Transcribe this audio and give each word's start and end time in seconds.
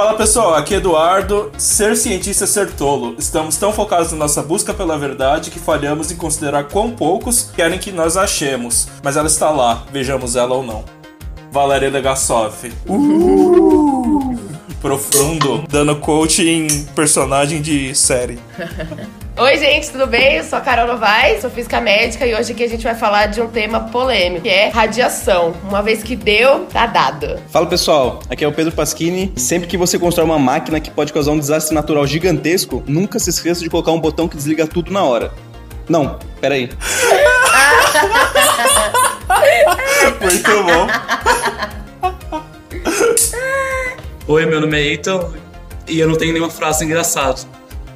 Fala 0.00 0.14
pessoal, 0.14 0.54
aqui 0.54 0.72
é 0.72 0.76
Eduardo. 0.78 1.52
Ser 1.58 1.94
cientista 1.94 2.44
é 2.44 2.46
ser 2.46 2.72
tolo. 2.72 3.14
Estamos 3.18 3.58
tão 3.58 3.70
focados 3.70 4.10
na 4.12 4.16
nossa 4.16 4.42
busca 4.42 4.72
pela 4.72 4.96
verdade 4.96 5.50
que 5.50 5.58
falhamos 5.58 6.10
em 6.10 6.16
considerar 6.16 6.64
quão 6.64 6.90
poucos 6.90 7.50
querem 7.54 7.78
que 7.78 7.92
nós 7.92 8.16
achemos. 8.16 8.88
Mas 9.02 9.18
ela 9.18 9.26
está 9.26 9.50
lá, 9.50 9.84
vejamos 9.92 10.36
ela 10.36 10.54
ou 10.54 10.62
não. 10.62 10.86
Valéria 11.52 11.90
Legasov. 11.90 12.72
Uh! 12.88 14.38
Profundo, 14.80 15.64
dando 15.68 15.94
coach 15.96 16.48
em 16.48 16.66
personagem 16.94 17.60
de 17.60 17.94
série. 17.94 18.38
Oi, 19.36 19.56
gente, 19.58 19.90
tudo 19.90 20.06
bem? 20.06 20.36
Eu 20.36 20.44
sou 20.44 20.58
a 20.58 20.60
Carol 20.60 20.86
Novaes, 20.86 21.40
sou 21.40 21.48
física 21.50 21.80
médica 21.80 22.26
e 22.26 22.34
hoje 22.34 22.52
aqui 22.52 22.64
a 22.64 22.68
gente 22.68 22.82
vai 22.84 22.94
falar 22.94 23.26
de 23.26 23.40
um 23.40 23.48
tema 23.48 23.80
polêmico, 23.80 24.42
que 24.42 24.48
é 24.48 24.68
radiação. 24.68 25.54
Uma 25.64 25.82
vez 25.82 26.02
que 26.02 26.14
deu, 26.14 26.66
tá 26.66 26.86
dado. 26.86 27.38
Fala 27.48 27.66
pessoal, 27.66 28.20
aqui 28.28 28.44
é 28.44 28.48
o 28.48 28.52
Pedro 28.52 28.72
Pasquini. 28.72 29.32
Sempre 29.36 29.68
que 29.68 29.78
você 29.78 29.98
constrói 29.98 30.26
uma 30.26 30.38
máquina 30.38 30.78
que 30.80 30.90
pode 30.90 31.12
causar 31.12 31.30
um 31.30 31.38
desastre 31.38 31.74
natural 31.74 32.06
gigantesco, 32.06 32.82
nunca 32.86 33.18
se 33.18 33.30
esqueça 33.30 33.62
de 33.62 33.70
colocar 33.70 33.92
um 33.92 34.00
botão 34.00 34.28
que 34.28 34.36
desliga 34.36 34.66
tudo 34.66 34.92
na 34.92 35.02
hora. 35.04 35.32
Não, 35.88 36.18
peraí. 36.40 36.68
Muito 40.20 40.64
bom. 40.64 40.86
Oi, 44.26 44.46
meu 44.46 44.60
nome 44.60 44.78
é 44.78 44.82
Eitan 44.82 45.32
e 45.88 45.98
eu 45.98 46.08
não 46.08 46.16
tenho 46.16 46.32
nenhuma 46.32 46.50
frase 46.50 46.84
engraçada, 46.84 47.40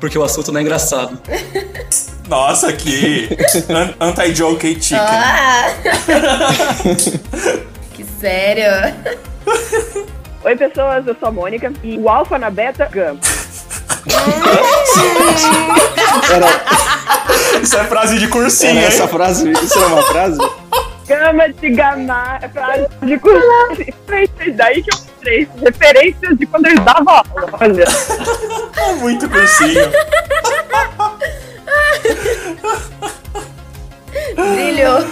porque 0.04 0.18
o 0.18 0.22
assunto 0.22 0.52
não 0.52 0.60
é 0.60 0.62
engraçado. 0.62 1.18
Nossa, 2.28 2.70
que 2.74 3.26
an- 3.70 3.94
anti-joke 3.98 4.74
chicken. 4.74 4.98
Ah! 4.98 5.70
que 7.94 8.05
sério. 8.20 8.94
Oi, 10.44 10.56
pessoas, 10.56 11.06
eu 11.06 11.16
sou 11.19 11.28
a 11.28 11.32
Mônica 11.32 11.72
e 11.82 11.97
o 11.97 12.06
alfa 12.10 12.38
na 12.38 12.50
beta, 12.50 12.86
gama. 12.92 13.19
Isso 17.62 17.78
é 17.78 17.84
frase 17.84 18.19
de 18.19 18.28
cursinho, 18.28 18.77
Era 18.78 18.86
essa 18.88 19.08
frase? 19.08 19.50
Isso 19.52 19.78
era 19.78 19.86
uma 19.86 20.02
frase? 20.02 20.38
Gama 21.06 21.48
de 21.48 21.70
gama, 21.70 22.38
é 22.42 22.48
frase 22.50 22.86
de 23.02 23.19
curso. 23.19 23.41
Daí 24.55 24.82
que 24.82 24.91
eu 24.91 25.13
mostrei 25.25 25.48
referências 25.61 26.39
de 26.39 26.47
quando 26.47 26.67
eles 26.67 26.84
davam 26.84 27.14
aula. 27.14 27.48
Olha, 27.61 27.86
Muito 29.00 29.28
cursinho. 29.28 29.91
Brilhou. 34.36 35.05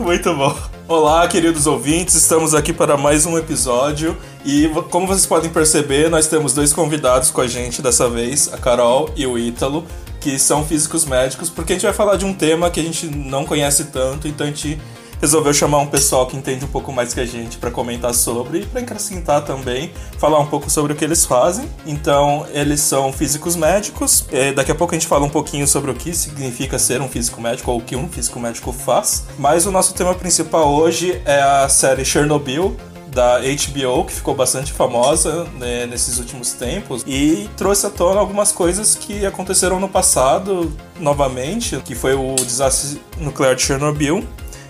Muito 0.00 0.34
bom. 0.34 0.58
Olá, 0.88 1.26
queridos 1.26 1.66
ouvintes, 1.66 2.14
estamos 2.14 2.54
aqui 2.54 2.72
para 2.72 2.96
mais 2.96 3.26
um 3.26 3.36
episódio 3.36 4.16
e 4.44 4.68
como 4.90 5.06
vocês 5.06 5.26
podem 5.26 5.50
perceber, 5.50 6.08
nós 6.08 6.28
temos 6.28 6.52
dois 6.52 6.72
convidados 6.72 7.30
com 7.30 7.40
a 7.40 7.46
gente 7.46 7.82
dessa 7.82 8.08
vez, 8.08 8.52
a 8.52 8.56
Carol 8.56 9.10
e 9.16 9.26
o 9.26 9.36
Ítalo, 9.36 9.84
que 10.20 10.38
são 10.38 10.64
físicos 10.64 11.04
médicos, 11.04 11.50
porque 11.50 11.72
a 11.72 11.76
gente 11.76 11.86
vai 11.86 11.92
falar 11.92 12.16
de 12.16 12.24
um 12.24 12.32
tema 12.32 12.70
que 12.70 12.78
a 12.78 12.82
gente 12.84 13.06
não 13.06 13.44
conhece 13.44 13.86
tanto, 13.86 14.28
então 14.28 14.46
a 14.46 14.50
gente 14.50 14.78
resolveu 15.20 15.52
chamar 15.52 15.78
um 15.78 15.86
pessoal 15.86 16.26
que 16.26 16.36
entende 16.36 16.64
um 16.64 16.68
pouco 16.68 16.92
mais 16.92 17.14
que 17.14 17.20
a 17.20 17.26
gente 17.26 17.58
para 17.58 17.70
comentar 17.70 18.14
sobre 18.14 18.60
e 18.60 18.66
para 18.66 18.80
acrescentar 18.80 19.44
também, 19.44 19.92
falar 20.18 20.38
um 20.38 20.46
pouco 20.46 20.70
sobre 20.70 20.92
o 20.92 20.96
que 20.96 21.04
eles 21.04 21.24
fazem. 21.24 21.68
Então, 21.86 22.46
eles 22.52 22.80
são 22.80 23.12
físicos 23.12 23.56
médicos. 23.56 24.24
Eh, 24.30 24.52
daqui 24.52 24.70
a 24.70 24.74
pouco 24.74 24.94
a 24.94 24.98
gente 24.98 25.08
fala 25.08 25.24
um 25.24 25.30
pouquinho 25.30 25.66
sobre 25.66 25.90
o 25.90 25.94
que 25.94 26.14
significa 26.14 26.78
ser 26.78 27.00
um 27.00 27.08
físico 27.08 27.40
médico 27.40 27.70
ou 27.70 27.78
o 27.78 27.82
que 27.82 27.96
um 27.96 28.08
físico 28.08 28.38
médico 28.38 28.72
faz. 28.72 29.24
Mas 29.38 29.66
o 29.66 29.70
nosso 29.70 29.94
tema 29.94 30.14
principal 30.14 30.72
hoje 30.72 31.20
é 31.24 31.40
a 31.40 31.68
série 31.68 32.04
Chernobyl, 32.04 32.76
da 33.16 33.38
HBO, 33.38 34.04
que 34.04 34.12
ficou 34.12 34.34
bastante 34.34 34.74
famosa 34.74 35.44
né, 35.58 35.86
nesses 35.86 36.18
últimos 36.18 36.52
tempos, 36.52 37.02
e 37.06 37.48
trouxe 37.56 37.86
à 37.86 37.90
tona 37.90 38.20
algumas 38.20 38.52
coisas 38.52 38.94
que 38.94 39.24
aconteceram 39.24 39.80
no 39.80 39.88
passado, 39.88 40.70
novamente, 41.00 41.80
que 41.82 41.94
foi 41.94 42.14
o 42.14 42.34
desastre 42.34 43.00
nuclear 43.18 43.54
de 43.54 43.62
Chernobyl, 43.62 44.22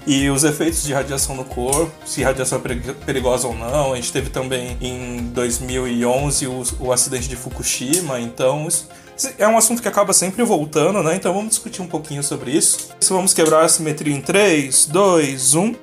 e 0.06 0.30
os 0.30 0.44
efeitos 0.44 0.82
de 0.84 0.92
radiação 0.92 1.34
no 1.34 1.44
corpo, 1.44 1.90
se 2.06 2.22
radiação 2.22 2.58
é 2.58 2.60
peri- 2.62 2.94
perigosa 3.04 3.46
ou 3.48 3.54
não. 3.54 3.92
A 3.92 3.96
gente 3.96 4.12
teve 4.12 4.30
também 4.30 4.76
em 4.80 5.30
2011 5.34 6.46
o, 6.46 6.62
o 6.80 6.92
acidente 6.92 7.28
de 7.28 7.36
Fukushima, 7.36 8.20
então 8.20 8.66
isso 8.68 8.88
isso 9.16 9.30
é 9.38 9.48
um 9.48 9.56
assunto 9.56 9.80
que 9.80 9.88
acaba 9.88 10.12
sempre 10.12 10.42
voltando, 10.44 11.02
né? 11.02 11.16
Então 11.16 11.32
vamos 11.32 11.48
discutir 11.48 11.80
um 11.80 11.86
pouquinho 11.86 12.22
sobre 12.22 12.50
isso. 12.50 12.90
Então 13.02 13.16
vamos 13.16 13.32
quebrar 13.32 13.64
a 13.64 13.68
simetria 13.68 14.14
em 14.14 14.20
3, 14.20 14.84
2, 14.92 15.54
1. 15.54 15.74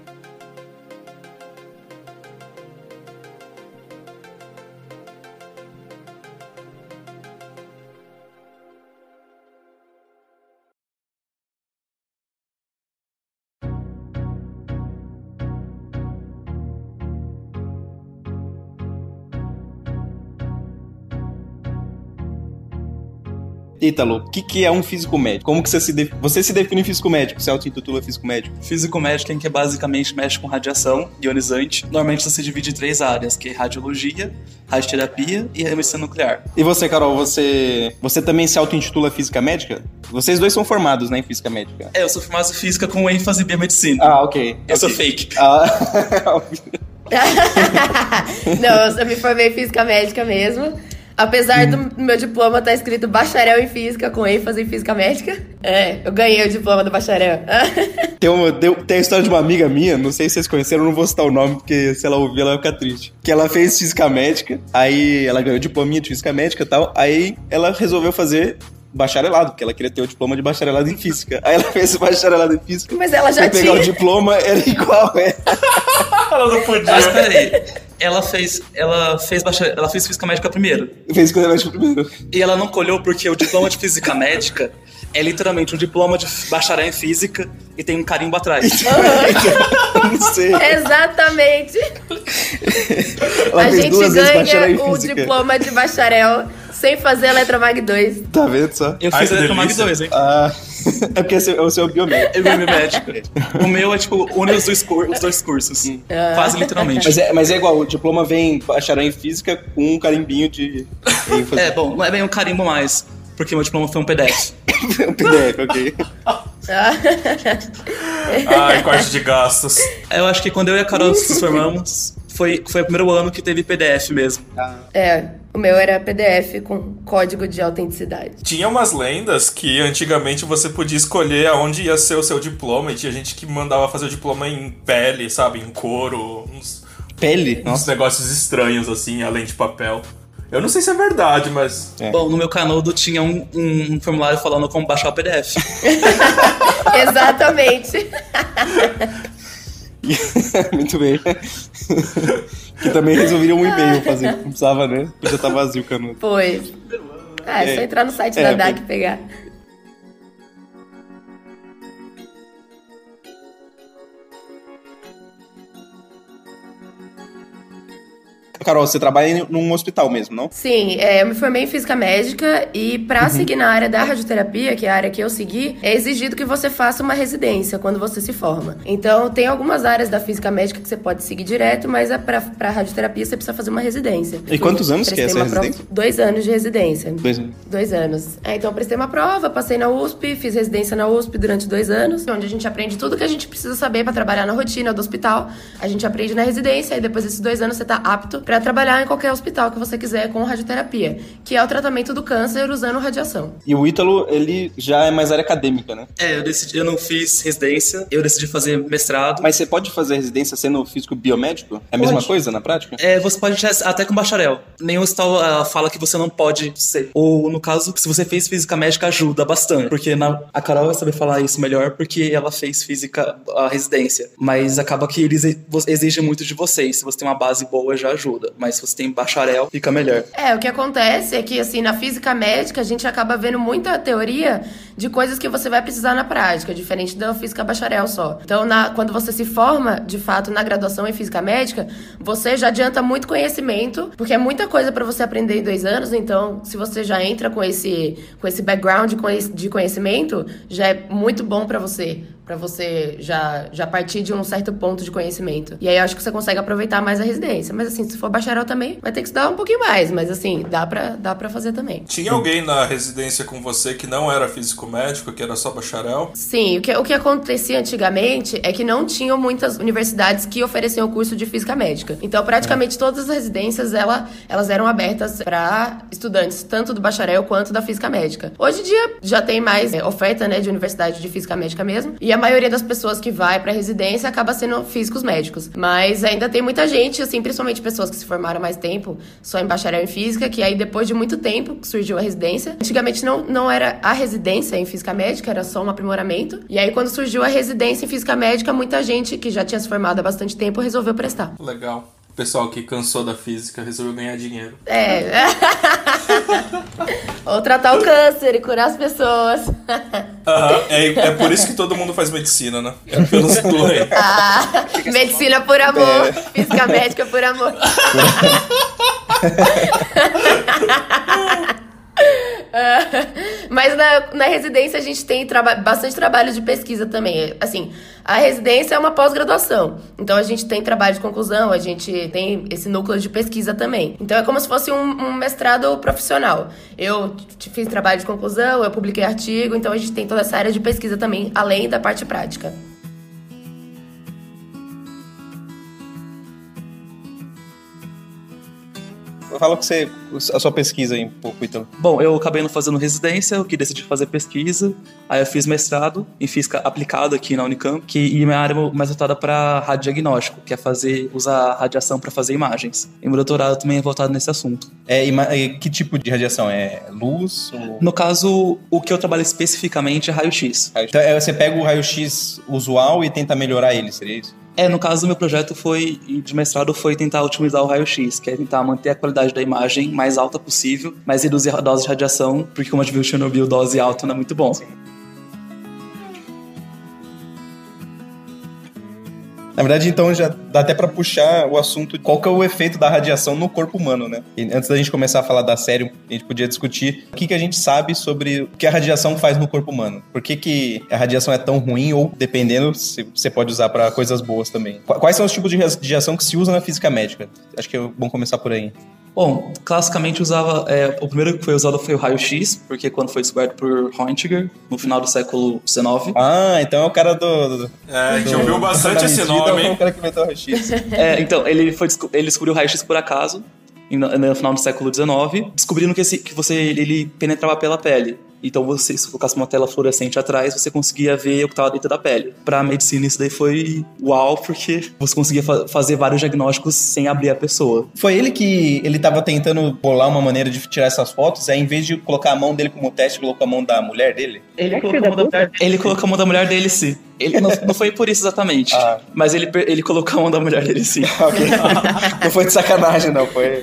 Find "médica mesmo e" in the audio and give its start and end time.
281.55-282.32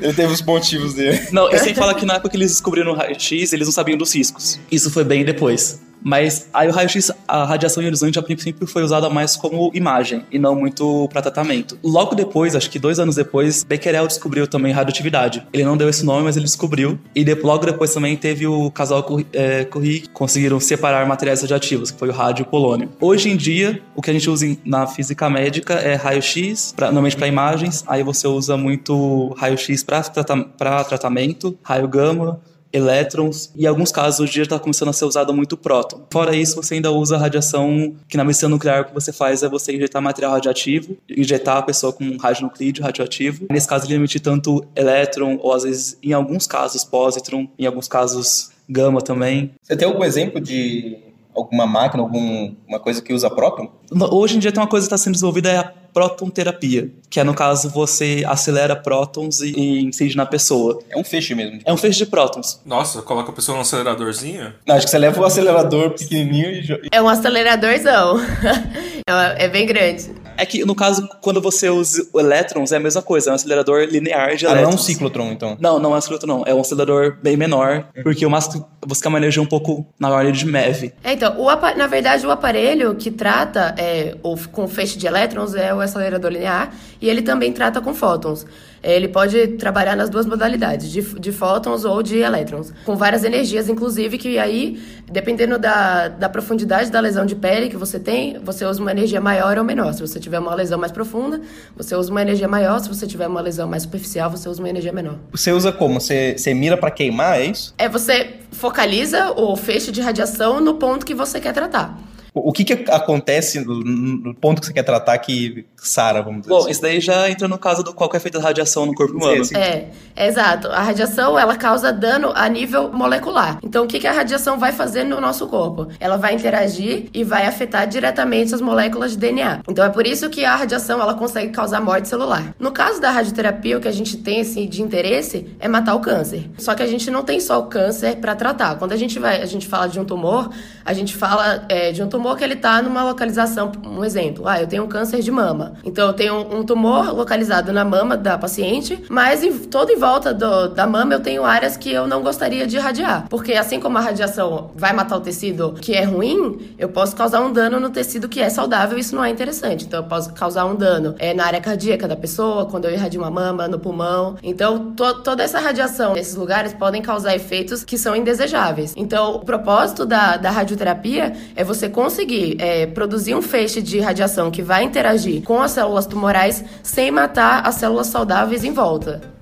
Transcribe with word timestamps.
Ele 0.00 0.12
teve 0.12 0.32
os 0.32 0.42
motivos 0.42 0.94
dele. 0.94 1.20
Não, 1.32 1.50
eu 1.50 1.58
sempre 1.58 1.74
falo 1.74 1.94
que 1.94 2.04
na 2.04 2.14
época 2.14 2.28
que 2.30 2.36
eles 2.36 2.50
descobriram 2.50 2.92
o 2.92 2.94
raio-x, 2.94 3.52
eles 3.52 3.66
não 3.66 3.72
sabiam 3.72 3.96
dos 3.96 4.10
riscos. 4.14 4.58
Isso 4.70 4.90
foi 4.90 5.04
bem 5.04 5.24
depois. 5.24 5.80
Mas 6.04 6.48
aí 6.52 6.68
o 6.68 6.72
raio-x, 6.72 7.12
a 7.28 7.44
radiação 7.44 7.80
ionizante 7.80 8.18
a 8.18 8.22
princípio 8.22 8.66
foi 8.66 8.82
usada 8.82 9.08
mais 9.08 9.36
como 9.36 9.70
imagem 9.72 10.26
e 10.32 10.36
não 10.38 10.52
muito 10.56 11.08
para 11.12 11.22
tratamento. 11.22 11.78
Logo 11.80 12.16
depois, 12.16 12.56
acho 12.56 12.68
que 12.68 12.76
dois 12.80 12.98
anos 12.98 13.14
depois, 13.14 13.62
Becquerel 13.62 14.08
descobriu 14.08 14.48
também 14.48 14.72
radioatividade. 14.72 15.46
Ele 15.52 15.64
não 15.64 15.76
deu 15.76 15.88
esse 15.88 16.04
nome, 16.04 16.24
mas 16.24 16.36
ele 16.36 16.44
descobriu. 16.44 16.98
E 17.14 17.22
de- 17.22 17.36
logo 17.36 17.64
depois 17.64 17.94
também 17.94 18.16
teve 18.16 18.48
o 18.48 18.68
casal 18.72 19.04
Curie, 19.04 19.24
é, 19.32 19.64
que 19.64 20.08
conseguiram 20.08 20.58
separar 20.58 21.06
materiais 21.06 21.40
radioativos, 21.40 21.92
que 21.92 21.98
foi 22.00 22.08
o 22.08 22.12
rádio 22.12 22.42
e 22.42 22.46
o 22.46 22.50
polônio. 22.50 22.88
Hoje 23.00 23.30
em 23.30 23.36
dia, 23.36 23.80
o 23.94 24.02
que 24.02 24.10
a 24.10 24.12
gente 24.12 24.28
usa 24.28 24.56
na 24.64 24.88
física 24.88 25.30
médica 25.30 25.74
é 25.74 25.94
raio-x, 25.94 26.74
normalmente 26.76 27.16
para 27.16 27.28
imagens. 27.28 27.84
Aí 27.86 28.02
você 28.02 28.26
usa 28.26 28.56
muito 28.56 29.28
raio-x 29.38 29.84
para 29.84 30.82
tratamento, 30.82 31.56
raio 31.62 31.86
gama, 31.86 32.40
elétrons 32.72 33.50
e 33.56 33.64
em 33.64 33.66
alguns 33.66 33.92
casos 33.92 34.20
hoje 34.20 34.30
em 34.30 34.34
dia 34.34 34.42
está 34.44 34.58
começando 34.58 34.88
a 34.88 34.92
ser 34.92 35.04
usado 35.04 35.32
muito 35.34 35.56
próton. 35.56 36.02
Fora 36.10 36.34
isso, 36.34 36.56
você 36.56 36.74
ainda 36.74 36.90
usa 36.90 37.16
radiação, 37.16 37.94
que 38.08 38.16
na 38.16 38.24
medicina 38.24 38.48
nuclear 38.48 38.82
o 38.82 38.84
que 38.86 38.94
você 38.94 39.12
faz 39.12 39.42
é 39.42 39.48
você 39.48 39.74
injetar 39.74 40.00
material 40.00 40.32
radioativo, 40.32 40.96
injetar 41.08 41.58
a 41.58 41.62
pessoa 41.62 41.92
com 41.92 42.04
um 42.04 42.16
radionuclídeo 42.16 42.82
radioativo. 42.82 43.46
Nesse 43.50 43.68
caso 43.68 43.86
ele 43.86 43.94
emite 43.94 44.18
tanto 44.20 44.64
elétron 44.74 45.38
ou 45.40 45.52
às 45.52 45.64
vezes 45.64 45.98
em 46.02 46.12
alguns 46.12 46.46
casos 46.46 46.84
positron, 46.84 47.46
em 47.58 47.66
alguns 47.66 47.88
casos 47.88 48.50
gama 48.68 49.00
também. 49.00 49.52
Você 49.62 49.76
tem 49.76 49.86
algum 49.86 50.04
exemplo 50.04 50.40
de 50.40 50.98
alguma 51.34 51.66
máquina, 51.66 52.02
alguma 52.02 52.80
coisa 52.80 53.02
que 53.02 53.12
usa 53.12 53.30
próton? 53.30 53.70
Hoje 54.10 54.36
em 54.36 54.38
dia 54.38 54.52
tem 54.52 54.62
uma 54.62 54.68
coisa 54.68 54.86
que 54.86 54.94
está 54.94 55.02
sendo 55.02 55.14
desenvolvida 55.14 55.50
é 55.50 55.56
a 55.58 55.72
protonterapia, 55.92 56.90
que 57.10 57.20
é 57.20 57.24
no 57.24 57.34
caso 57.34 57.68
você 57.70 58.24
acelera 58.26 58.74
prótons 58.74 59.40
e, 59.40 59.52
e 59.52 59.82
incide 59.82 60.16
na 60.16 60.26
pessoa. 60.26 60.80
É 60.90 60.98
um 60.98 61.04
feixe 61.04 61.34
mesmo. 61.34 61.60
É 61.64 61.72
um 61.72 61.76
feixe 61.76 61.98
de 61.98 62.06
prótons. 62.06 62.60
Nossa, 62.64 63.02
coloca 63.02 63.30
a 63.30 63.34
pessoa 63.34 63.56
num 63.56 63.62
aceleradorzinho? 63.62 64.52
Não, 64.66 64.74
acho 64.74 64.86
que 64.86 64.90
você 64.90 64.98
leva 64.98 65.20
o 65.20 65.24
acelerador 65.24 65.90
pequenininho 65.90 66.50
e... 66.50 66.88
É 66.90 67.00
um 67.00 67.08
aceleradorzão. 67.08 68.18
é, 69.06 69.44
é 69.44 69.48
bem 69.48 69.66
grande. 69.66 70.21
É 70.42 70.46
que, 70.46 70.64
no 70.64 70.74
caso, 70.74 71.08
quando 71.20 71.40
você 71.40 71.70
usa 71.70 72.04
o 72.12 72.18
elétrons, 72.18 72.72
é 72.72 72.76
a 72.76 72.80
mesma 72.80 73.00
coisa, 73.00 73.30
é 73.30 73.32
um 73.32 73.36
acelerador 73.36 73.84
linear 73.84 74.34
de 74.34 74.44
Ah, 74.44 74.48
não 74.50 74.56
é 74.56 74.60
elétrons. 74.62 74.80
um 74.80 74.84
ciclotron, 74.84 75.30
então. 75.30 75.56
Não, 75.60 75.78
não 75.78 75.90
é 75.90 75.94
um 75.94 75.96
acelerador, 75.96 76.28
não. 76.28 76.42
É 76.44 76.52
um 76.52 76.60
acelerador 76.60 77.16
bem 77.22 77.36
menor, 77.36 77.86
porque 78.02 78.26
o 78.26 78.30
máximo 78.30 78.68
você 78.84 79.06
uma 79.06 79.18
energia 79.18 79.40
um 79.40 79.46
pouco 79.46 79.86
na 80.00 80.10
ordem 80.10 80.32
de 80.32 80.44
MEV. 80.44 80.92
É, 81.04 81.12
então, 81.12 81.40
o 81.40 81.48
na 81.76 81.86
verdade, 81.86 82.26
o 82.26 82.30
aparelho 82.32 82.96
que 82.96 83.08
trata 83.08 83.72
é, 83.78 84.16
o, 84.20 84.36
com 84.50 84.66
feixe 84.66 84.98
de 84.98 85.06
elétrons 85.06 85.54
é 85.54 85.72
o 85.72 85.80
acelerador 85.80 86.32
linear 86.32 86.74
e 87.00 87.08
ele 87.08 87.22
também 87.22 87.52
trata 87.52 87.80
com 87.80 87.94
fótons. 87.94 88.44
É, 88.82 88.96
Ele 88.96 89.08
pode 89.08 89.48
trabalhar 89.48 89.96
nas 89.96 90.10
duas 90.10 90.26
modalidades, 90.26 90.90
de, 90.90 91.00
de 91.00 91.32
fótons 91.32 91.84
ou 91.84 92.02
de 92.02 92.18
elétrons, 92.18 92.72
com 92.84 92.96
várias 92.96 93.22
energias, 93.22 93.68
inclusive, 93.68 94.18
que 94.18 94.38
aí, 94.38 94.82
dependendo 95.10 95.58
da, 95.58 96.08
da 96.08 96.28
profundidade 96.28 96.90
da 96.90 96.98
lesão 96.98 97.24
de 97.24 97.36
pele 97.36 97.68
que 97.68 97.76
você 97.76 98.00
tem, 98.00 98.38
você 98.40 98.64
usa 98.64 98.80
uma 98.80 98.90
energia 98.90 99.20
maior 99.20 99.56
ou 99.58 99.64
menor. 99.64 99.92
Se 99.94 100.00
você 100.00 100.18
tiver 100.18 100.38
uma 100.38 100.54
lesão 100.54 100.78
mais 100.78 100.90
profunda, 100.90 101.40
você 101.76 101.94
usa 101.94 102.10
uma 102.10 102.22
energia 102.22 102.48
maior. 102.48 102.80
Se 102.80 102.88
você 102.88 103.06
tiver 103.06 103.26
uma 103.26 103.40
lesão 103.40 103.68
mais 103.68 103.84
superficial, 103.84 104.30
você 104.30 104.48
usa 104.48 104.60
uma 104.60 104.68
energia 104.68 104.92
menor. 104.92 105.16
Você 105.30 105.52
usa 105.52 105.70
como? 105.70 106.00
Você, 106.00 106.36
você 106.36 106.52
mira 106.52 106.76
pra 106.76 106.90
queimar, 106.90 107.40
é 107.40 107.46
isso? 107.46 107.74
É 107.78 107.88
você 107.88 108.34
focaliza 108.50 109.32
o 109.32 109.56
feixe 109.56 109.92
de 109.92 110.00
radiação 110.00 110.60
no 110.60 110.74
ponto 110.74 111.06
que 111.06 111.14
você 111.14 111.40
quer 111.40 111.52
tratar. 111.52 111.98
O 112.34 112.50
que 112.50 112.64
que 112.64 112.72
acontece 112.90 113.60
no, 113.60 113.80
no 113.80 114.34
ponto 114.34 114.60
que 114.60 114.66
você 114.66 114.72
quer 114.72 114.82
tratar 114.82 115.18
que 115.18 115.66
sara, 115.76 116.22
vamos 116.22 116.42
dizer 116.42 116.50
Bom, 116.50 116.60
assim? 116.60 116.70
isso 116.70 116.80
daí 116.80 117.00
já 117.00 117.28
entra 117.28 117.46
no 117.46 117.58
caso 117.58 117.82
do 117.82 117.92
qual 117.92 118.08
que 118.08 118.16
é 118.16 118.20
feita 118.20 118.38
a 118.38 118.42
radiação 118.42 118.86
no 118.86 118.94
corpo 118.94 119.16
humano. 119.18 119.44
É, 119.54 119.88
é 120.16 120.28
exato. 120.28 120.68
A 120.68 120.80
radiação, 120.80 121.38
ela 121.38 121.56
causa 121.56 121.92
dano 121.92 122.32
a 122.34 122.48
nível 122.48 122.90
molecular. 122.90 123.58
Então, 123.62 123.84
o 123.84 123.86
que, 123.86 124.00
que 124.00 124.06
a 124.06 124.12
radiação 124.12 124.58
vai 124.58 124.72
fazer 124.72 125.04
no 125.04 125.20
nosso 125.20 125.46
corpo? 125.46 125.88
Ela 126.00 126.16
vai 126.16 126.34
interagir 126.34 127.10
e 127.12 127.22
vai 127.22 127.46
afetar 127.46 127.86
diretamente 127.86 128.54
as 128.54 128.62
moléculas 128.62 129.12
de 129.12 129.18
DNA. 129.18 129.60
Então, 129.68 129.84
é 129.84 129.90
por 129.90 130.06
isso 130.06 130.30
que 130.30 130.42
a 130.44 130.56
radiação, 130.56 131.02
ela 131.02 131.14
consegue 131.14 131.52
causar 131.52 131.82
morte 131.82 132.08
celular. 132.08 132.54
No 132.58 132.72
caso 132.72 132.98
da 132.98 133.10
radioterapia, 133.10 133.76
o 133.76 133.80
que 133.80 133.88
a 133.88 133.92
gente 133.92 134.16
tem, 134.16 134.40
assim, 134.40 134.66
de 134.66 134.80
interesse 134.80 135.54
é 135.60 135.68
matar 135.68 135.94
o 135.94 136.00
câncer. 136.00 136.50
Só 136.56 136.74
que 136.74 136.82
a 136.82 136.86
gente 136.86 137.10
não 137.10 137.22
tem 137.24 137.40
só 137.40 137.58
o 137.58 137.66
câncer 137.66 138.16
para 138.16 138.34
tratar. 138.34 138.76
Quando 138.76 138.92
a 138.92 138.96
gente 138.96 139.18
vai, 139.18 139.42
a 139.42 139.46
gente 139.46 139.66
fala 139.66 139.86
de 139.86 140.00
um 140.00 140.04
tumor, 140.04 140.50
a 140.84 140.92
gente 140.94 141.14
fala 141.14 141.66
é, 141.68 141.92
de 141.92 142.02
um 142.02 142.08
tumor 142.08 142.21
que 142.36 142.44
ele 142.44 142.56
tá 142.56 142.80
numa 142.82 143.02
localização, 143.04 143.70
um 143.86 144.04
exemplo. 144.04 144.46
Ah, 144.48 144.60
eu 144.60 144.66
tenho 144.66 144.84
um 144.84 144.88
câncer 144.88 145.20
de 145.20 145.30
mama. 145.30 145.74
Então, 145.84 146.06
eu 146.08 146.12
tenho 146.12 146.34
um 146.54 146.64
tumor 146.64 147.12
localizado 147.14 147.72
na 147.72 147.84
mama 147.84 148.16
da 148.16 148.36
paciente, 148.38 149.02
mas 149.08 149.42
em, 149.42 149.52
todo 149.58 149.90
em 149.90 149.96
volta 149.96 150.32
do- 150.32 150.68
da 150.68 150.86
mama 150.86 151.14
eu 151.14 151.20
tenho 151.20 151.44
áreas 151.44 151.76
que 151.76 151.92
eu 151.92 152.06
não 152.06 152.22
gostaria 152.22 152.66
de 152.66 152.76
irradiar. 152.76 153.26
Porque 153.28 153.52
assim 153.54 153.78
como 153.80 153.98
a 153.98 154.00
radiação 154.00 154.70
vai 154.74 154.92
matar 154.92 155.16
o 155.16 155.20
tecido 155.20 155.72
que 155.80 155.94
é 155.94 156.04
ruim, 156.04 156.74
eu 156.78 156.88
posso 156.88 157.14
causar 157.16 157.40
um 157.40 157.52
dano 157.52 157.78
no 157.80 157.90
tecido 157.90 158.28
que 158.28 158.40
é 158.40 158.48
saudável 158.48 158.98
isso 158.98 159.14
não 159.14 159.24
é 159.24 159.30
interessante. 159.30 159.84
Então 159.84 160.00
eu 160.00 160.06
posso 160.08 160.32
causar 160.32 160.64
um 160.66 160.74
dano 160.74 161.14
é, 161.18 161.32
na 161.34 161.44
área 161.46 161.60
cardíaca 161.60 162.06
da 162.08 162.16
pessoa, 162.16 162.66
quando 162.66 162.84
eu 162.86 162.92
irradio 162.92 163.20
uma 163.20 163.30
mama, 163.30 163.66
no 163.68 163.78
pulmão. 163.78 164.36
Então 164.42 164.92
to- 164.92 165.22
toda 165.22 165.42
essa 165.42 165.58
radiação 165.58 166.12
nesses 166.14 166.34
lugares 166.34 166.72
podem 166.72 167.00
causar 167.02 167.34
efeitos 167.34 167.84
que 167.84 167.96
são 167.98 168.14
indesejáveis. 168.14 168.92
Então 168.96 169.34
o 169.36 169.40
propósito 169.40 170.04
da, 170.06 170.36
da 170.36 170.50
radioterapia 170.50 171.32
é 171.56 171.64
você 171.64 171.88
conseguir 171.88 172.11
é, 172.58 172.86
produzir 172.86 173.34
um 173.34 173.42
feixe 173.42 173.80
de 173.80 174.00
radiação 174.00 174.50
que 174.50 174.62
vai 174.62 174.84
interagir 174.84 175.42
com 175.42 175.60
as 175.60 175.72
células 175.72 176.06
tumorais 176.06 176.64
sem 176.82 177.10
matar 177.10 177.66
as 177.66 177.76
células 177.76 178.08
saudáveis 178.08 178.64
em 178.64 178.72
volta. 178.72 179.32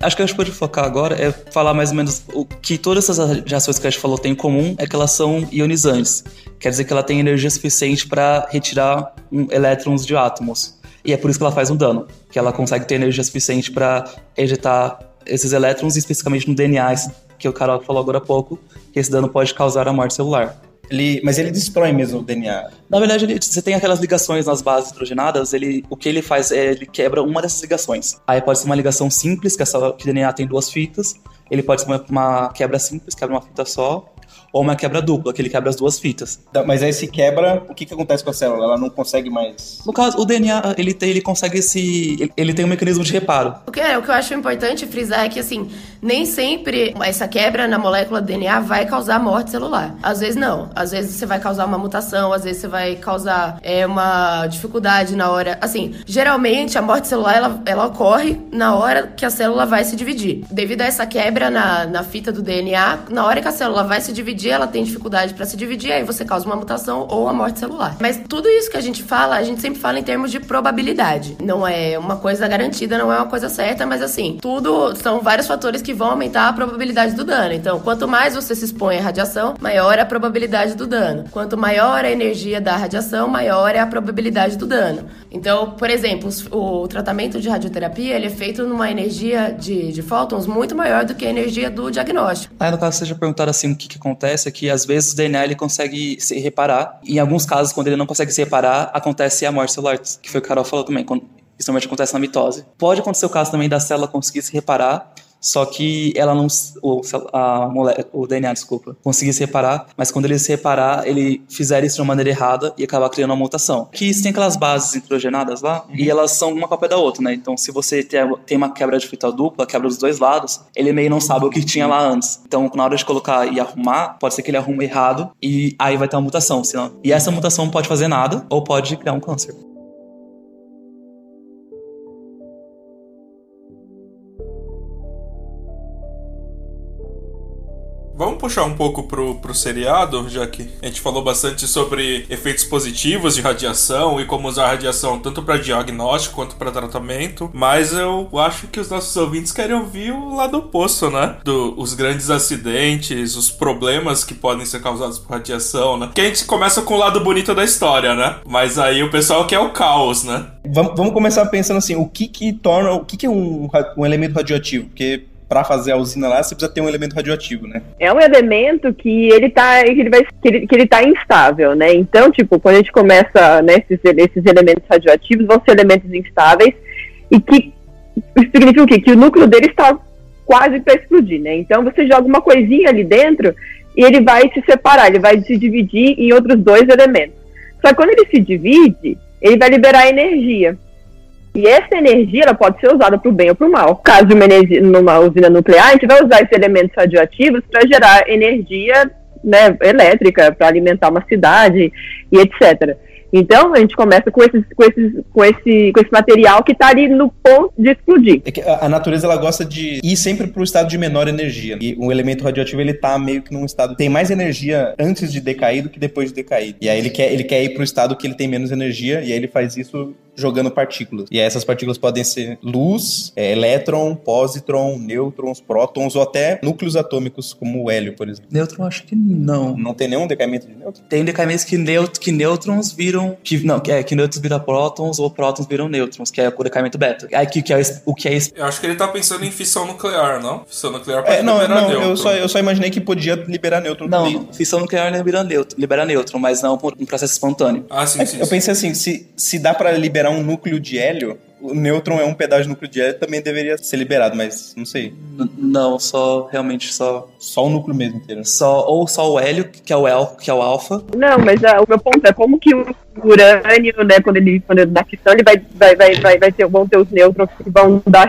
Acho 0.00 0.14
que 0.14 0.22
a 0.22 0.26
gente 0.26 0.36
pode 0.36 0.52
focar 0.52 0.84
agora 0.84 1.16
é 1.20 1.32
falar 1.50 1.74
mais 1.74 1.90
ou 1.90 1.96
menos 1.96 2.22
o 2.32 2.44
que 2.44 2.78
todas 2.78 3.04
essas 3.04 3.18
radiações 3.18 3.78
que 3.78 3.86
a 3.86 3.90
gente 3.90 4.00
falou 4.00 4.16
têm 4.16 4.32
em 4.32 4.34
comum 4.34 4.76
é 4.78 4.86
que 4.86 4.94
elas 4.94 5.10
são 5.10 5.46
ionizantes. 5.52 6.22
Quer 6.60 6.70
dizer 6.70 6.84
que 6.84 6.92
ela 6.92 7.02
tem 7.02 7.18
energia 7.18 7.50
suficiente 7.50 8.06
para 8.06 8.46
retirar 8.50 9.14
um, 9.30 9.48
elétrons 9.50 10.06
de 10.06 10.16
átomos. 10.16 10.77
E 11.08 11.12
é 11.14 11.16
por 11.16 11.30
isso 11.30 11.38
que 11.38 11.42
ela 11.42 11.50
faz 11.54 11.70
um 11.70 11.74
dano, 11.76 12.06
que 12.30 12.38
ela 12.38 12.52
consegue 12.52 12.84
ter 12.84 12.96
energia 12.96 13.24
suficiente 13.24 13.72
para 13.72 14.04
ejetar 14.36 14.98
esses 15.24 15.54
elétrons, 15.54 15.96
especificamente 15.96 16.46
no 16.46 16.54
DNA, 16.54 16.94
que 17.38 17.48
o 17.48 17.52
Carol 17.52 17.80
falou 17.80 18.02
agora 18.02 18.18
há 18.18 18.20
pouco, 18.20 18.58
que 18.92 19.00
esse 19.00 19.10
dano 19.10 19.26
pode 19.26 19.54
causar 19.54 19.88
a 19.88 19.92
morte 19.92 20.12
celular. 20.12 20.60
Ele, 20.90 21.18
mas 21.24 21.38
ele 21.38 21.50
destrói 21.50 21.92
mesmo 21.92 22.18
o 22.18 22.22
DNA. 22.22 22.68
Na 22.90 22.98
verdade, 22.98 23.24
ele- 23.24 23.38
você 23.40 23.62
tem 23.62 23.72
aquelas 23.72 24.00
ligações 24.00 24.44
nas 24.44 24.60
bases 24.60 24.90
hidrogenadas, 24.90 25.54
ele, 25.54 25.82
o 25.88 25.96
que 25.96 26.10
ele 26.10 26.20
faz 26.20 26.52
é 26.52 26.72
ele 26.72 26.84
quebra 26.84 27.22
uma 27.22 27.40
dessas 27.40 27.62
ligações. 27.62 28.18
Aí 28.26 28.42
pode 28.42 28.58
ser 28.58 28.66
uma 28.66 28.74
ligação 28.74 29.08
simples, 29.08 29.56
que, 29.56 29.62
essa, 29.62 29.78
que 29.92 30.02
o 30.02 30.06
DNA 30.12 30.30
tem 30.34 30.46
duas 30.46 30.70
fitas, 30.70 31.14
ele 31.50 31.62
pode 31.62 31.80
ser 31.80 31.86
uma, 31.86 32.04
uma 32.10 32.52
quebra 32.52 32.78
simples, 32.78 33.14
quebra 33.14 33.34
uma 33.34 33.40
fita 33.40 33.64
só, 33.64 34.04
ou 34.52 34.62
uma 34.62 34.74
quebra 34.76 35.00
dupla, 35.02 35.32
que 35.32 35.40
ele 35.42 35.48
quebra 35.50 35.70
as 35.70 35.76
duas 35.76 35.98
fitas. 35.98 36.40
Tá, 36.52 36.64
Mas 36.64 36.82
aí 36.82 36.92
se 36.92 37.06
quebra, 37.06 37.62
o 37.68 37.74
que, 37.74 37.84
que 37.86 37.94
acontece 37.94 38.22
com 38.24 38.30
a 38.30 38.32
célula? 38.32 38.64
Ela 38.64 38.78
não 38.78 38.88
consegue 38.90 39.28
mais. 39.30 39.80
No 39.86 39.92
caso, 39.92 40.18
o 40.18 40.24
DNA, 40.24 40.74
ele, 40.78 40.94
tem, 40.94 41.10
ele 41.10 41.20
consegue 41.20 41.60
se... 41.62 42.16
ele- 42.20 42.32
Ele 42.36 42.54
tem 42.54 42.64
um 42.64 42.68
mecanismo 42.68 43.04
de 43.04 43.12
reparo. 43.12 43.54
O 43.66 43.70
que, 43.72 43.80
é, 43.80 43.96
o 43.98 44.02
que 44.02 44.08
eu 44.10 44.14
acho 44.14 44.32
importante 44.34 44.86
frisar 44.86 45.24
é 45.24 45.28
que, 45.28 45.38
assim, 45.40 45.68
nem 46.00 46.24
sempre 46.26 46.94
essa 47.02 47.26
quebra 47.28 47.66
na 47.66 47.78
molécula 47.78 48.20
do 48.20 48.26
DNA 48.26 48.60
vai 48.60 48.86
causar 48.86 49.18
morte 49.18 49.50
celular. 49.50 49.94
Às 50.02 50.20
vezes 50.20 50.36
não. 50.36 50.70
Às 50.74 50.90
vezes 50.90 51.16
você 51.16 51.26
vai 51.26 51.40
causar 51.40 51.64
uma 51.64 51.78
mutação, 51.78 52.32
às 52.32 52.44
vezes 52.44 52.60
você 52.60 52.68
vai 52.68 52.96
causar 52.96 53.58
é, 53.62 53.86
uma 53.86 54.46
dificuldade 54.46 55.16
na 55.16 55.30
hora. 55.30 55.58
Assim, 55.60 55.94
geralmente 56.06 56.78
a 56.78 56.82
morte 56.82 57.08
celular 57.08 57.36
ela, 57.36 57.62
ela 57.66 57.86
ocorre 57.86 58.40
na 58.52 58.74
hora 58.74 59.06
que 59.06 59.24
a 59.24 59.30
célula 59.30 59.66
vai 59.66 59.84
se 59.84 59.96
dividir. 59.96 60.44
Devido 60.50 60.82
a 60.82 60.86
essa 60.86 61.06
quebra 61.06 61.50
na, 61.50 61.86
na 61.86 62.02
fita 62.02 62.32
do 62.32 62.42
DNA, 62.42 62.98
na 63.10 63.24
hora 63.24 63.40
que 63.40 63.48
a 63.48 63.52
célula 63.52 63.84
vai 63.84 64.00
se 64.00 64.12
dividir, 64.12 64.50
ela 64.50 64.66
tem 64.66 64.84
dificuldade 64.84 65.34
para 65.34 65.46
se 65.46 65.56
dividir, 65.56 65.92
aí 65.92 66.04
você 66.04 66.24
causa 66.24 66.46
uma 66.46 66.56
mutação 66.56 67.06
ou 67.10 67.28
a 67.28 67.32
morte 67.32 67.58
celular. 67.58 67.96
Mas 68.00 68.20
tudo 68.28 68.48
isso 68.48 68.70
que 68.70 68.76
a 68.76 68.80
gente 68.80 69.02
fala, 69.02 69.36
a 69.36 69.42
gente 69.42 69.60
sempre 69.60 69.80
fala 69.80 69.98
em 69.98 70.02
termos 70.02 70.30
de 70.30 70.40
probabilidade. 70.40 71.36
Não 71.42 71.66
é 71.66 71.98
uma 71.98 72.16
coisa 72.16 72.46
garantida, 72.46 72.98
não 72.98 73.12
é 73.12 73.16
uma 73.16 73.26
coisa 73.26 73.48
certa, 73.48 73.86
mas 73.86 74.02
assim, 74.02 74.38
tudo 74.40 74.94
são 74.96 75.20
vários 75.20 75.46
fatores 75.46 75.82
que 75.82 75.87
vão 75.92 76.08
aumentar 76.10 76.48
a 76.48 76.52
probabilidade 76.52 77.14
do 77.14 77.24
dano. 77.24 77.52
Então, 77.54 77.80
quanto 77.80 78.06
mais 78.08 78.34
você 78.34 78.54
se 78.54 78.64
expõe 78.64 78.98
à 78.98 79.02
radiação, 79.02 79.54
maior 79.60 79.98
é 79.98 80.00
a 80.02 80.06
probabilidade 80.06 80.74
do 80.74 80.86
dano. 80.86 81.24
Quanto 81.30 81.56
maior 81.56 82.04
a 82.04 82.10
energia 82.10 82.60
da 82.60 82.76
radiação, 82.76 83.28
maior 83.28 83.74
é 83.74 83.78
a 83.78 83.86
probabilidade 83.86 84.56
do 84.56 84.66
dano. 84.66 85.08
Então, 85.30 85.72
por 85.72 85.90
exemplo, 85.90 86.28
o 86.50 86.86
tratamento 86.88 87.40
de 87.40 87.48
radioterapia 87.48 88.14
ele 88.16 88.26
é 88.26 88.30
feito 88.30 88.64
numa 88.66 88.90
energia 88.90 89.54
de, 89.58 89.92
de 89.92 90.02
fótons 90.02 90.46
muito 90.46 90.74
maior 90.74 91.04
do 91.04 91.14
que 91.14 91.26
a 91.26 91.30
energia 91.30 91.70
do 91.70 91.90
diagnóstico. 91.90 92.54
Aí, 92.58 92.70
no 92.70 92.78
caso, 92.78 92.98
você 92.98 93.04
já 93.04 93.14
perguntaram 93.14 93.50
assim, 93.50 93.72
o 93.72 93.76
que, 93.76 93.88
que 93.88 93.98
acontece 93.98 94.48
é 94.48 94.50
que, 94.50 94.70
às 94.70 94.84
vezes, 94.84 95.12
o 95.12 95.16
DNA 95.16 95.44
ele 95.44 95.54
consegue 95.54 96.18
se 96.20 96.38
reparar. 96.38 96.98
Em 97.06 97.18
alguns 97.18 97.44
casos, 97.44 97.72
quando 97.72 97.88
ele 97.88 97.96
não 97.96 98.06
consegue 98.06 98.32
se 98.32 98.42
reparar, 98.42 98.90
acontece 98.94 99.44
a 99.46 99.52
morte 99.52 99.72
celular, 99.72 99.98
que 99.98 100.30
foi 100.30 100.38
o 100.38 100.42
que 100.42 100.48
Carol 100.48 100.64
falou 100.64 100.84
também. 100.84 101.04
Quando- 101.04 101.22
Isso 101.58 101.68
normalmente 101.70 101.86
acontece 101.88 102.12
na 102.14 102.20
mitose. 102.20 102.64
Pode 102.78 103.00
acontecer 103.00 103.26
o 103.26 103.28
caso 103.28 103.50
também 103.50 103.68
da 103.68 103.80
célula 103.80 104.06
conseguir 104.06 104.42
se 104.42 104.52
reparar, 104.52 105.12
só 105.40 105.64
que 105.64 106.12
ela 106.16 106.34
não. 106.34 106.46
O, 106.82 107.00
a 107.32 107.68
o 108.12 108.26
DNA, 108.26 108.52
desculpa, 108.52 108.96
conseguir 109.02 109.32
se 109.32 109.40
reparar, 109.40 109.86
mas 109.96 110.10
quando 110.10 110.24
ele 110.24 110.38
se 110.38 110.50
reparar, 110.50 111.06
ele 111.06 111.42
fizer 111.48 111.84
isso 111.84 111.96
de 111.96 112.02
uma 112.02 112.08
maneira 112.08 112.30
errada 112.30 112.72
e 112.76 112.84
acabar 112.84 113.08
criando 113.10 113.30
uma 113.30 113.36
mutação. 113.36 113.88
Que 113.92 114.10
tem 114.20 114.30
aquelas 114.30 114.56
bases 114.56 114.94
nitrogenadas 114.94 115.62
lá, 115.62 115.84
uhum. 115.88 115.94
e 115.94 116.10
elas 116.10 116.32
são 116.32 116.52
uma 116.52 116.68
cópia 116.68 116.88
da 116.88 116.96
outra, 116.96 117.22
né? 117.22 117.34
Então, 117.34 117.56
se 117.56 117.70
você 117.70 118.02
tem 118.02 118.56
uma 118.56 118.72
quebra 118.72 118.98
de 118.98 119.06
fita 119.06 119.30
dupla, 119.30 119.66
quebra 119.66 119.88
dos 119.88 119.98
dois 119.98 120.18
lados, 120.18 120.60
ele 120.74 120.92
meio 120.92 121.10
não 121.10 121.20
sabe 121.20 121.46
o 121.46 121.50
que 121.50 121.64
tinha 121.64 121.86
lá 121.86 122.00
antes. 122.00 122.40
Então, 122.44 122.70
na 122.74 122.84
hora 122.84 122.96
de 122.96 123.04
colocar 123.04 123.46
e 123.46 123.60
arrumar, 123.60 124.16
pode 124.18 124.34
ser 124.34 124.42
que 124.42 124.50
ele 124.50 124.56
arrume 124.56 124.84
errado 124.84 125.30
e 125.42 125.74
aí 125.78 125.96
vai 125.96 126.08
ter 126.08 126.16
uma 126.16 126.22
mutação. 126.22 126.64
Senão... 126.64 126.92
E 127.02 127.12
essa 127.12 127.30
mutação 127.30 127.64
não 127.66 127.72
pode 127.72 127.88
fazer 127.88 128.08
nada 128.08 128.46
ou 128.50 128.62
pode 128.62 128.96
criar 128.96 129.12
um 129.12 129.20
câncer. 129.20 129.54
Vamos 138.18 138.38
puxar 138.38 138.64
um 138.64 138.74
pouco 138.74 139.04
pro, 139.04 139.36
pro 139.36 139.54
seriado, 139.54 140.28
já 140.28 140.44
que 140.44 140.68
a 140.82 140.86
gente 140.86 141.00
falou 141.00 141.22
bastante 141.22 141.68
sobre 141.68 142.26
efeitos 142.28 142.64
positivos 142.64 143.36
de 143.36 143.40
radiação 143.40 144.20
e 144.20 144.24
como 144.24 144.48
usar 144.48 144.64
a 144.64 144.68
radiação 144.70 145.20
tanto 145.20 145.40
para 145.40 145.56
diagnóstico 145.56 146.34
quanto 146.34 146.56
para 146.56 146.72
tratamento. 146.72 147.48
Mas 147.54 147.92
eu 147.92 148.28
acho 148.40 148.66
que 148.66 148.80
os 148.80 148.90
nossos 148.90 149.16
ouvintes 149.16 149.52
querem 149.52 149.76
ouvir 149.76 150.10
o 150.10 150.34
lado 150.34 150.58
oposto, 150.58 151.08
né? 151.08 151.36
Do, 151.44 151.80
os 151.80 151.94
grandes 151.94 152.28
acidentes, 152.28 153.36
os 153.36 153.52
problemas 153.52 154.24
que 154.24 154.34
podem 154.34 154.66
ser 154.66 154.82
causados 154.82 155.20
por 155.20 155.34
radiação, 155.34 155.96
né? 155.96 156.10
Que 156.12 156.20
a 156.20 156.24
gente 156.24 156.44
começa 156.44 156.82
com 156.82 156.94
o 156.94 156.98
lado 156.98 157.20
bonito 157.20 157.54
da 157.54 157.62
história, 157.62 158.16
né? 158.16 158.38
Mas 158.44 158.80
aí 158.80 159.00
o 159.00 159.12
pessoal 159.12 159.46
quer 159.46 159.60
o 159.60 159.70
caos, 159.70 160.24
né? 160.24 160.44
Vamos, 160.66 160.94
vamos 160.96 161.12
começar 161.12 161.46
pensando 161.46 161.76
assim, 161.76 161.94
o 161.94 162.08
que 162.08 162.26
que 162.26 162.52
torna, 162.52 162.90
o 162.90 163.04
que 163.04 163.16
que 163.16 163.26
é 163.26 163.30
um, 163.30 163.68
um 163.96 164.04
elemento 164.04 164.34
radioativo? 164.34 164.86
Porque 164.86 165.22
para 165.48 165.64
fazer 165.64 165.92
a 165.92 165.96
usina 165.96 166.28
lá, 166.28 166.42
você 166.42 166.54
precisa 166.54 166.72
ter 166.72 166.80
um 166.80 166.88
elemento 166.88 167.14
radioativo, 167.14 167.66
né? 167.66 167.82
É 167.98 168.12
um 168.12 168.20
elemento 168.20 168.92
que 168.92 169.30
ele 169.30 169.48
tá, 169.48 169.82
que 169.82 170.00
ele 170.00 170.10
vai, 170.10 170.22
que 170.24 170.48
ele, 170.48 170.66
que 170.66 170.74
ele 170.74 170.86
tá 170.86 171.02
instável, 171.02 171.74
né? 171.74 171.94
Então, 171.94 172.30
tipo, 172.30 172.60
quando 172.60 172.74
a 172.74 172.78
gente 172.78 172.92
começa, 172.92 173.62
né, 173.62 173.76
esses, 173.88 173.98
esses 174.04 174.44
elementos 174.44 174.84
radioativos 174.88 175.46
vão 175.46 175.60
ser 175.64 175.72
elementos 175.72 176.12
instáveis 176.12 176.74
e 177.30 177.40
que 177.40 177.72
significa 178.52 178.82
o 178.82 178.86
quê? 178.86 179.00
Que 179.00 179.12
o 179.12 179.16
núcleo 179.16 179.46
dele 179.46 179.66
está 179.66 179.98
quase 180.44 180.80
para 180.80 180.94
explodir, 180.94 181.40
né? 181.40 181.56
Então 181.56 181.82
você 181.82 182.06
joga 182.06 182.26
uma 182.26 182.42
coisinha 182.42 182.90
ali 182.90 183.04
dentro 183.04 183.54
e 183.96 184.04
ele 184.04 184.20
vai 184.20 184.42
se 184.52 184.62
separar, 184.62 185.08
ele 185.08 185.18
vai 185.18 185.40
se 185.40 185.56
dividir 185.56 186.14
em 186.18 186.32
outros 186.32 186.58
dois 186.60 186.86
elementos. 186.88 187.36
Só 187.80 187.88
que 187.88 187.94
quando 187.94 188.10
ele 188.10 188.26
se 188.26 188.40
divide, 188.40 189.16
ele 189.40 189.56
vai 189.56 189.68
liberar 189.70 190.08
energia. 190.08 190.76
E 191.58 191.66
essa 191.66 191.96
energia 191.96 192.44
ela 192.44 192.54
pode 192.54 192.78
ser 192.78 192.94
usada 192.94 193.18
para 193.18 193.28
o 193.28 193.32
bem 193.32 193.48
ou 193.48 193.56
para 193.56 193.66
o 193.66 193.72
mal. 193.72 193.96
Caso 193.96 194.26
de 194.26 194.34
uma 194.34 194.44
energia, 194.44 194.80
numa 194.80 195.18
usina 195.18 195.50
nuclear, 195.50 195.88
a 195.88 195.90
gente 195.90 196.06
vai 196.06 196.24
usar 196.24 196.36
esses 196.36 196.52
elementos 196.52 196.92
radioativos 196.96 197.64
para 197.68 197.84
gerar 197.84 198.30
energia 198.30 199.10
né, 199.42 199.76
elétrica, 199.82 200.52
para 200.52 200.68
alimentar 200.68 201.08
uma 201.08 201.24
cidade 201.26 201.92
e 202.30 202.38
etc. 202.38 202.96
Então, 203.32 203.74
a 203.74 203.78
gente 203.80 203.96
começa 203.96 204.30
com, 204.30 204.40
esses, 204.40 204.64
com, 204.74 204.84
esses, 204.84 205.12
com, 205.32 205.44
esse, 205.44 205.92
com 205.92 206.00
esse 206.00 206.12
material 206.12 206.62
que 206.62 206.70
está 206.70 206.90
ali 206.90 207.08
no 207.08 207.28
ponto 207.28 207.74
de 207.76 207.90
explodir. 207.90 208.40
É 208.46 208.84
a 208.84 208.88
natureza 208.88 209.26
ela 209.26 209.36
gosta 209.36 209.64
de 209.64 210.00
ir 210.02 210.16
sempre 210.16 210.46
para 210.46 210.60
o 210.60 210.64
estado 210.64 210.88
de 210.88 210.96
menor 210.96 211.26
energia. 211.26 211.76
E 211.80 211.96
um 211.98 212.12
elemento 212.12 212.44
radioativo 212.44 212.80
ele 212.80 212.92
está 212.92 213.18
meio 213.18 213.42
que 213.42 213.52
num 213.52 213.66
estado 213.66 213.96
tem 213.96 214.08
mais 214.08 214.30
energia 214.30 214.94
antes 214.96 215.32
de 215.32 215.40
decair 215.40 215.82
do 215.82 215.90
que 215.90 215.98
depois 215.98 216.28
de 216.28 216.36
decair. 216.36 216.76
E 216.80 216.88
aí 216.88 216.98
ele 216.98 217.10
quer, 217.10 217.32
ele 217.32 217.42
quer 217.42 217.64
ir 217.64 217.70
para 217.70 217.80
o 217.80 217.84
estado 217.84 218.16
que 218.16 218.28
ele 218.28 218.34
tem 218.34 218.46
menos 218.46 218.70
energia 218.70 219.20
e 219.20 219.32
aí 219.32 219.32
ele 219.32 219.48
faz 219.48 219.76
isso 219.76 220.14
jogando 220.38 220.70
partículas. 220.70 221.26
E 221.30 221.38
essas 221.38 221.64
partículas 221.64 221.98
podem 221.98 222.24
ser 222.24 222.58
luz, 222.62 223.32
é, 223.36 223.52
elétron, 223.52 224.14
positron, 224.14 224.98
nêutrons, 224.98 225.60
prótons 225.60 226.14
ou 226.16 226.22
até 226.22 226.60
núcleos 226.62 226.96
atômicos, 226.96 227.52
como 227.52 227.84
o 227.84 227.90
hélio, 227.90 228.14
por 228.14 228.28
exemplo. 228.28 228.48
Nêutron 228.50 228.84
acho 228.84 229.04
que 229.04 229.14
não. 229.14 229.76
Não 229.76 229.94
tem 229.94 230.08
nenhum 230.08 230.26
decaimento 230.26 230.66
de 230.66 230.74
nêutrons? 230.74 231.04
Tem 231.08 231.24
decaimentos 231.24 231.64
que, 231.64 231.76
neut 231.76 232.18
que 232.20 232.32
nêutrons 232.32 232.92
viram. 232.92 233.36
Que, 233.42 233.64
não, 233.64 233.80
que, 233.80 233.90
é, 233.90 234.02
que 234.02 234.14
nêutrons 234.14 234.40
viram 234.40 234.60
prótons 234.60 235.18
ou 235.18 235.30
prótons 235.30 235.66
viram 235.66 235.88
nêutrons, 235.88 236.30
que 236.30 236.40
é 236.40 236.48
o 236.48 236.62
decaimento 236.62 236.98
beta. 236.98 237.28
Aí 237.32 237.46
que, 237.46 237.62
que 237.62 237.72
é 237.72 237.80
o 238.04 238.14
que 238.14 238.28
é 238.28 238.38
Eu 238.54 238.64
acho 238.64 238.80
que 238.80 238.86
ele 238.86 238.96
tá 238.96 239.08
pensando 239.08 239.44
em 239.44 239.50
fissão 239.50 239.86
nuclear, 239.86 240.42
não? 240.42 240.64
Fissão 240.66 240.90
nuclear 240.90 241.22
pode 241.24 241.36
é, 241.36 241.42
não, 241.42 241.60
liberar 241.60 241.80
não, 241.80 241.88
nêutron. 241.88 242.10
Eu 242.10 242.16
só, 242.16 242.32
eu 242.34 242.48
só 242.48 242.58
imaginei 242.58 242.90
que 242.90 243.00
podia 243.00 243.34
liberar 243.34 243.80
nêutron. 243.80 244.08
Não, 244.08 244.52
fissão 244.52 244.80
nuclear 244.80 245.12
libera 245.12 245.44
nêutron, 245.44 245.78
libera 245.78 246.06
nêutron, 246.06 246.38
mas 246.38 246.62
não 246.62 246.76
por 246.78 246.94
um 246.98 247.06
processo 247.06 247.32
espontâneo. 247.32 247.84
Ah, 247.90 248.06
sim, 248.06 248.20
é, 248.20 248.26
sim. 248.26 248.38
Eu 248.38 248.44
sim. 248.44 248.50
pensei 248.50 248.72
assim, 248.72 248.94
se, 248.94 249.28
se 249.36 249.58
dá 249.58 249.74
para 249.74 249.92
liberar 249.92 250.27
um 250.28 250.42
núcleo 250.42 250.78
de 250.80 250.98
hélio, 250.98 251.38
o 251.60 251.74
nêutron 251.74 252.20
é 252.20 252.24
um 252.24 252.34
pedaço 252.34 252.62
de 252.62 252.68
núcleo 252.68 252.90
de 252.90 253.00
hélio, 253.00 253.18
também 253.18 253.40
deveria 253.40 253.76
ser 253.78 253.96
liberado, 253.96 254.36
mas 254.36 254.74
não 254.76 254.84
sei. 254.84 255.14
N 255.38 255.50
não, 255.56 255.98
só 255.98 256.48
realmente 256.50 256.92
só. 256.92 257.28
Só 257.38 257.66
o 257.66 257.70
núcleo 257.70 257.94
mesmo 257.94 258.18
inteiro. 258.18 258.44
Só, 258.44 258.86
ou 258.86 259.06
só 259.06 259.30
o 259.30 259.38
hélio, 259.38 259.68
que 259.68 259.92
é 259.92 259.96
o, 259.96 260.06
el, 260.06 260.26
que 260.26 260.50
é 260.50 260.54
o 260.54 260.62
alfa. 260.62 261.02
Não, 261.16 261.38
mas 261.38 261.60
uh, 261.62 261.82
o 261.82 261.88
meu 261.88 261.98
ponto 261.98 262.24
é 262.24 262.32
como 262.32 262.58
que 262.58 262.74
o 262.74 262.94
urânio, 263.24 264.04
né, 264.04 264.20
quando 264.20 264.36
ele, 264.36 264.60
quando 264.60 264.78
ele 264.78 264.90
dá 264.90 265.04
fissão, 265.04 265.32
ele 265.32 265.42
vai, 265.42 265.60
vai, 265.74 265.96
vai, 265.96 266.14
vai, 266.20 266.38
vai 266.38 266.52
ter, 266.52 266.66
vão 266.66 266.86
ter 266.86 266.98
os 266.98 267.10
nêutrons 267.10 267.48
que 267.56 267.68
vão 267.70 268.02
dar, 268.06 268.28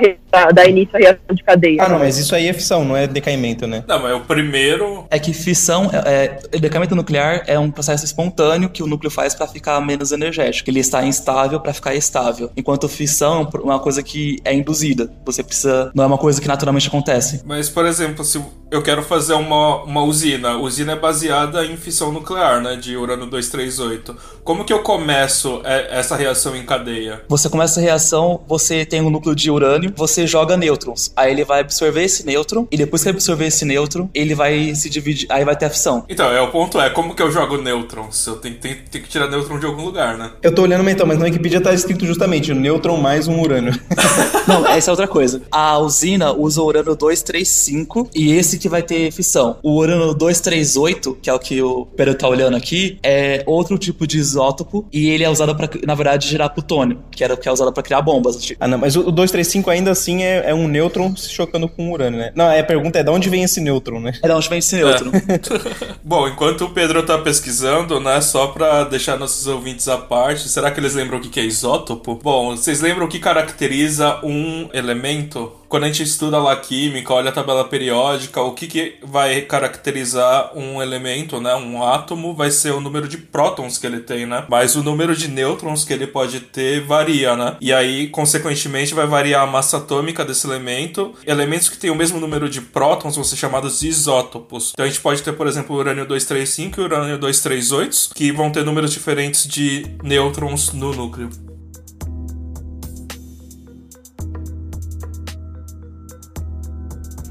dar 0.54 0.68
início 0.68 0.96
à 0.96 1.00
reação 1.00 1.36
de 1.36 1.44
cadeia. 1.44 1.84
Ah, 1.84 1.90
não, 1.90 2.00
mas 2.00 2.18
isso 2.18 2.34
aí 2.36 2.48
é 2.48 2.54
fissão, 2.54 2.84
não 2.84 2.98
é 2.98 3.08
decaimento, 3.08 3.68
né? 3.68 3.84
Não, 3.88 4.02
mas 4.02 4.16
o 4.16 4.22
primeiro. 4.22 5.06
É 5.10 5.20
que 5.20 5.34
fissão, 5.34 5.90
é, 5.94 6.40
é, 6.52 6.60
decaimento 6.60 6.96
nuclear 6.96 7.44
é 7.48 7.58
um 7.58 7.72
processo 7.72 8.06
espontâneo 8.06 8.70
que 8.70 8.82
o 8.82 8.88
núcleo 8.88 9.12
faz 9.12 9.36
para 9.36 9.48
ficar 9.48 9.80
menos 9.82 10.12
energético. 10.12 10.70
Ele 10.70 10.80
está 10.80 11.04
instável 11.04 11.60
para 11.60 11.74
ficar 11.74 11.94
estável. 11.94 12.52
Enquanto 12.58 12.88
fissão 12.90 13.19
é 13.26 13.60
uma 13.64 13.80
coisa 13.80 14.04
que 14.04 14.40
é 14.44 14.54
induzida. 14.54 15.12
Você 15.26 15.44
precisa. 15.44 15.92
Não 15.94 16.04
é 16.04 16.08
uma 16.08 16.18
coisa 16.18 16.40
que 16.42 16.48
naturalmente 16.48 16.88
acontece. 16.88 17.42
Mas, 17.46 17.70
por 17.70 17.86
exemplo, 17.86 18.24
se 18.24 18.42
eu 18.72 18.82
quero 18.82 19.02
fazer 19.04 19.34
uma, 19.34 19.84
uma 19.84 20.04
usina, 20.04 20.52
a 20.52 20.58
usina 20.58 20.94
é 20.94 20.96
baseada 20.96 21.66
em 21.66 21.76
fissão 21.76 22.12
nuclear, 22.12 22.62
né? 22.62 22.76
De 22.76 22.96
urânio 22.96 23.26
238. 23.26 24.16
Como 24.44 24.64
que 24.64 24.74
eu 24.74 24.80
começo 24.80 25.62
essa 25.64 26.16
reação 26.16 26.56
em 26.56 26.66
cadeia? 26.66 27.24
Você 27.28 27.50
começa 27.50 27.80
a 27.80 27.84
reação, 27.84 28.42
você 28.48 28.86
tem 28.86 29.02
um 29.02 29.10
núcleo 29.10 29.36
de 29.36 29.50
urânio, 29.50 29.94
você 29.96 30.26
joga 30.26 30.58
nêutrons. 30.58 31.12
Aí 31.16 31.32
ele 31.32 31.44
vai 31.44 31.62
absorver 31.62 32.04
esse 32.04 32.26
nêutron, 32.26 32.68
e 32.72 32.78
depois 32.78 33.04
que 33.04 33.10
absorver 33.10 33.46
esse 33.46 33.66
nêutron, 33.66 34.10
ele 34.14 34.36
vai 34.36 34.74
se 34.76 34.90
dividir, 34.90 35.28
aí 35.32 35.44
vai 35.46 35.56
ter 35.56 35.66
a 35.66 35.70
fissão. 35.70 36.06
Então, 36.10 36.32
é, 36.32 36.42
o 36.42 36.50
ponto 36.50 36.80
é, 36.80 36.90
como 36.90 37.16
que 37.16 37.22
eu 37.22 37.32
jogo 37.32 37.58
nêutrons? 37.58 38.26
Eu 38.28 38.38
tenho, 38.38 38.56
tenho, 38.56 38.78
tenho 38.90 39.04
que 39.04 39.10
tirar 39.10 39.28
nêutron 39.28 39.60
de 39.60 39.66
algum 39.66 39.84
lugar, 39.84 40.18
né? 40.18 40.32
Eu 40.42 40.54
tô 40.54 40.64
olhando 40.64 40.88
então, 40.90 41.06
mas 41.06 41.18
na 41.18 41.26
Wikipedia 41.26 41.62
tá 41.62 41.74
escrito 41.74 42.06
justamente 42.06 42.54
nêutron 42.54 42.98
mais 43.10 43.28
um 43.28 43.42
urânio. 43.42 43.74
Não, 44.48 44.68
essa 44.68 44.92
é 44.92 44.92
outra 44.92 45.08
coisa. 45.08 45.42
A 45.52 45.80
usina 45.80 46.32
usa 46.32 46.62
o 46.62 46.66
urânio 46.66 46.96
235 46.96 48.12
e 48.14 48.34
esse 48.34 48.60
que 48.60 48.70
vai 48.70 48.84
ter 48.84 49.12
fissão. 49.12 49.58
O 49.64 49.78
urânio 49.78 50.14
238, 50.14 51.18
que 51.20 51.28
é 51.28 51.34
o 51.34 51.40
que 51.40 51.60
o 51.60 51.88
Pedro 51.88 52.14
tá 52.14 52.28
olhando 52.28 52.56
aqui, 52.56 53.00
é 53.02 53.42
outro 53.48 53.80
tipo 53.80 54.06
de 54.06 54.20
isótopo 54.20 54.86
e 54.94 55.10
ele 55.10 55.24
é 55.24 55.30
usado 55.30 55.56
para, 55.56 55.68
na 55.88 55.96
verdade, 55.96 56.28
gerar 56.28 56.50
plutônio, 56.50 57.00
que 57.10 57.24
era 57.24 57.34
o 57.34 57.38
que 57.38 57.50
é 57.50 57.52
usado 57.52 57.74
para 57.74 57.82
criar 57.82 58.04
bombas. 58.04 58.40
Ah, 58.60 58.68
não, 58.68 58.78
mas 58.78 58.96
o 58.96 59.12
235 59.12 59.72
ainda 59.72 59.90
assim 59.90 60.22
é, 60.22 60.52
é, 60.52 60.54
um 60.54 60.68
nêutron 60.68 61.16
se 61.16 61.32
chocando 61.32 61.68
com 61.68 61.92
urânio, 61.92 62.20
né? 62.20 62.32
Não, 62.36 62.48
a 62.48 62.64
pergunta 62.64 63.00
é 63.00 63.04
de 63.04 63.10
onde 63.10 63.28
vem 63.28 63.42
esse 63.42 63.60
nêutron, 63.60 64.00
né? 64.00 64.14
É 64.22 64.28
de 64.28 64.34
onde 64.36 64.48
vem 64.48 64.60
esse 64.60 64.76
nêutron. 64.76 65.10
É. 65.14 65.96
Bom, 66.06 66.28
enquanto 66.28 66.66
o 66.66 66.70
Pedro 66.70 67.02
tá 67.02 67.18
pesquisando, 67.18 68.00
né, 68.00 68.22
só 68.22 68.48
para 68.48 68.84
deixar 68.84 69.18
nossos 69.18 69.48
ouvintes 69.48 69.88
à 69.88 69.98
parte, 69.98 70.48
será 70.48 70.70
que 70.70 70.80
eles 70.80 70.94
lembram 70.94 71.18
o 71.18 71.22
que 71.22 71.40
é 71.40 71.44
isótopo? 71.44 72.20
Bom, 72.22 72.56
vocês 72.56 72.82
lembram 72.82 72.99
o 73.06 73.08
que 73.08 73.20
caracteriza 73.20 74.20
um 74.24 74.70
elemento? 74.74 75.54
Quando 75.70 75.84
a 75.84 75.88
gente 75.88 76.02
estuda 76.02 76.40
lá 76.40 76.56
química, 76.56 77.14
olha 77.14 77.30
a 77.30 77.32
tabela 77.32 77.64
periódica, 77.64 78.42
o 78.42 78.54
que, 78.54 78.66
que 78.66 78.96
vai 79.04 79.42
caracterizar 79.42 80.58
um 80.58 80.82
elemento, 80.82 81.40
né? 81.40 81.54
Um 81.56 81.84
átomo 81.84 82.34
vai 82.34 82.50
ser 82.50 82.72
o 82.72 82.82
número 82.82 83.08
de 83.08 83.20
prótons 83.20 83.78
que 83.78 83.86
ele 83.86 84.00
tem, 84.00 84.26
né? 84.26 84.46
Mas 84.50 84.76
o 84.76 84.82
número 84.82 85.16
de 85.16 85.28
nêutrons 85.28 85.86
que 85.86 85.94
ele 85.94 86.08
pode 86.08 86.40
ter 86.40 86.82
varia, 86.82 87.36
né? 87.36 87.56
E 87.62 87.72
aí, 87.72 88.08
consequentemente, 88.08 88.96
vai 88.96 89.06
variar 89.06 89.44
a 89.44 89.48
massa 89.48 89.78
atômica 89.78 90.26
desse 90.26 90.48
elemento. 90.48 91.14
Elementos 91.24 91.70
que 91.70 91.78
têm 91.78 91.92
o 91.92 91.96
mesmo 91.96 92.20
número 92.20 92.50
de 92.50 92.62
prótons 92.62 93.16
vão 93.16 93.24
ser 93.24 93.36
chamados 93.36 93.80
de 93.80 93.90
isótopos. 93.90 94.72
Então 94.74 94.86
a 94.86 94.88
gente 94.88 95.02
pode 95.02 95.22
ter, 95.22 95.34
por 95.34 95.46
exemplo, 95.46 95.76
o 95.76 95.80
urânio 95.80 96.06
235 96.08 96.80
e 96.80 96.82
o 96.82 96.86
urânio 96.86 97.18
238, 97.20 98.16
que 98.16 98.32
vão 98.32 98.52
ter 98.52 98.66
números 98.66 98.92
diferentes 98.92 99.48
de 99.48 99.86
nêutrons 100.02 100.74
no 100.74 100.92
núcleo. 100.94 101.49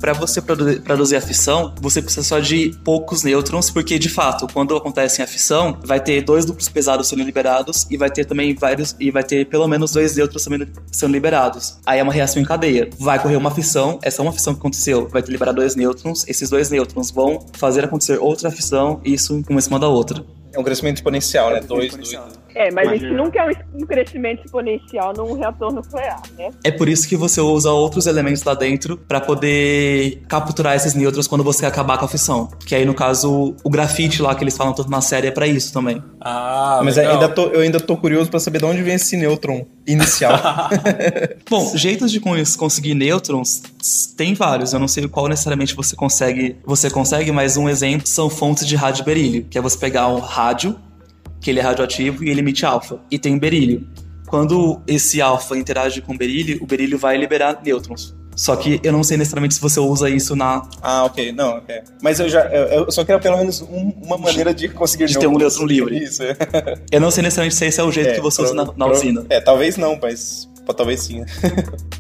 Para 0.00 0.12
você 0.12 0.40
produ 0.40 0.80
produzir 0.82 1.16
a 1.16 1.20
fissão, 1.20 1.74
você 1.80 2.00
precisa 2.00 2.26
só 2.26 2.38
de 2.38 2.76
poucos 2.84 3.22
nêutrons, 3.22 3.70
porque 3.70 3.98
de 3.98 4.08
fato, 4.08 4.46
quando 4.52 4.76
acontece 4.76 5.22
a 5.22 5.26
fissão, 5.26 5.78
vai 5.84 6.00
ter 6.00 6.22
dois 6.22 6.44
núcleos 6.46 6.68
pesados 6.68 7.08
sendo 7.08 7.22
liberados 7.22 7.87
e 7.90 7.96
vai 7.96 8.11
ter 8.11 8.24
também 8.24 8.54
vários 8.54 8.94
e 8.98 9.11
vai 9.11 9.22
ter 9.22 9.46
pelo 9.46 9.66
menos 9.66 9.92
dois 9.92 10.16
nêutrons 10.16 10.44
também 10.44 10.68
sendo 10.92 11.12
liberados. 11.12 11.78
Aí 11.87 11.98
é 11.98 12.02
uma 12.02 12.12
reação 12.12 12.40
em 12.40 12.44
cadeia. 12.44 12.90
Vai 12.98 13.18
ocorrer 13.18 13.38
uma 13.38 13.50
fissão, 13.50 13.98
essa 14.02 14.20
é 14.20 14.22
uma 14.22 14.32
fissão 14.32 14.54
que 14.54 14.61
aconteceu, 14.61 15.08
vai 15.08 15.22
ter 15.22 15.30
liberado 15.30 15.56
dois 15.56 15.74
nêutrons, 15.74 16.24
esses 16.28 16.50
dois 16.50 16.70
nêutrons 16.70 17.11
vão 17.11 17.46
fazer 17.54 17.84
acontecer 17.84 18.18
outra 18.18 18.50
fissão, 18.50 19.00
isso 19.04 19.42
uma 19.48 19.58
em 19.58 19.62
cima 19.62 19.78
da 19.78 19.88
outra. 19.88 20.24
É 20.52 20.58
um 20.58 20.64
crescimento 20.64 20.96
exponencial, 20.96 21.50
né? 21.50 21.61
Dois, 21.61 21.92
dois. 21.94 22.38
É, 22.58 22.70
mas 22.72 22.88
a 22.88 22.92
gente 22.92 23.04
Imagina. 23.04 23.22
nunca 23.24 23.38
é 23.38 23.64
um 23.74 23.86
crescimento 23.86 24.44
exponencial 24.44 25.12
num 25.16 25.34
reator 25.34 25.72
nuclear, 25.72 26.20
né? 26.36 26.50
É 26.64 26.70
por 26.72 26.88
isso 26.88 27.08
que 27.08 27.16
você 27.16 27.40
usa 27.40 27.70
outros 27.70 28.06
elementos 28.06 28.42
lá 28.42 28.54
dentro 28.54 28.96
pra 28.96 29.20
poder 29.20 30.22
capturar 30.28 30.74
esses 30.74 30.92
nêutrons 30.94 31.26
quando 31.28 31.44
você 31.44 31.64
acabar 31.66 31.98
com 31.98 32.04
a 32.04 32.08
fissão. 32.08 32.48
Que 32.66 32.74
aí, 32.74 32.84
no 32.84 32.94
caso, 32.94 33.54
o 33.62 33.70
grafite 33.70 34.20
lá 34.20 34.34
que 34.34 34.42
eles 34.42 34.56
falam 34.56 34.72
tanto 34.72 34.90
na 34.90 35.00
série 35.00 35.28
é 35.28 35.30
pra 35.30 35.46
isso 35.46 35.72
também. 35.72 36.02
Ah, 36.20 36.80
Mas 36.84 36.96
legal. 36.96 37.14
ainda 37.14 37.28
tô, 37.28 37.46
eu 37.46 37.60
ainda 37.60 37.78
tô 37.80 37.96
curioso 37.96 38.28
pra 38.28 38.40
saber 38.40 38.58
de 38.58 38.64
onde 38.64 38.82
vem 38.82 38.94
esse 38.94 39.16
nêutron 39.16 39.64
inicial. 39.86 40.32
Bom, 41.48 41.72
jeitos 41.76 42.10
de 42.10 42.20
cons- 42.20 42.56
conseguir 42.56 42.94
nêutrons 42.94 43.62
tem 44.16 44.34
vários. 44.34 44.72
Eu 44.72 44.80
não 44.80 44.88
sei 44.88 45.06
qual 45.08 45.28
necessariamente 45.28 45.74
você 45.74 45.94
consegue, 45.94 46.56
você 46.66 46.90
consegue, 46.90 47.30
mas 47.32 47.56
um 47.56 47.68
exemplo 47.68 48.06
são 48.06 48.28
fontes 48.28 48.66
de 48.66 48.74
rádio 48.76 49.04
berílio, 49.04 49.44
que 49.48 49.56
é 49.56 49.60
você 49.60 49.78
pegar 49.78 50.08
um 50.08 50.18
rádio, 50.18 50.76
que 51.40 51.51
ele 51.51 51.61
é 51.61 51.62
radioativo 51.62 52.24
e 52.24 52.31
ele 52.31 52.40
emite 52.40 52.64
alfa, 52.66 53.01
e 53.11 53.18
tem 53.18 53.38
berílio. 53.38 53.87
Quando 54.27 54.81
esse 54.87 55.22
alfa 55.22 55.57
interage 55.57 56.03
com 56.03 56.12
o 56.14 56.18
berílio, 56.18 56.59
o 56.62 56.66
berílio 56.66 56.98
vai 56.98 57.16
liberar 57.16 57.61
nêutrons. 57.64 58.14
Só 58.37 58.55
que 58.55 58.79
eu 58.85 58.92
não 58.92 59.03
sei 59.03 59.16
necessariamente 59.16 59.55
se 59.55 59.61
você 59.61 59.81
usa 59.81 60.09
isso 60.09 60.37
na 60.37 60.62
ah, 60.81 61.03
ok. 61.05 61.33
Não, 61.33 61.57
ok. 61.57 61.74
Mas 62.01 62.20
eu 62.20 62.29
já. 62.29 62.42
Eu, 62.42 62.85
eu 62.85 62.92
só 62.92 63.05
quero 63.05 63.18
pelo 63.20 63.37
menos 63.37 63.61
um- 63.62 63.92
uma 64.01 64.16
maneira 64.16 64.55
de 64.55 64.68
conseguir 64.68 65.07
De 65.07 65.18
ter 65.18 65.27
um 65.27 65.37
nêutron 65.37 65.66
livre. 65.66 65.98
Isso, 66.05 66.22
é. 66.22 66.37
Eu 66.92 67.01
não 67.01 67.11
sei 67.11 67.22
necessariamente 67.24 67.57
se 67.57 67.66
esse 67.66 67.81
é 67.81 67.83
o 67.83 67.90
jeito 67.90 68.11
É, 68.11 68.14
que 68.14 68.20
você 68.20 68.40
usa 68.42 68.55
pro- 68.55 68.64
na, 68.64 68.64
na 68.77 68.85
pro- 68.87 68.94
usina. 68.94 69.27
É, 69.29 69.40
talvez 69.40 69.77
não, 69.77 69.98
mas. 70.01 70.48
Talvez 70.77 71.01
sim. 71.01 71.24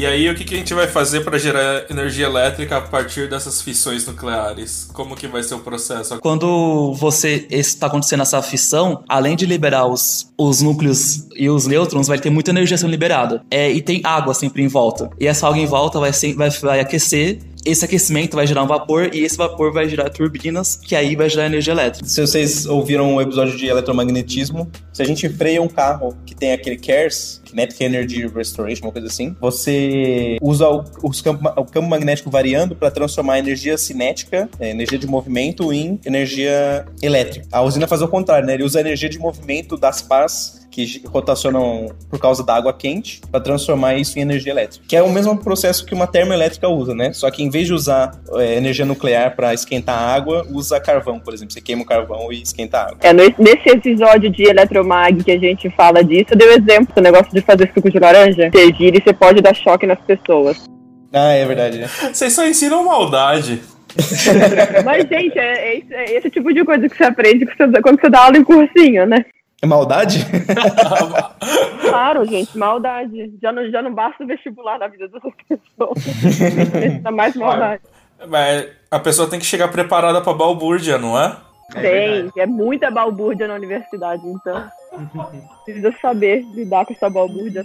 E 0.00 0.06
aí, 0.06 0.30
o 0.30 0.34
que, 0.34 0.44
que 0.44 0.54
a 0.54 0.56
gente 0.56 0.72
vai 0.72 0.86
fazer 0.86 1.20
para 1.20 1.36
gerar 1.36 1.84
energia 1.90 2.24
elétrica 2.24 2.78
a 2.78 2.80
partir 2.80 3.28
dessas 3.28 3.60
fissões 3.60 4.06
nucleares? 4.06 4.88
Como 4.94 5.14
que 5.14 5.28
vai 5.28 5.42
ser 5.42 5.56
o 5.56 5.58
processo? 5.58 6.18
Quando 6.20 6.94
você 6.94 7.46
está 7.50 7.86
acontecendo 7.86 8.22
essa 8.22 8.40
fissão, 8.40 9.04
além 9.06 9.36
de 9.36 9.44
liberar 9.44 9.84
os, 9.84 10.32
os 10.38 10.62
núcleos 10.62 11.28
e 11.36 11.50
os 11.50 11.66
nêutrons, 11.66 12.08
vai 12.08 12.18
ter 12.18 12.30
muita 12.30 12.50
energia 12.50 12.78
sendo 12.78 12.90
liberada. 12.90 13.42
É, 13.50 13.70
e 13.70 13.82
tem 13.82 14.00
água 14.02 14.32
sempre 14.32 14.62
em 14.62 14.68
volta. 14.68 15.10
E 15.20 15.26
essa 15.26 15.46
água 15.46 15.58
em 15.58 15.66
volta 15.66 16.00
vai, 16.00 16.12
vai, 16.34 16.48
vai 16.48 16.80
aquecer. 16.80 17.38
Esse 17.64 17.84
aquecimento 17.84 18.36
vai 18.36 18.46
gerar 18.46 18.62
um 18.62 18.66
vapor 18.66 19.10
e 19.14 19.24
esse 19.24 19.36
vapor 19.36 19.72
vai 19.72 19.88
gerar 19.88 20.08
turbinas, 20.10 20.76
que 20.76 20.96
aí 20.96 21.14
vai 21.14 21.28
gerar 21.28 21.46
energia 21.46 21.72
elétrica. 21.72 22.08
Se 22.08 22.20
vocês 22.20 22.66
ouviram 22.66 23.16
o 23.16 23.20
episódio 23.20 23.56
de 23.56 23.66
eletromagnetismo, 23.66 24.70
se 24.92 25.02
a 25.02 25.04
gente 25.04 25.28
freia 25.28 25.60
um 25.60 25.68
carro 25.68 26.16
que 26.24 26.34
tem 26.34 26.52
aquele 26.52 26.76
CARES, 26.76 27.40
Kinetic 27.44 27.80
Energy 27.80 28.26
Restoration, 28.26 28.86
uma 28.86 28.92
coisa 28.92 29.08
assim, 29.08 29.36
você 29.40 30.38
usa 30.40 30.68
o, 30.68 31.10
campo, 31.22 31.48
o 31.56 31.64
campo 31.64 31.88
magnético 31.88 32.30
variando 32.30 32.74
para 32.74 32.90
transformar 32.90 33.34
a 33.34 33.38
energia 33.38 33.76
cinética, 33.76 34.48
é, 34.58 34.70
energia 34.70 34.98
de 34.98 35.06
movimento, 35.06 35.72
em 35.72 36.00
energia 36.04 36.86
elétrica. 37.02 37.46
A 37.52 37.62
usina 37.62 37.86
faz 37.86 38.02
o 38.02 38.08
contrário, 38.08 38.46
né? 38.46 38.54
Ele 38.54 38.64
usa 38.64 38.78
a 38.78 38.80
energia 38.80 39.08
de 39.08 39.18
movimento 39.18 39.76
das 39.76 40.00
pás 40.00 40.59
que 40.70 41.02
rotacionam 41.06 41.88
por 42.08 42.18
causa 42.18 42.44
da 42.44 42.54
água 42.54 42.72
quente 42.72 43.20
para 43.30 43.40
transformar 43.40 43.94
isso 43.94 44.18
em 44.18 44.22
energia 44.22 44.52
elétrica. 44.52 44.84
Que 44.88 44.96
é 44.96 45.02
o 45.02 45.10
mesmo 45.10 45.36
processo 45.36 45.84
que 45.84 45.94
uma 45.94 46.06
termoelétrica 46.06 46.68
usa, 46.68 46.94
né? 46.94 47.12
Só 47.12 47.30
que 47.30 47.42
em 47.42 47.50
vez 47.50 47.66
de 47.66 47.74
usar 47.74 48.12
é, 48.36 48.56
energia 48.56 48.84
nuclear 48.84 49.34
para 49.34 49.52
esquentar 49.52 49.98
a 49.98 50.14
água, 50.14 50.46
usa 50.50 50.80
carvão, 50.80 51.18
por 51.18 51.34
exemplo. 51.34 51.52
Você 51.52 51.60
queima 51.60 51.82
o 51.82 51.86
carvão 51.86 52.32
e 52.32 52.42
esquenta 52.42 52.78
a 52.78 52.82
água. 52.84 52.98
É, 53.02 53.12
nesse 53.12 53.68
episódio 53.68 54.30
de 54.30 54.44
Eletromag 54.44 55.24
que 55.24 55.32
a 55.32 55.38
gente 55.38 55.68
fala 55.70 56.04
disso, 56.04 56.28
eu 56.30 56.38
dei 56.38 56.48
o 56.48 56.52
exemplo 56.52 56.94
do 56.94 57.02
negócio 57.02 57.32
de 57.32 57.40
fazer 57.40 57.70
suco 57.74 57.90
de 57.90 57.98
laranja. 57.98 58.50
Você 58.52 58.72
gira 58.74 58.96
e 58.96 59.02
você 59.02 59.12
pode 59.12 59.42
dar 59.42 59.54
choque 59.54 59.86
nas 59.86 59.98
pessoas. 60.00 60.56
Ah, 61.12 61.32
é 61.32 61.44
verdade. 61.44 61.78
né? 61.78 61.88
Vocês 62.12 62.32
só 62.32 62.46
ensinam 62.46 62.84
maldade. 62.84 63.60
Mas, 64.84 65.08
gente, 65.08 65.36
é, 65.36 65.72
é 65.72 65.78
esse, 65.78 65.94
é 65.94 66.16
esse 66.16 66.30
tipo 66.30 66.54
de 66.54 66.64
coisa 66.64 66.88
que 66.88 66.96
você 66.96 67.04
aprende 67.04 67.44
quando 67.82 68.00
você 68.00 68.08
dá 68.08 68.20
aula 68.20 68.38
em 68.38 68.44
cursinho, 68.44 69.04
né? 69.06 69.24
É 69.62 69.66
maldade? 69.66 70.26
Claro, 71.90 72.24
gente, 72.24 72.56
maldade. 72.56 73.32
Já 73.42 73.50
não, 73.50 73.68
já 73.68 73.82
não 73.82 73.92
basta 73.92 74.22
o 74.22 74.26
vestibular 74.26 74.78
na 74.78 74.86
vida 74.86 75.08
dessas 75.08 75.32
pessoas. 75.48 75.98
Ainda 76.80 77.10
mais 77.10 77.34
maldade. 77.34 77.82
Mas 78.28 78.68
a 78.88 79.00
pessoa 79.00 79.28
tem 79.28 79.40
que 79.40 79.44
chegar 79.44 79.66
preparada 79.68 80.20
pra 80.20 80.32
balbúrdia, 80.32 80.98
não 80.98 81.18
é? 81.18 81.36
Tem, 81.72 82.30
é 82.36 82.46
muita 82.46 82.92
balbúrdia 82.92 83.48
na 83.48 83.54
universidade, 83.54 84.22
então. 84.24 84.70
Precisa 85.64 85.92
saber 86.00 86.44
lidar 86.54 86.86
com 86.86 86.92
essa 86.92 87.10
balbúrdia. 87.10 87.64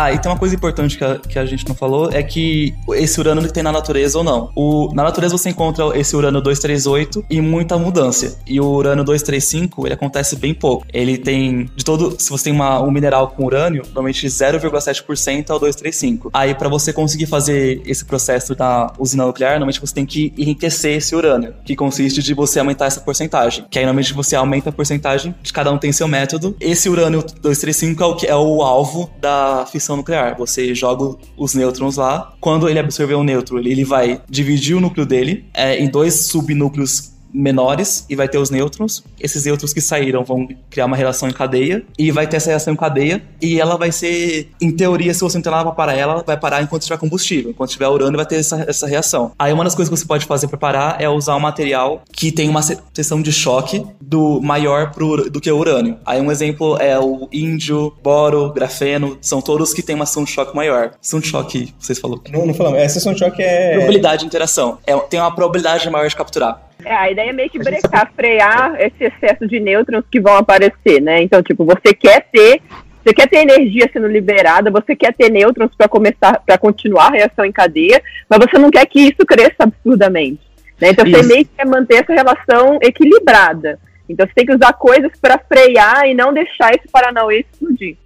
Ah, 0.00 0.14
e 0.14 0.18
tem 0.18 0.32
uma 0.32 0.38
coisa 0.38 0.54
importante 0.54 0.96
que 0.96 1.04
a, 1.04 1.18
que 1.18 1.38
a 1.38 1.44
gente 1.44 1.68
não 1.68 1.74
falou, 1.74 2.08
é 2.10 2.22
que 2.22 2.74
esse 2.94 3.20
ele 3.20 3.50
tem 3.50 3.62
na 3.62 3.70
natureza 3.70 4.16
ou 4.16 4.24
não. 4.24 4.50
O, 4.56 4.90
na 4.94 5.02
natureza 5.02 5.36
você 5.36 5.50
encontra 5.50 5.84
esse 5.94 6.16
urânio 6.16 6.40
238 6.40 7.26
e 7.28 7.38
muita 7.38 7.76
mudança. 7.76 8.38
E 8.46 8.58
o 8.58 8.64
urânio 8.64 9.04
235, 9.04 9.86
ele 9.86 9.92
acontece 9.92 10.36
bem 10.36 10.54
pouco. 10.54 10.86
Ele 10.90 11.18
tem, 11.18 11.68
de 11.76 11.84
todo, 11.84 12.16
se 12.18 12.30
você 12.30 12.44
tem 12.44 12.52
uma, 12.54 12.80
um 12.80 12.90
mineral 12.90 13.28
com 13.28 13.44
urânio, 13.44 13.82
normalmente 13.84 14.26
0,7% 14.26 15.50
é 15.50 15.52
o 15.52 15.58
235. 15.58 16.30
Aí 16.32 16.54
para 16.54 16.70
você 16.70 16.94
conseguir 16.94 17.26
fazer 17.26 17.82
esse 17.84 18.06
processo 18.06 18.54
da 18.54 18.90
usina 18.98 19.26
nuclear, 19.26 19.52
normalmente 19.52 19.82
você 19.82 19.92
tem 19.92 20.06
que 20.06 20.32
enriquecer 20.38 20.96
esse 20.96 21.14
urânio, 21.14 21.52
que 21.62 21.76
consiste 21.76 22.22
de 22.22 22.32
você 22.32 22.58
aumentar 22.58 22.86
essa 22.86 23.00
porcentagem. 23.02 23.66
Que 23.68 23.78
aí 23.78 23.84
normalmente 23.84 24.14
você 24.14 24.34
aumenta 24.34 24.70
a 24.70 24.72
porcentagem, 24.72 25.34
de 25.42 25.52
cada 25.52 25.70
um 25.70 25.76
tem 25.76 25.92
seu 25.92 26.08
método. 26.08 26.56
Esse 26.58 26.88
urânio 26.88 27.22
235 27.42 28.02
é 28.02 28.06
o, 28.06 28.16
é 28.30 28.36
o 28.36 28.62
alvo 28.62 29.10
da 29.20 29.66
fissão 29.70 29.89
nuclear. 29.96 30.36
Você 30.38 30.74
joga 30.74 31.16
os 31.36 31.54
nêutrons 31.54 31.96
lá. 31.96 32.32
Quando 32.40 32.68
ele 32.68 32.78
absorver 32.78 33.14
um 33.14 33.24
nêutron, 33.24 33.58
ele 33.58 33.80
ele 33.80 33.84
vai 33.84 34.20
dividir 34.28 34.76
o 34.76 34.80
núcleo 34.80 35.06
dele 35.06 35.44
é, 35.54 35.78
em 35.78 35.88
dois 35.88 36.26
subnúcleos 36.26 37.09
menores 37.32 38.04
e 38.08 38.16
vai 38.16 38.28
ter 38.28 38.38
os 38.38 38.50
nêutrons. 38.50 39.02
Esses 39.20 39.44
nêutrons 39.44 39.72
que 39.72 39.80
saíram 39.80 40.24
vão 40.24 40.48
criar 40.68 40.86
uma 40.86 40.96
relação 40.96 41.28
em 41.28 41.32
cadeia 41.32 41.84
e 41.98 42.10
vai 42.10 42.26
ter 42.26 42.36
essa 42.36 42.50
reação 42.50 42.72
em 42.74 42.76
cadeia 42.76 43.22
e 43.40 43.60
ela 43.60 43.76
vai 43.76 43.92
ser, 43.92 44.48
em 44.60 44.70
teoria, 44.70 45.12
se 45.14 45.20
você 45.20 45.36
não 45.38 45.42
tem 45.42 45.50
nada 45.52 45.64
pra 45.64 45.72
parar 45.72 45.94
ela, 45.94 46.22
vai 46.26 46.36
parar 46.36 46.62
enquanto 46.62 46.82
tiver 46.82 46.98
combustível. 46.98 47.50
Enquanto 47.50 47.70
tiver 47.70 47.88
urânio, 47.88 48.16
vai 48.16 48.26
ter 48.26 48.36
essa, 48.36 48.64
essa 48.68 48.86
reação. 48.86 49.32
Aí 49.38 49.52
uma 49.52 49.64
das 49.64 49.74
coisas 49.74 49.92
que 49.92 49.98
você 49.98 50.06
pode 50.06 50.26
fazer 50.26 50.48
pra 50.48 50.58
parar 50.58 50.96
é 51.00 51.08
usar 51.08 51.36
um 51.36 51.40
material 51.40 52.02
que 52.12 52.30
tem 52.32 52.48
uma 52.48 52.62
se- 52.62 52.78
seção 52.94 53.20
de 53.22 53.32
choque 53.32 53.84
do 54.00 54.40
maior 54.40 54.90
pro, 54.92 55.30
do 55.30 55.40
que 55.40 55.50
o 55.50 55.56
urânio. 55.58 55.96
Aí 56.04 56.20
um 56.20 56.30
exemplo 56.30 56.76
é 56.80 56.98
o 56.98 57.28
índio, 57.32 57.92
boro, 58.02 58.52
grafeno, 58.52 59.18
são 59.20 59.40
todos 59.40 59.72
que 59.72 59.82
têm 59.82 59.94
uma 59.94 60.04
ação 60.04 60.24
de 60.24 60.30
choque 60.30 60.54
maior. 60.54 60.92
Ação 61.02 61.20
de 61.20 61.28
choque, 61.28 61.72
vocês 61.78 61.98
falaram. 61.98 62.22
Não, 62.32 62.46
não 62.46 62.54
falamos. 62.54 62.78
Essa 62.78 62.94
sessão 62.94 63.12
de 63.12 63.18
choque 63.20 63.42
é. 63.42 63.72
Probabilidade 63.72 64.20
de 64.20 64.26
interação. 64.26 64.78
É, 64.86 64.96
tem 64.98 65.20
uma 65.20 65.34
probabilidade 65.34 65.88
maior 65.90 66.08
de 66.08 66.16
capturar. 66.16 66.69
É, 66.84 66.94
a 66.94 67.10
ideia 67.10 67.30
é 67.30 67.32
meio 67.32 67.50
que 67.50 67.58
brecar, 67.58 68.12
frear 68.14 68.80
esse 68.80 69.04
excesso 69.04 69.46
de 69.46 69.60
nêutrons 69.60 70.04
que 70.10 70.20
vão 70.20 70.36
aparecer, 70.36 71.00
né? 71.00 71.22
Então, 71.22 71.42
tipo, 71.42 71.64
você 71.64 71.92
quer 71.94 72.26
ter, 72.32 72.60
você 73.02 73.14
quer 73.14 73.28
ter 73.28 73.38
energia 73.38 73.88
sendo 73.92 74.06
liberada, 74.06 74.70
você 74.70 74.94
quer 74.96 75.12
ter 75.14 75.30
nêutrons 75.30 75.74
para 75.76 75.88
começar, 75.88 76.40
para 76.40 76.58
continuar 76.58 77.08
a 77.08 77.12
reação 77.12 77.44
em 77.44 77.52
cadeia, 77.52 78.02
mas 78.28 78.38
você 78.38 78.58
não 78.58 78.70
quer 78.70 78.86
que 78.86 79.00
isso 79.00 79.24
cresça 79.26 79.64
absurdamente, 79.64 80.40
né? 80.80 80.90
Então, 80.90 81.04
você 81.04 81.20
Isso. 81.20 81.28
meio 81.28 81.44
que 81.44 81.50
quer 81.56 81.66
manter 81.66 82.02
essa 82.02 82.12
relação 82.12 82.78
equilibrada. 82.82 83.78
Então, 84.08 84.26
você 84.26 84.32
tem 84.34 84.46
que 84.46 84.54
usar 84.54 84.72
coisas 84.72 85.12
para 85.20 85.38
frear 85.38 86.08
e 86.08 86.14
não 86.14 86.32
deixar 86.32 86.74
esse 86.74 86.88
paranauê 86.90 87.40
explodir. 87.40 87.96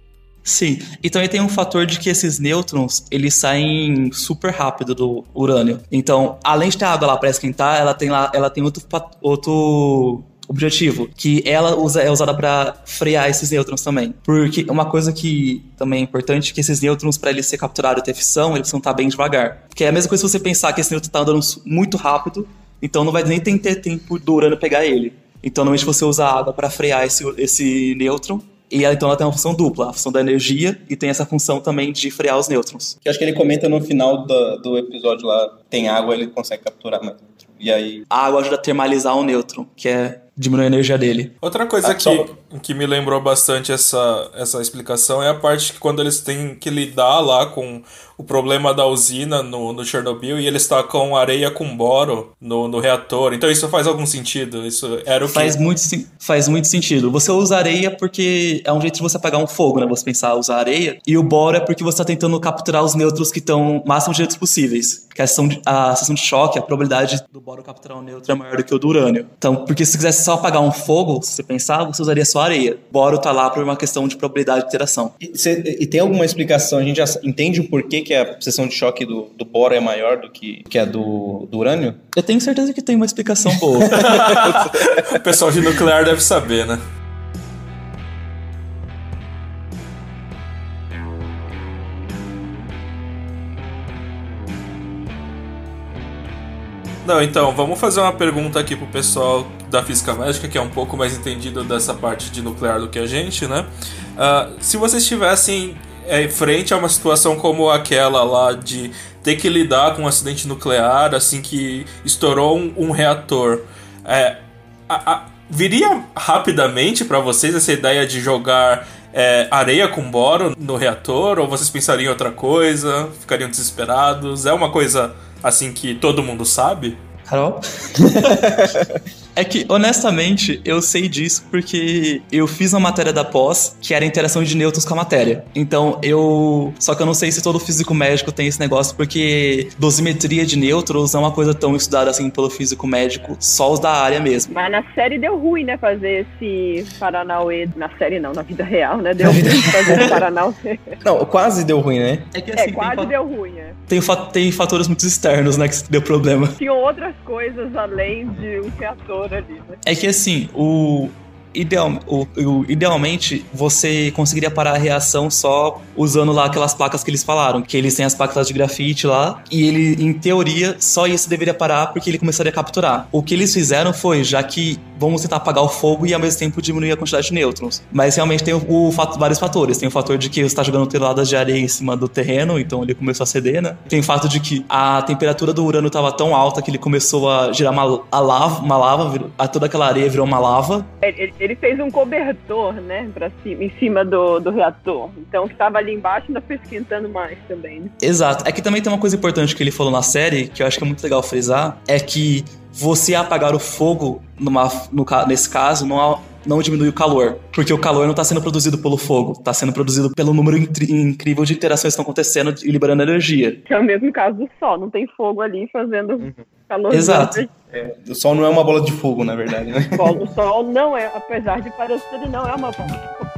Sim, 0.45 0.77
e 1.01 1.09
também 1.09 1.27
tem 1.27 1.41
um 1.41 1.49
fator 1.49 1.87
de 1.87 1.97
que 1.97 2.07
esses 2.07 2.37
nêutrons, 2.37 3.03
eles 3.09 3.33
saem 3.33 4.11
super 4.11 4.51
rápido 4.53 4.93
do 4.93 5.23
urânio. 5.33 5.81
Então, 5.91 6.37
além 6.43 6.69
de 6.69 6.77
ter 6.77 6.85
água 6.85 7.07
lá 7.07 7.17
para 7.17 7.31
esquentar, 7.31 7.81
ela 7.81 7.95
tem 7.95 8.11
lá, 8.11 8.31
ela 8.31 8.47
tem 8.47 8.63
outro, 8.63 8.83
outro 9.23 10.23
objetivo, 10.47 11.09
que 11.15 11.41
ela 11.47 11.75
usa, 11.75 11.99
é 12.03 12.11
usada 12.11 12.31
para 12.31 12.75
frear 12.85 13.27
esses 13.27 13.49
nêutrons 13.49 13.81
também. 13.81 14.13
Porque 14.23 14.63
uma 14.69 14.85
coisa 14.85 15.11
que 15.11 15.65
também 15.75 16.01
é 16.01 16.03
importante 16.03 16.51
é 16.51 16.53
que 16.53 16.61
esses 16.61 16.79
nêutrons, 16.79 17.17
para 17.17 17.31
eles 17.31 17.47
ser 17.47 17.57
capturados 17.57 18.03
ter 18.03 18.13
fissão, 18.13 18.49
eles 18.49 18.59
precisam 18.59 18.77
estar 18.77 18.93
bem 18.93 19.09
devagar. 19.09 19.63
Porque 19.67 19.83
é 19.83 19.87
a 19.87 19.91
mesma 19.91 20.09
coisa 20.09 20.27
se 20.27 20.31
você 20.31 20.39
pensar 20.39 20.71
que 20.73 20.79
esse 20.79 20.91
nêutron 20.91 21.09
tá 21.09 21.21
andando 21.21 21.39
muito 21.65 21.97
rápido, 21.97 22.47
então 22.79 23.03
não 23.03 23.11
vai 23.11 23.23
nem 23.23 23.39
ter 23.39 23.81
tempo 23.81 24.19
do 24.19 24.35
urânio 24.35 24.57
pegar 24.59 24.85
ele. 24.85 25.11
Então, 25.43 25.63
normalmente 25.63 25.85
você 25.85 26.05
usa 26.05 26.23
água 26.23 26.53
para 26.53 26.69
frear 26.69 27.03
esse, 27.03 27.23
esse 27.37 27.95
nêutron, 27.95 28.41
e 28.71 28.83
ela, 28.83 28.93
então 28.93 29.07
ela 29.07 29.17
tem 29.17 29.25
uma 29.25 29.33
função 29.33 29.53
dupla, 29.53 29.89
a 29.89 29.93
função 29.93 30.11
da 30.11 30.19
energia 30.19 30.79
e 30.89 30.95
tem 30.95 31.09
essa 31.09 31.25
função 31.25 31.59
também 31.59 31.91
de 31.93 32.09
frear 32.11 32.37
os 32.37 32.47
nêutrons. 32.47 32.97
Que 33.01 33.07
eu 33.07 33.11
acho 33.11 33.19
que 33.19 33.25
ele 33.25 33.33
comenta 33.33 33.67
no 33.69 33.79
final 33.81 34.25
do, 34.25 34.57
do 34.57 34.77
episódio 34.77 35.27
lá: 35.27 35.57
tem 35.69 35.87
água, 35.89 36.13
ele 36.13 36.27
consegue 36.27 36.63
capturar 36.63 37.03
mais. 37.03 37.17
E 37.59 37.71
aí. 37.71 38.03
A 38.09 38.25
água 38.25 38.41
ajuda 38.41 38.55
a 38.55 38.59
termalizar 38.59 39.15
o 39.15 39.23
nêutron, 39.23 39.65
que 39.75 39.87
é 39.87 40.21
diminui 40.37 40.65
a 40.65 40.67
energia 40.67 40.97
dele. 40.97 41.31
Outra 41.41 41.65
coisa 41.65 41.87
Ah, 41.91 41.95
que, 41.95 42.03
só- 42.03 42.25
que 42.61 42.73
me 42.73 42.85
lembrou 42.85 43.21
bastante 43.21 43.71
essa, 43.71 44.29
essa 44.35 44.61
explicação 44.61 45.23
é 45.23 45.29
a 45.29 45.33
parte 45.33 45.71
que 45.71 45.79
quando 45.79 46.01
eles 46.01 46.19
têm 46.19 46.55
que 46.55 46.69
lidar 46.69 47.21
lá 47.21 47.45
com 47.45 47.81
o 48.17 48.23
problema 48.23 48.73
da 48.73 48.85
usina 48.85 49.43
no, 49.43 49.73
no 49.73 49.83
Chernobyl 49.83 50.39
e 50.39 50.47
eles 50.47 50.67
tacam 50.67 51.15
areia 51.15 51.51
com 51.51 51.75
boro 51.75 52.31
no, 52.39 52.67
no 52.67 52.79
reator. 52.79 53.33
Então 53.33 53.49
isso 53.51 53.67
faz 53.69 53.87
algum 53.87 54.05
sentido? 54.05 54.65
Isso 54.65 54.99
era 55.05 55.25
o 55.25 55.27
Faz 55.27 55.55
que... 55.55 55.61
muito, 55.61 55.81
faz 56.19 56.47
muito 56.47 56.67
sentido. 56.67 57.11
Você 57.11 57.31
usa 57.31 57.57
areia 57.57 57.91
porque 57.91 58.61
é 58.63 58.71
um 58.71 58.79
jeito 58.81 58.95
de 58.95 59.01
você 59.01 59.17
apagar 59.17 59.41
um 59.41 59.47
fogo, 59.47 59.79
né? 59.79 59.85
Você 59.87 60.03
pensar 60.05 60.33
usar 60.35 60.57
areia. 60.57 60.97
E 61.05 61.17
o 61.17 61.23
boro 61.23 61.57
é 61.57 61.59
porque 61.59 61.83
você 61.83 61.95
está 61.95 62.05
tentando 62.05 62.39
capturar 62.39 62.83
os 62.83 62.95
nêutrons 62.95 63.31
que 63.31 63.39
estão 63.39 63.77
o 63.79 63.87
máximo 63.87 64.13
de 64.13 64.19
jeitos 64.19 64.37
possíveis. 64.37 65.05
Que 65.13 65.21
a 65.21 65.27
seção, 65.27 65.47
de, 65.47 65.61
a 65.65 65.95
seção 65.95 66.13
de 66.15 66.21
choque, 66.21 66.59
a 66.59 66.61
probabilidade 66.61 67.21
do 67.31 67.39
boro 67.41 67.63
capturar 67.63 67.97
um 67.97 68.01
nêutron 68.01 68.33
é 68.33 68.37
maior 68.37 68.57
do 68.57 68.63
que 68.63 68.73
o 68.75 68.79
do 68.79 68.87
urânio. 68.87 69.25
Então, 69.37 69.55
porque 69.65 69.85
se 69.85 69.91
você 69.93 69.97
quisesse 69.97 70.23
só 70.25 70.33
apagar 70.33 70.61
um 70.61 70.71
fogo, 70.71 71.21
se 71.23 71.31
você 71.33 71.43
pensar, 71.43 71.83
você 71.85 72.01
usaria 72.01 72.25
só 72.25 72.41
areia. 72.41 72.77
Boro 72.91 73.17
tá 73.17 73.31
lá 73.31 73.49
por 73.49 73.63
uma 73.63 73.75
questão 73.77 74.07
de 74.07 74.15
probabilidade 74.17 74.61
de 74.61 74.67
interação. 74.67 75.13
E, 75.19 75.37
cê- 75.37 75.77
e 75.79 75.87
tem 75.87 75.99
alguma 76.01 76.25
explicação? 76.25 76.79
A 76.79 76.83
gente 76.83 76.97
já 76.97 77.05
entende 77.23 77.61
o 77.61 77.69
porquê 77.69 78.01
que 78.05 78.13
a 78.13 78.39
seção 78.39 78.67
de 78.67 78.75
choque 78.75 79.03
do, 79.03 79.23
do 79.35 79.43
boro 79.43 79.73
é 79.73 79.79
maior 79.79 80.17
do 80.17 80.29
que, 80.29 80.63
que 80.69 80.77
a 80.77 80.85
do, 80.85 81.47
do 81.51 81.57
urânio? 81.57 81.95
Eu 82.15 82.23
tenho 82.23 82.39
certeza 82.39 82.71
que 82.71 82.81
tem 82.81 82.95
uma 82.95 83.05
explicação 83.05 83.53
boa. 83.57 83.79
o 85.15 85.19
pessoal 85.19 85.51
de 85.51 85.59
nuclear 85.59 86.05
deve 86.05 86.21
saber, 86.21 86.65
né? 86.65 86.79
Não, 97.05 97.21
então, 97.21 97.55
vamos 97.55 97.79
fazer 97.79 97.99
uma 97.99 98.13
pergunta 98.13 98.59
aqui 98.59 98.75
pro 98.75 98.87
pessoal 98.87 99.45
da 99.69 99.83
física 99.83 100.13
médica, 100.13 100.47
que 100.47 100.57
é 100.57 100.61
um 100.61 100.69
pouco 100.69 100.97
mais 100.97 101.15
entendido 101.15 101.63
dessa 101.63 101.93
parte 101.93 102.31
de 102.31 102.41
nuclear 102.41 102.79
do 102.79 102.87
que 102.87 102.97
a 102.97 103.05
gente, 103.05 103.47
né? 103.47 103.65
Ah, 104.17 104.49
se 104.59 104.75
vocês 104.77 105.03
estivessem 105.03 105.75
é, 106.07 106.27
frente 106.29 106.73
a 106.73 106.77
uma 106.77 106.89
situação 106.89 107.35
como 107.35 107.69
aquela 107.69 108.23
lá 108.23 108.53
de 108.53 108.91
ter 109.23 109.35
que 109.35 109.49
lidar 109.49 109.95
com 109.95 110.03
um 110.03 110.07
acidente 110.07 110.47
nuclear 110.47 111.13
assim 111.15 111.41
que 111.41 111.85
estourou 112.03 112.57
um, 112.57 112.73
um 112.77 112.91
reator, 112.91 113.61
é, 114.05 114.37
a- 114.87 115.11
a- 115.13 115.25
viria 115.49 116.03
rapidamente 116.15 117.03
para 117.05 117.19
vocês 117.19 117.55
essa 117.55 117.71
ideia 117.71 118.05
de 118.05 118.19
jogar 118.21 118.87
é, 119.17 119.47
areia 119.49 119.87
com 119.87 120.01
boro 120.11 120.53
no 120.59 120.75
reator? 120.75 121.39
Ou 121.39 121.47
vocês 121.47 121.69
pensariam 121.69 122.07
em 122.07 122.09
outra 122.09 122.31
coisa? 122.31 123.09
Ficariam 123.19 123.49
desesperados? 123.49 124.45
É 124.45 124.51
uma 124.51 124.69
coisa 124.71 125.15
assim 125.41 125.71
que 125.71 125.95
todo 125.95 126.21
mundo 126.21 126.43
sabe? 126.45 126.97
Carol? 127.25 127.61
é 129.35 129.43
que, 129.43 129.65
honestamente, 129.69 130.61
eu 130.63 130.81
sei 130.81 131.07
disso 131.07 131.45
porque 131.51 132.21
eu 132.31 132.47
fiz 132.47 132.73
uma 132.73 132.79
matéria 132.79 133.11
da 133.13 133.23
pós 133.23 133.75
que 133.81 133.93
era 133.93 134.03
a 134.05 134.07
interação 134.07 134.43
de 134.43 134.55
nêutrons 134.55 134.85
com 134.85 134.93
a 134.93 134.97
matéria. 134.97 135.43
Então, 135.55 135.99
eu. 136.01 136.73
Só 136.79 136.95
que 136.95 137.01
eu 137.01 137.05
não 137.05 137.13
sei 137.13 137.31
se 137.31 137.41
todo 137.41 137.59
físico 137.59 137.93
médico 137.93 138.31
tem 138.31 138.47
esse 138.47 138.59
negócio, 138.59 138.95
porque 138.95 139.69
dosimetria 139.77 140.45
de 140.45 140.57
nêutrons 140.57 141.13
é 141.13 141.17
uma 141.17 141.31
coisa 141.31 141.53
tão 141.53 141.75
estudada 141.75 142.09
assim 142.09 142.29
pelo 142.29 142.49
físico 142.49 142.87
médico, 142.87 143.35
só 143.39 143.71
os 143.71 143.79
da 143.79 143.91
área 143.91 144.19
mesmo. 144.19 144.53
Mas 144.53 144.71
na 144.71 144.83
série 144.93 145.17
deu 145.19 145.37
ruim, 145.37 145.63
né? 145.63 145.77
Fazer 145.77 146.25
esse 146.41 146.85
Paranauê. 146.99 147.67
Na 147.75 147.89
série 147.97 148.19
não, 148.19 148.33
na 148.33 148.41
vida 148.41 148.63
real, 148.63 148.97
né? 148.97 149.13
Deu 149.13 149.31
ruim 149.31 149.43
fazer 149.43 149.99
esse 149.99 150.09
Paranauê. 150.09 150.79
Não, 151.03 151.25
quase 151.25 151.63
deu 151.63 151.79
ruim, 151.79 151.99
né? 151.99 152.23
É 152.33 152.41
que 152.41 152.51
É, 152.51 152.71
quase 152.71 153.05
deu 153.05 153.25
ruim, 153.27 153.57
é. 153.57 153.73
tem, 153.87 153.99
fa- 154.01 154.15
tem 154.27 154.51
fatores 154.51 154.87
muito 154.87 155.05
externos, 155.05 155.57
né, 155.57 155.67
que 155.67 155.75
deu 155.89 156.01
problema. 156.01 156.47
Tinham 156.57 156.77
outras 156.77 157.13
coisas 157.25 157.75
além 157.75 158.27
de 158.33 158.61
um 158.61 158.71
reator 158.79 159.24
ali, 159.33 159.53
né? 159.53 159.77
É 159.85 159.95
que 159.95 160.07
assim, 160.07 160.49
o, 160.53 161.09
ideal, 161.55 161.99
o, 162.07 162.27
o- 162.37 162.65
idealmente 162.67 163.45
você 163.53 164.11
conseguiria 164.11 164.51
parar 164.51 164.75
a 164.75 164.77
reação 164.77 165.29
só 165.29 165.81
usando 165.95 166.31
lá 166.31 166.45
aquelas 166.45 166.73
placas 166.73 167.03
que 167.03 167.09
eles 167.09 167.23
falaram, 167.23 167.61
que 167.61 167.75
eles 167.77 167.95
têm 167.95 168.05
as 168.05 168.13
placas 168.15 168.47
de 168.47 168.53
grafite 168.53 169.07
lá, 169.07 169.41
e 169.51 169.67
ele, 169.67 170.03
em 170.03 170.13
teoria, 170.13 170.75
só 170.79 171.07
isso 171.07 171.29
deveria 171.29 171.53
parar 171.53 171.87
porque 171.87 172.09
ele 172.09 172.17
começaria 172.19 172.51
a 172.51 172.53
capturar. 172.55 173.07
O 173.11 173.21
que 173.23 173.33
eles 173.33 173.53
fizeram 173.53 173.93
foi, 173.93 174.23
já 174.23 174.41
que 174.43 174.77
vamos 174.99 175.21
tentar 175.21 175.37
apagar 175.37 175.63
o 175.63 175.67
fogo 175.69 176.05
e 176.05 176.13
ao 176.13 176.19
mesmo 176.19 176.39
tempo 176.39 176.61
diminuir 176.61 176.91
a 176.91 176.97
quantidade 176.97 177.27
de 177.27 177.33
nêutrons. 177.33 177.81
Mas 177.91 178.15
realmente 178.15 178.43
tem 178.43 178.53
o, 178.53 178.63
o 178.87 178.91
fato- 178.91 179.17
vários 179.19 179.39
fatores. 179.39 179.77
Tem 179.77 179.87
o 179.87 179.91
fator 179.91 180.17
de 180.17 180.29
que 180.29 180.39
você 180.41 180.45
está 180.47 180.63
jogando 180.63 180.87
toneladas 180.87 181.27
de 181.27 181.35
areia 181.35 181.59
em 181.59 181.67
cima 181.67 181.95
do 181.97 182.07
terreno, 182.07 182.59
então 182.59 182.81
ele 182.83 182.93
começou 182.93 183.23
a 183.23 183.27
ceder, 183.27 183.61
né? 183.61 183.75
Tem 183.89 183.99
o 183.99 184.03
fato 184.03 184.27
de 184.29 184.39
que 184.39 184.65
a 184.69 185.01
temperatura 185.01 185.53
do 185.53 185.63
urânio 185.65 185.87
estava 185.87 186.11
tão 186.11 186.35
alta 186.35 186.61
que 186.61 186.69
ele 186.71 186.77
começou 186.77 187.29
a 187.29 187.51
gerar 187.51 187.71
uma, 187.71 188.01
a 188.11 188.19
lava, 188.19 188.61
uma 188.63 188.77
lava, 188.77 189.29
a 189.37 189.47
toda 189.47 189.65
aquela 189.65 189.85
areia 189.87 190.09
virou 190.09 190.25
uma 190.25 190.39
lava. 190.39 190.85
Ele, 191.01 191.33
ele- 191.39 191.44
ele 191.45 191.55
fez 191.55 191.79
um 191.79 191.89
cobertor, 191.89 192.73
né? 192.73 193.09
Pra 193.13 193.31
cima, 193.43 193.63
em 193.63 193.69
cima 193.79 194.03
do, 194.03 194.39
do 194.39 194.51
reator. 194.51 195.09
Então 195.17 195.45
o 195.45 195.47
que 195.47 195.53
estava 195.53 195.77
ali 195.77 195.93
embaixo 195.93 196.27
ainda 196.27 196.41
foi 196.41 196.55
esquentando 196.57 197.07
mais 197.07 197.37
também, 197.47 197.81
né? 197.81 197.89
Exato. 198.01 198.47
É 198.47 198.51
que 198.51 198.61
também 198.61 198.81
tem 198.81 198.91
uma 198.91 198.99
coisa 198.99 199.15
importante 199.15 199.55
que 199.55 199.63
ele 199.63 199.71
falou 199.71 199.91
na 199.91 200.01
série, 200.01 200.47
que 200.47 200.61
eu 200.61 200.67
acho 200.67 200.77
que 200.77 200.83
é 200.83 200.87
muito 200.87 201.03
legal 201.03 201.21
frisar, 201.23 201.77
é 201.87 201.99
que 201.99 202.43
você 202.71 203.15
apagar 203.15 203.55
o 203.55 203.59
fogo, 203.59 204.21
numa, 204.37 204.69
no 204.91 205.05
nesse 205.27 205.49
caso, 205.49 205.87
não, 205.87 206.19
não 206.45 206.61
diminui 206.61 206.89
o 206.89 206.93
calor. 206.93 207.37
Porque 207.53 207.73
o 207.73 207.77
calor 207.77 208.03
não 208.03 208.11
está 208.11 208.23
sendo 208.23 208.41
produzido 208.41 208.77
pelo 208.77 208.97
fogo, 208.97 209.31
está 209.31 209.53
sendo 209.53 209.71
produzido 209.71 210.11
pelo 210.11 210.33
número 210.33 210.57
incrível 210.57 211.45
de 211.45 211.53
interações 211.53 211.93
que 211.93 211.99
estão 211.99 212.03
acontecendo 212.03 212.53
e 212.63 212.69
liberando 212.69 213.03
energia. 213.03 213.55
Que 213.65 213.73
é 213.73 213.79
o 213.79 213.83
mesmo 213.83 214.11
caso 214.11 214.37
do 214.37 214.49
sol. 214.59 214.77
Não 214.77 214.89
tem 214.89 215.07
fogo 215.15 215.41
ali 215.41 215.69
fazendo 215.71 216.33
calor. 216.67 216.93
Exato. 216.93 217.47
O 218.09 218.15
sol 218.15 218.35
não 218.35 218.45
é 218.45 218.49
uma 218.49 218.63
bola 218.63 218.81
de 218.81 218.91
fogo, 218.91 219.23
na 219.23 219.35
verdade, 219.35 219.71
né? 219.71 219.89
O 219.91 219.95
sol, 219.95 220.23
o 220.23 220.27
sol 220.27 220.63
não 220.63 220.97
é, 220.97 221.07
apesar 221.13 221.61
de 221.61 221.69
parecer, 221.71 222.15
ele 222.15 222.27
não 222.27 222.47
é 222.47 222.53
uma 222.55 222.71
bomba. 222.71 223.35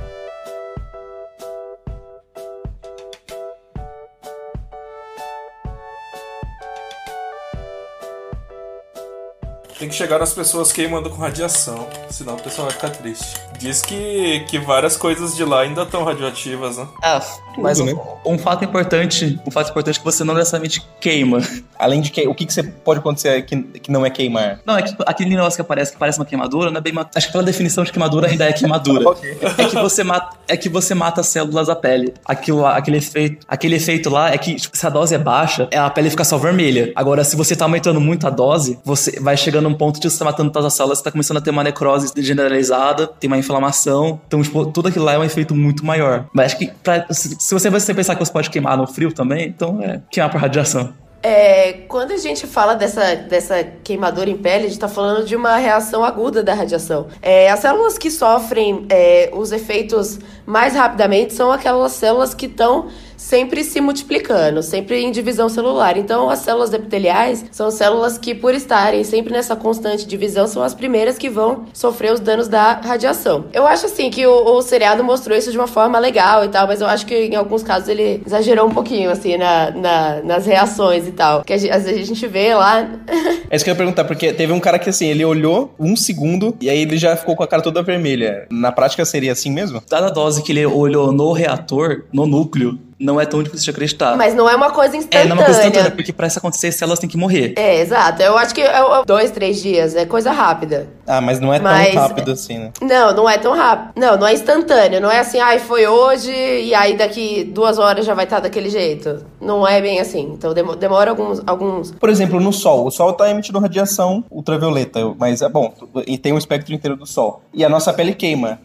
Tem 9.79 9.87
que 9.87 9.93
chegar 9.93 10.17
nas 10.17 10.33
pessoas 10.33 10.71
queimando 10.71 11.07
com 11.09 11.17
radiação, 11.17 11.87
senão 12.09 12.35
o 12.35 12.41
pessoal 12.41 12.67
vai 12.67 12.75
ficar 12.75 12.89
triste. 12.89 13.35
Diz 13.59 13.81
que, 13.81 14.43
que 14.49 14.57
várias 14.57 14.97
coisas 14.97 15.35
de 15.35 15.43
lá 15.43 15.61
ainda 15.61 15.83
estão 15.83 16.03
radioativas, 16.03 16.77
né? 16.77 16.87
Ah, 17.03 17.21
mas 17.57 17.79
um, 17.79 17.85
né? 17.85 17.95
um 18.25 18.37
fato 18.37 18.63
importante, 18.63 19.39
um 19.45 19.51
fato 19.51 19.69
importante 19.69 19.95
é 19.95 19.99
que 19.99 20.05
você 20.05 20.23
não 20.23 20.33
necessariamente 20.33 20.83
queima. 20.99 21.39
Além 21.77 22.01
de 22.01 22.11
que, 22.11 22.27
o 22.27 22.33
que, 22.33 22.45
que 22.45 22.53
você 22.53 22.63
pode 22.63 22.99
acontecer 22.99 23.41
que, 23.43 23.55
que 23.63 23.91
não 23.91 24.05
é 24.05 24.09
queimar? 24.09 24.59
Não, 24.65 24.77
é 24.77 24.83
que 24.83 24.95
aquele 25.05 25.29
negócio 25.31 25.57
que 25.57 25.61
aparece 25.61 25.91
que 25.91 25.97
parece 25.97 26.19
uma 26.19 26.25
queimadura, 26.25 26.69
não 26.71 26.77
é 26.77 26.81
bem 26.81 26.93
uma... 26.93 27.09
Acho 27.15 27.27
que 27.27 27.31
pela 27.31 27.43
definição 27.43 27.83
de 27.83 27.91
queimadura 27.91 28.27
ainda 28.27 28.45
é 28.45 28.53
queimadura. 28.53 29.07
Ok. 29.17 29.37
É 29.57 29.63
que 29.63 29.75
você 29.75 30.03
mata, 30.03 30.37
é 30.47 30.57
que 30.57 30.67
você 30.69 30.93
mata 30.93 31.21
as 31.21 31.27
células 31.27 31.67
da 31.67 31.75
pele. 31.75 32.13
Aquilo 32.25 32.61
lá, 32.61 32.75
aquele 32.75 32.97
efeito, 32.97 33.45
aquele 33.47 33.75
efeito 33.75 34.09
lá 34.09 34.31
é 34.31 34.37
que 34.37 34.55
tipo, 34.55 34.77
se 34.77 34.85
a 34.85 34.89
dose 34.89 35.15
é 35.15 35.17
baixa, 35.17 35.69
a 35.73 35.89
pele 35.89 36.09
fica 36.09 36.23
só 36.23 36.37
vermelha. 36.37 36.91
Agora, 36.95 37.23
se 37.23 37.35
você 37.35 37.55
tá 37.55 37.65
aumentando 37.65 38.01
muito 38.01 38.27
a 38.27 38.29
dose, 38.29 38.77
você 38.83 39.19
vai 39.19 39.37
chegando 39.37 39.66
a 39.67 39.69
um 39.71 39.73
ponto 39.75 39.99
de 39.99 40.10
você 40.10 40.17
tá 40.19 40.25
matando 40.25 40.51
todas 40.51 40.65
as 40.65 40.73
células, 40.73 40.97
você 40.99 41.03
tá 41.03 41.12
começando 41.12 41.38
a 41.38 41.41
ter 41.41 41.49
uma 41.51 41.63
necrose 41.63 42.12
generalizada, 42.17 43.08
tem 43.08 43.27
uma 43.27 43.38
inflamação. 43.38 44.19
Então, 44.27 44.41
tipo, 44.41 44.65
tudo 44.67 44.88
aquilo 44.89 45.06
lá 45.06 45.13
é 45.13 45.17
um 45.19 45.23
efeito 45.23 45.53
muito 45.56 45.86
maior. 45.86 46.25
Mas 46.34 46.47
acho 46.47 46.58
que 46.58 46.67
pra- 46.84 47.06
se 47.12 47.53
você, 47.53 47.69
você 47.69 47.93
pensar 47.93 48.15
que 48.15 48.23
você 48.25 48.32
pode 48.32 48.49
queimar 48.49 48.77
no 48.77 48.88
frio 48.88 49.12
também, 49.13 49.47
então 49.47 49.82
é 49.82 50.01
queimar 50.10 50.32
por 50.32 50.39
radiação. 50.39 50.93
É, 51.23 51.73
quando 51.88 52.12
a 52.12 52.17
gente 52.17 52.45
fala 52.45 52.75
dessa, 52.75 53.15
dessa 53.15 53.63
queimadura 53.84 54.30
em 54.30 54.38
pele, 54.38 54.65
a 54.65 54.67
gente 54.69 54.80
tá 54.80 54.88
falando 54.88 55.25
de 55.25 55.36
uma 55.36 55.58
reação 55.58 56.03
aguda 56.03 56.43
da 56.43 56.53
radiação. 56.53 57.08
É, 57.21 57.49
as 57.49 57.60
células 57.60 57.97
que 57.97 58.12
sofrem 58.12 58.86
é, 58.88 59.30
os 59.34 59.51
efeitos 59.51 60.19
mais 60.45 60.75
rapidamente 60.75 61.34
são 61.34 61.51
aquelas 61.51 61.91
células 61.93 62.34
que 62.36 62.45
estão 62.45 62.88
sempre 63.17 63.63
se 63.63 63.82
multiplicando, 63.82 64.62
sempre 64.63 65.01
em 65.01 65.12
divisão 65.12 65.49
celular. 65.49 65.97
Então, 65.97 66.30
as 66.30 66.39
células 66.39 66.71
epiteliais 66.71 67.43
são 67.51 67.69
células 67.71 68.17
que, 68.17 68.34
por 68.36 68.53
estarem 68.53 69.03
sempre 69.03 69.34
nessa 69.34 69.56
constante 69.56 70.06
divisão, 70.08 70.47
são 70.47 70.62
as 70.63 70.73
primeiras 70.73 71.17
que 71.17 71.30
vão 71.30 71.65
sofrer 71.73 72.13
os 72.13 72.19
danos 72.19 72.47
da 72.47 72.73
radiação. 72.73 73.45
Eu 73.51 73.65
acho 73.67 73.88
assim 73.88 74.10
que 74.10 74.25
o, 74.25 74.56
o 74.58 74.62
seriado 74.62 75.03
mostrou 75.03 75.38
isso 75.38 75.51
de 75.51 75.58
uma 75.58 75.67
forma 75.67 75.97
legal 75.99 76.45
e 76.45 76.47
tal, 76.49 76.67
mas 76.67 76.80
eu 76.80 76.88
acho 76.88 77.06
que 77.06 77.15
em 77.25 77.36
alguns 77.36 77.63
casos 77.63 77.89
ele 77.89 78.21
exagerou 78.25 78.67
um 78.67 78.71
pouquinho, 78.71 79.10
assim, 79.10 79.36
na, 79.36 79.71
na- 79.71 80.21
nas 80.23 80.45
reações 80.45 81.08
e 81.08 81.12
tal. 81.12 81.43
Que 81.43 81.53
a 81.53 81.58
gente- 81.58 81.71
às 81.71 81.84
vezes 81.86 82.01
a 82.01 82.06
gente 82.06 82.27
vê 82.27 82.53
lá. 82.53 82.88
É 83.49 83.56
isso 83.56 83.63
que 83.63 83.69
eu 83.69 83.73
ia 83.73 83.77
perguntar, 83.77 84.03
porque 84.03 84.34
teve 84.34 84.51
um 84.51 84.60
cara 84.60 84.77
que 84.77 84.89
assim, 84.89 85.08
ele 85.08 85.23
olhou 85.23 85.73
um 85.80 85.95
segundo 85.95 86.53
e 86.60 86.69
aí 86.69 86.82
ele 86.82 86.97
já 86.97 87.15
ficou 87.15 87.34
com 87.34 87.43
a 87.43 87.47
cara 87.47 87.62
toda 87.63 87.82
vermelha. 87.82 88.45
Na 88.51 88.73
prática 88.73 89.06
seria 89.06 89.32
assim 89.32 89.49
mesmo? 89.49 89.82
Dada 89.89 90.08
a 90.08 90.10
dose 90.10 90.43
que 90.43 90.51
ele 90.51 90.65
olhou 90.65 91.13
no 91.13 91.32
reator, 91.32 92.03
no 92.12 92.25
núcleo, 92.27 92.77
não 92.99 93.19
é 93.21 93.25
tão 93.25 93.41
difícil 93.43 93.65
de 93.65 93.71
acreditar. 93.71 94.15
Mas 94.17 94.33
não 94.33 94.49
é 94.49 94.55
uma 94.55 94.71
coisa 94.71 94.95
É, 94.95 94.99
instantânea. 94.99 95.25
não 95.27 95.36
é 95.36 95.39
uma 95.39 95.45
coisa 95.45 95.60
instantânea, 95.62 95.91
porque 95.91 96.12
pra 96.13 96.27
isso 96.27 96.39
acontecer, 96.39 96.71
células 96.71 96.99
têm 96.99 97.10
que 97.10 97.17
morrer. 97.17 97.53
É, 97.55 97.79
exato. 97.79 98.21
Eu 98.21 98.38
acho 98.38 98.53
que 98.55 98.62
é 98.62 98.65
é 98.77 99.03
dois, 99.05 99.31
três 99.31 99.62
dias. 99.62 99.95
É 99.95 100.05
coisa 100.05 100.31
rápida. 100.31 100.88
Ah, 101.05 101.21
mas 101.21 101.39
não 101.39 101.53
é 101.53 101.60
Mas- 101.60 101.93
tão 101.93 102.01
rápido 102.01 102.31
assim, 102.31 102.57
né? 102.60 102.71
Não, 102.81 103.13
não 103.15 103.29
é 103.29 103.38
tão 103.38 103.53
rápido. 103.55 103.93
Não, 103.95 104.17
não 104.17 104.27
é 104.27 104.33
instantâneo. 104.33 104.99
Não 104.99 105.10
é 105.12 105.19
assim, 105.19 105.39
ai, 105.39 105.60
foi 105.60 105.88
hoje 105.88 106.31
e 106.31 106.73
aí 106.75 106.97
daqui 106.97 107.43
duas 107.43 107.77
horas 107.79 108.05
já 108.05 108.13
vai 108.13 108.25
estar 108.25 108.39
daquele 108.39 108.69
jeito. 108.69 109.25
não 109.39 109.65
é 109.67 109.79
bem 109.81 109.99
assim. 109.99 110.31
Então 110.33 110.53
demo- 110.53 110.75
demora 110.75 111.12
alguns, 111.12 111.41
alguns. 111.47 111.91
Por 111.91 112.10
exemplo, 112.10 112.39
no 112.39 112.51
Sol. 112.51 112.86
O 112.86 112.91
Sol 112.91 113.12
está 113.12 113.29
emitindo 113.29 113.60
radiação 113.60 114.23
ultravioleta, 114.29 115.13
mas 115.17 115.41
é 115.41 115.47
bom, 115.49 115.73
e 116.05 116.17
tem 116.17 116.33
o 116.33 116.38
espectro 116.38 116.73
inteiro 116.73 116.95
do 116.97 117.05
Sol. 117.05 117.41
E 117.53 117.63
a 117.63 117.69
nossa 117.69 117.93
pele 117.93 118.13
queima. 118.13 118.60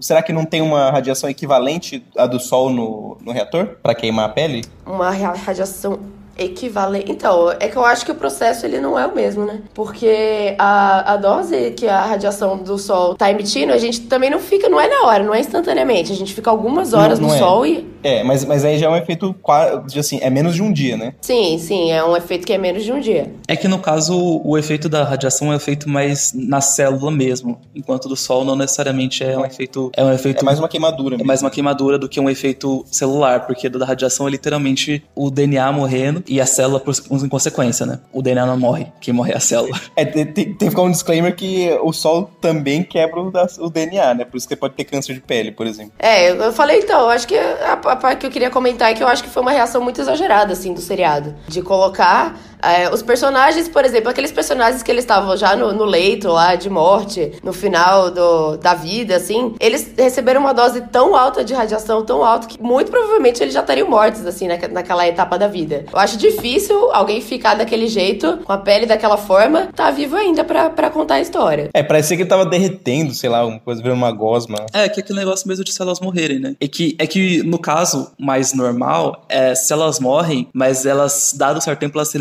Será 0.00 0.22
que 0.22 0.32
não 0.32 0.44
tem 0.44 0.62
uma 0.62 0.90
radiação 0.90 1.28
equivalente 1.28 2.04
à 2.16 2.26
do 2.26 2.38
Sol 2.38 2.70
no, 2.70 3.16
no 3.20 3.32
reator? 3.32 3.76
Para 3.82 3.94
queimar 3.94 4.26
a 4.26 4.28
pele? 4.28 4.64
uma 4.86 5.10
ra- 5.10 5.32
radiação 5.34 5.98
equivalente. 6.38 7.10
Então, 7.10 7.50
é 7.58 7.68
que 7.68 7.76
eu 7.76 7.84
acho 7.84 8.04
que 8.04 8.12
o 8.12 8.14
processo 8.14 8.66
ele 8.66 8.80
não 8.80 8.98
é 8.98 9.06
o 9.06 9.14
mesmo, 9.14 9.44
né? 9.44 9.60
Porque 9.74 10.54
a, 10.58 11.14
a 11.14 11.16
dose 11.16 11.72
que 11.76 11.86
a 11.86 12.04
radiação 12.04 12.56
do 12.58 12.78
sol 12.78 13.14
tá 13.14 13.30
emitindo, 13.30 13.72
a 13.72 13.78
gente 13.78 14.00
também 14.02 14.30
não 14.30 14.38
fica, 14.38 14.68
não 14.68 14.80
é 14.80 14.88
na 14.88 15.06
hora, 15.06 15.24
não 15.24 15.34
é 15.34 15.40
instantaneamente. 15.40 16.12
A 16.12 16.16
gente 16.16 16.34
fica 16.34 16.50
algumas 16.50 16.92
horas 16.92 17.18
Não- 17.18 17.28
no 17.28 17.34
não 17.34 17.36
é. 17.36 17.38
sol 17.38 17.66
e. 17.66 17.86
É, 18.02 18.22
mas, 18.22 18.44
mas 18.44 18.64
aí 18.64 18.78
já 18.78 18.86
é 18.86 18.88
um 18.88 18.96
efeito 18.96 19.34
quase 19.42 19.98
assim, 19.98 20.18
é 20.22 20.30
menos 20.30 20.54
de 20.54 20.62
um 20.62 20.72
dia, 20.72 20.96
né? 20.96 21.14
Sim, 21.20 21.58
sim, 21.58 21.90
é 21.90 22.04
um 22.04 22.16
efeito 22.16 22.46
que 22.46 22.52
é 22.52 22.58
menos 22.58 22.84
de 22.84 22.92
um 22.92 23.00
dia. 23.00 23.32
É 23.48 23.56
que 23.56 23.66
no 23.66 23.80
caso 23.80 24.16
o 24.44 24.56
efeito 24.56 24.88
da 24.88 25.02
radiação 25.02 25.48
é 25.48 25.50
um 25.50 25.54
efeito 25.56 25.88
mais 25.88 26.32
na 26.32 26.60
célula 26.60 27.10
mesmo, 27.10 27.60
enquanto 27.74 28.08
do 28.08 28.14
sol 28.14 28.44
não 28.44 28.54
necessariamente 28.54 29.24
é 29.24 29.36
um 29.36 29.44
efeito 29.44 29.90
é 29.96 30.04
um 30.04 30.12
efeito 30.12 30.42
É 30.42 30.44
mais 30.44 30.58
uma 30.60 30.68
queimadura 30.68 31.14
é 31.14 31.18
mesmo. 31.18 31.26
mais 31.26 31.42
uma 31.42 31.50
queimadura 31.50 31.98
do 31.98 32.08
que 32.08 32.20
um 32.20 32.30
efeito 32.30 32.84
celular, 32.92 33.44
porque 33.46 33.68
da 33.68 33.84
radiação 33.84 34.28
é 34.28 34.30
literalmente 34.30 35.02
o 35.14 35.28
DNA 35.28 35.72
morrendo 35.72 36.22
e 36.28 36.40
a 36.40 36.46
célula 36.46 36.80
por 36.80 36.94
em 37.10 37.28
consequência, 37.28 37.84
né? 37.86 37.98
O 38.12 38.20
DNA 38.22 38.46
não 38.46 38.58
morre, 38.58 38.86
quem 39.00 39.12
morre 39.14 39.32
é 39.32 39.36
a 39.36 39.40
célula. 39.40 39.78
É, 39.94 40.04
tem, 40.04 40.26
tem 40.26 40.54
que 40.54 40.70
ficar 40.70 40.82
um 40.82 40.90
disclaimer 40.90 41.34
que 41.34 41.70
o 41.82 41.92
Sol 41.92 42.30
também 42.40 42.82
quebra 42.82 43.20
o, 43.20 43.30
da- 43.30 43.46
o 43.58 43.70
DNA, 43.70 44.14
né? 44.14 44.24
Por 44.24 44.36
isso 44.36 44.46
que 44.46 44.54
você 44.54 44.58
pode 44.60 44.74
ter 44.74 44.84
câncer 44.84 45.14
de 45.14 45.20
pele, 45.20 45.52
por 45.52 45.66
exemplo. 45.66 45.92
É, 45.98 46.30
eu 46.30 46.52
falei 46.52 46.80
então, 46.80 47.00
eu 47.00 47.08
acho 47.10 47.26
que 47.26 47.36
a, 47.36 47.72
a 47.72 47.96
parte 47.96 48.20
que 48.20 48.26
eu 48.26 48.30
queria 48.30 48.50
comentar 48.50 48.90
é 48.90 48.94
que 48.94 49.02
eu 49.02 49.08
acho 49.08 49.22
que 49.22 49.30
foi 49.30 49.42
uma 49.42 49.52
reação 49.52 49.82
muito 49.82 50.00
exagerada, 50.00 50.52
assim, 50.52 50.72
do 50.74 50.80
seriado. 50.80 51.34
De 51.48 51.62
colocar 51.62 52.38
é, 52.62 52.88
os 52.92 53.02
personagens, 53.02 53.68
por 53.68 53.84
exemplo, 53.84 54.08
aqueles 54.10 54.32
personagens 54.32 54.82
que 54.82 54.90
eles 54.90 55.04
estavam 55.04 55.36
já 55.36 55.54
no, 55.56 55.72
no 55.72 55.84
leito 55.84 56.28
lá 56.28 56.54
de 56.54 56.68
morte, 56.70 57.32
no 57.42 57.52
final 57.52 58.10
do, 58.10 58.56
da 58.56 58.74
vida, 58.74 59.16
assim, 59.16 59.54
eles 59.60 59.92
receberam 59.96 60.40
uma 60.40 60.52
dose 60.52 60.80
tão 60.92 61.14
alta 61.16 61.44
de 61.44 61.54
radiação, 61.54 62.04
tão 62.04 62.24
alta, 62.24 62.46
que 62.46 62.60
muito 62.62 62.90
provavelmente 62.90 63.42
eles 63.42 63.54
já 63.54 63.60
estariam 63.60 63.88
mortos, 63.88 64.24
assim, 64.26 64.48
naque- 64.48 64.68
naquela 64.68 65.06
etapa 65.06 65.38
da 65.38 65.46
vida. 65.46 65.84
Eu 65.92 65.98
acho 65.98 66.16
difícil 66.16 66.90
alguém 66.92 67.20
ficar 67.20 67.54
daquele 67.54 67.86
jeito, 67.88 68.38
com 68.44 68.52
a 68.52 68.58
pele 68.58 68.86
daquela 68.86 69.16
forma, 69.16 69.68
tá 69.74 69.90
vivo 69.90 70.16
ainda 70.16 70.44
pra, 70.44 70.70
pra 70.70 70.90
contar 70.90 71.14
a 71.16 71.20
história. 71.20 71.70
É, 71.74 71.82
parecia 71.82 72.16
que 72.16 72.22
ele 72.22 72.28
tava 72.28 72.46
derretendo, 72.46 73.14
sei 73.14 73.28
lá, 73.30 73.44
uma 73.44 73.60
coisa 73.60 73.82
virando 73.82 73.98
uma 73.98 74.12
gosma. 74.12 74.56
É, 74.72 74.88
que 74.88 75.00
é 75.00 75.02
aquele 75.02 75.18
negócio 75.18 75.46
mesmo 75.48 75.64
de 75.64 75.72
se 75.72 75.80
elas 75.82 76.00
morrerem, 76.00 76.38
né? 76.38 76.54
É 76.60 76.68
que, 76.68 76.96
é 76.98 77.06
que 77.06 77.42
no 77.42 77.58
caso 77.58 78.10
mais 78.18 78.52
normal, 78.52 79.24
é, 79.28 79.54
se 79.54 79.72
elas 79.72 80.00
morrem, 80.00 80.48
mas 80.54 80.86
elas, 80.86 81.34
dado 81.36 81.60
certo 81.60 81.78
tempo, 81.80 81.96
elas 81.98 82.14
é, 82.14 82.20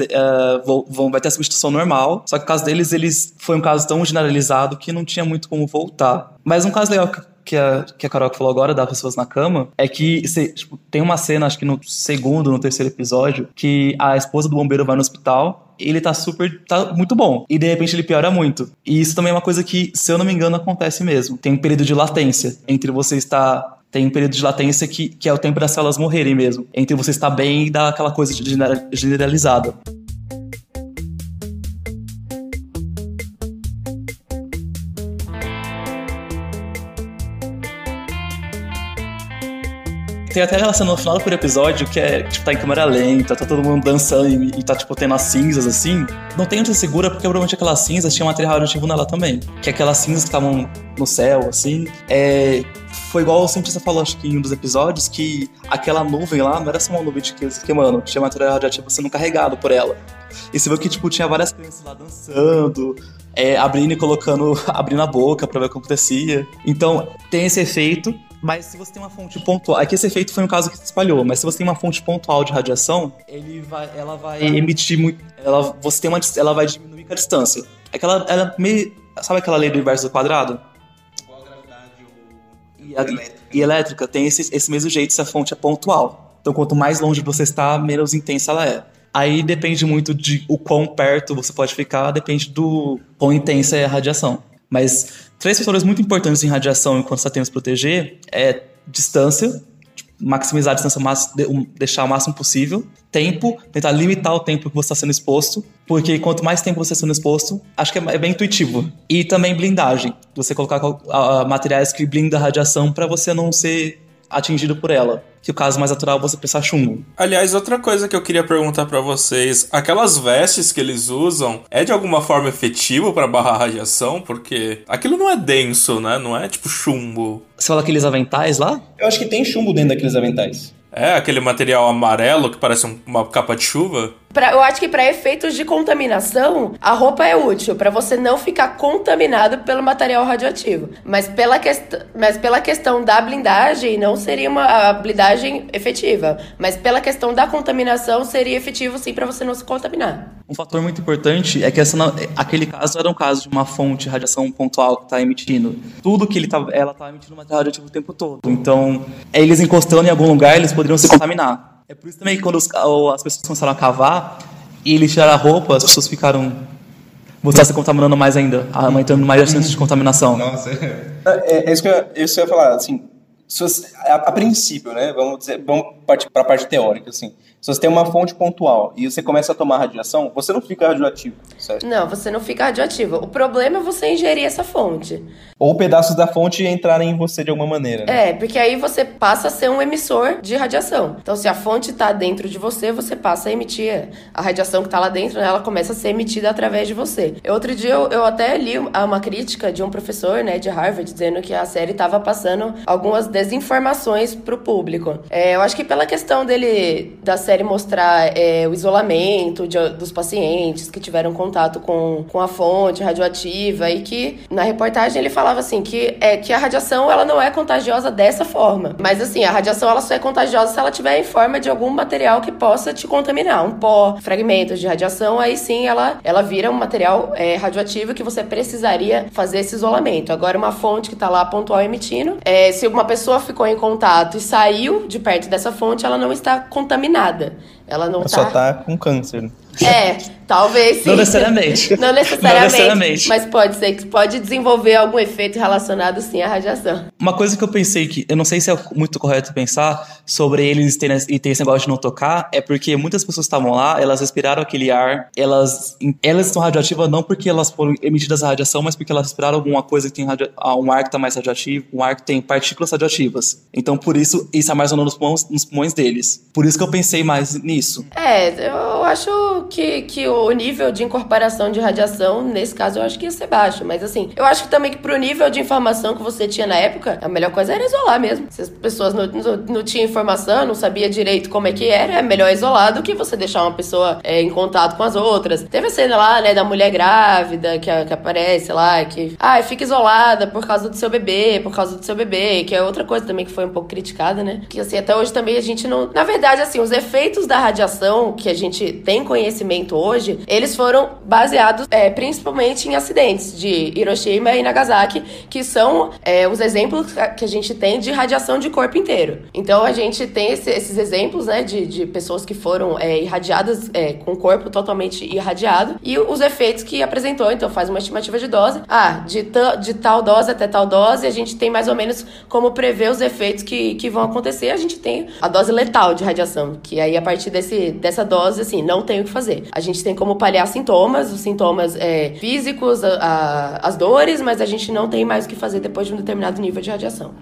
vão- 0.89 1.11
vai 1.11 1.19
ter 1.21 1.27
a 1.27 1.31
substituição 1.31 1.71
normal. 1.71 2.23
Só 2.27 2.37
que 2.37 2.43
o 2.43 2.47
caso 2.47 2.63
deles, 2.65 2.93
eles 2.93 3.33
foi 3.37 3.55
um 3.57 3.61
caso 3.61 3.87
tão 3.87 4.03
generalizado 4.05 4.77
que 4.77 4.91
não 4.91 5.03
tinha 5.05 5.25
muito 5.25 5.47
como 5.49 5.65
voltar. 5.67 6.33
Mas 6.43 6.65
um 6.65 6.71
caso 6.71 6.91
legal 6.91 7.09
que- 7.43 7.55
a, 7.55 7.85
que 7.97 8.05
a 8.07 8.09
Carol 8.09 8.31
falou 8.33 8.51
agora, 8.51 8.73
das 8.73 8.89
pessoas 8.89 9.15
na 9.15 9.25
cama, 9.25 9.67
é 9.77 9.87
que 9.87 10.27
cê, 10.27 10.47
tipo, 10.47 10.77
tem 10.89 11.01
uma 11.01 11.15
cena, 11.15 11.45
acho 11.45 11.59
que 11.59 11.65
no 11.65 11.79
segundo, 11.83 12.51
no 12.51 12.57
terceiro 12.59 12.91
episódio, 12.91 13.47
que 13.55 13.95
a 13.99 14.17
esposa 14.17 14.49
do 14.49 14.55
bombeiro 14.55 14.83
vai 14.83 14.95
no 14.95 15.01
hospital 15.01 15.61
ele 15.77 15.99
tá 15.99 16.13
super. 16.13 16.63
tá 16.65 16.93
muito 16.93 17.13
bom. 17.13 17.45
E 17.49 17.59
de 17.59 17.67
repente 17.67 17.93
ele 17.93 18.01
piora 18.03 18.31
muito. 18.31 18.71
E 18.85 19.01
isso 19.01 19.13
também 19.13 19.31
é 19.31 19.33
uma 19.35 19.41
coisa 19.41 19.61
que, 19.61 19.91
se 19.93 20.09
eu 20.09 20.17
não 20.17 20.23
me 20.23 20.31
engano, 20.31 20.55
acontece 20.55 21.03
mesmo. 21.03 21.37
Tem 21.37 21.51
um 21.51 21.57
período 21.57 21.83
de 21.83 21.93
latência 21.93 22.55
entre 22.65 22.89
você 22.91 23.17
estar. 23.17 23.75
Tem 23.91 24.05
um 24.05 24.09
período 24.09 24.31
de 24.31 24.41
latência 24.41 24.87
que, 24.87 25.09
que 25.09 25.27
é 25.27 25.33
o 25.33 25.37
tempo 25.37 25.59
das 25.59 25.71
células 25.71 25.97
morrerem 25.97 26.33
mesmo. 26.33 26.65
Entre 26.73 26.95
você 26.95 27.11
estar 27.11 27.29
bem 27.29 27.67
e 27.67 27.69
dar 27.69 27.89
aquela 27.89 28.09
coisa 28.11 28.33
generalizada. 28.93 29.73
Tem 40.35 40.43
até 40.43 40.57
cena 40.73 40.91
no 40.91 40.97
final 40.97 41.13
do 41.13 41.21
primeiro 41.21 41.41
episódio 41.41 41.87
que 41.87 41.97
é, 41.97 42.23
tipo, 42.23 42.43
tá 42.43 42.51
em 42.51 42.57
câmera 42.57 42.83
lenta, 42.83 43.37
tá 43.37 43.45
todo 43.45 43.63
mundo 43.63 43.85
dançando 43.85 44.27
e, 44.27 44.59
e 44.59 44.63
tá, 44.63 44.75
tipo, 44.75 44.93
tendo 44.93 45.13
as 45.13 45.21
cinzas, 45.21 45.65
assim. 45.65 46.05
Não 46.37 46.45
tem 46.45 46.59
onde 46.59 46.67
você 46.67 46.73
segura, 46.73 47.09
porque 47.09 47.21
provavelmente 47.21 47.55
aquelas 47.55 47.79
cinzas 47.79 48.13
tinha 48.13 48.25
material 48.25 48.51
radioativo 48.51 48.85
nela 48.85 49.05
também. 49.05 49.39
Que 49.61 49.69
aquelas 49.69 49.97
cinzas 49.99 50.23
que 50.23 50.27
estavam 50.27 50.69
no 50.99 51.07
céu, 51.07 51.47
assim. 51.47 51.87
É... 52.09 52.65
Foi 53.13 53.21
igual 53.21 53.45
o 53.45 53.47
cientista 53.47 53.79
falou, 53.79 54.01
acho 54.01 54.17
que 54.17 54.27
em 54.27 54.37
um 54.37 54.41
dos 54.41 54.51
episódios, 54.51 55.07
que 55.07 55.49
aquela 55.69 56.03
nuvem 56.03 56.41
lá 56.41 56.59
não 56.59 56.67
era 56.67 56.81
só 56.81 56.91
uma 56.91 57.01
nuvem 57.01 57.21
de 57.21 57.33
que 57.33 57.47
queimando, 57.61 58.01
tinha 58.01 58.21
material 58.21 58.51
radioativo 58.51 58.89
sendo 58.89 59.09
carregado 59.09 59.55
por 59.55 59.71
ela. 59.71 59.95
E 60.53 60.59
você 60.59 60.67
viu 60.67 60.77
que, 60.77 60.89
tipo, 60.89 61.09
tinha 61.09 61.29
várias 61.29 61.53
crianças 61.53 61.81
lá 61.85 61.93
dançando, 61.93 62.93
é, 63.33 63.55
abrindo 63.55 63.93
e 63.93 63.95
colocando, 63.95 64.51
abrindo 64.67 65.01
a 65.01 65.07
boca 65.07 65.47
pra 65.47 65.61
ver 65.61 65.67
o 65.67 65.69
que 65.69 65.77
acontecia. 65.77 66.45
Então, 66.65 67.07
tem 67.31 67.45
esse 67.45 67.61
efeito, 67.61 68.13
mas 68.45 68.65
se 68.65 68.77
você 68.77 68.93
tem 68.93 69.01
uma 69.01 69.09
fonte 69.09 69.39
pontual. 69.39 69.79
Aqui 69.79 69.95
esse 69.95 70.05
efeito 70.05 70.31
foi 70.31 70.43
um 70.43 70.47
caso 70.47 70.69
que 70.69 70.77
se 70.77 70.83
espalhou, 70.83 71.25
mas 71.25 71.39
se 71.39 71.45
você 71.47 71.57
tem 71.57 71.67
uma 71.67 71.73
fonte 71.73 71.99
pontual 72.03 72.43
de 72.43 72.53
radiação, 72.53 73.11
ele 73.27 73.59
vai, 73.59 73.89
ela 73.97 74.15
vai 74.15 74.39
emitir 74.43 74.99
muito. 74.99 75.25
Ela, 75.43 75.75
você 75.81 75.99
tem 75.99 76.09
uma, 76.09 76.19
ela 76.37 76.53
vai 76.53 76.67
diminuir 76.67 77.05
com 77.05 77.13
a 77.13 77.15
distância. 77.15 77.63
Aquela, 77.91 78.23
ela 78.29 78.53
é 78.55 78.61
meio. 78.61 78.93
Sabe 79.19 79.39
aquela 79.39 79.57
lei 79.57 79.71
do 79.71 79.79
inverso 79.79 80.03
do 80.03 80.11
quadrado? 80.11 80.61
E, 82.77 82.95
a, 82.95 83.03
e 83.51 83.61
elétrica 83.61 84.07
tem 84.07 84.27
esse, 84.27 84.55
esse 84.55 84.69
mesmo 84.69 84.91
jeito 84.91 85.11
se 85.11 85.19
a 85.19 85.25
fonte 85.25 85.51
é 85.51 85.55
pontual. 85.55 86.37
Então, 86.39 86.53
quanto 86.53 86.75
mais 86.75 86.99
longe 86.99 87.21
você 87.21 87.41
está, 87.41 87.79
menos 87.79 88.13
intensa 88.13 88.51
ela 88.51 88.67
é. 88.67 88.85
Aí 89.11 89.41
depende 89.41 89.87
muito 89.87 90.13
de 90.13 90.45
o 90.47 90.59
quão 90.59 90.85
perto 90.85 91.33
você 91.33 91.51
pode 91.51 91.73
ficar, 91.73 92.11
depende 92.11 92.51
do 92.51 92.99
quão 93.17 93.33
intensa 93.33 93.75
é 93.75 93.85
a 93.85 93.87
radiação. 93.87 94.43
Mas 94.69 95.24
três 95.39 95.57
fatores 95.59 95.83
muito 95.83 96.01
importantes 96.01 96.43
em 96.43 96.47
radiação 96.47 96.99
enquanto 96.99 97.19
está 97.19 97.29
tentando 97.29 97.45
se 97.45 97.51
proteger 97.51 98.19
é 98.31 98.63
distância, 98.87 99.63
tipo, 99.95 100.11
maximizar 100.19 100.71
a 100.71 100.75
distância, 100.75 101.01
deixar 101.77 102.03
o 102.03 102.07
máximo 102.07 102.33
possível. 102.33 102.85
Tempo, 103.11 103.57
tentar 103.71 103.91
limitar 103.91 104.33
o 104.33 104.39
tempo 104.39 104.69
que 104.69 104.75
você 104.75 104.87
está 104.87 104.95
sendo 104.95 105.11
exposto, 105.11 105.63
porque 105.87 106.19
quanto 106.19 106.43
mais 106.43 106.61
tempo 106.61 106.83
você 106.83 106.93
está 106.93 107.01
sendo 107.01 107.11
exposto, 107.11 107.61
acho 107.77 107.93
que 107.93 107.99
é, 107.99 108.03
é 108.07 108.17
bem 108.17 108.31
intuitivo. 108.31 108.91
E 109.09 109.23
também 109.23 109.55
blindagem, 109.55 110.13
você 110.35 110.53
colocar 110.53 110.81
materiais 111.47 111.93
que 111.93 112.05
blindam 112.05 112.39
a 112.39 112.43
radiação 112.43 112.91
para 112.91 113.07
você 113.07 113.33
não 113.33 113.51
ser 113.51 114.04
atingido 114.29 114.75
por 114.75 114.91
ela. 114.91 115.23
Que 115.41 115.51
o 115.51 115.53
caso 115.53 115.77
mais 115.79 115.91
natural 115.91 116.17
é 116.17 116.21
você 116.21 116.35
pensar 116.35 116.61
chumbo. 116.63 117.05
Aliás, 117.15 117.53
outra 117.53 117.77
coisa 117.77 118.07
que 118.07 118.15
eu 118.15 118.21
queria 118.23 118.43
perguntar 118.43 118.87
pra 118.87 118.99
vocês, 118.99 119.67
aquelas 119.71 120.17
vestes 120.17 120.71
que 120.71 120.79
eles 120.79 121.09
usam 121.09 121.61
é 121.69 121.83
de 121.83 121.91
alguma 121.91 122.19
forma 122.19 122.49
efetivo 122.49 123.13
pra 123.13 123.27
barrar 123.27 123.53
a 123.53 123.57
radiação? 123.59 124.19
Porque 124.19 124.79
aquilo 124.87 125.17
não 125.17 125.29
é 125.29 125.37
denso, 125.37 125.99
né? 125.99 126.17
Não 126.17 126.35
é 126.35 126.47
tipo 126.49 126.67
chumbo. 126.67 127.43
Você 127.55 127.67
fala 127.67 127.81
aqueles 127.81 128.03
aventais 128.03 128.57
lá? 128.57 128.81
Eu 128.97 129.07
acho 129.07 129.19
que 129.19 129.25
tem 129.25 129.45
chumbo 129.45 129.71
dentro 129.71 129.89
daqueles 129.89 130.15
aventais. 130.15 130.73
É 130.91 131.13
aquele 131.13 131.39
material 131.41 131.87
amarelo 131.89 132.49
que 132.49 132.57
parece 132.57 132.87
um- 132.87 132.97
uma 133.05 133.25
capa 133.27 133.55
de 133.55 133.63
chuva? 133.65 134.13
Pra- 134.35 134.51
eu 134.51 134.61
acho 134.61 134.81
que 134.81 134.89
para 134.89 135.09
efeitos 135.09 135.53
de 135.55 135.63
contaminação, 135.63 136.73
a 136.81 136.91
roupa 136.91 137.25
é 137.25 137.37
útil 137.37 137.73
para 137.75 137.89
você 137.89 138.17
não 138.17 138.37
ficar 138.37 138.75
contaminado 138.75 139.59
pelo 139.59 139.81
material 139.81 140.25
radioativo. 140.25 140.89
Mas 141.05 141.27
pela, 141.29 141.57
quest 141.57 141.81
mas 142.13 142.37
pela 142.37 142.59
questão 142.59 143.01
da 143.01 143.21
blindagem, 143.21 143.97
não 143.97 144.17
seria 144.17 144.49
uma 144.49 144.91
blindagem 144.91 145.67
efetiva. 145.71 146.37
Mas 146.59 146.75
pela 146.75 146.99
questão 146.99 147.33
da 147.33 147.47
contaminação, 147.47 148.25
seria 148.25 148.57
efetivo 148.57 148.97
sim 148.97 149.13
para 149.13 149.25
você 149.25 149.45
não 149.45 149.55
se 149.55 149.63
contaminar. 149.63 150.33
Um 150.49 150.53
fator 150.53 150.81
muito 150.81 150.99
importante 150.99 151.63
é 151.63 151.71
que 151.71 151.79
essa 151.79 151.95
aquele 152.35 152.65
caso 152.65 152.99
era 152.99 153.09
um 153.09 153.13
caso 153.13 153.43
de 153.43 153.47
uma 153.47 153.63
fonte 153.65 154.03
de 154.03 154.09
radiação 154.09 154.51
pontual 154.51 154.97
que 154.97 155.03
está 155.05 155.21
emitindo. 155.21 155.75
Tudo 156.03 156.27
que 156.27 156.37
ele 156.37 156.47
tá, 156.47 156.63
ela 156.73 156.91
está 156.91 157.07
emitindo 157.07 157.35
material 157.37 157.59
radioativo 157.59 157.87
o 157.87 157.89
tempo 157.89 158.13
todo. 158.13 158.41
Então, 158.45 159.05
é 159.31 159.41
eles 159.41 159.61
encostando 159.61 160.05
em 160.05 160.09
algum 160.11 160.27
lugar, 160.27 160.57
eles 160.57 160.73
poderiam 160.73 160.97
se 160.97 161.07
contaminar. 161.07 161.74
É 161.87 161.93
por 161.93 162.09
isso 162.09 162.17
também 162.17 162.35
que 162.35 162.41
quando 162.41 162.55
os 162.55 162.67
as 163.13 163.21
pessoas 163.21 163.45
começaram 163.45 163.71
a 163.71 163.75
cavar 163.75 164.39
e 164.83 164.95
eles 164.95 165.11
tiraram 165.11 165.33
a 165.33 165.35
roupa, 165.35 165.77
as 165.77 165.83
pessoas 165.83 166.07
ficaram. 166.07 166.51
Você 167.43 167.57
está 167.57 167.65
se 167.65 167.73
contaminando 167.73 168.17
mais 168.17 168.35
ainda, 168.35 168.67
aumentando 168.73 169.23
mais 169.23 169.41
a 169.43 169.45
chance 169.45 169.69
de 169.69 169.77
contaminação. 169.77 170.35
Nossa. 170.35 170.71
É, 170.71 171.69
é 171.69 171.71
isso, 171.71 171.83
que 171.83 171.87
eu, 171.87 172.05
isso 172.15 172.35
que 172.35 172.41
eu 172.41 172.45
ia 172.45 172.49
falar, 172.49 172.75
assim. 172.75 173.03
a, 174.05 174.15
a 174.15 174.31
princípio, 174.31 174.93
né? 174.93 175.13
Vamos 175.13 175.39
dizer, 175.39 175.63
vamos 175.63 175.85
partir 176.07 176.27
para 176.31 176.41
a 176.41 176.45
parte 176.45 176.65
teórica, 176.65 177.11
assim. 177.11 177.33
Se 177.65 177.73
você 177.73 177.81
tem 177.81 177.89
uma 177.89 178.05
fonte 178.05 178.35
pontual 178.35 178.93
e 178.95 179.09
você 179.09 179.23
começa 179.23 179.51
a 179.51 179.55
tomar 179.55 179.79
radiação, 179.79 180.31
você 180.35 180.53
não 180.53 180.61
fica 180.61 180.87
radioativo, 180.89 181.35
certo? 181.57 181.83
Não, 181.83 182.07
você 182.07 182.29
não 182.29 182.39
fica 182.39 182.65
radioativo. 182.65 183.15
O 183.15 183.27
problema 183.27 183.79
é 183.79 183.81
você 183.81 184.13
ingerir 184.13 184.45
essa 184.45 184.63
fonte. 184.63 185.25
Ou 185.57 185.73
pedaços 185.73 186.15
da 186.15 186.27
fonte 186.27 186.63
entrarem 186.63 187.09
em 187.09 187.17
você 187.17 187.43
de 187.43 187.49
alguma 187.49 187.67
maneira. 187.67 188.05
Né? 188.05 188.29
É, 188.29 188.33
porque 188.33 188.59
aí 188.59 188.75
você 188.75 189.03
passa 189.03 189.47
a 189.47 189.49
ser 189.49 189.71
um 189.71 189.81
emissor 189.81 190.41
de 190.43 190.55
radiação. 190.55 191.15
Então, 191.19 191.35
se 191.35 191.47
a 191.47 191.55
fonte 191.55 191.89
está 191.89 192.11
dentro 192.11 192.47
de 192.47 192.59
você, 192.59 192.91
você 192.91 193.15
passa 193.15 193.49
a 193.49 193.51
emitir 193.51 194.09
a 194.31 194.43
radiação 194.43 194.83
que 194.83 194.87
está 194.87 194.99
lá 194.99 195.09
dentro, 195.09 195.39
ela 195.39 195.59
começa 195.61 195.93
a 195.93 195.95
ser 195.95 196.09
emitida 196.09 196.51
através 196.51 196.87
de 196.87 196.93
você. 196.93 197.33
Outro 197.49 197.73
dia 197.73 197.93
eu, 197.93 198.09
eu 198.09 198.25
até 198.25 198.55
li 198.59 198.77
uma 198.77 199.19
crítica 199.19 199.73
de 199.73 199.81
um 199.81 199.89
professor, 199.89 200.43
né, 200.43 200.59
de 200.59 200.69
Harvard, 200.69 201.11
dizendo 201.11 201.41
que 201.41 201.51
a 201.51 201.65
série 201.65 201.93
estava 201.93 202.19
passando 202.19 202.75
algumas 202.85 203.25
desinformações 203.25 204.35
pro 204.35 204.59
público. 204.59 205.17
É, 205.31 205.55
eu 205.55 205.61
acho 205.61 205.75
que 205.75 205.83
pela 205.83 206.05
questão 206.05 206.45
dele, 206.45 207.17
da 207.23 207.37
série 207.37 207.54
mostrar 207.63 208.35
é, 208.37 208.67
o 208.67 208.73
isolamento 208.73 209.67
de, 209.67 209.89
dos 209.89 210.11
pacientes 210.11 210.89
que 210.89 210.99
tiveram 210.99 211.33
contato 211.33 211.79
com, 211.79 212.25
com 212.31 212.39
a 212.39 212.47
fonte 212.47 213.03
radioativa 213.03 213.89
e 213.89 214.01
que 214.01 214.39
na 214.49 214.63
reportagem 214.63 215.19
ele 215.19 215.29
falava 215.29 215.59
assim 215.59 215.81
que, 215.81 216.17
é, 216.19 216.37
que 216.37 216.51
a 216.53 216.57
radiação 216.57 217.11
ela 217.11 217.25
não 217.25 217.41
é 217.41 217.51
contagiosa 217.51 218.11
dessa 218.11 218.45
forma. 218.45 218.95
Mas 218.99 219.21
assim, 219.21 219.43
a 219.43 219.51
radiação 219.51 219.89
ela 219.89 220.01
só 220.01 220.13
é 220.13 220.19
contagiosa 220.19 220.73
se 220.73 220.79
ela 220.79 220.91
tiver 220.91 221.19
em 221.19 221.23
forma 221.23 221.59
de 221.59 221.69
algum 221.69 221.89
material 221.89 222.41
que 222.41 222.51
possa 222.51 222.93
te 222.93 223.07
contaminar. 223.07 223.65
Um 223.65 223.71
pó, 223.71 224.17
fragmentos 224.21 224.79
de 224.79 224.87
radiação, 224.87 225.39
aí 225.39 225.57
sim 225.57 225.87
ela, 225.87 226.19
ela 226.23 226.41
vira 226.41 226.69
um 226.69 226.73
material 226.73 227.33
é, 227.35 227.55
radioativo 227.55 228.13
que 228.13 228.23
você 228.23 228.43
precisaria 228.43 229.27
fazer 229.31 229.59
esse 229.59 229.75
isolamento. 229.75 230.31
Agora, 230.31 230.57
uma 230.57 230.71
fonte 230.71 231.09
que 231.09 231.15
está 231.15 231.29
lá 231.29 231.45
pontual 231.45 231.81
emitindo, 231.81 232.37
é, 232.43 232.71
se 232.71 232.87
uma 232.87 233.05
pessoa 233.05 233.39
ficou 233.39 233.65
em 233.67 233.75
contato 233.75 234.37
e 234.37 234.41
saiu 234.41 235.07
de 235.07 235.19
perto 235.19 235.49
dessa 235.49 235.71
fonte, 235.71 236.05
ela 236.05 236.17
não 236.17 236.31
está 236.31 236.59
contaminada. 236.59 237.44
Ela 237.87 238.07
não 238.07 238.21
Ela 238.21 238.23
tá... 238.23 238.29
só 238.29 238.45
tá 238.45 238.73
com 238.73 238.97
câncer. 238.97 239.51
É, 239.83 240.17
talvez 240.47 241.03
sim. 241.03 241.09
Não 241.09 241.15
necessariamente. 241.15 241.97
Não 241.97 242.13
necessariamente. 242.13 242.53
Não 242.53 242.61
necessariamente. 242.61 243.27
Mas 243.27 243.45
pode 243.45 243.75
ser 243.75 243.93
que 243.93 244.05
pode 244.05 244.39
desenvolver 244.39 244.95
algum 244.95 245.19
efeito 245.19 245.59
relacionado 245.59 246.21
sim 246.21 246.41
à 246.41 246.47
radiação. 246.47 247.05
Uma 247.19 247.33
coisa 247.33 247.57
que 247.57 247.63
eu 247.63 247.67
pensei 247.67 248.07
que, 248.07 248.25
eu 248.29 248.35
não 248.35 248.45
sei 248.45 248.61
se 248.61 248.71
é 248.71 248.77
muito 248.93 249.19
correto 249.19 249.53
pensar 249.53 250.21
sobre 250.25 250.65
eles 250.65 250.97
terem, 250.97 251.17
e 251.29 251.39
ter 251.39 251.49
esse 251.49 251.61
negócio 251.61 251.81
de 251.81 251.87
não 251.87 251.97
tocar, 251.97 252.49
é 252.53 252.61
porque 252.61 252.95
muitas 252.95 253.23
pessoas 253.23 253.45
estavam 253.45 253.71
lá, 253.71 254.01
elas 254.01 254.19
respiraram 254.21 254.61
aquele 254.61 254.91
ar, 254.91 255.29
elas, 255.35 255.97
elas 256.21 256.47
estão 256.47 256.61
radioativas 256.61 257.09
não 257.09 257.23
porque 257.23 257.49
elas 257.49 257.69
foram 257.69 257.95
emitidas 258.01 258.43
a 258.43 258.47
radiação, 258.47 258.81
mas 258.81 258.95
porque 258.95 259.11
elas 259.11 259.27
respiraram 259.27 259.55
alguma 259.55 259.83
coisa 259.83 260.09
que 260.09 260.15
tem 260.15 260.25
radio, 260.25 260.49
ah, 260.57 260.75
um 260.75 260.91
ar 260.91 261.03
que 261.03 261.09
está 261.09 261.17
mais 261.17 261.35
radioativo, 261.35 261.85
um 261.93 262.03
ar 262.03 262.15
que 262.15 262.23
tem 262.23 262.41
partículas 262.41 262.91
radioativas. 262.91 263.61
Então, 263.73 263.97
por 263.97 264.17
isso, 264.17 264.49
isso 264.53 264.71
armazena 264.71 265.03
nos 265.03 265.15
pulmões, 265.15 265.49
nos 265.49 265.65
pulmões 265.65 265.93
deles. 265.93 266.43
Por 266.53 266.65
isso 266.65 266.77
que 266.77 266.83
eu 266.83 266.89
pensei 266.89 267.23
mais 267.23 267.55
nisso. 267.61 268.05
É, 268.15 268.69
eu 268.69 269.03
acho 269.03 269.64
que, 269.65 270.03
que 270.03 270.27
o 270.27 270.51
nível 270.51 270.91
de 270.91 271.03
incorporação 271.03 271.71
de 271.71 271.79
radiação, 271.79 272.41
nesse 272.41 272.73
caso, 272.73 272.99
eu 272.99 273.03
acho 273.03 273.17
que 273.19 273.25
ia 273.25 273.31
ser 273.31 273.47
baixo. 273.47 273.83
Mas 273.85 274.03
assim, 274.03 274.31
eu 274.35 274.45
acho 274.45 274.63
que 274.63 274.69
também 274.69 274.91
que 274.91 274.97
pro 274.97 275.17
nível 275.17 275.49
de 275.49 275.59
informação 275.59 276.15
que 276.15 276.23
você 276.23 276.47
tinha 276.47 276.67
na 276.67 276.75
época, 276.75 277.19
a 277.21 277.27
melhor 277.27 277.51
coisa 277.51 277.73
era 277.73 277.83
isolar 277.83 278.19
mesmo. 278.19 278.47
Se 278.49 278.61
as 278.61 278.69
pessoas 278.69 279.13
não, 279.13 279.27
não, 279.27 279.57
não 279.57 279.83
tinham 279.83 280.05
informação, 280.05 280.65
não 280.65 280.75
sabia 280.75 281.09
direito 281.09 281.49
como 281.49 281.67
é 281.67 281.73
que 281.73 281.87
era, 281.87 282.13
é 282.13 282.21
melhor 282.21 282.51
isolar 282.51 282.93
do 282.93 283.01
que 283.01 283.13
você 283.13 283.35
deixar 283.35 283.63
uma 283.63 283.73
pessoa 283.73 284.19
é, 284.23 284.41
em 284.41 284.49
contato 284.49 284.95
com 284.95 285.03
as 285.03 285.15
outras. 285.15 285.63
Teve 285.63 285.87
a 285.87 285.89
cena 285.89 286.15
lá, 286.17 286.41
né, 286.41 286.53
da 286.53 286.63
mulher 286.63 286.91
grávida 286.91 287.79
que, 287.79 287.89
que 288.05 288.13
aparece 288.13 288.71
lá, 288.71 289.03
que, 289.05 289.35
ah, 289.39 289.61
fica 289.63 289.83
isolada 289.83 290.47
por 290.47 290.65
causa 290.65 290.89
do 290.89 290.95
seu 290.95 291.09
bebê, 291.09 291.59
por 291.61 291.73
causa 291.73 291.97
do 291.97 292.05
seu 292.05 292.15
bebê, 292.15 292.63
que 292.63 292.75
é 292.75 292.81
outra 292.81 293.03
coisa 293.03 293.25
também 293.25 293.45
que 293.45 293.51
foi 293.51 293.65
um 293.65 293.69
pouco 293.69 293.89
criticada, 293.89 294.43
né? 294.43 294.61
Que 294.69 294.79
assim, 294.79 294.97
até 294.97 295.15
hoje 295.15 295.33
também 295.33 295.57
a 295.57 295.61
gente 295.61 295.87
não. 295.87 296.09
Na 296.13 296.23
verdade, 296.23 296.61
assim, 296.61 296.79
os 296.79 296.91
efeitos 296.91 297.45
da 297.47 297.59
radiação 297.59 298.33
que 298.33 298.49
a 298.49 298.53
gente 298.53 298.93
tem 298.93 299.23
conhecimento 299.23 299.54
hoje, 299.91 300.39
eles 300.47 300.75
foram 300.75 301.09
baseados 301.25 301.87
é, 301.89 302.09
principalmente 302.09 302.87
em 302.89 302.95
acidentes 302.95 303.57
de 303.57 303.93
Hiroshima 303.95 304.51
e 304.53 304.63
Nagasaki, 304.63 305.21
que 305.49 305.63
são 305.63 306.11
é, 306.23 306.47
os 306.47 306.59
exemplos 306.59 307.13
que 307.37 307.45
a 307.45 307.47
gente 307.47 307.73
tem 307.73 307.99
de 307.99 308.11
radiação 308.11 308.59
de 308.59 308.69
corpo 308.69 308.97
inteiro. 308.97 309.43
Então 309.53 309.83
a 309.83 309.91
gente 309.91 310.25
tem 310.27 310.51
esse, 310.51 310.69
esses 310.69 310.97
exemplos, 310.97 311.47
né, 311.47 311.63
de, 311.63 311.85
de 311.85 312.05
pessoas 312.05 312.45
que 312.45 312.53
foram 312.53 312.99
é, 312.99 313.21
irradiadas 313.21 313.89
é, 313.93 314.13
com 314.13 314.33
o 314.33 314.37
corpo 314.37 314.69
totalmente 314.69 315.25
irradiado 315.25 315.95
e 316.03 316.17
os 316.17 316.41
efeitos 316.41 316.83
que 316.83 317.01
apresentou. 317.01 317.51
Então 317.51 317.69
faz 317.69 317.89
uma 317.89 317.99
estimativa 317.99 318.37
de 318.39 318.47
dose. 318.47 318.81
Ah, 318.87 319.23
de, 319.25 319.43
de 319.81 319.93
tal 319.93 320.21
dose 320.21 320.51
até 320.51 320.67
tal 320.67 320.85
dose, 320.85 321.25
a 321.25 321.31
gente 321.31 321.55
tem 321.55 321.69
mais 321.69 321.87
ou 321.87 321.95
menos 321.95 322.25
como 322.49 322.71
prever 322.71 323.11
os 323.11 323.21
efeitos 323.21 323.63
que, 323.63 323.95
que 323.95 324.09
vão 324.09 324.23
acontecer. 324.23 324.71
A 324.71 324.77
gente 324.77 324.99
tem 324.99 325.27
a 325.41 325.47
dose 325.47 325.71
letal 325.71 326.13
de 326.13 326.23
radiação, 326.23 326.77
que 326.81 326.99
aí 326.99 327.15
a 327.15 327.21
partir 327.21 327.49
desse, 327.49 327.91
dessa 327.91 328.23
dose, 328.23 328.61
assim, 328.61 328.81
não 328.81 329.01
tem 329.01 329.21
o 329.21 329.23
que 329.23 329.29
fazer. 329.29 329.44
A 329.71 329.79
gente 329.79 330.03
tem 330.03 330.15
como 330.15 330.35
paliar 330.35 330.67
sintomas, 330.67 331.31
os 331.31 331.39
sintomas 331.39 331.95
é, 331.95 332.31
físicos, 332.35 333.03
a, 333.03 333.17
a, 333.17 333.87
as 333.87 333.95
dores, 333.95 334.41
mas 334.41 334.61
a 334.61 334.65
gente 334.65 334.91
não 334.91 335.07
tem 335.07 335.25
mais 335.25 335.45
o 335.45 335.49
que 335.49 335.55
fazer 335.55 335.79
depois 335.79 336.07
de 336.07 336.13
um 336.13 336.17
determinado 336.17 336.61
nível 336.61 336.81
de 336.81 336.89
radiação. 336.89 337.33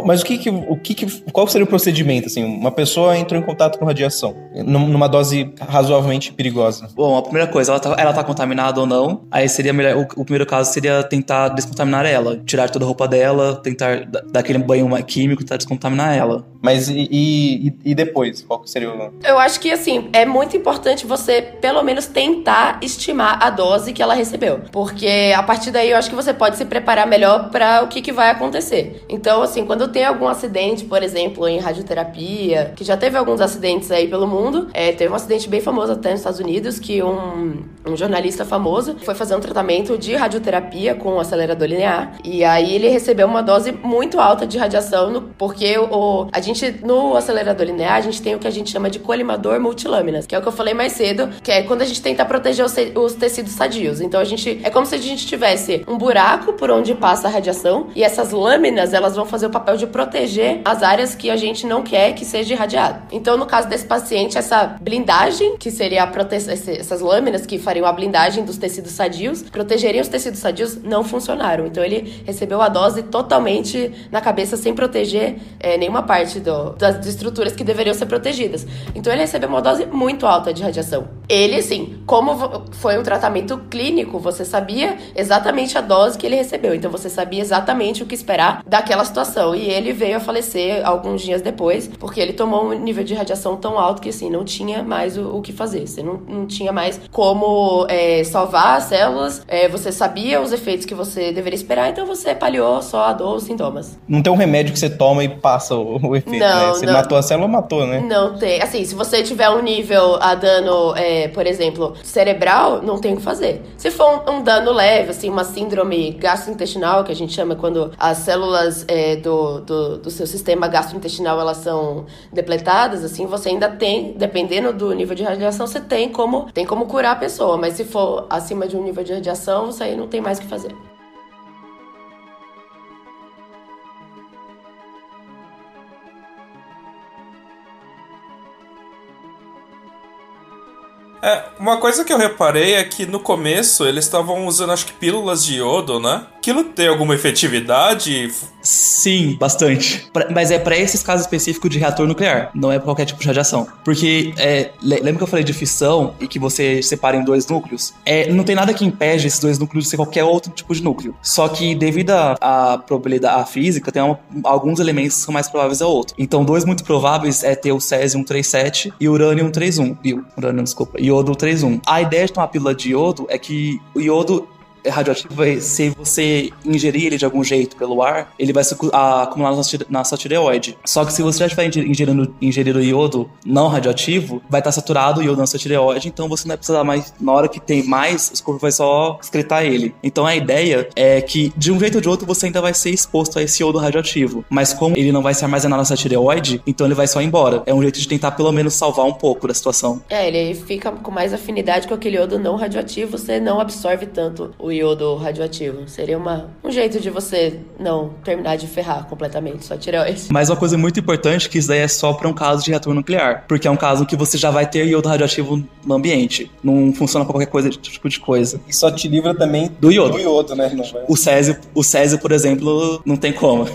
Bom, 0.00 0.06
Mas 0.06 0.22
o 0.22 0.24
que 0.24 0.38
que, 0.38 0.50
o 0.50 0.76
que 0.76 0.94
que, 0.94 1.06
qual 1.32 1.46
seria 1.48 1.64
o 1.64 1.68
procedimento, 1.68 2.26
assim? 2.26 2.44
Uma 2.44 2.70
pessoa 2.70 3.16
entrou 3.16 3.40
em 3.40 3.44
contato 3.44 3.78
com 3.78 3.84
radiação, 3.84 4.34
num- 4.54 4.88
numa 4.88 5.08
dose 5.08 5.52
razoavelmente 5.60 6.32
perigosa. 6.32 6.88
Bom, 6.94 7.16
a 7.16 7.22
primeira 7.22 7.46
coisa, 7.50 7.72
ela 7.72 7.80
tá, 7.80 7.96
ela 7.98 8.12
tá 8.12 8.24
contaminada 8.24 8.80
ou 8.80 8.86
não. 8.86 9.22
Aí 9.30 9.48
seria 9.48 9.72
melhor. 9.72 9.96
O, 9.96 10.20
o 10.20 10.24
primeiro 10.24 10.46
caso 10.46 10.72
seria 10.72 11.02
tentar 11.02 11.48
descontaminar 11.50 12.04
ela. 12.06 12.36
Tirar 12.44 12.68
toda 12.70 12.84
a 12.84 12.86
roupa 12.88 13.06
dela, 13.08 13.56
tentar 13.62 14.04
da- 14.06 14.20
dar 14.20 14.40
aquele 14.40 14.58
banho 14.58 14.86
químico 15.04 15.42
e 15.42 15.44
tentar 15.44 15.56
descontaminar 15.56 16.16
ela. 16.16 16.44
Mas 16.62 16.88
e, 16.88 17.08
e, 17.10 17.72
e 17.84 17.94
depois? 17.94 18.42
Qual 18.42 18.66
seria 18.66 18.90
o... 18.90 19.12
Eu 19.24 19.38
acho 19.38 19.60
que, 19.60 19.70
assim, 19.70 20.08
é 20.12 20.26
muito 20.26 20.56
importante 20.56 21.06
você, 21.06 21.40
pelo 21.40 21.82
menos, 21.82 22.06
tentar 22.06 22.78
estimar 22.82 23.38
a 23.42 23.50
dose 23.50 23.92
que 23.92 24.02
ela 24.02 24.14
recebeu. 24.14 24.60
Porque 24.72 25.32
a 25.36 25.42
partir 25.42 25.70
daí 25.70 25.90
eu 25.90 25.96
acho 25.96 26.08
que 26.10 26.16
você 26.16 26.32
pode 26.34 26.56
se 26.56 26.64
preparar 26.64 27.06
melhor 27.06 27.50
para 27.50 27.82
o 27.84 27.88
que, 27.88 28.00
que 28.02 28.10
vai 28.12 28.30
acontecer. 28.30 29.04
Então, 29.08 29.42
assim, 29.42 29.64
quando 29.64 29.85
tem 29.88 30.04
algum 30.04 30.26
acidente, 30.28 30.84
por 30.84 31.02
exemplo, 31.02 31.46
em 31.48 31.58
radioterapia, 31.58 32.72
que 32.76 32.84
já 32.84 32.96
teve 32.96 33.16
alguns 33.16 33.40
acidentes 33.40 33.90
aí 33.90 34.08
pelo 34.08 34.26
mundo, 34.26 34.68
é, 34.72 34.92
teve 34.92 35.12
um 35.12 35.16
acidente 35.16 35.48
bem 35.48 35.60
famoso 35.60 35.92
até 35.92 36.10
nos 36.10 36.20
Estados 36.20 36.40
Unidos, 36.40 36.78
que 36.78 37.02
um, 37.02 37.62
um 37.86 37.96
jornalista 37.96 38.44
famoso 38.44 38.96
foi 39.02 39.14
fazer 39.14 39.34
um 39.34 39.40
tratamento 39.40 39.96
de 39.98 40.14
radioterapia 40.14 40.94
com 40.94 41.14
um 41.14 41.20
acelerador 41.20 41.66
linear. 41.68 42.12
E 42.24 42.44
aí 42.44 42.74
ele 42.74 42.88
recebeu 42.88 43.26
uma 43.26 43.42
dose 43.42 43.72
muito 43.72 44.20
alta 44.20 44.46
de 44.46 44.58
radiação, 44.58 45.10
no- 45.10 45.22
porque 45.38 45.76
o, 45.78 46.28
a 46.32 46.40
gente, 46.40 46.70
no 46.84 47.16
acelerador 47.16 47.66
linear, 47.66 47.94
a 47.96 48.00
gente 48.00 48.20
tem 48.22 48.34
o 48.34 48.38
que 48.38 48.46
a 48.46 48.50
gente 48.50 48.70
chama 48.70 48.88
de 48.90 48.98
colimador 48.98 49.58
multilâminas, 49.60 50.26
que 50.26 50.34
é 50.34 50.38
o 50.38 50.42
que 50.42 50.48
eu 50.48 50.52
falei 50.52 50.74
mais 50.74 50.92
cedo, 50.92 51.28
que 51.42 51.50
é 51.50 51.62
quando 51.62 51.82
a 51.82 51.84
gente 51.84 52.00
tenta 52.00 52.24
proteger 52.24 52.64
os, 52.64 52.74
os 52.94 53.14
tecidos 53.14 53.52
sadios. 53.52 54.00
Então 54.00 54.20
a 54.20 54.24
gente, 54.24 54.60
é 54.62 54.70
como 54.70 54.86
se 54.86 54.94
a 54.94 54.98
gente 54.98 55.26
tivesse 55.26 55.84
um 55.88 55.96
buraco 55.98 56.52
por 56.52 56.70
onde 56.70 56.94
passa 56.94 57.28
a 57.28 57.30
radiação, 57.30 57.88
e 57.94 58.02
essas 58.02 58.30
lâminas, 58.30 58.92
elas 58.92 59.16
vão 59.16 59.24
fazer 59.26 59.46
o 59.46 59.50
papel 59.50 59.65
de 59.74 59.86
proteger 59.86 60.60
as 60.64 60.82
áreas 60.82 61.14
que 61.14 61.30
a 61.30 61.36
gente 61.36 61.66
não 61.66 61.82
quer 61.82 62.12
que 62.12 62.24
seja 62.24 62.54
irradiado. 62.54 63.02
Então, 63.10 63.36
no 63.36 63.46
caso 63.46 63.68
desse 63.68 63.84
paciente, 63.86 64.36
essa 64.38 64.76
blindagem, 64.80 65.56
que 65.56 65.70
seria 65.70 66.02
a 66.02 66.06
proteção, 66.06 66.52
essas 66.52 67.00
lâminas 67.00 67.46
que 67.46 67.58
fariam 67.58 67.86
a 67.86 67.92
blindagem 67.92 68.44
dos 68.44 68.56
tecidos 68.58 68.92
sadios, 68.92 69.42
protegeriam 69.42 70.02
os 70.02 70.08
tecidos 70.08 70.38
sadios, 70.40 70.76
não 70.82 71.02
funcionaram. 71.02 71.66
Então, 71.66 71.82
ele 71.82 72.22
recebeu 72.26 72.60
a 72.60 72.68
dose 72.68 73.02
totalmente 73.02 73.90
na 74.12 74.20
cabeça, 74.20 74.56
sem 74.56 74.74
proteger 74.74 75.36
eh, 75.58 75.76
nenhuma 75.78 76.02
parte 76.02 76.38
do- 76.38 76.70
das 76.74 77.04
estruturas 77.06 77.52
que 77.54 77.64
deveriam 77.64 77.94
ser 77.94 78.06
protegidas. 78.06 78.66
Então, 78.94 79.12
ele 79.12 79.22
recebeu 79.22 79.48
uma 79.48 79.62
dose 79.62 79.86
muito 79.86 80.26
alta 80.26 80.52
de 80.52 80.62
radiação. 80.62 81.08
Ele, 81.28 81.56
assim, 81.56 81.98
como 82.06 82.62
foi 82.72 82.98
um 82.98 83.02
tratamento 83.02 83.58
clínico, 83.70 84.18
você 84.18 84.44
sabia 84.44 84.96
exatamente 85.14 85.76
a 85.78 85.80
dose 85.80 86.18
que 86.18 86.26
ele 86.26 86.36
recebeu. 86.36 86.74
Então, 86.74 86.90
você 86.90 87.08
sabia 87.08 87.40
exatamente 87.40 88.02
o 88.02 88.06
que 88.06 88.14
esperar 88.14 88.62
daquela 88.66 89.04
situação. 89.04 89.55
E 89.56 89.70
ele 89.70 89.92
veio 89.92 90.16
a 90.16 90.20
falecer 90.20 90.86
alguns 90.86 91.22
dias 91.22 91.42
depois, 91.42 91.88
porque 91.88 92.20
ele 92.20 92.32
tomou 92.32 92.66
um 92.66 92.78
nível 92.78 93.04
de 93.04 93.14
radiação 93.14 93.56
tão 93.56 93.78
alto 93.78 94.02
que, 94.02 94.08
assim, 94.08 94.30
não 94.30 94.44
tinha 94.44 94.82
mais 94.82 95.16
o, 95.16 95.36
o 95.36 95.42
que 95.42 95.52
fazer. 95.52 95.86
Você 95.86 96.02
não, 96.02 96.14
não 96.28 96.46
tinha 96.46 96.72
mais 96.72 97.00
como 97.10 97.86
é, 97.88 98.22
salvar 98.24 98.76
as 98.76 98.84
células, 98.84 99.42
é, 99.48 99.68
você 99.68 99.90
sabia 99.90 100.40
os 100.40 100.52
efeitos 100.52 100.86
que 100.86 100.94
você 100.94 101.32
deveria 101.32 101.56
esperar, 101.56 101.90
então 101.90 102.06
você 102.06 102.34
paliou 102.34 102.82
só 102.82 103.04
a 103.04 103.12
dor, 103.12 103.36
os 103.36 103.44
sintomas. 103.44 103.98
Não 104.08 104.22
tem 104.22 104.32
um 104.32 104.36
remédio 104.36 104.72
que 104.72 104.78
você 104.78 104.90
toma 104.90 105.24
e 105.24 105.28
passa 105.28 105.74
o, 105.74 105.98
o 106.08 106.16
efeito, 106.16 106.38
Não, 106.38 106.66
né? 106.66 106.68
Você 106.68 106.86
não. 106.86 106.92
matou 106.92 107.18
a 107.18 107.22
célula, 107.22 107.48
matou, 107.48 107.86
né? 107.86 108.00
Não 108.00 108.36
tem. 108.36 108.60
Assim, 108.62 108.84
se 108.84 108.94
você 108.94 109.22
tiver 109.22 109.48
um 109.50 109.62
nível 109.62 110.16
a 110.20 110.34
dano, 110.34 110.94
é, 110.96 111.28
por 111.28 111.46
exemplo, 111.46 111.94
cerebral, 112.02 112.82
não 112.82 112.98
tem 112.98 113.14
o 113.14 113.16
que 113.16 113.22
fazer. 113.22 113.62
Se 113.76 113.90
for 113.90 114.22
um, 114.28 114.36
um 114.36 114.42
dano 114.42 114.72
leve, 114.72 115.10
assim, 115.10 115.28
uma 115.28 115.44
síndrome 115.44 116.12
gastrointestinal, 116.12 117.04
que 117.04 117.12
a 117.12 117.14
gente 117.14 117.32
chama 117.32 117.54
quando 117.54 117.92
as 117.98 118.18
células 118.18 118.84
é, 118.88 119.16
do, 119.60 119.98
do, 119.98 120.10
seu 120.10 120.26
sistema 120.26 120.68
gastrointestinal 120.68 121.40
elas 121.40 121.58
são 121.58 122.06
depletadas, 122.32 123.04
assim, 123.04 123.26
você 123.26 123.50
ainda 123.50 123.68
tem, 123.68 124.12
dependendo 124.12 124.72
do 124.72 124.92
nível 124.94 125.14
de 125.14 125.22
radiação, 125.22 125.66
você 125.66 125.80
tem 125.80 126.10
como, 126.10 126.50
tem 126.52 126.66
como 126.66 126.86
curar 126.86 127.12
a 127.12 127.16
pessoa. 127.16 127.56
Mas 127.56 127.74
se 127.74 127.84
for 127.84 128.26
acima 128.28 128.66
de 128.66 128.76
um 128.76 128.82
nível 128.82 129.04
de 129.04 129.12
radiação, 129.12 129.70
isso 129.70 129.82
aí 129.82 129.96
não 129.96 130.08
tem 130.08 130.20
mais 130.20 130.38
o 130.38 130.42
que 130.42 130.48
fazer. 130.48 130.74
É, 141.26 141.42
uma 141.58 141.78
coisa 141.78 142.04
que 142.04 142.12
eu 142.12 142.18
reparei 142.18 142.74
é 142.74 142.84
que 142.84 143.04
no 143.04 143.18
começo 143.18 143.84
eles 143.84 144.04
estavam 144.04 144.46
usando, 144.46 144.70
acho 144.72 144.86
que 144.86 144.92
pílulas 144.92 145.44
de 145.44 145.56
iodo, 145.56 145.98
né? 145.98 146.22
Aquilo 146.36 146.62
tem 146.62 146.86
alguma 146.86 147.16
efetividade? 147.16 148.30
Sim, 148.62 149.36
bastante. 149.38 150.08
Pra- 150.12 150.28
mas 150.30 150.52
é 150.52 150.58
pra 150.60 150.76
esses 150.78 151.02
casos 151.02 151.22
específicos 151.22 151.68
de 151.68 151.78
reator 151.80 152.06
nuclear, 152.06 152.50
não 152.54 152.70
é 152.70 152.76
pra 152.78 152.84
qualquer 152.84 153.04
tipo 153.06 153.20
de 153.20 153.26
radiação. 153.26 153.66
Porque, 153.84 154.32
é, 154.38 154.70
le- 154.80 155.00
lembra 155.00 155.16
que 155.16 155.22
eu 155.24 155.26
falei 155.26 155.44
de 155.44 155.52
fissão 155.52 156.14
e 156.20 156.28
que 156.28 156.38
você 156.38 156.80
separa 156.80 157.16
em 157.16 157.24
dois 157.24 157.48
núcleos? 157.48 157.92
É, 158.04 158.30
não 158.32 158.44
tem 158.44 158.54
nada 158.54 158.72
que 158.72 158.84
impede 158.84 159.26
esses 159.26 159.40
dois 159.40 159.58
núcleos 159.58 159.84
de 159.84 159.90
ser 159.90 159.96
qualquer 159.96 160.22
outro 160.22 160.52
tipo 160.52 160.72
de 160.72 160.80
núcleo. 160.82 161.16
Só 161.20 161.48
que, 161.48 161.74
devido 161.74 162.10
à 162.12 162.78
probabilidade, 162.86 163.40
à 163.40 163.44
física, 163.44 163.90
tem 163.90 164.00
uma- 164.02 164.18
alguns 164.44 164.78
elementos 164.78 165.16
que 165.16 165.22
são 165.24 165.34
mais 165.34 165.48
prováveis 165.48 165.82
ao 165.82 165.90
outro. 165.90 166.14
Então, 166.16 166.44
dois 166.44 166.64
muito 166.64 166.84
prováveis 166.84 167.42
é 167.42 167.56
ter 167.56 167.72
o 167.72 167.80
césio 167.80 168.18
137 168.20 168.92
e 169.00 169.08
o 169.08 169.12
urânio 169.12 169.44
131. 169.46 169.96
E 170.04 170.14
o 170.14 170.24
urânio, 170.36 170.62
desculpa, 170.62 171.00
iodo 171.16 171.32
131. 171.34 171.80
A 171.86 172.02
ideia 172.02 172.26
de 172.26 172.32
tomar 172.32 172.48
pílula 172.48 172.74
de 172.74 172.90
iodo 172.90 173.26
é 173.28 173.38
que 173.38 173.80
o 173.94 174.00
iodo 174.00 174.48
radioativo, 174.88 175.60
se 175.60 175.90
você 175.90 176.50
ingerir 176.64 177.06
ele 177.06 177.16
de 177.18 177.24
algum 177.24 177.42
jeito 177.42 177.76
pelo 177.76 178.02
ar, 178.02 178.32
ele 178.38 178.52
vai 178.52 178.64
se 178.64 178.74
acumular 178.92 179.54
na 179.88 180.04
sua, 180.04 180.18
tireoide. 180.18 180.76
Só 180.84 181.04
que 181.04 181.12
se 181.12 181.22
você 181.22 181.40
já 181.40 181.46
estiver 181.46 181.66
inge- 181.66 181.86
ingerindo, 181.88 182.34
ingerindo 182.40 182.82
iodo 182.82 183.30
não 183.44 183.68
radioativo, 183.68 184.42
vai 184.48 184.60
estar 184.60 184.72
saturado 184.72 185.20
o 185.20 185.22
iodo 185.22 185.40
na 185.40 185.46
sua 185.46 185.58
tireoide, 185.58 186.08
então 186.08 186.28
você 186.28 186.44
não 186.44 186.50
vai 186.50 186.56
precisar 186.56 186.84
mais, 186.84 187.12
na 187.20 187.32
hora 187.32 187.48
que 187.48 187.60
tem 187.60 187.82
mais, 187.82 188.28
o 188.28 188.42
corpo 188.42 188.60
vai 188.60 188.72
só 188.72 189.18
excretar 189.22 189.64
ele. 189.64 189.94
Então 190.02 190.26
a 190.26 190.34
ideia 190.34 190.88
é 190.96 191.20
que, 191.20 191.52
de 191.56 191.72
um 191.72 191.78
jeito 191.78 191.96
ou 191.96 192.00
de 192.00 192.08
outro, 192.08 192.26
você 192.26 192.46
ainda 192.46 192.60
vai 192.60 192.74
ser 192.74 192.90
exposto 192.90 193.38
a 193.38 193.42
esse 193.42 193.62
iodo 193.62 193.78
radioativo. 193.78 194.44
Mas 194.48 194.72
como 194.72 194.96
ele 194.96 195.12
não 195.12 195.22
vai 195.22 195.34
se 195.34 195.44
armazenar 195.44 195.78
na 195.78 195.84
sua 195.84 195.96
tireoide, 195.96 196.62
então 196.66 196.86
ele 196.86 196.94
vai 196.94 197.06
só 197.06 197.20
embora. 197.20 197.62
É 197.66 197.74
um 197.74 197.82
jeito 197.82 197.98
de 197.98 198.08
tentar 198.08 198.32
pelo 198.32 198.52
menos 198.52 198.74
salvar 198.74 199.06
um 199.06 199.12
pouco 199.12 199.48
da 199.48 199.54
situação. 199.54 200.02
É, 200.08 200.28
ele 200.28 200.54
fica 200.54 200.90
com 200.92 201.10
mais 201.10 201.32
afinidade 201.32 201.86
com 201.88 201.94
aquele 201.94 202.16
iodo 202.16 202.38
não 202.38 202.56
radioativo, 202.56 203.16
você 203.16 203.40
não 203.40 203.60
absorve 203.60 204.06
tanto 204.06 204.50
o 204.58 204.70
iodo 204.76 205.14
radioativo. 205.16 205.88
Seria 205.88 206.16
uma, 206.18 206.50
um 206.64 206.70
jeito 206.70 207.00
de 207.00 207.10
você 207.10 207.60
não 207.78 208.10
terminar 208.24 208.56
de 208.56 208.66
ferrar 208.66 209.06
completamente 209.06 209.64
sua 209.64 209.76
tireoide. 209.76 210.24
Mas 210.30 210.48
uma 210.50 210.56
coisa 210.56 210.76
muito 210.78 210.98
importante 211.00 211.46
é 211.46 211.50
que 211.50 211.58
isso 211.58 211.68
daí 211.68 211.80
é 211.80 211.88
só 211.88 212.12
para 212.12 212.28
um 212.28 212.32
caso 212.32 212.64
de 212.64 212.70
reator 212.70 212.94
nuclear, 212.94 213.44
porque 213.48 213.66
é 213.66 213.70
um 213.70 213.76
caso 213.76 214.06
que 214.06 214.16
você 214.16 214.36
já 214.38 214.50
vai 214.50 214.68
ter 214.68 214.86
iodo 214.86 215.08
radioativo 215.08 215.62
no 215.84 215.94
ambiente. 215.94 216.50
Não 216.62 216.92
funciona 216.92 217.24
pra 217.24 217.32
qualquer 217.34 217.50
coisa, 217.50 217.68
tipo 217.70 218.08
de 218.08 218.20
coisa. 218.20 218.60
E 218.68 218.72
só 218.74 218.90
te 218.90 219.08
livra 219.08 219.34
também 219.34 219.70
Do 219.80 219.90
iodo. 219.90 220.12
do 220.14 220.20
iodo, 220.20 220.54
né? 220.54 220.68
Vai- 220.92 221.04
O 221.08 221.16
Césio, 221.16 221.56
o 221.74 221.82
Césio, 221.82 222.18
por 222.18 222.32
exemplo, 222.32 223.00
não 223.04 223.16
tem 223.16 223.32
como. 223.32 223.66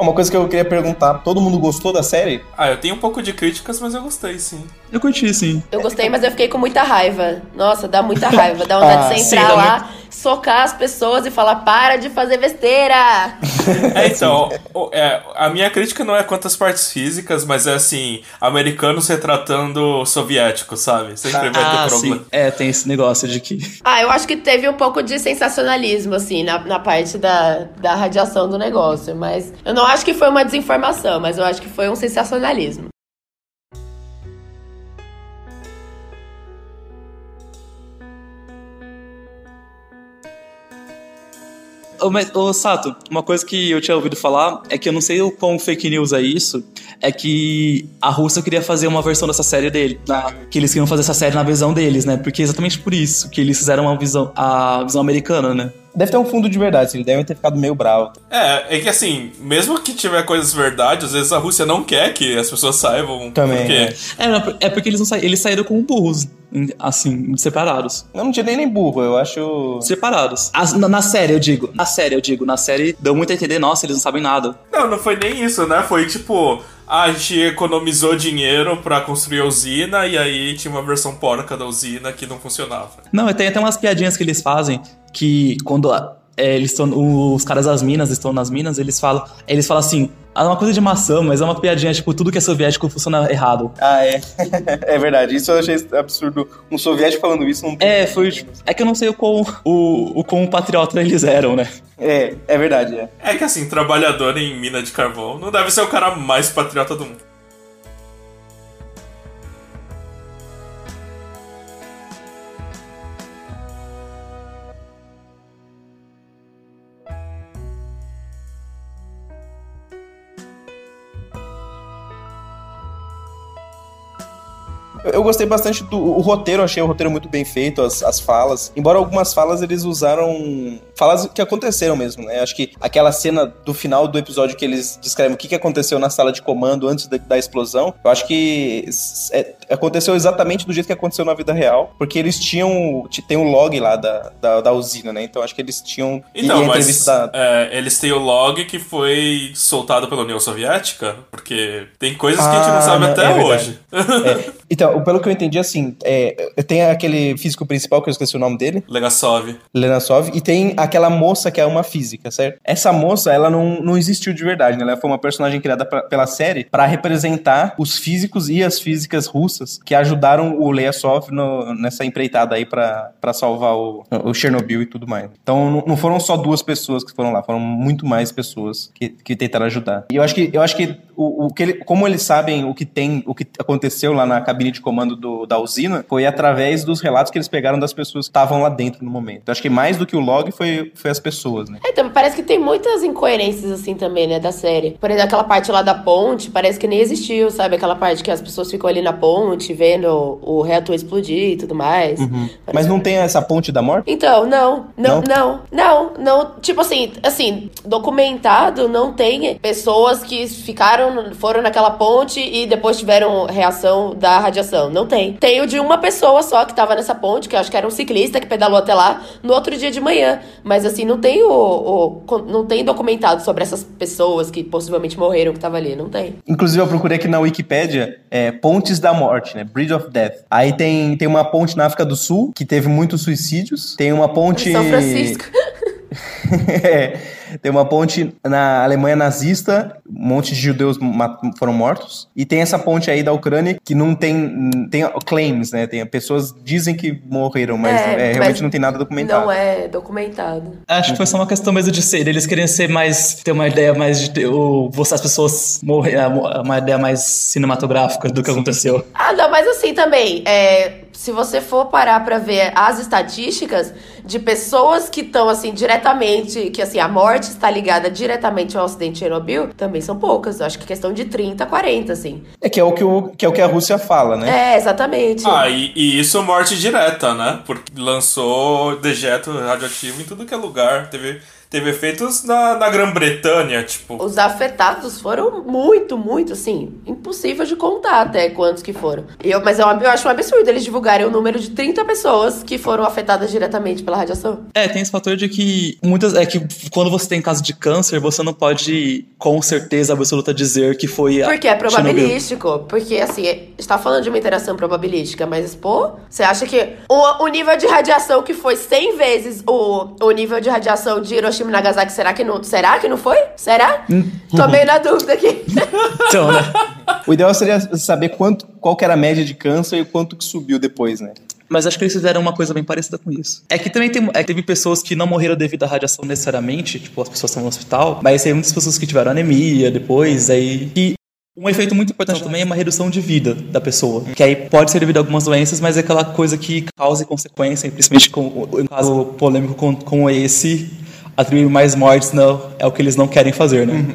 Uma 0.00 0.14
coisa 0.14 0.30
que 0.30 0.36
eu 0.36 0.48
queria 0.48 0.64
perguntar, 0.64 1.14
todo 1.18 1.40
mundo 1.42 1.58
gostou 1.58 1.92
da 1.92 2.02
série? 2.02 2.42
Ah, 2.56 2.70
eu 2.70 2.78
tenho 2.78 2.94
um 2.94 2.98
pouco 2.98 3.22
de 3.22 3.34
críticas, 3.34 3.78
mas 3.80 3.94
eu 3.94 4.02
gostei, 4.02 4.38
sim. 4.38 4.64
Eu 4.90 4.98
curti, 4.98 5.32
sim. 5.34 5.62
Eu 5.70 5.82
gostei, 5.82 6.08
mas 6.08 6.24
eu 6.24 6.30
fiquei 6.30 6.48
com 6.48 6.56
muita 6.56 6.82
raiva. 6.82 7.42
Nossa, 7.54 7.86
dá 7.86 8.02
muita 8.02 8.28
raiva. 8.28 8.64
Dá 8.66 8.78
vontade 8.78 9.04
Ah, 9.04 9.08
de 9.08 9.14
você 9.18 9.24
sim, 9.24 9.36
entrar 9.36 9.48
dá 9.48 9.54
lá, 9.54 9.90
socar 10.20 10.62
as 10.62 10.72
pessoas 10.72 11.24
e 11.26 11.30
falar: 11.30 11.56
para 11.56 11.96
de 11.96 12.10
fazer 12.10 12.36
besteira! 12.38 13.38
É, 13.94 14.08
então, 14.08 14.48
é, 14.92 15.20
a 15.36 15.48
minha 15.50 15.70
crítica 15.70 16.02
não 16.04 16.16
é 16.16 16.22
quanto 16.24 16.46
às 16.46 16.56
partes 16.56 16.90
físicas, 16.92 17.44
mas 17.44 17.66
é 17.66 17.74
assim, 17.74 18.22
americanos 18.40 19.06
retratando 19.06 20.04
soviéticos, 20.06 20.80
sabe? 20.80 21.18
Sempre 21.18 21.50
vai 21.50 21.62
Ah, 21.62 21.84
ter 21.84 21.88
problema. 21.90 22.16
sim. 22.16 22.24
É, 22.32 22.50
tem 22.50 22.68
esse 22.68 22.88
negócio 22.88 23.28
de 23.28 23.38
que. 23.40 23.58
Ah, 23.84 24.00
eu 24.02 24.10
acho 24.10 24.26
que 24.26 24.36
teve 24.36 24.68
um 24.68 24.74
pouco 24.74 25.02
de 25.02 25.18
sensacionalismo, 25.18 26.14
assim, 26.14 26.42
na, 26.42 26.58
na 26.60 26.78
parte 26.78 27.16
da, 27.18 27.66
da 27.80 27.94
radiação 27.94 28.48
do 28.48 28.58
negócio. 28.58 29.14
Mas 29.14 29.52
eu 29.64 29.74
não 29.74 29.86
acho 29.86 30.04
que 30.04 30.14
foi 30.14 30.28
uma 30.28 30.44
desinformação, 30.44 31.20
mas 31.20 31.38
eu 31.38 31.44
acho 31.44 31.60
que 31.62 31.68
foi 31.68 31.88
um 31.88 31.94
sensacionalismo. 31.96 32.88
Mas, 42.08 42.30
ô, 42.34 42.52
Sato, 42.52 42.94
uma 43.10 43.22
coisa 43.22 43.44
que 43.44 43.70
eu 43.70 43.80
tinha 43.80 43.96
ouvido 43.96 44.14
falar 44.16 44.62
é 44.70 44.78
que 44.78 44.88
eu 44.88 44.92
não 44.92 45.00
sei 45.00 45.20
o 45.20 45.30
quão 45.30 45.58
fake 45.58 45.90
news 45.90 46.12
é 46.12 46.22
isso, 46.22 46.64
é 47.02 47.10
que 47.10 47.86
a 48.00 48.10
Rússia 48.10 48.40
queria 48.42 48.62
fazer 48.62 48.86
uma 48.86 49.02
versão 49.02 49.26
dessa 49.26 49.42
série 49.42 49.70
dele. 49.70 49.98
na- 50.08 50.32
que 50.50 50.58
eles 50.58 50.70
queriam 50.72 50.86
fazer 50.86 51.02
essa 51.02 51.14
série 51.14 51.34
na 51.34 51.42
visão 51.42 51.72
deles, 51.74 52.04
né? 52.04 52.16
Porque 52.16 52.42
é 52.42 52.44
exatamente 52.44 52.78
por 52.78 52.94
isso 52.94 53.28
que 53.28 53.40
eles 53.40 53.58
fizeram 53.58 53.84
uma 53.84 53.98
visão, 53.98 54.30
a 54.36 54.82
visão 54.84 55.00
americana, 55.00 55.52
né? 55.54 55.72
Deve 55.94 56.10
ter 56.12 56.16
um 56.18 56.24
fundo 56.24 56.48
de 56.48 56.56
verdade, 56.58 56.96
eles 56.96 57.04
devem 57.04 57.24
ter 57.24 57.34
ficado 57.34 57.58
meio 57.58 57.74
bravo. 57.74 58.12
É, 58.30 58.76
é 58.76 58.80
que 58.80 58.88
assim, 58.88 59.32
mesmo 59.40 59.80
que 59.80 59.92
tiver 59.92 60.22
coisas 60.22 60.52
verdade, 60.52 61.04
às 61.04 61.12
vezes 61.12 61.32
a 61.32 61.38
Rússia 61.38 61.66
não 61.66 61.82
quer 61.82 62.14
que 62.14 62.38
as 62.38 62.48
pessoas 62.48 62.76
saibam. 62.76 63.30
Também, 63.32 63.58
Porque 63.58 63.72
é. 63.72 63.94
É, 64.18 64.28
não, 64.28 64.56
é 64.60 64.68
porque 64.70 64.88
eles, 64.88 65.00
não 65.00 65.06
sa... 65.06 65.18
eles 65.18 65.40
saíram 65.40 65.64
como 65.64 65.82
burros, 65.82 66.26
assim, 66.78 67.36
separados. 67.36 68.06
Eu 68.12 68.24
não 68.24 68.32
tirei 68.32 68.56
nem 68.56 68.68
burro, 68.68 69.02
eu 69.02 69.16
acho. 69.16 69.78
Separados. 69.82 70.50
As- 70.52 70.72
na, 70.72 70.88
na 70.88 71.02
série, 71.02 71.32
eu 71.32 71.38
digo. 71.40 71.70
Na 71.74 71.84
série, 71.84 72.14
eu 72.14 72.20
digo. 72.20 72.44
Na 72.44 72.56
série, 72.56 72.96
deu 73.00 73.14
muito 73.14 73.30
a 73.30 73.34
entender, 73.34 73.58
nossa, 73.58 73.86
eles 73.86 73.96
não 73.96 74.02
sabem 74.02 74.22
nada. 74.22 74.58
Não, 74.72 74.88
não 74.90 74.98
foi 74.98 75.16
nem 75.16 75.42
isso, 75.44 75.66
né? 75.66 75.82
Foi 75.82 76.06
tipo, 76.06 76.62
ah, 76.86 77.02
a 77.02 77.12
gente 77.12 77.40
economizou 77.40 78.16
dinheiro 78.16 78.76
pra 78.78 79.00
construir 79.00 79.40
a 79.40 79.44
usina 79.44 80.06
e 80.06 80.16
aí 80.18 80.54
tinha 80.56 80.72
uma 80.72 80.82
versão 80.82 81.14
porca 81.14 81.56
da 81.56 81.64
usina 81.66 82.12
que 82.12 82.26
não 82.26 82.38
funcionava. 82.38 82.90
Não, 83.12 83.28
e 83.28 83.34
tem 83.34 83.48
até 83.48 83.60
umas 83.60 83.76
piadinhas 83.76 84.16
que 84.16 84.22
eles 84.22 84.40
fazem 84.42 84.80
que 85.12 85.56
quando 85.64 85.90
é, 86.40 86.56
eles 86.56 86.70
estão. 86.70 86.90
Os 87.34 87.44
caras 87.44 87.66
das 87.66 87.82
minas 87.82 88.10
estão 88.10 88.32
nas 88.32 88.50
minas, 88.50 88.78
eles 88.78 88.98
falam. 88.98 89.24
Eles 89.46 89.66
falam 89.66 89.80
assim. 89.80 90.10
É 90.32 90.42
uma 90.44 90.56
coisa 90.56 90.72
de 90.72 90.80
maçã, 90.80 91.20
mas 91.22 91.40
é 91.40 91.44
uma 91.44 91.60
piadinha, 91.60 91.92
tipo, 91.92 92.14
tudo 92.14 92.30
que 92.30 92.38
é 92.38 92.40
soviético 92.40 92.88
funciona 92.88 93.28
errado. 93.32 93.72
Ah, 93.80 94.06
é. 94.06 94.20
é 94.86 94.96
verdade, 94.96 95.34
isso 95.34 95.50
eu 95.50 95.58
achei 95.58 95.76
absurdo. 95.98 96.48
Um 96.70 96.78
soviético 96.78 97.20
falando 97.20 97.48
isso 97.48 97.66
não 97.66 97.76
É, 97.80 98.06
foi. 98.06 98.30
tipo, 98.30 98.50
É 98.64 98.72
que 98.72 98.80
eu 98.80 98.86
não 98.86 98.94
sei 98.94 99.08
o 99.08 99.12
quão, 99.14 99.44
o, 99.64 100.20
o 100.20 100.22
quão 100.24 100.46
patriota 100.46 101.00
eles 101.00 101.24
eram, 101.24 101.56
né? 101.56 101.68
É, 101.98 102.34
é 102.46 102.56
verdade, 102.56 102.94
é. 102.96 103.08
É 103.18 103.34
que 103.34 103.42
assim, 103.42 103.68
trabalhador 103.68 104.38
em 104.38 104.58
mina 104.58 104.80
de 104.80 104.92
carvão 104.92 105.36
não 105.36 105.50
deve 105.50 105.68
ser 105.72 105.80
o 105.82 105.88
cara 105.88 106.14
mais 106.14 106.48
patriota 106.48 106.94
do 106.94 107.04
mundo. 107.04 107.29
Eu- 125.04 125.20
Eu 125.20 125.22
gostei 125.22 125.46
bastante 125.46 125.84
do 125.84 125.96
o 125.98 126.20
roteiro, 126.20 126.62
achei 126.62 126.82
o 126.82 126.86
roteiro 126.86 127.10
muito 127.10 127.28
bem 127.28 127.44
feito, 127.44 127.82
as, 127.82 128.02
as 128.02 128.18
falas. 128.18 128.72
Embora 128.74 128.98
algumas 128.98 129.34
falas 129.34 129.60
eles 129.62 129.84
usaram 129.84 130.78
falas 130.96 131.26
que 131.32 131.40
aconteceram 131.42 131.94
mesmo, 131.96 132.24
né? 132.24 132.40
Acho 132.40 132.56
que 132.56 132.72
aquela 132.80 133.12
cena 133.12 133.46
do 133.64 133.72
final 133.74 134.08
do 134.08 134.18
episódio 134.18 134.56
que 134.56 134.64
eles 134.64 134.98
descrevem 135.00 135.34
o 135.34 135.36
que, 135.36 135.48
que 135.48 135.54
aconteceu 135.54 135.98
na 135.98 136.08
sala 136.10 136.32
de 136.32 136.40
comando 136.42 136.88
antes 136.88 137.06
da, 137.06 137.16
da 137.18 137.38
explosão, 137.38 137.94
eu 138.02 138.10
acho 138.10 138.26
que 138.26 138.84
é- 139.32 139.54
aconteceu 139.70 140.14
exatamente 140.14 140.66
do 140.66 140.72
jeito 140.72 140.86
que 140.86 140.92
aconteceu 140.92 141.24
na 141.24 141.34
vida 141.34 141.52
real, 141.52 141.94
porque 141.98 142.18
eles 142.18 142.38
tinham. 142.38 143.06
Tem 143.28 143.36
um 143.36 143.50
log 143.50 143.78
lá 143.78 143.96
da, 143.96 144.32
da, 144.40 144.60
da 144.60 144.72
usina, 144.72 145.12
né? 145.12 145.22
Então 145.22 145.42
acho 145.42 145.54
que 145.54 145.60
eles 145.62 145.80
tinham. 145.80 146.22
Então, 146.34 146.64
mas 146.66 147.04
da- 147.04 147.30
é, 147.32 147.68
eles 147.76 147.98
têm 147.98 148.12
o 148.12 148.18
log 148.18 148.64
que 148.64 148.78
foi 148.78 149.52
soltado 149.54 150.08
pela 150.08 150.22
União 150.22 150.40
Soviética, 150.40 151.16
porque 151.30 151.86
tem 151.98 152.14
coisas 152.14 152.40
que 152.44 152.50
a 152.50 152.58
gente 152.58 152.68
não 152.68 152.76
Ah, 152.78 152.82
sabe 152.82 153.04
não, 153.04 153.12
até 153.12 153.24
é 153.26 153.44
hoje. 153.44 153.78
É, 153.92 154.50
então, 154.70 154.89
pelo 155.02 155.20
que 155.20 155.28
eu 155.28 155.32
entendi, 155.32 155.58
assim, 155.58 155.96
é, 156.04 156.34
tem 156.66 156.82
aquele 156.82 157.36
físico 157.38 157.64
principal, 157.66 158.02
que 158.02 158.08
eu 158.08 158.12
esqueci 158.12 158.36
o 158.36 158.38
nome 158.38 158.58
dele, 158.58 158.82
Legasov. 158.88 159.54
Lenasov, 159.74 160.30
e 160.34 160.40
tem 160.40 160.74
aquela 160.76 161.08
moça 161.10 161.50
que 161.50 161.60
é 161.60 161.66
uma 161.66 161.82
física, 161.82 162.30
certo? 162.30 162.58
Essa 162.64 162.92
moça, 162.92 163.32
ela 163.32 163.48
não, 163.50 163.80
não 163.82 163.96
existiu 163.96 164.32
de 164.32 164.42
verdade, 164.42 164.76
né? 164.76 164.82
Ela 164.82 164.96
foi 164.96 165.08
uma 165.10 165.18
personagem 165.18 165.60
criada 165.60 165.84
pra- 165.84 166.02
pela 166.02 166.26
série 166.26 166.64
pra 166.64 166.86
representar 166.86 167.74
os 167.78 167.96
físicos 167.98 168.48
e 168.48 168.62
as 168.62 168.78
físicas 168.80 169.26
russas 169.26 169.78
que 169.84 169.94
ajudaram 169.94 170.58
o 170.58 170.70
Leasov 170.70 171.30
no- 171.30 171.74
nessa 171.74 172.04
empreitada 172.04 172.54
aí 172.56 172.64
pra 172.64 173.12
salvar 173.32 173.74
o, 173.76 174.04
o 174.24 174.34
Chernobyl 174.34 174.82
e 174.82 174.86
tudo 174.86 175.06
mais. 175.06 175.28
Então, 175.42 175.70
não- 175.70 175.84
não 175.86 175.96
foram 175.96 176.18
só 176.18 176.36
duas 176.36 176.62
pessoas 176.62 177.04
que 177.04 177.12
foram 177.12 177.32
lá, 177.32 177.42
foram 177.42 177.60
muito 177.60 178.06
mais 178.06 178.32
pessoas 178.32 178.90
que, 178.94 179.08
que 179.10 179.36
tentaram 179.36 179.66
ajudar. 179.66 180.06
E 180.10 180.16
eu 180.16 180.22
acho 180.22 180.34
que, 180.34 180.50
eu 180.52 180.62
acho 180.62 180.76
que, 180.76 180.96
o, 181.16 181.46
o 181.46 181.52
que 181.54 181.62
ele- 181.62 181.74
como 181.84 182.06
eles 182.06 182.22
sabem 182.22 182.64
o 182.64 182.74
que 182.74 182.84
tem, 182.84 183.22
o 183.26 183.34
que 183.34 183.46
aconteceu 183.58 184.12
lá 184.12 184.24
na 184.26 184.40
cabine 184.40 184.70
de 184.70 184.79
de 184.80 184.82
comando 184.82 185.14
do- 185.14 185.46
da 185.46 185.58
usina 185.58 186.04
foi 186.08 186.24
através 186.26 186.82
dos 186.84 187.00
relatos 187.00 187.30
que 187.30 187.36
eles 187.38 187.48
pegaram 187.48 187.78
das 187.78 187.92
pessoas 187.92 188.26
que 188.26 188.30
estavam 188.30 188.62
lá 188.62 188.68
dentro 188.70 189.04
no 189.04 189.10
momento. 189.10 189.40
Então, 189.42 189.52
acho 189.52 189.62
que 189.62 189.68
mais 189.70 189.96
do 189.96 190.06
que 190.06 190.16
o 190.16 190.20
log 190.20 190.50
foi, 190.50 190.90
foi 190.94 191.10
as 191.10 191.20
pessoas, 191.20 191.68
né? 191.68 191.78
É, 191.84 191.90
então, 191.90 192.08
parece 192.10 192.36
que 192.36 192.42
tem 192.42 192.58
muitas 192.58 193.02
incoerências, 193.04 193.70
assim, 193.70 193.94
também, 193.94 194.26
né, 194.26 194.40
da 194.40 194.50
série. 194.52 194.92
Por 195.00 195.10
exemplo, 195.10 195.26
aquela 195.26 195.44
parte 195.44 195.70
lá 195.70 195.82
da 195.82 195.94
ponte, 195.94 196.50
parece 196.50 196.78
que 196.78 196.86
nem 196.88 196.98
existiu, 196.98 197.50
sabe? 197.50 197.76
Aquela 197.76 197.94
parte 197.94 198.22
que 198.24 198.30
as 198.30 198.40
pessoas 198.40 198.70
ficam 198.70 198.88
ali 198.88 199.02
na 199.02 199.12
ponte, 199.12 199.72
vendo 199.74 200.38
o 200.42 200.62
reator 200.62 200.94
explodir 200.94 201.50
e 201.52 201.56
tudo 201.56 201.74
mais. 201.74 202.18
Mas 202.72 202.86
não 202.86 202.98
tem 202.98 203.16
essa 203.16 203.42
ponte 203.42 203.70
da 203.70 203.82
morte? 203.82 204.10
Então, 204.10 204.46
não, 204.46 204.86
não, 204.96 205.20
não, 205.22 205.60
não, 205.70 206.12
não, 206.18 206.50
tipo 206.60 206.80
assim, 206.80 207.12
assim, 207.22 207.70
documentado 207.84 208.88
não 208.88 209.12
tem 209.12 209.54
pessoas 209.56 210.22
que 210.22 210.46
ficaram, 210.48 211.32
foram 211.34 211.62
naquela 211.62 211.90
ponte 211.90 212.40
e 212.40 212.66
depois 212.66 212.98
tiveram 212.98 213.46
reação 213.46 214.14
da 214.14 214.38
radiação, 214.38 214.69
não 214.90 215.06
tem. 215.06 215.34
Tem 215.34 215.60
o 215.60 215.66
de 215.66 215.78
uma 215.80 215.98
pessoa 215.98 216.42
só 216.42 216.64
que 216.64 216.74
tava 216.74 216.94
nessa 216.94 217.14
ponte, 217.14 217.48
que 217.48 217.56
eu 217.56 217.60
acho 217.60 217.70
que 217.70 217.76
era 217.76 217.86
um 217.86 217.90
ciclista 217.90 218.40
que 218.40 218.46
pedalou 218.46 218.78
até 218.78 218.94
lá 218.94 219.22
no 219.42 219.52
outro 219.52 219.76
dia 219.76 219.90
de 219.90 220.00
manhã, 220.00 220.40
mas 220.62 220.84
assim, 220.84 221.04
não 221.04 221.18
tem 221.20 221.42
o, 221.42 221.50
o- 221.50 222.38
não 222.46 222.64
tem 222.66 222.84
documentado 222.84 223.42
sobre 223.42 223.62
essas 223.62 223.82
pessoas 223.84 224.50
que 224.50 224.62
possivelmente 224.64 225.18
morreram 225.18 225.52
que 225.52 225.58
tava 225.58 225.76
ali, 225.76 225.94
não 225.96 226.08
tem. 226.08 226.36
Inclusive, 226.46 226.82
eu 226.82 226.86
procurei 226.88 227.16
aqui 227.18 227.28
na 227.28 227.38
Wikipédia 227.40 228.20
é, 228.30 228.50
pontes 228.52 228.98
da 228.98 229.12
morte, 229.12 229.56
né? 229.56 229.64
Bridge 229.64 229.92
of 229.92 230.10
Death. 230.10 230.44
Aí 230.50 230.72
tem, 230.72 231.16
tem 231.16 231.26
uma 231.28 231.44
ponte 231.44 231.76
na 231.76 231.86
África 231.86 232.04
do 232.04 232.16
Sul, 232.16 232.52
que 232.54 232.64
teve 232.64 232.88
muitos 232.88 233.22
suicídios. 233.22 233.94
Tem 233.96 234.12
uma 234.12 234.28
ponte. 234.28 234.70
São 234.72 234.84
Francisco. 234.84 235.44
É, 236.82 237.16
tem 237.58 237.70
uma 237.70 237.84
ponte 237.84 238.34
na 238.44 238.82
Alemanha 238.84 239.16
nazista, 239.16 239.96
um 240.08 240.28
monte 240.28 240.54
de 240.54 240.60
judeus 240.60 240.98
foram 241.58 241.72
mortos. 241.72 242.28
E 242.34 242.44
tem 242.44 242.60
essa 242.60 242.78
ponte 242.78 243.10
aí 243.10 243.22
da 243.22 243.32
Ucrânia 243.32 243.78
que 243.84 243.94
não 243.94 244.14
tem. 244.14 244.70
Tem 244.90 245.08
claims, 245.26 245.72
né? 245.72 245.86
Tem, 245.86 246.04
pessoas 246.06 246.54
dizem 246.62 246.94
que 246.94 247.20
morreram, 247.28 247.76
mas 247.76 248.00
É, 248.00 248.04
é, 248.04 248.32
realmente 248.32 248.38
mas 248.38 248.60
não 248.60 248.70
tem 248.70 248.80
nada 248.80 248.98
documentado. 248.98 249.46
Não 249.46 249.52
é 249.52 249.88
documentado. 249.88 250.78
Acho 250.86 251.12
que 251.12 251.16
foi 251.16 251.26
só 251.26 251.36
uma 251.36 251.46
questão 251.46 251.72
mesmo 251.72 251.92
de 251.92 252.02
ser. 252.02 252.26
Eles 252.26 252.46
queriam 252.46 252.66
ser 252.66 252.88
mais. 252.88 253.34
ter 253.34 253.52
uma 253.52 253.68
ideia 253.68 253.94
mais 253.94 254.20
de 254.20 254.30
ter, 254.30 254.46
o, 254.46 254.90
mostrar 254.94 255.16
as 255.16 255.22
pessoas 255.22 255.80
morrer. 255.82 256.16
Uma 256.64 256.78
ideia 256.78 256.98
mais 256.98 257.20
cinematográfica 257.20 258.28
do 258.28 258.42
que 258.42 258.50
aconteceu. 258.50 259.04
Ah, 259.14 259.32
não, 259.32 259.50
mas 259.50 259.66
assim 259.66 259.94
também, 259.94 260.42
é, 260.46 261.04
se 261.20 261.32
você 261.32 261.60
for 261.60 261.84
parar 261.88 262.24
pra 262.24 262.38
ver 262.38 262.72
as 262.74 262.98
estatísticas 262.98 263.92
de 264.24 264.38
pessoas 264.38 265.10
que 265.10 265.20
estão, 265.20 265.50
assim, 265.50 265.74
diretamente, 265.74 266.70
que, 266.70 266.80
assim, 266.80 266.98
a 266.98 267.06
morte 267.06 267.42
está 267.50 267.70
ligada 267.70 268.10
diretamente 268.10 268.74
ao 268.78 268.86
acidente 268.86 269.12
de 269.12 269.18
Chernobyl, 269.18 269.68
também 269.76 270.00
são 270.00 270.18
poucas. 270.18 270.60
Eu 270.60 270.66
acho 270.66 270.78
que 270.78 270.84
é 270.84 270.86
questão 270.86 271.12
de 271.12 271.26
30, 271.26 271.66
40, 271.66 272.10
assim. 272.10 272.42
É 272.58 272.70
que 272.70 272.80
é 272.80 272.84
o 272.84 272.92
que, 272.92 273.04
o, 273.04 273.32
que 273.36 273.44
é 273.44 273.48
o 273.50 273.52
que 273.52 273.60
a 273.60 273.66
Rússia 273.66 273.98
fala, 273.98 274.34
né? 274.34 274.72
É, 274.72 274.76
exatamente. 274.78 275.42
Ah, 275.46 275.68
e, 275.68 275.92
e 275.94 276.18
isso 276.18 276.42
morte 276.42 276.74
direta, 276.78 277.34
né? 277.34 277.60
Porque 277.66 277.92
lançou 278.00 278.96
dejeto 278.96 279.52
radioativo 279.52 280.22
em 280.22 280.24
tudo 280.24 280.46
que 280.46 280.54
é 280.54 280.56
lugar. 280.56 281.10
Teve, 281.10 281.42
teve 281.70 281.90
efeitos 281.90 282.42
na, 282.42 282.76
na 282.76 282.90
Grã-Bretanha, 282.90 283.84
tipo. 283.84 284.22
Os 284.22 284.36
afetados 284.36 285.20
foram 285.20 285.62
muito, 285.62 286.18
muito, 286.18 286.52
assim, 286.52 286.92
impossível 287.06 287.64
de 287.64 287.76
contar 287.76 288.22
até 288.22 288.50
quantos 288.50 288.82
que 288.82 288.92
foram. 288.92 289.24
Eu, 289.42 289.62
mas 289.64 289.78
eu, 289.78 289.86
eu 289.86 290.10
acho 290.10 290.26
um 290.26 290.30
absurdo 290.30 290.68
eles 290.68 290.82
divulgarem 290.82 291.24
o 291.24 291.30
número 291.30 291.60
de 291.60 291.70
30 291.70 292.04
pessoas 292.04 292.64
que 292.64 292.76
foram 292.76 293.04
afetadas 293.04 293.52
diretamente 293.52 294.02
pela 294.02 294.16
radiação. 294.16 294.66
É, 294.74 294.88
tem 294.88 295.00
esse 295.00 295.12
fator 295.12 295.36
de 295.36 295.48
que 295.48 295.96
muitas. 296.02 296.34
É 296.34 296.44
que 296.44 296.60
quando 296.90 297.10
você 297.10 297.28
tem 297.28 297.40
caso 297.40 297.62
de 297.62 297.72
câncer, 297.72 298.18
você 298.18 298.42
não 298.42 298.52
pode 298.52 299.24
com 299.38 299.62
certeza 299.62 300.12
absoluta 300.12 300.52
dizer 300.52 300.96
que 300.96 301.06
foi 301.06 301.42
a 301.42 301.46
Porque 301.46 301.68
é 301.68 301.70
Chernobyl. 301.70 301.90
probabilístico. 302.02 302.84
Porque, 302.88 303.16
assim, 303.16 303.48
a 303.48 303.52
gente 303.52 303.86
tá 303.86 303.96
falando 303.96 304.24
de 304.24 304.28
uma 304.28 304.38
interação 304.38 304.74
probabilística, 304.76 305.46
mas, 305.46 305.74
pô, 305.76 306.10
você 306.28 306.42
acha 306.42 306.66
que 306.66 306.94
o, 307.08 307.44
o 307.44 307.46
nível 307.48 307.76
de 307.76 307.86
radiação 307.86 308.42
que 308.42 308.54
foi 308.54 308.74
100 308.74 309.16
vezes 309.16 309.62
o, 309.66 310.08
o 310.20 310.30
nível 310.32 310.60
de 310.60 310.68
radiação 310.68 311.20
de 311.20 311.34
Hiroshima 311.36 311.59
e 311.68 311.72
Nagasaki, 311.72 312.12
será 312.12 312.32
que 312.32 312.42
não, 312.44 312.62
será 312.62 312.98
que 312.98 313.08
não 313.08 313.16
foi? 313.16 313.36
Será? 313.56 314.04
Tô 314.56 314.68
meio 314.68 314.86
na 314.86 314.98
dúvida 314.98 315.32
aqui. 315.32 315.64
Então, 316.28 316.52
né? 316.52 316.60
O 317.26 317.32
ideal 317.32 317.52
seria 317.52 317.80
saber 317.96 318.28
quanto, 318.30 318.64
qual 318.80 318.94
que 318.94 319.04
era 319.04 319.14
a 319.14 319.16
média 319.16 319.44
de 319.44 319.52
câncer 319.52 319.96
e 319.96 320.04
quanto 320.04 320.36
que 320.36 320.44
subiu 320.44 320.78
depois, 320.78 321.20
né? 321.20 321.32
Mas 321.68 321.86
acho 321.86 321.98
que 321.98 322.04
eles 322.04 322.12
fizeram 322.12 322.40
uma 322.40 322.52
coisa 322.52 322.72
bem 322.74 322.84
parecida 322.84 323.18
com 323.18 323.30
isso. 323.32 323.62
É 323.68 323.78
que 323.78 323.90
também 323.90 324.10
tem, 324.10 324.28
é 324.34 324.40
que 324.40 324.44
teve 324.44 324.62
pessoas 324.62 325.02
que 325.02 325.14
não 325.14 325.26
morreram 325.26 325.56
devido 325.56 325.84
à 325.84 325.86
radiação 325.86 326.24
necessariamente, 326.24 326.98
tipo, 326.98 327.20
as 327.22 327.28
pessoas 327.28 327.50
estavam 327.50 327.64
no 327.64 327.68
hospital, 327.68 328.20
mas 328.22 328.42
tem 328.42 328.52
muitas 328.52 328.72
pessoas 328.72 328.98
que 328.98 329.06
tiveram 329.06 329.30
anemia 329.30 329.90
depois, 329.90 330.50
aí. 330.50 330.90
E 330.96 331.14
um 331.56 331.68
efeito 331.68 331.94
muito 331.94 332.10
importante 332.10 332.42
também 332.42 332.62
é 332.62 332.64
uma 332.64 332.74
redução 332.74 333.10
de 333.10 333.20
vida 333.20 333.54
da 333.54 333.80
pessoa. 333.80 334.24
Que 334.34 334.42
aí 334.42 334.56
pode 334.56 334.90
ser 334.90 334.98
devido 334.98 335.18
a 335.18 335.20
algumas 335.20 335.44
doenças, 335.44 335.80
mas 335.80 335.96
é 335.96 336.00
aquela 336.00 336.24
coisa 336.24 336.56
que 336.56 336.86
causa 336.96 337.24
consequência, 337.24 337.90
principalmente 337.90 338.30
com 338.30 338.46
um 338.72 338.86
caso 338.86 339.26
polêmico 339.36 339.74
com, 339.74 339.94
com 339.94 340.30
esse, 340.30 340.90
atribuir 341.40 341.68
mais 341.68 341.94
mortes 341.94 342.32
não, 342.32 342.70
é 342.78 342.86
o 342.86 342.92
que 342.92 343.02
eles 343.02 343.16
não 343.16 343.26
querem 343.26 343.52
fazer, 343.52 343.86
né? 343.86 344.14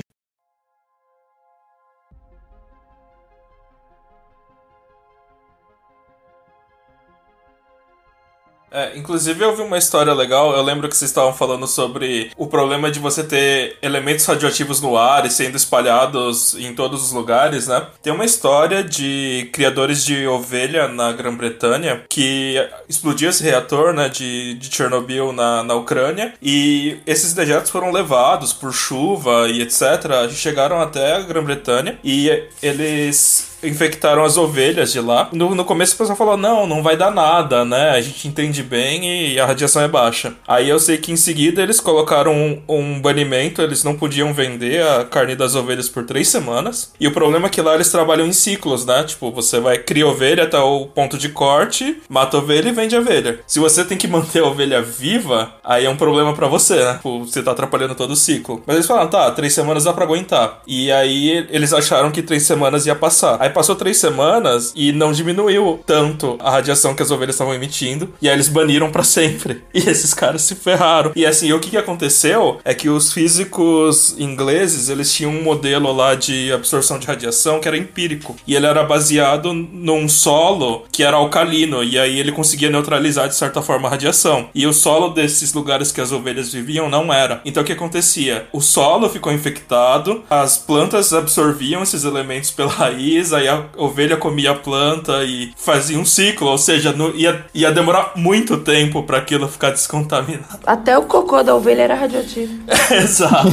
É, 8.75 8.91
inclusive 8.97 9.41
eu 9.41 9.55
vi 9.55 9.61
uma 9.61 9.77
história 9.77 10.13
legal, 10.13 10.53
eu 10.53 10.61
lembro 10.61 10.89
que 10.89 10.97
vocês 10.97 11.09
estavam 11.09 11.33
falando 11.33 11.65
sobre 11.65 12.29
o 12.35 12.45
problema 12.45 12.91
de 12.91 12.99
você 12.99 13.23
ter 13.23 13.77
elementos 13.81 14.25
radioativos 14.25 14.81
no 14.81 14.97
ar 14.97 15.25
e 15.25 15.29
sendo 15.29 15.55
espalhados 15.55 16.55
em 16.55 16.75
todos 16.75 17.01
os 17.01 17.13
lugares, 17.13 17.67
né? 17.67 17.87
Tem 18.03 18.11
uma 18.11 18.25
história 18.25 18.83
de 18.83 19.49
criadores 19.53 20.03
de 20.03 20.27
ovelha 20.27 20.89
na 20.89 21.13
Grã-Bretanha 21.13 22.03
que 22.09 22.55
explodiu 22.89 23.29
esse 23.29 23.43
reator, 23.43 23.93
né, 23.93 24.09
de, 24.09 24.55
de 24.55 24.75
Chernobyl 24.75 25.31
na, 25.31 25.63
na 25.63 25.75
Ucrânia 25.75 26.33
e 26.41 26.97
esses 27.05 27.33
dejetos 27.33 27.71
foram 27.71 27.93
levados 27.93 28.51
por 28.51 28.73
chuva 28.73 29.47
e 29.47 29.61
etc. 29.61 30.29
Chegaram 30.31 30.81
até 30.81 31.15
a 31.15 31.21
Grã-Bretanha 31.21 31.97
e 32.03 32.43
eles 32.61 33.54
infectaram 33.67 34.23
as 34.23 34.37
ovelhas 34.37 34.91
de 34.91 34.99
lá. 34.99 35.29
No, 35.31 35.55
no 35.55 35.65
começo 35.65 35.95
o 35.95 35.97
pessoal 35.97 36.17
falou: 36.17 36.37
não, 36.37 36.65
não 36.67 36.83
vai 36.83 36.95
dar 36.97 37.11
nada, 37.11 37.65
né? 37.65 37.91
A 37.91 38.01
gente 38.01 38.27
entende 38.27 38.63
bem 38.63 39.33
e 39.33 39.39
a 39.39 39.45
radiação 39.45 39.81
é 39.81 39.87
baixa. 39.87 40.33
Aí 40.47 40.69
eu 40.69 40.79
sei 40.79 40.97
que 40.97 41.11
em 41.11 41.15
seguida 41.15 41.61
eles 41.61 41.79
colocaram 41.79 42.33
um, 42.33 42.61
um 42.67 43.01
banimento, 43.01 43.61
eles 43.61 43.83
não 43.83 43.95
podiam 43.95 44.33
vender 44.33 44.85
a 44.85 45.03
carne 45.03 45.35
das 45.35 45.55
ovelhas 45.55 45.89
por 45.89 46.05
três 46.05 46.27
semanas. 46.27 46.93
E 46.99 47.07
o 47.07 47.11
problema 47.11 47.47
é 47.47 47.49
que 47.49 47.61
lá 47.61 47.75
eles 47.75 47.91
trabalham 47.91 48.27
em 48.27 48.33
ciclos, 48.33 48.85
né? 48.85 49.03
Tipo, 49.03 49.31
você 49.31 49.59
vai 49.59 49.77
criar 49.77 50.07
ovelha 50.07 50.43
até 50.43 50.57
o 50.59 50.85
ponto 50.87 51.17
de 51.17 51.29
corte, 51.29 52.01
mata 52.09 52.37
a 52.37 52.39
ovelha 52.39 52.69
e 52.69 52.71
vende 52.71 52.95
a 52.95 52.99
ovelha. 52.99 53.39
Se 53.47 53.59
você 53.59 53.83
tem 53.83 53.97
que 53.97 54.07
manter 54.07 54.43
a 54.43 54.47
ovelha 54.47 54.81
viva, 54.81 55.53
aí 55.63 55.85
é 55.85 55.89
um 55.89 55.97
problema 55.97 56.33
pra 56.33 56.47
você, 56.47 56.75
né? 56.75 56.93
Tipo, 56.95 57.25
você 57.25 57.41
tá 57.41 57.51
atrapalhando 57.51 57.95
todo 57.95 58.11
o 58.11 58.15
ciclo. 58.15 58.63
Mas 58.65 58.75
eles 58.75 58.87
falaram, 58.87 59.09
tá, 59.09 59.29
três 59.31 59.53
semanas 59.53 59.83
dá 59.83 59.93
pra 59.93 60.05
aguentar. 60.05 60.61
E 60.67 60.91
aí 60.91 61.47
eles 61.49 61.73
acharam 61.73 62.11
que 62.11 62.21
três 62.21 62.43
semanas 62.43 62.85
ia 62.85 62.95
passar. 62.95 63.37
Aí 63.39 63.49
passou 63.55 63.75
três 63.75 63.95
semanas 63.97 64.73
e 64.75 64.91
não 64.91 65.13
diminuiu 65.13 65.79
tanto 65.85 66.35
a 66.41 66.51
radiação 66.51 66.93
que 66.93 67.01
as 67.01 67.09
ovelhas 67.09 67.35
estavam 67.35 67.53
emitindo. 67.53 68.13
E 68.21 68.27
aí 68.27 68.35
eles 68.35 68.49
baniram 68.49 68.91
pra 68.91 69.03
sempre. 69.03 69.63
E 69.75 69.89
esses 69.89 70.13
caras 70.13 70.41
se 70.41 70.55
ferraram. 70.55 71.11
E 71.15 71.25
assim, 71.25 71.51
o 71.51 71.59
que, 71.59 71.69
que 71.69 71.77
aconteceu 71.77 72.59
é 72.63 72.73
que 72.73 72.89
os 72.89 73.11
físicos 73.11 74.15
ingleses, 74.17 74.89
eles 74.89 75.13
tinham 75.13 75.31
um 75.31 75.43
modelo 75.43 75.91
lá 75.93 76.15
de 76.15 76.51
absorção 76.51 76.97
de 76.97 77.05
radiação 77.05 77.59
que 77.59 77.67
era 77.67 77.77
empírico. 77.77 78.35
E 78.47 78.55
ele 78.55 78.65
era 78.65 78.83
baseado 78.83 79.53
num 79.53 80.07
solo 80.07 80.85
que 80.91 81.03
era 81.03 81.17
alcalino. 81.17 81.83
E 81.83 81.99
aí 81.99 82.19
ele 82.19 82.31
conseguia 82.31 82.69
neutralizar 82.69 83.27
de 83.27 83.35
certa 83.35 83.61
forma 83.61 83.87
a 83.87 83.91
radiação. 83.91 84.49
E 84.55 84.65
o 84.65 84.73
solo 84.73 85.09
desses 85.09 85.53
lugares 85.53 85.91
que 85.91 86.01
as 86.01 86.11
ovelhas 86.11 86.51
viviam 86.51 86.89
não 86.89 87.13
era. 87.13 87.41
Então 87.45 87.61
o 87.61 87.65
que 87.65 87.73
acontecia? 87.73 88.47
O 88.51 88.61
solo 88.61 89.09
ficou 89.09 89.31
infectado, 89.31 90.23
as 90.29 90.57
plantas 90.57 91.13
absorviam 91.13 91.83
esses 91.83 92.03
elementos 92.03 92.49
pela 92.51 92.71
raiz, 92.71 93.33
aí 93.35 93.47
a 93.47 93.65
ovelha 93.77 94.17
comia 94.17 94.51
a 94.51 94.55
planta 94.55 95.23
e 95.23 95.51
fazia 95.57 95.97
um 95.99 96.05
ciclo, 96.05 96.47
ou 96.47 96.57
seja, 96.57 96.91
não- 96.93 97.13
ia, 97.15 97.45
ia 97.53 97.71
demorar 97.71 98.13
muito 98.15 98.57
tempo 98.57 99.03
para 99.03 99.17
aquilo 99.17 99.47
ficar 99.47 99.71
descontaminado. 99.71 100.59
Até 100.65 100.97
o 100.97 101.03
cocô 101.03 101.43
da 101.43 101.55
ovelha 101.55 101.83
era 101.83 101.95
radioativo. 101.95 102.53
Exato. 102.91 103.47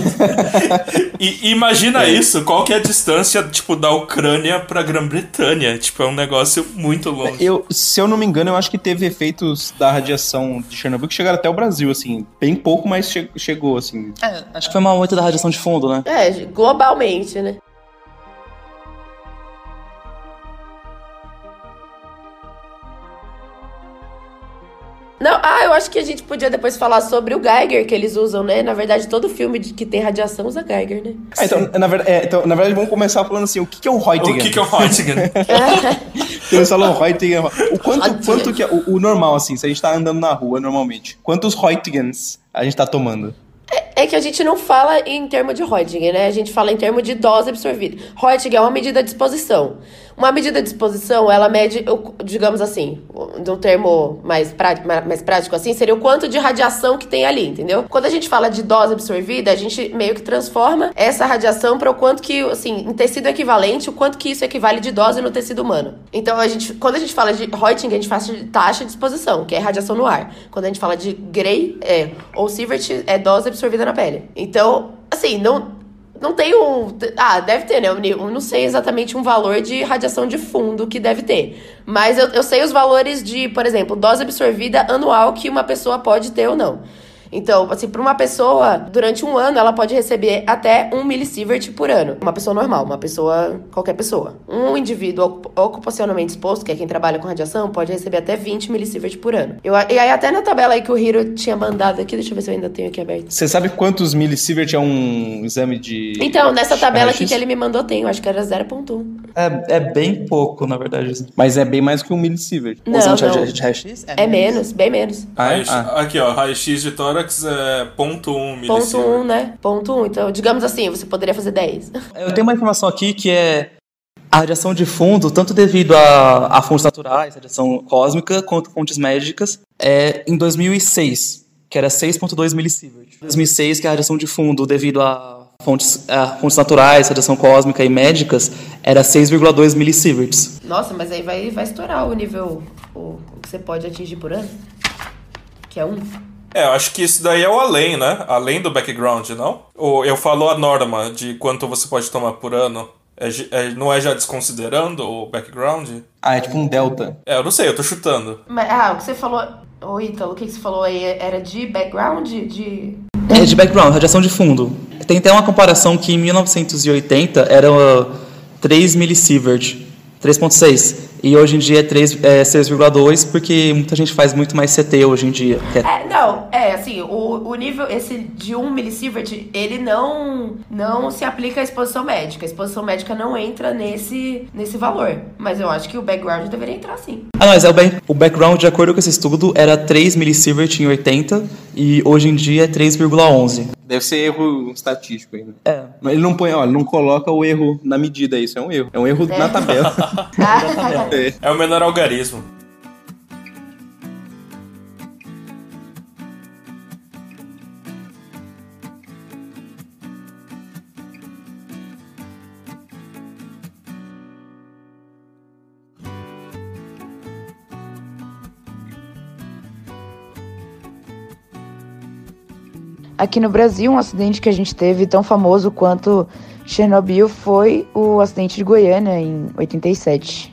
e 1.18 1.50
imagina 1.50 2.06
isso, 2.06 2.42
qual 2.44 2.64
que 2.64 2.72
é 2.72 2.76
a 2.76 2.80
distância, 2.80 3.42
tipo, 3.44 3.76
da 3.76 3.90
Ucrânia 3.90 4.60
pra 4.60 4.82
Grã-Bretanha? 4.82 5.78
Tipo, 5.78 6.02
é 6.02 6.06
um 6.06 6.14
negócio 6.14 6.66
muito 6.74 7.10
longe. 7.10 7.42
Eu, 7.44 7.64
se 7.70 8.00
eu 8.00 8.06
não 8.08 8.16
me 8.16 8.26
engano, 8.26 8.50
eu 8.50 8.56
acho 8.56 8.70
que 8.70 8.78
teve 8.78 9.06
efeitos 9.06 9.72
da 9.78 9.90
radiação 9.92 10.62
de 10.68 10.76
Chernobyl 10.76 11.08
que 11.08 11.14
chegaram 11.14 11.38
até 11.38 11.48
o 11.48 11.54
Brasil, 11.54 11.90
assim. 11.90 12.26
Bem 12.40 12.54
pouco, 12.54 12.88
mas 12.88 13.10
che- 13.10 13.28
chegou, 13.36 13.76
assim. 13.76 14.12
É, 14.22 14.44
acho 14.54 14.68
que 14.68 14.72
foi 14.72 14.80
uma 14.80 14.92
outra 14.94 15.16
da 15.16 15.22
radiação 15.22 15.50
de 15.50 15.58
fundo, 15.58 15.88
né? 15.88 16.02
É, 16.06 16.30
globalmente, 16.46 17.40
né? 17.40 17.56
Não, 25.22 25.38
ah, 25.42 25.64
eu 25.64 25.72
acho 25.72 25.88
que 25.90 25.98
a 25.98 26.04
gente 26.04 26.22
podia 26.24 26.50
depois 26.50 26.76
falar 26.76 27.00
sobre 27.00 27.32
o 27.34 27.40
Geiger 27.42 27.86
que 27.86 27.94
eles 27.94 28.16
usam, 28.16 28.42
né? 28.42 28.62
Na 28.62 28.74
verdade, 28.74 29.06
todo 29.08 29.28
filme 29.28 29.58
de- 29.58 29.72
que 29.72 29.86
tem 29.86 30.00
radiação 30.00 30.44
usa 30.46 30.64
Geiger, 30.66 31.02
né? 31.04 31.14
Ah, 31.38 31.44
então, 31.44 31.70
na 31.78 31.86
verdade, 31.86 32.10
é, 32.10 32.24
então, 32.24 32.44
na 32.44 32.54
verdade, 32.56 32.74
vamos 32.74 32.90
começar 32.90 33.24
falando 33.24 33.44
assim, 33.44 33.60
o 33.60 33.66
que, 33.66 33.80
que 33.80 33.86
é 33.86 33.90
o 33.90 33.94
O 33.94 33.98
Reutemann? 33.98 34.38
que, 34.40 34.50
que 34.50 34.58
é 34.58 34.62
o 34.62 34.64
Röntgen? 34.64 35.14
Eles 36.50 36.68
falam 36.68 36.92
Reutingen. 36.98 37.38
O 37.72 37.78
quanto, 37.78 38.26
quanto 38.26 38.52
que 38.52 38.62
é 38.62 38.66
o, 38.66 38.94
o 38.96 39.00
normal, 39.00 39.34
assim, 39.34 39.56
se 39.56 39.64
a 39.64 39.68
gente 39.68 39.80
tá 39.80 39.94
andando 39.94 40.18
na 40.20 40.32
rua 40.32 40.60
normalmente, 40.60 41.18
quantos 41.22 41.54
Reutgens 41.54 42.38
a 42.52 42.64
gente 42.64 42.76
tá 42.76 42.86
tomando? 42.86 43.34
É 43.96 44.06
que 44.06 44.14
a 44.16 44.20
gente 44.20 44.42
não 44.44 44.56
fala 44.56 45.00
em 45.00 45.26
termo 45.28 45.54
de 45.54 45.62
Reutingen, 45.62 46.12
né? 46.12 46.26
A 46.26 46.30
gente 46.30 46.52
fala 46.52 46.72
em 46.72 46.76
termo 46.76 47.00
de 47.00 47.14
dose 47.14 47.48
absorvida. 47.48 47.96
Reutingen 48.16 48.58
é 48.58 48.60
uma 48.60 48.70
medida 48.70 49.02
de 49.02 49.08
exposição. 49.10 49.78
Uma 50.22 50.30
medida 50.30 50.62
de 50.62 50.68
exposição, 50.68 51.28
ela 51.28 51.48
mede, 51.48 51.84
digamos 52.22 52.60
assim, 52.60 53.02
de 53.42 53.50
um 53.50 53.56
termo 53.56 54.20
mais, 54.22 54.52
prá- 54.52 54.80
ma- 54.84 55.00
mais 55.00 55.20
prático 55.20 55.56
assim, 55.56 55.74
seria 55.74 55.92
o 55.92 55.98
quanto 55.98 56.28
de 56.28 56.38
radiação 56.38 56.96
que 56.96 57.08
tem 57.08 57.26
ali, 57.26 57.44
entendeu? 57.48 57.84
Quando 57.88 58.04
a 58.04 58.08
gente 58.08 58.28
fala 58.28 58.48
de 58.48 58.62
dose 58.62 58.92
absorvida, 58.92 59.50
a 59.50 59.56
gente 59.56 59.88
meio 59.92 60.14
que 60.14 60.22
transforma 60.22 60.92
essa 60.94 61.26
radiação 61.26 61.76
para 61.76 61.90
o 61.90 61.94
quanto 61.94 62.22
que, 62.22 62.40
assim, 62.42 62.88
em 62.88 62.92
tecido 62.92 63.26
equivalente, 63.26 63.90
o 63.90 63.92
quanto 63.92 64.16
que 64.16 64.30
isso 64.30 64.44
equivale 64.44 64.78
de 64.78 64.92
dose 64.92 65.20
no 65.20 65.32
tecido 65.32 65.60
humano. 65.60 65.94
Então, 66.12 66.36
a 66.38 66.46
gente, 66.46 66.72
quando 66.74 66.94
a 66.94 66.98
gente 67.00 67.12
fala 67.12 67.32
de 67.32 67.44
Reutingen, 67.46 67.98
a 67.98 68.00
gente 68.00 68.06
fala 68.08 68.22
de 68.22 68.44
taxa 68.44 68.84
de 68.84 68.92
exposição, 68.92 69.44
que 69.44 69.56
é 69.56 69.58
radiação 69.58 69.96
no 69.96 70.06
ar. 70.06 70.32
Quando 70.52 70.66
a 70.66 70.68
gente 70.68 70.78
fala 70.78 70.96
de 70.96 71.14
Gray, 71.14 71.78
é, 71.80 72.10
ou 72.36 72.48
Sievert, 72.48 73.02
é 73.08 73.18
dose 73.18 73.48
absorvida 73.48 73.84
na 73.84 73.92
pele. 73.92 74.30
Então, 74.36 74.92
assim, 75.10 75.36
não, 75.38 75.81
não 76.22 76.32
tem 76.32 76.54
um. 76.54 76.96
Ah, 77.16 77.40
deve 77.40 77.66
ter, 77.66 77.80
né? 77.80 77.88
Eu 77.88 78.30
não 78.30 78.40
sei 78.40 78.64
exatamente 78.64 79.16
um 79.16 79.22
valor 79.22 79.60
de 79.60 79.82
radiação 79.82 80.26
de 80.26 80.38
fundo 80.38 80.86
que 80.86 81.00
deve 81.00 81.22
ter. 81.22 81.82
Mas 81.84 82.16
eu, 82.16 82.28
eu 82.28 82.42
sei 82.42 82.62
os 82.62 82.70
valores 82.70 83.22
de, 83.22 83.48
por 83.48 83.66
exemplo, 83.66 83.96
dose 83.96 84.22
absorvida 84.22 84.86
anual 84.88 85.32
que 85.32 85.50
uma 85.50 85.64
pessoa 85.64 85.98
pode 85.98 86.30
ter 86.30 86.48
ou 86.48 86.54
não. 86.54 86.82
Então, 87.32 87.66
assim, 87.70 87.88
para 87.88 88.00
uma 88.02 88.14
pessoa, 88.14 88.76
durante 88.76 89.24
um 89.24 89.38
ano, 89.38 89.58
ela 89.58 89.72
pode 89.72 89.94
receber 89.94 90.44
até 90.46 90.90
um 90.92 91.02
milisievert 91.02 91.72
por 91.72 91.90
ano. 91.90 92.16
Uma 92.20 92.32
pessoa 92.32 92.52
normal, 92.52 92.84
uma 92.84 92.98
pessoa, 92.98 93.60
qualquer 93.72 93.94
pessoa. 93.94 94.36
Um 94.48 94.76
indivíduo 94.76 95.24
ocup- 95.24 95.58
ocupacionalmente 95.58 96.32
exposto, 96.32 96.64
que 96.64 96.70
é 96.72 96.74
quem 96.74 96.86
trabalha 96.86 97.18
com 97.18 97.26
radiação, 97.26 97.70
pode 97.70 97.90
receber 97.90 98.18
até 98.18 98.36
20 98.36 98.70
milisievert 98.70 99.16
por 99.18 99.34
ano. 99.34 99.56
Eu, 99.64 99.72
e 99.74 99.98
aí, 99.98 100.10
até 100.10 100.30
na 100.30 100.42
tabela 100.42 100.74
aí 100.74 100.82
que 100.82 100.92
o 100.92 100.98
Hiro 100.98 101.34
tinha 101.34 101.56
mandado 101.56 102.00
aqui, 102.02 102.14
deixa 102.16 102.30
eu 102.32 102.34
ver 102.34 102.42
se 102.42 102.50
eu 102.50 102.54
ainda 102.54 102.68
tenho 102.68 102.88
aqui 102.88 103.00
aberto. 103.00 103.30
Você 103.30 103.48
sabe 103.48 103.70
quantos 103.70 104.12
milisievert 104.12 104.74
é 104.74 104.78
um 104.78 105.42
exame 105.44 105.78
de. 105.78 106.12
Então, 106.20 106.52
nessa 106.52 106.76
tabela 106.76 107.10
aqui 107.12 107.24
que 107.24 107.32
ele 107.32 107.46
me 107.46 107.56
mandou, 107.56 107.82
tem, 107.82 108.02
eu 108.02 108.08
acho 108.08 108.20
que 108.20 108.28
era 108.28 108.42
0.1. 108.42 109.04
É, 109.34 109.76
é 109.76 109.80
bem 109.80 110.26
pouco, 110.26 110.66
na 110.66 110.76
verdade. 110.76 111.24
Mas 111.34 111.56
é 111.56 111.64
bem 111.64 111.80
mais 111.80 112.02
que 112.02 112.12
um 112.12 112.16
milisievert. 112.18 112.78
Não, 112.86 112.98
Usando 112.98 113.16
de- 113.16 113.24
não. 113.38 113.44
de- 113.46 113.52
de 113.54 113.62
raio-x? 113.62 114.04
É 114.06 114.26
menos, 114.26 114.72
bem 114.72 114.90
menos. 114.90 115.26
Ah, 115.34 115.56
é? 115.56 115.62
Ah. 115.68 116.00
Aqui, 116.02 116.18
ó, 116.18 116.32
raio-x 116.32 116.82
de 116.82 116.90
tórax 116.90 117.21
é 117.22 117.84
0.1 117.84 117.90
Ponto 117.96 118.36
1, 118.36 118.56
milisievert. 118.56 119.24
né? 119.24 119.54
Ponto 119.60 119.94
1. 119.94 120.06
Então, 120.06 120.30
digamos 120.32 120.64
assim, 120.64 120.90
você 120.90 121.06
poderia 121.06 121.34
fazer 121.34 121.50
10. 121.52 121.92
Eu 122.16 122.32
tenho 122.32 122.44
uma 122.46 122.54
informação 122.54 122.88
aqui 122.88 123.14
que 123.14 123.30
é 123.30 123.72
a 124.30 124.38
radiação 124.38 124.72
de 124.72 124.86
fundo, 124.86 125.30
tanto 125.30 125.52
devido 125.52 125.94
a, 125.94 126.46
a 126.58 126.62
fontes 126.62 126.84
naturais, 126.84 127.34
radiação 127.34 127.78
cósmica, 127.80 128.42
quanto 128.42 128.70
fontes 128.70 128.96
médicas, 128.96 129.60
é 129.78 130.24
em 130.26 130.38
2006, 130.38 131.44
que 131.68 131.76
era 131.76 131.88
6.2 131.88 132.54
milisievert. 132.54 133.08
Em 133.16 133.20
2006, 133.20 133.80
que 133.80 133.86
é 133.86 133.90
a 133.90 133.92
radiação 133.92 134.16
de 134.16 134.26
fundo 134.26 134.64
devido 134.66 135.02
a 135.02 135.50
fontes, 135.62 136.08
a 136.08 136.28
fontes 136.38 136.56
naturais, 136.56 137.08
radiação 137.08 137.36
cósmica 137.36 137.84
e 137.84 137.90
médicas, 137.90 138.50
era 138.82 139.02
6,2 139.02 139.76
millisieverts. 139.76 140.60
Nossa, 140.64 140.94
mas 140.94 141.12
aí 141.12 141.20
vai, 141.22 141.50
vai 141.50 141.64
estourar 141.64 142.08
o 142.08 142.14
nível 142.14 142.62
o, 142.94 142.98
o 142.98 143.40
que 143.42 143.50
você 143.50 143.58
pode 143.58 143.86
atingir 143.86 144.16
por 144.16 144.32
ano. 144.32 144.48
Que 145.68 145.78
é 145.78 145.84
1. 145.84 145.98
É, 146.54 146.64
eu 146.64 146.72
acho 146.72 146.92
que 146.92 147.02
isso 147.02 147.22
daí 147.22 147.42
é 147.42 147.48
o 147.48 147.58
além, 147.58 147.96
né? 147.96 148.24
Além 148.28 148.60
do 148.60 148.70
background, 148.70 149.30
não? 149.30 149.62
Ou 149.74 150.04
eu 150.04 150.16
falo 150.16 150.48
a 150.48 150.58
norma 150.58 151.10
de 151.10 151.34
quanto 151.34 151.66
você 151.66 151.88
pode 151.88 152.10
tomar 152.10 152.32
por 152.32 152.54
ano. 152.54 152.88
É, 153.16 153.28
é- 153.50 153.70
não 153.70 153.92
é 153.92 154.00
já 154.00 154.14
desconsiderando 154.14 155.02
o 155.08 155.26
background? 155.26 155.88
Ah, 156.20 156.36
é 156.36 156.40
tipo 156.40 156.56
um 156.56 156.66
delta. 156.66 157.16
É, 157.26 157.36
eu 157.36 157.44
não 157.44 157.50
sei, 157.50 157.68
eu 157.68 157.76
tô 157.76 157.82
chutando. 157.82 158.40
Mas, 158.48 158.68
ah, 158.70 158.92
o 158.92 158.96
que 158.96 159.04
você 159.04 159.14
falou. 159.14 159.42
Ô, 159.80 160.00
Ítalo, 160.00 160.32
o 160.32 160.34
que 160.34 160.46
que 160.46 160.52
você 160.52 160.60
falou 160.60 160.82
aí? 160.82 161.02
Era 161.04 161.40
de 161.40 161.66
background? 161.66 162.28
De. 162.28 162.96
É 163.28 163.44
de 163.44 163.56
background, 163.56 163.92
radiação 163.92 164.20
de 164.20 164.28
fundo. 164.28 164.76
Tem 165.06 165.18
até 165.18 165.32
uma 165.32 165.42
comparação 165.42 165.96
que 165.98 166.12
em 166.12 166.18
1980 166.18 167.40
era 167.50 167.70
uh, 167.72 168.10
3 168.60 168.94
milisievert, 168.94 169.76
3.6. 170.22 171.11
E 171.22 171.36
hoje 171.36 171.54
em 171.54 171.58
dia 171.60 171.78
é, 171.80 171.82
3, 171.84 172.18
é 172.24 172.42
6,2, 172.42 173.30
porque 173.30 173.72
muita 173.74 173.94
gente 173.94 174.12
faz 174.12 174.34
muito 174.34 174.56
mais 174.56 174.72
CT 174.72 175.04
hoje 175.04 175.26
em 175.26 175.30
dia. 175.30 175.58
é- 175.74 175.78
É, 175.78 176.08
não, 176.08 176.48
é 176.50 176.72
assim, 176.72 177.00
o, 177.00 177.48
o 177.48 177.54
nível, 177.54 177.86
esse 177.88 178.18
de 178.18 178.56
1 178.56 178.70
milisievert, 178.72 179.30
ele 179.54 179.78
não, 179.78 180.56
não 180.70 181.10
se 181.12 181.24
aplica 181.24 181.60
à 181.60 181.64
exposição 181.64 182.02
médica. 182.04 182.44
A 182.44 182.48
exposição 182.48 182.82
médica 182.82 183.14
não 183.14 183.36
entra 183.36 183.72
nesse, 183.72 184.48
nesse 184.52 184.76
valor. 184.76 185.16
Mas 185.38 185.60
eu 185.60 185.70
acho 185.70 185.88
que 185.88 185.96
o 185.96 186.02
background 186.02 186.48
deveria 186.48 186.74
entrar 186.74 186.96
sim. 186.98 187.24
Ah, 187.38 187.46
não, 187.46 187.52
mas 187.52 187.64
é 187.64 187.68
o, 187.68 187.72
back- 187.72 187.96
o 188.08 188.14
background, 188.14 188.58
de 188.58 188.66
acordo 188.66 188.92
com 188.92 188.98
esse 188.98 189.10
estudo, 189.10 189.52
era 189.54 189.76
3 189.76 190.16
milisievert 190.16 190.80
em 190.80 190.86
80 190.88 191.44
e 191.76 192.02
hoje 192.04 192.28
em 192.28 192.34
dia 192.34 192.64
é 192.64 192.68
3,11. 192.68 193.68
Deve 193.86 194.04
ser 194.04 194.16
erro 194.16 194.70
estatístico 194.74 195.36
ainda. 195.36 195.54
É. 195.64 195.82
Mas 196.00 196.14
ele 196.14 196.22
não 196.22 196.34
põe, 196.34 196.52
ó, 196.52 196.62
ele 196.64 196.72
não 196.72 196.82
coloca 196.84 197.30
o 197.30 197.44
erro 197.44 197.78
na 197.84 197.98
medida, 197.98 198.38
isso 198.38 198.58
é 198.58 198.62
um 198.62 198.72
erro. 198.72 198.88
É 198.92 198.98
um 198.98 199.06
erro 199.06 199.26
na 199.26 199.48
tabela. 199.50 199.92
É. 201.12 201.50
O 201.50 201.54
menor 201.54 201.82
algarismo. 201.82 202.42
Aqui 223.18 223.38
no 223.38 223.48
Brasil, 223.48 223.92
um 223.92 223.98
acidente 223.98 224.40
que 224.40 224.48
a 224.48 224.52
gente 224.52 224.74
teve 224.74 225.06
tão 225.06 225.22
famoso 225.22 225.70
quanto 225.70 226.26
Chernobyl 226.66 227.28
foi 227.28 227.86
o 227.94 228.18
acidente 228.18 228.56
de 228.56 228.64
Goiânia 228.64 229.20
em 229.20 229.46
87. 229.56 230.51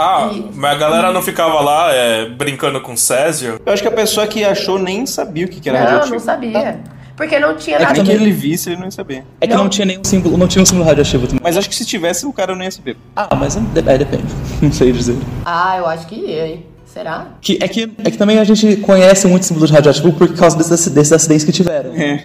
Ah, 0.00 0.30
mas 0.54 0.72
a 0.72 0.74
galera 0.78 1.12
não 1.12 1.20
ficava 1.22 1.60
lá 1.60 1.92
é, 1.92 2.26
brincando 2.28 2.80
com 2.80 2.96
Césio? 2.96 3.60
Eu 3.64 3.72
acho 3.72 3.82
que 3.82 3.88
a 3.88 3.92
pessoa 3.92 4.26
que 4.26 4.42
achou 4.44 4.78
nem 4.78 5.04
sabia 5.06 5.44
o 5.44 5.48
que, 5.48 5.60
que 5.60 5.68
era 5.68 5.78
não, 5.78 5.84
radioativo. 5.86 6.14
não 6.14 6.20
sabia. 6.20 6.80
Porque 7.16 7.38
não 7.38 7.54
tinha 7.54 7.76
É 7.76 7.80
que 7.80 7.84
nada. 7.84 7.94
Nem 7.96 8.04
que 8.06 8.10
também- 8.12 8.26
ele 8.28 8.32
visse, 8.34 8.70
ele 8.70 8.76
não 8.76 8.86
ia 8.86 8.90
saber. 8.90 9.24
É 9.42 9.46
que 9.46 9.54
não, 9.54 9.68
tinha 9.68 9.84
nenhum 9.84 10.02
símbolo, 10.02 10.38
não 10.38 10.48
tinha 10.48 10.62
um 10.62 10.64
símbolo 10.66 10.86
radioativo 10.86 11.26
também. 11.26 11.40
Mas 11.42 11.54
acho 11.58 11.68
que 11.68 11.74
se 11.74 11.84
tivesse, 11.84 12.24
o 12.24 12.32
cara 12.32 12.56
não 12.56 12.64
ia 12.64 12.70
saber. 12.70 12.96
Ah, 13.14 13.34
mas 13.36 13.56
é, 13.56 13.60
é, 13.86 13.98
depende. 13.98 14.24
Não 14.62 14.72
sei 14.72 14.90
dizer. 14.90 15.18
Ah, 15.44 15.76
eu 15.76 15.86
acho 15.86 16.06
que 16.06 16.14
ia, 16.14 16.46
hein? 16.46 16.66
Será? 16.86 17.28
Que, 17.40 17.58
é, 17.60 17.68
que, 17.68 17.92
é 18.04 18.10
que 18.10 18.16
também 18.16 18.38
a 18.38 18.44
gente 18.44 18.76
conhece 18.78 19.28
muito 19.28 19.44
símbolo 19.46 19.66
de 19.66 19.72
radioativo 19.72 20.12
por 20.12 20.34
causa 20.34 20.56
desses, 20.56 20.88
desses 20.88 21.12
acidentes 21.12 21.44
que 21.44 21.52
tiveram. 21.52 21.92
É. 21.94 22.24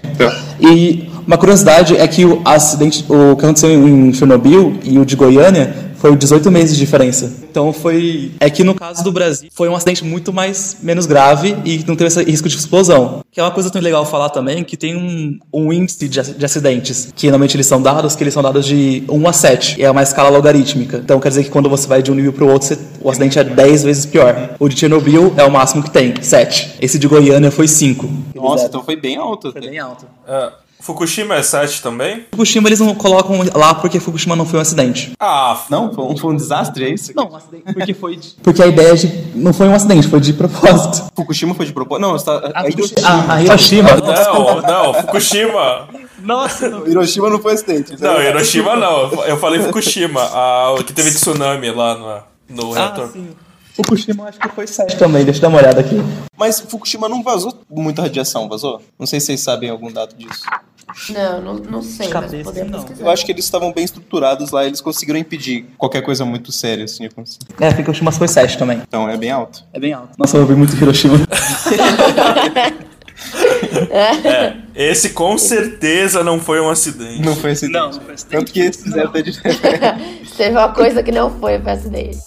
E 0.60 1.12
uma 1.28 1.38
curiosidade 1.38 1.96
é 1.98 2.08
que 2.08 2.26
o 2.26 2.42
acidente, 2.46 3.06
o 3.10 3.36
que 3.36 3.44
aconteceu 3.46 3.70
em 3.72 4.14
Chernobyl 4.14 4.78
e 4.84 4.98
o 5.00 5.06
de 5.06 5.16
Goiânia 5.16 5.86
foi 5.98 6.16
18 6.16 6.52
meses 6.52 6.74
de 6.78 6.86
diferença. 6.86 7.32
Então 7.50 7.74
foi. 7.74 8.34
É 8.40 8.48
que 8.48 8.64
no 8.64 8.76
caso 8.76 9.04
do 9.04 9.12
Brasil 9.12 9.50
foi 9.52 9.68
um 9.70 9.76
acidente 9.76 10.04
muito 10.04 10.32
mais 10.32 10.78
menos 10.84 11.08
grave 11.08 11.56
e 11.66 11.84
não 11.88 11.96
teve 11.96 12.10
esse 12.10 12.24
risco 12.24 12.48
de 12.48 12.56
explosão. 12.56 13.22
Que 13.32 13.40
é 13.40 13.44
uma 13.44 13.50
coisa 13.50 13.72
tão 13.72 13.82
legal 13.82 14.06
falar 14.06 14.30
também 14.30 14.64
que 14.64 14.78
tem 14.78 14.96
um, 14.96 15.40
um 15.52 15.74
índice 15.74 16.08
de, 16.08 16.22
de 16.34 16.46
acidentes, 16.46 17.12
que 17.16 17.26
normalmente 17.28 17.56
eles 17.56 17.66
são 17.66 17.82
dados, 17.82 18.16
que 18.16 18.24
eles 18.24 18.34
são 18.36 18.44
dados 18.44 18.66
de 18.68 19.04
1 19.10 19.28
a 19.28 19.34
7. 19.34 19.82
É 19.84 19.90
uma 19.90 20.04
escala 20.04 20.30
logarítmica. 20.30 20.98
Então 20.98 21.20
quer 21.20 21.30
dizer 21.30 21.46
que 21.46 21.50
quando 21.50 21.70
você 21.70 21.88
vai 21.88 22.04
de 22.04 22.12
um 22.12 22.16
nível 22.16 22.34
para 22.34 22.44
o 22.44 22.50
outro, 22.52 22.68
você- 22.68 22.78
o 23.02 23.10
acidente 23.10 23.40
é 23.40 23.44
10 23.44 23.84
vezes 23.84 24.06
pior. 24.06 24.52
O 24.60 24.70
de 24.70 24.78
Chernobyl 24.78 25.34
é 25.38 25.44
o 25.44 25.50
máximo 25.52 25.82
que 25.82 25.90
tem, 25.90 26.14
7. 26.22 26.76
Esse 26.80 27.00
de 27.00 27.08
Goiânia 27.08 27.50
foi 27.50 27.68
5. 27.68 28.08
Nossa, 28.36 28.66
então 28.68 28.84
foi 28.84 28.96
bem 28.96 29.18
alto. 29.18 29.52
Foi 29.52 29.62
bem 29.62 29.80
alto. 29.80 30.06
É, 30.28 30.50
Fukushima 30.86 31.34
é 31.34 31.42
7 31.42 31.82
também? 31.82 32.28
Fukushima 32.30 32.70
eles 32.70 32.80
não 32.80 32.94
colocam 32.94 33.40
lá 33.56 33.74
porque 33.74 34.00
Fukushima 34.00 34.36
não 34.36 34.46
foi 34.46 34.60
um 34.60 34.62
acidente. 34.62 35.14
Ah, 35.20 35.60
Não, 35.68 35.92
foi 35.92 36.04
um, 36.04 36.16
foi 36.16 36.32
um 36.32 36.36
desastre, 36.36 36.86
é 36.86 36.90
isso? 36.90 37.12
Não, 37.16 37.32
um 37.32 37.36
acidente 37.36 37.74
porque 37.74 37.94
foi 37.96 38.16
de... 38.18 38.36
Porque 38.44 38.62
a 38.62 38.68
ideia 38.68 38.96
de... 38.96 39.08
não 39.34 39.52
foi 39.52 39.68
um 39.68 39.74
acidente, 39.74 40.08
foi 40.08 40.20
de 40.20 40.32
propósito. 40.34 41.10
Fukushima 41.16 41.56
foi 41.56 41.66
de 41.66 41.74
propósito? 41.74 42.02
Não, 42.04 42.12
você 42.12 42.26
tá... 42.26 42.52
a 42.54 42.70
Hiroshima. 42.70 43.02
Ah, 43.04 43.34
a 43.34 43.42
Hiroshima... 43.42 43.90
não, 43.96 44.62
não, 44.62 44.94
Fukushima. 44.94 45.90
Nossa, 46.20 46.70
não. 46.70 46.88
Hiroshima 46.88 47.32
não 47.32 47.40
foi 47.40 47.54
acidente. 47.54 48.00
Não, 48.00 48.22
Hiroshima 48.22 48.76
não. 48.76 49.26
Eu 49.26 49.38
falei 49.38 49.62
Fukushima, 49.62 50.22
a, 50.32 50.72
o 50.74 50.84
que 50.84 50.94
teve 50.94 51.10
tsunami 51.10 51.72
lá 51.72 52.24
no, 52.48 52.64
no 52.64 52.72
reator. 52.72 53.06
Ah, 53.06 53.12
sim. 53.12 53.30
Fukushima 53.76 54.30
acho 54.30 54.40
que 54.40 54.50
foi 54.50 54.66
7 54.66 54.98
também, 54.98 55.26
deixa 55.26 55.40
eu 55.40 55.42
dar 55.42 55.48
uma 55.50 55.58
olhada 55.58 55.82
aqui. 55.82 55.98
Mas 56.38 56.62
Fukushima 56.62 57.10
não 57.10 57.22
vazou 57.22 57.54
muita 57.70 58.04
radiação, 58.04 58.48
vazou? 58.48 58.82
Não 58.98 59.06
sei 59.06 59.20
se 59.20 59.26
vocês 59.26 59.42
sabem 59.42 59.70
algum 59.70 59.92
dado 59.92 60.16
disso. 60.16 60.44
Não, 61.10 61.42
não, 61.42 61.54
não 61.56 61.82
sei, 61.82 62.08
cabeça, 62.08 62.52
não. 62.66 62.86
Eu 63.00 63.10
acho 63.10 63.26
que 63.26 63.32
eles 63.32 63.46
estavam 63.46 63.74
bem 63.74 63.84
estruturados 63.84 64.52
lá, 64.52 64.66
eles 64.66 64.80
conseguiram 64.82 65.20
impedir 65.20 65.66
qualquer 65.78 66.02
coisa 66.02 66.24
muito 66.24 66.52
séria 66.52 66.86
assim 66.86 67.06
acontecer. 67.06 67.40
É, 67.60 67.72
Fukushima 67.72 68.12
foi 68.12 68.28
7 68.28 68.58
também. 68.58 68.82
Então 68.88 69.10
é 69.10 69.18
bem 69.18 69.32
alto. 69.32 69.64
É 69.74 69.80
bem 69.80 69.94
alto. 69.94 70.10
Nossa, 70.18 70.38
eu 70.38 70.42
ouvi 70.42 70.56
muito 70.56 70.76
Hiroshima. 70.76 71.18
É, 73.92 74.56
esse 74.76 75.10
com 75.12 75.38
certeza 75.38 76.24
não 76.24 76.40
foi 76.40 76.60
um 76.60 76.70
acidente. 76.70 77.22
Não 77.22 77.36
foi 77.36 77.52
acidente. 77.52 77.74
Não, 77.74 77.92
não 77.92 78.02
foi 78.02 78.14
acidente. 78.14 78.38
Tanto 78.38 78.52
que 78.52 78.60
eles 78.60 78.76
fizeram 78.76 79.10
até 79.10 79.22
de... 79.22 79.42
Teve 80.38 80.52
uma 80.52 80.70
coisa 80.70 81.02
que 81.02 81.12
não 81.12 81.30
foi 81.40 81.60
pra 81.60 81.74
acidente. 81.74 82.18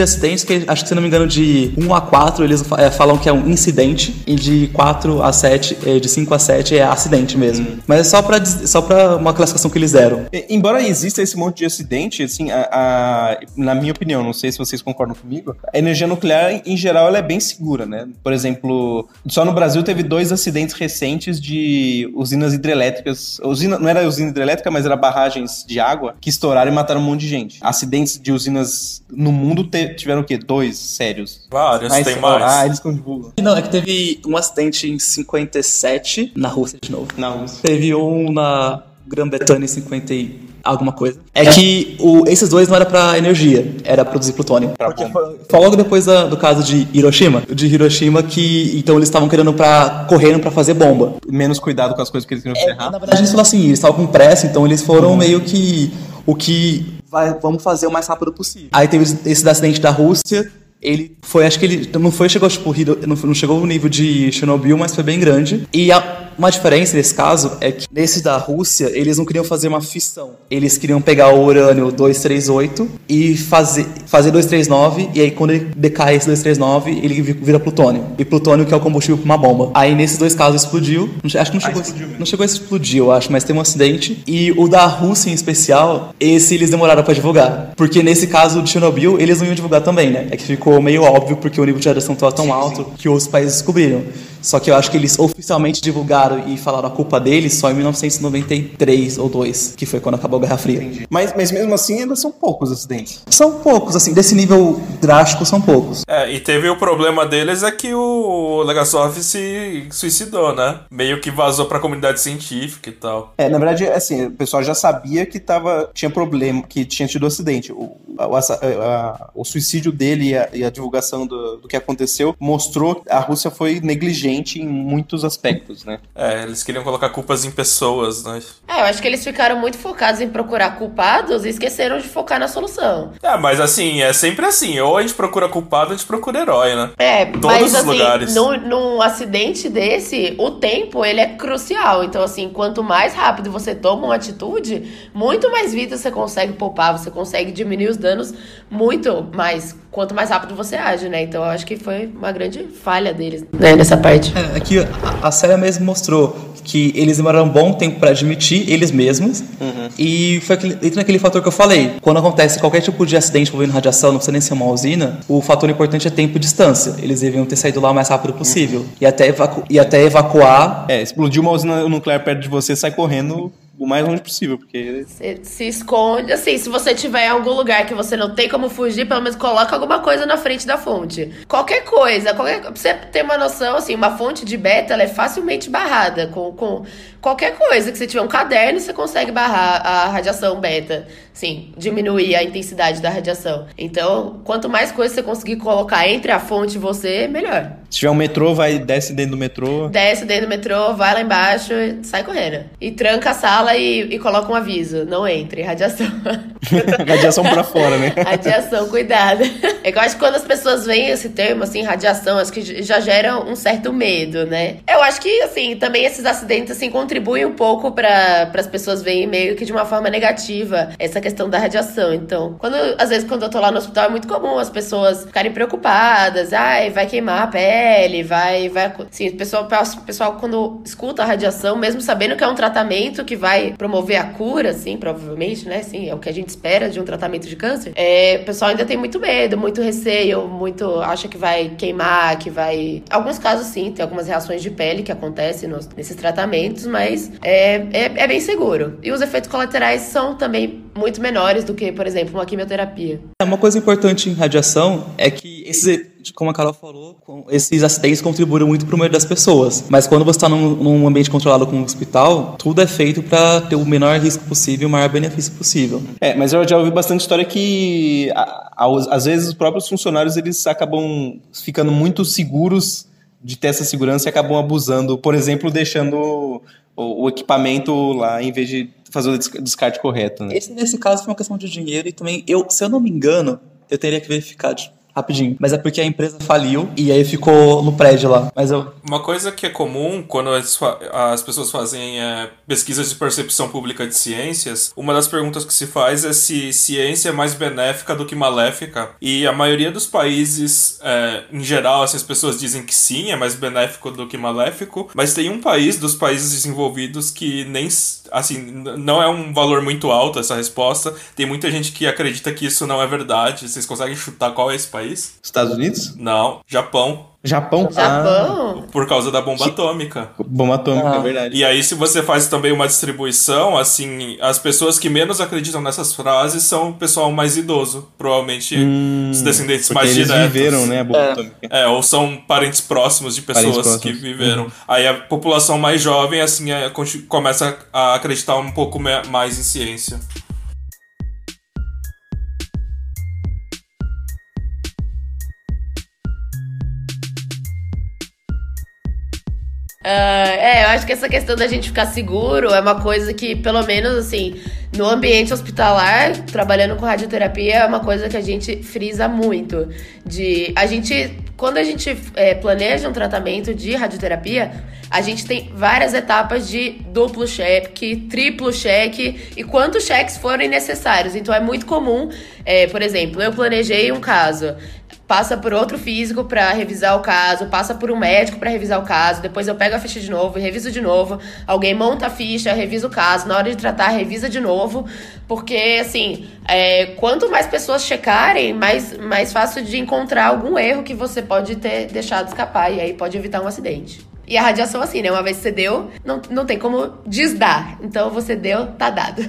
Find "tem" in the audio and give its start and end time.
32.06-32.18, 178.34-178.46, 238.84-238.96, 243.90-244.02, 305.34-305.50, 311.34-311.46, 365.44-365.70, 396.66-396.76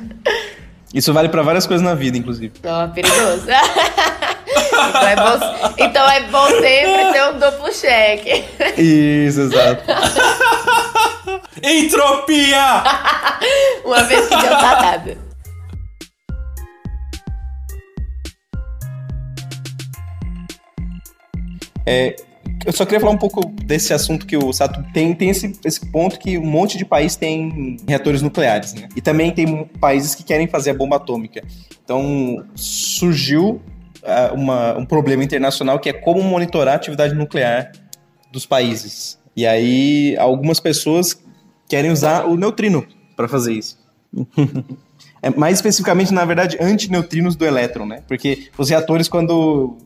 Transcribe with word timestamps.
Isso 0.93 1.11
vale 1.11 1.27
pra 1.29 1.41
várias 1.41 1.65
coisas 1.65 1.83
na 1.83 1.95
vida, 1.95 2.19
inclusive. 2.19 2.53
Ó, 2.63 2.87
perigoso. 2.89 3.47
então, 4.57 5.07
é 5.07 5.15
bom, 5.15 5.75
então 5.77 6.09
é 6.09 6.21
bom 6.23 6.47
sempre 6.47 7.11
ter 7.11 7.23
um 7.29 7.39
duplo 7.39 7.73
cheque. 7.73 8.43
Isso, 8.77 9.41
exato. 9.41 9.83
Entropia! 11.63 12.83
Uma 13.85 14.03
vez 14.03 14.27
que 14.27 14.35
deu, 14.35 14.49
tá 14.49 14.75
dado. 14.75 15.31
Eu 22.65 22.71
só 22.71 22.85
queria 22.85 22.99
falar 22.99 23.11
um 23.11 23.17
pouco 23.17 23.45
desse 23.63 23.93
assunto 23.93 24.25
que 24.25 24.37
o 24.37 24.53
Sato 24.53 24.83
tem, 24.93 25.13
tem 25.13 25.29
esse, 25.29 25.59
esse 25.65 25.85
ponto 25.91 26.19
que 26.19 26.37
um 26.37 26.45
monte 26.45 26.77
de 26.77 26.85
país 26.85 27.15
tem 27.15 27.77
reatores 27.87 28.21
nucleares, 28.21 28.73
né? 28.73 28.87
E 28.95 29.01
também 29.01 29.31
tem 29.31 29.65
países 29.79 30.13
que 30.13 30.23
querem 30.23 30.47
fazer 30.47 30.71
a 30.71 30.73
bomba 30.73 30.97
atômica. 30.97 31.43
Então 31.83 32.45
surgiu 32.55 33.61
uma- 34.33 34.77
um 34.77 34.85
problema 34.85 35.23
internacional 35.23 35.79
que 35.79 35.89
é 35.89 35.93
como 35.93 36.21
monitorar 36.23 36.73
a 36.73 36.77
atividade 36.77 37.13
nuclear 37.13 37.71
dos 38.31 38.45
países. 38.45 39.17
E 39.35 39.45
aí 39.45 40.15
algumas 40.17 40.59
pessoas 40.59 41.17
querem 41.69 41.91
usar 41.91 42.25
o 42.25 42.35
neutrino 42.35 42.85
para 43.15 43.27
fazer 43.27 43.53
isso. 43.53 43.77
É, 45.23 45.29
mais 45.29 45.57
especificamente, 45.59 46.11
na 46.11 46.25
verdade, 46.25 46.57
antineutrinos 46.59 47.35
do 47.35 47.45
elétron, 47.45 47.85
né? 47.85 48.01
Porque 48.07 48.47
os 48.57 48.69
reatores, 48.71 49.07
quando 49.07 49.77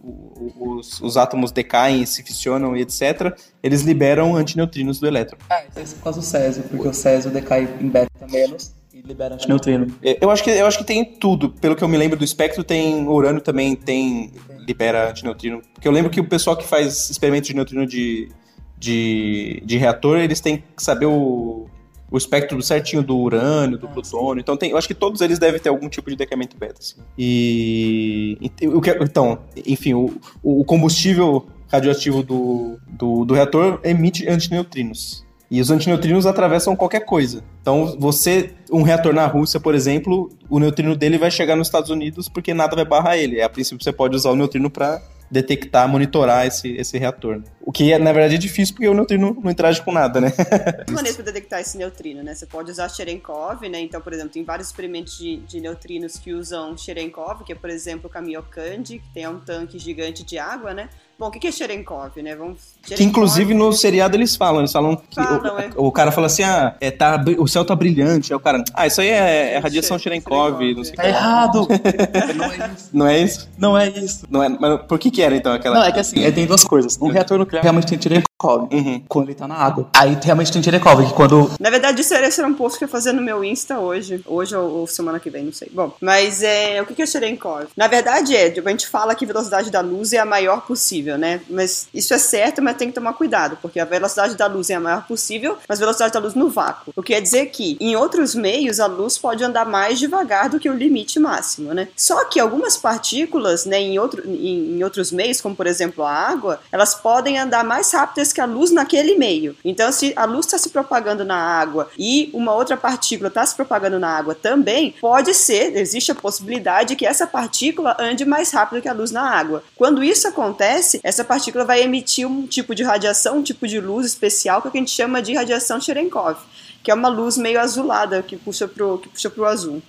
os, 0.58 1.02
os 1.02 1.18
átomos 1.18 1.52
decaem, 1.52 2.06
se 2.06 2.24
fissionam 2.24 2.76
e 2.76 2.82
etc., 2.82 3.38
eles 3.62 3.82
liberam 3.82 4.34
antineutrinos 4.38 4.98
do 4.98 5.06
elétron. 5.08 5.38
Ah, 5.50 5.62
isso 5.84 5.94
é 5.94 5.98
por 5.98 6.04
causa 6.06 6.20
do 6.22 6.26
Césio, 6.26 6.64
porque 6.64 6.88
o 6.88 6.94
Césio 6.94 7.32
decai 7.32 7.68
em 7.82 7.90
beta 7.90 8.10
menos 8.32 8.74
libera 9.06 9.36
antineutrino. 9.36 9.88
É, 10.04 10.18
Eu 10.22 10.30
acho, 10.32 10.44
que, 10.44 10.50
eu 10.50 10.66
acho 10.66 10.78
que 10.80 10.84
tem 10.84 11.06
tudo. 11.06 11.50
Pelo 11.50 11.76
que 11.76 11.84
eu 11.84 11.88
me 11.88 11.98
lembro 11.98 12.18
do 12.18 12.24
espectro, 12.26 12.64
tem 12.64 13.08
urânio 13.08 13.42
também 13.42 13.76
tem 13.76 14.32
libera 14.68 15.10
antineutrino. 15.10 15.62
Porque 15.74 15.88
eu 15.88 15.92
lembro 15.92 16.10
que 16.12 16.20
o 16.20 16.28
pessoal 16.28 16.56
que 16.58 16.66
faz 16.66 17.10
experimentos 17.10 17.48
de 17.50 17.56
neutrino 17.56 17.86
de, 17.86 18.30
de, 18.78 19.62
de 19.66 19.78
reator, 19.78 20.18
eles 20.18 20.40
têm 20.42 20.58
que 20.58 20.84
saber 20.84 21.06
o, 21.06 21.68
o 22.10 22.18
espectro 22.18 22.62
certinho 22.62 23.02
do 23.04 23.18
urânio, 23.18 23.78
do 23.78 23.88
plutônio. 23.88 24.42
Então 24.42 24.58
tem, 24.58 24.72
eu 24.72 24.78
acho 24.78 24.88
que 24.88 24.94
todos 24.94 25.22
eles 25.22 25.38
devem 25.40 25.60
ter 25.60 25.70
algum 25.70 25.88
tipo 25.90 26.10
de 26.10 26.16
decaimento 26.16 26.58
beta. 26.58 26.80
Assim. 26.80 26.96
E, 27.18 28.38
e 28.62 28.68
o 28.68 28.82
que- 28.82 28.98
então, 29.02 29.40
enfim, 29.66 29.94
o, 29.94 30.14
o 30.44 30.64
combustível 30.66 31.46
radioativo 31.68 32.22
do, 32.24 32.78
do, 32.88 33.26
do 33.26 33.34
reator 33.34 33.80
emite 33.84 34.28
antineutrinos. 34.30 35.25
E 35.56 35.62
os 35.62 35.72
antineutrinos 35.72 36.26
atravessam 36.26 36.76
qualquer 36.76 37.06
coisa. 37.06 37.42
Então, 37.62 37.96
você, 37.98 38.54
um 38.70 38.82
reator 38.82 39.14
na 39.14 39.26
Rússia, 39.26 39.58
por 39.58 39.74
exemplo, 39.74 40.30
o 40.50 40.60
neutrino 40.60 40.98
dele 40.98 41.18
vai 41.18 41.32
chegar 41.32 41.56
nos 41.56 41.70
Estados 41.70 41.90
Unidos 41.90 42.28
porque 42.28 42.54
nada 42.54 42.76
vai 42.76 42.84
barrar 42.84 43.16
ele. 43.16 43.42
A 43.42 43.48
princípio, 43.48 43.82
você 43.82 43.94
pode 43.94 44.18
usar 44.18 44.32
o 44.32 44.36
neutrino 44.36 44.70
para 44.70 45.02
detectar, 45.32 45.88
monitorar 45.88 46.46
esse, 46.46 46.76
esse 46.76 46.98
reator. 46.98 47.42
O 47.62 47.72
que, 47.72 47.98
na 47.98 48.12
verdade, 48.12 48.36
é 48.36 48.38
difícil 48.38 48.76
porque 48.76 48.90
o 48.90 48.94
neutrino 48.94 49.38
não 49.42 49.50
interage 49.50 49.82
com 49.82 49.94
nada, 49.94 50.20
né? 50.20 50.34
Várias 50.36 50.92
maneiras 50.92 51.16
para 51.16 51.26
detectar 51.26 51.62
esse 51.62 51.78
neutrino, 51.78 52.22
né? 52.22 52.36
Você 52.36 52.46
pode 52.46 52.70
usar 52.70 52.90
Cherenkov, 52.90 53.62
né? 53.70 53.80
Então, 53.80 54.02
por 54.02 54.12
exemplo, 54.12 54.34
tem 54.34 54.44
vários 54.44 54.68
experimentos 54.68 55.18
de, 55.18 55.38
de 55.38 55.62
neutrinos 55.62 56.18
que 56.18 56.34
usam 56.34 56.78
Cherenkov, 56.78 57.46
que 57.46 57.54
é, 57.54 57.56
por 57.56 57.70
exemplo, 57.70 58.08
o 58.08 58.10
Kamiokande, 58.10 59.00
que 59.00 59.14
tem 59.14 59.26
um 59.26 59.40
tanque 59.40 59.80
gigante 59.80 60.22
de 60.22 60.38
água, 60.38 60.74
né? 60.74 60.90
Bom, 61.18 61.28
o 61.28 61.32
que 61.32 61.40
que 61.40 61.48
é 61.48 61.52
Cherenkov, 61.52 62.12
né? 62.22 62.36
Vamos... 62.36 62.76
Que 62.84 63.04
inclusive 63.04 63.54
no 63.54 63.72
seriado 63.72 64.18
eles 64.18 64.36
falam, 64.36 64.60
eles 64.62 64.72
falam 64.72 64.96
que 64.96 65.16
Falam, 65.16 65.56
o, 65.56 65.60
é. 65.60 65.70
o 65.78 65.92
cara 65.92 66.12
fala 66.12 66.28
assim, 66.28 66.44
ah, 66.44 66.76
é, 66.82 66.92
tá, 66.92 67.24
o 67.38 67.48
céu 67.48 67.64
tá 67.64 67.74
brilhante, 67.76 68.34
aí 68.34 68.38
o 68.38 68.40
cara, 68.40 68.64
ah, 68.74 68.86
isso 68.86 69.00
aí 69.00 69.08
é, 69.08 69.54
é 69.54 69.58
radiação 69.58 69.98
Cherenkov, 69.98 70.58
Cherenkov, 70.58 70.76
não 70.76 70.84
sei 70.84 70.94
o 70.94 70.96
Tá 70.98 71.04
que. 71.04 71.10
errado! 71.10 71.68
não 72.36 72.46
é 72.48 72.58
isso. 72.68 72.90
Não 72.94 73.08
é 73.08 73.20
isso? 73.20 73.50
Não 73.58 73.78
é 73.78 73.88
isso. 73.90 74.28
Não 74.30 74.44
é, 74.44 74.50
mas 74.50 74.82
por 74.88 75.00
que 75.00 75.10
que 75.10 75.22
era 75.22 75.36
então 75.36 75.54
aquela... 75.54 75.76
Não, 75.80 75.84
é 75.86 75.92
que 75.92 76.00
assim, 76.00 76.24
é, 76.24 76.32
tem 76.32 76.46
duas 76.46 76.64
coisas. 76.64 76.98
Um 77.02 77.08
reator 77.08 77.38
nuclear 77.38 77.64
realmente 77.64 77.88
tem 77.88 78.02
Cherenkov, 78.02 78.26
Uhum. 78.44 79.04
quando 79.08 79.30
ele 79.30 79.36
tá 79.36 79.48
na 79.48 79.56
água. 79.56 79.90
Aí 79.96 80.18
realmente 80.22 80.52
tem 80.52 80.62
Cherenkov, 80.62 81.06
que 81.06 81.14
quando 81.14 81.52
Na 81.60 81.70
verdade, 81.70 82.02
isso 82.02 82.14
era, 82.14 82.28
esse 82.28 82.40
era 82.40 82.48
um 82.48 82.54
post 82.54 82.78
que 82.78 82.84
eu 82.84 82.88
ia 82.88 82.92
fazer 82.92 83.12
no 83.12 83.22
meu 83.22 83.44
Insta 83.44 83.80
hoje. 83.80 84.22
Hoje 84.26 84.56
ou, 84.56 84.80
ou 84.80 84.88
semana 84.88 85.20
que 85.20 85.30
vem, 85.30 85.46
não 85.46 85.54
sei. 85.54 85.70
Bom, 85.74 85.94
mas 86.02 86.44
é, 86.44 86.82
o 86.82 86.86
que 86.86 86.94
que 86.94 87.02
é 87.02 87.06
Cherenkov? 87.06 87.68
Na 87.76 87.88
verdade, 87.88 88.36
é, 88.36 88.48
a 88.48 88.70
gente 88.70 88.88
fala 88.88 89.16
que 89.16 89.26
a 89.26 89.28
velocidade 89.28 89.72
da 89.72 89.82
luz 89.82 90.14
é 90.14 90.20
a 90.20 90.26
maior 90.26 90.62
possível, 90.62 91.18
né? 91.18 91.42
Mas 91.50 91.88
isso 91.94 92.14
é 92.14 92.18
certo, 92.18 92.62
mas 92.62 92.78
tem 92.78 92.90
que 92.90 92.94
tomar 92.94 93.14
cuidado, 93.14 93.58
porque 93.62 93.80
a 93.80 93.86
velocidade 93.86 94.36
da 94.36 94.48
luz 94.48 94.70
é 94.70 94.76
a 94.76 94.80
maior 94.80 95.08
possível, 95.08 95.58
mas 95.68 95.80
a 95.80 95.84
velocidade 95.84 96.14
da 96.14 96.20
luz 96.20 96.36
no 96.36 96.50
vácuo. 96.50 96.92
O 96.96 97.02
que 97.02 97.16
quer 97.16 97.22
dizer 97.22 97.46
que, 97.46 97.78
em 97.80 97.96
outros 97.96 98.36
meios, 98.36 98.82
a 98.82 98.88
luz 98.88 99.18
pode 99.18 99.42
andar 99.44 99.66
mais 99.66 99.98
devagar 99.98 100.50
do 100.50 100.60
que 100.60 100.70
o 100.70 100.74
limite 100.74 101.18
máximo, 101.18 101.74
né? 101.74 101.88
Só 101.96 102.26
que 102.26 102.40
algumas 102.40 102.76
partículas, 102.76 103.66
né, 103.66 103.80
em, 103.80 103.98
outro, 103.98 104.22
em, 104.28 104.78
em 104.78 104.84
outros 104.84 105.12
meios, 105.14 105.40
como 105.40 105.56
por 105.56 105.66
exemplo 105.66 106.04
a 106.04 106.12
água, 106.12 106.60
elas 106.72 106.94
podem 106.94 107.40
andar 107.40 107.64
mais 107.64 107.92
rápidas 107.94 108.25
que 108.34 108.42
a 108.42 108.46
luz 108.46 108.72
naquele 108.72 109.18
meio. 109.18 109.56
Então, 109.64 109.92
se 109.92 110.14
a 110.16 110.26
luz 110.26 110.46
está 110.46 110.58
se 110.58 110.70
propagando 110.70 111.24
na 111.24 111.36
água 111.36 111.90
e 111.98 112.30
uma 112.34 112.54
outra 112.54 112.78
partícula 112.78 113.28
está 113.28 113.46
se 113.46 113.56
propagando 113.56 114.00
na 114.00 114.10
água 114.10 114.36
também, 114.36 114.96
pode 115.00 115.34
ser, 115.34 115.76
existe 115.76 116.12
a 116.12 116.16
possibilidade 116.16 116.96
que 116.96 117.06
essa 117.06 117.28
partícula 117.28 117.96
ande 118.00 118.26
mais 118.26 118.52
rápido 118.52 118.82
que 118.82 118.88
a 118.88 118.94
luz 118.94 119.12
na 119.12 119.30
água. 119.30 119.64
Quando 119.76 120.04
isso 120.04 120.28
acontece, 120.28 121.00
essa 121.04 121.24
partícula 121.24 121.66
vai 121.66 121.82
emitir 121.82 122.28
um 122.28 122.46
tipo 122.48 122.74
de 122.76 122.84
radiação, 122.84 123.38
um 123.38 123.44
tipo 123.44 123.68
de 123.68 123.80
luz 123.80 124.06
especial 124.06 124.62
que 124.62 124.68
a 124.68 124.72
gente 124.72 124.92
chama 124.92 125.22
de 125.22 125.34
radiação 125.34 125.80
Cherenkov, 125.80 126.38
que 126.84 126.92
é 126.92 126.94
uma 126.94 127.10
luz 127.10 127.38
meio 127.38 127.60
azulada 127.60 128.22
que 128.22 128.38
puxa 128.38 128.68
puxa 128.68 129.30
pro 129.30 129.46
azul. 129.46 129.82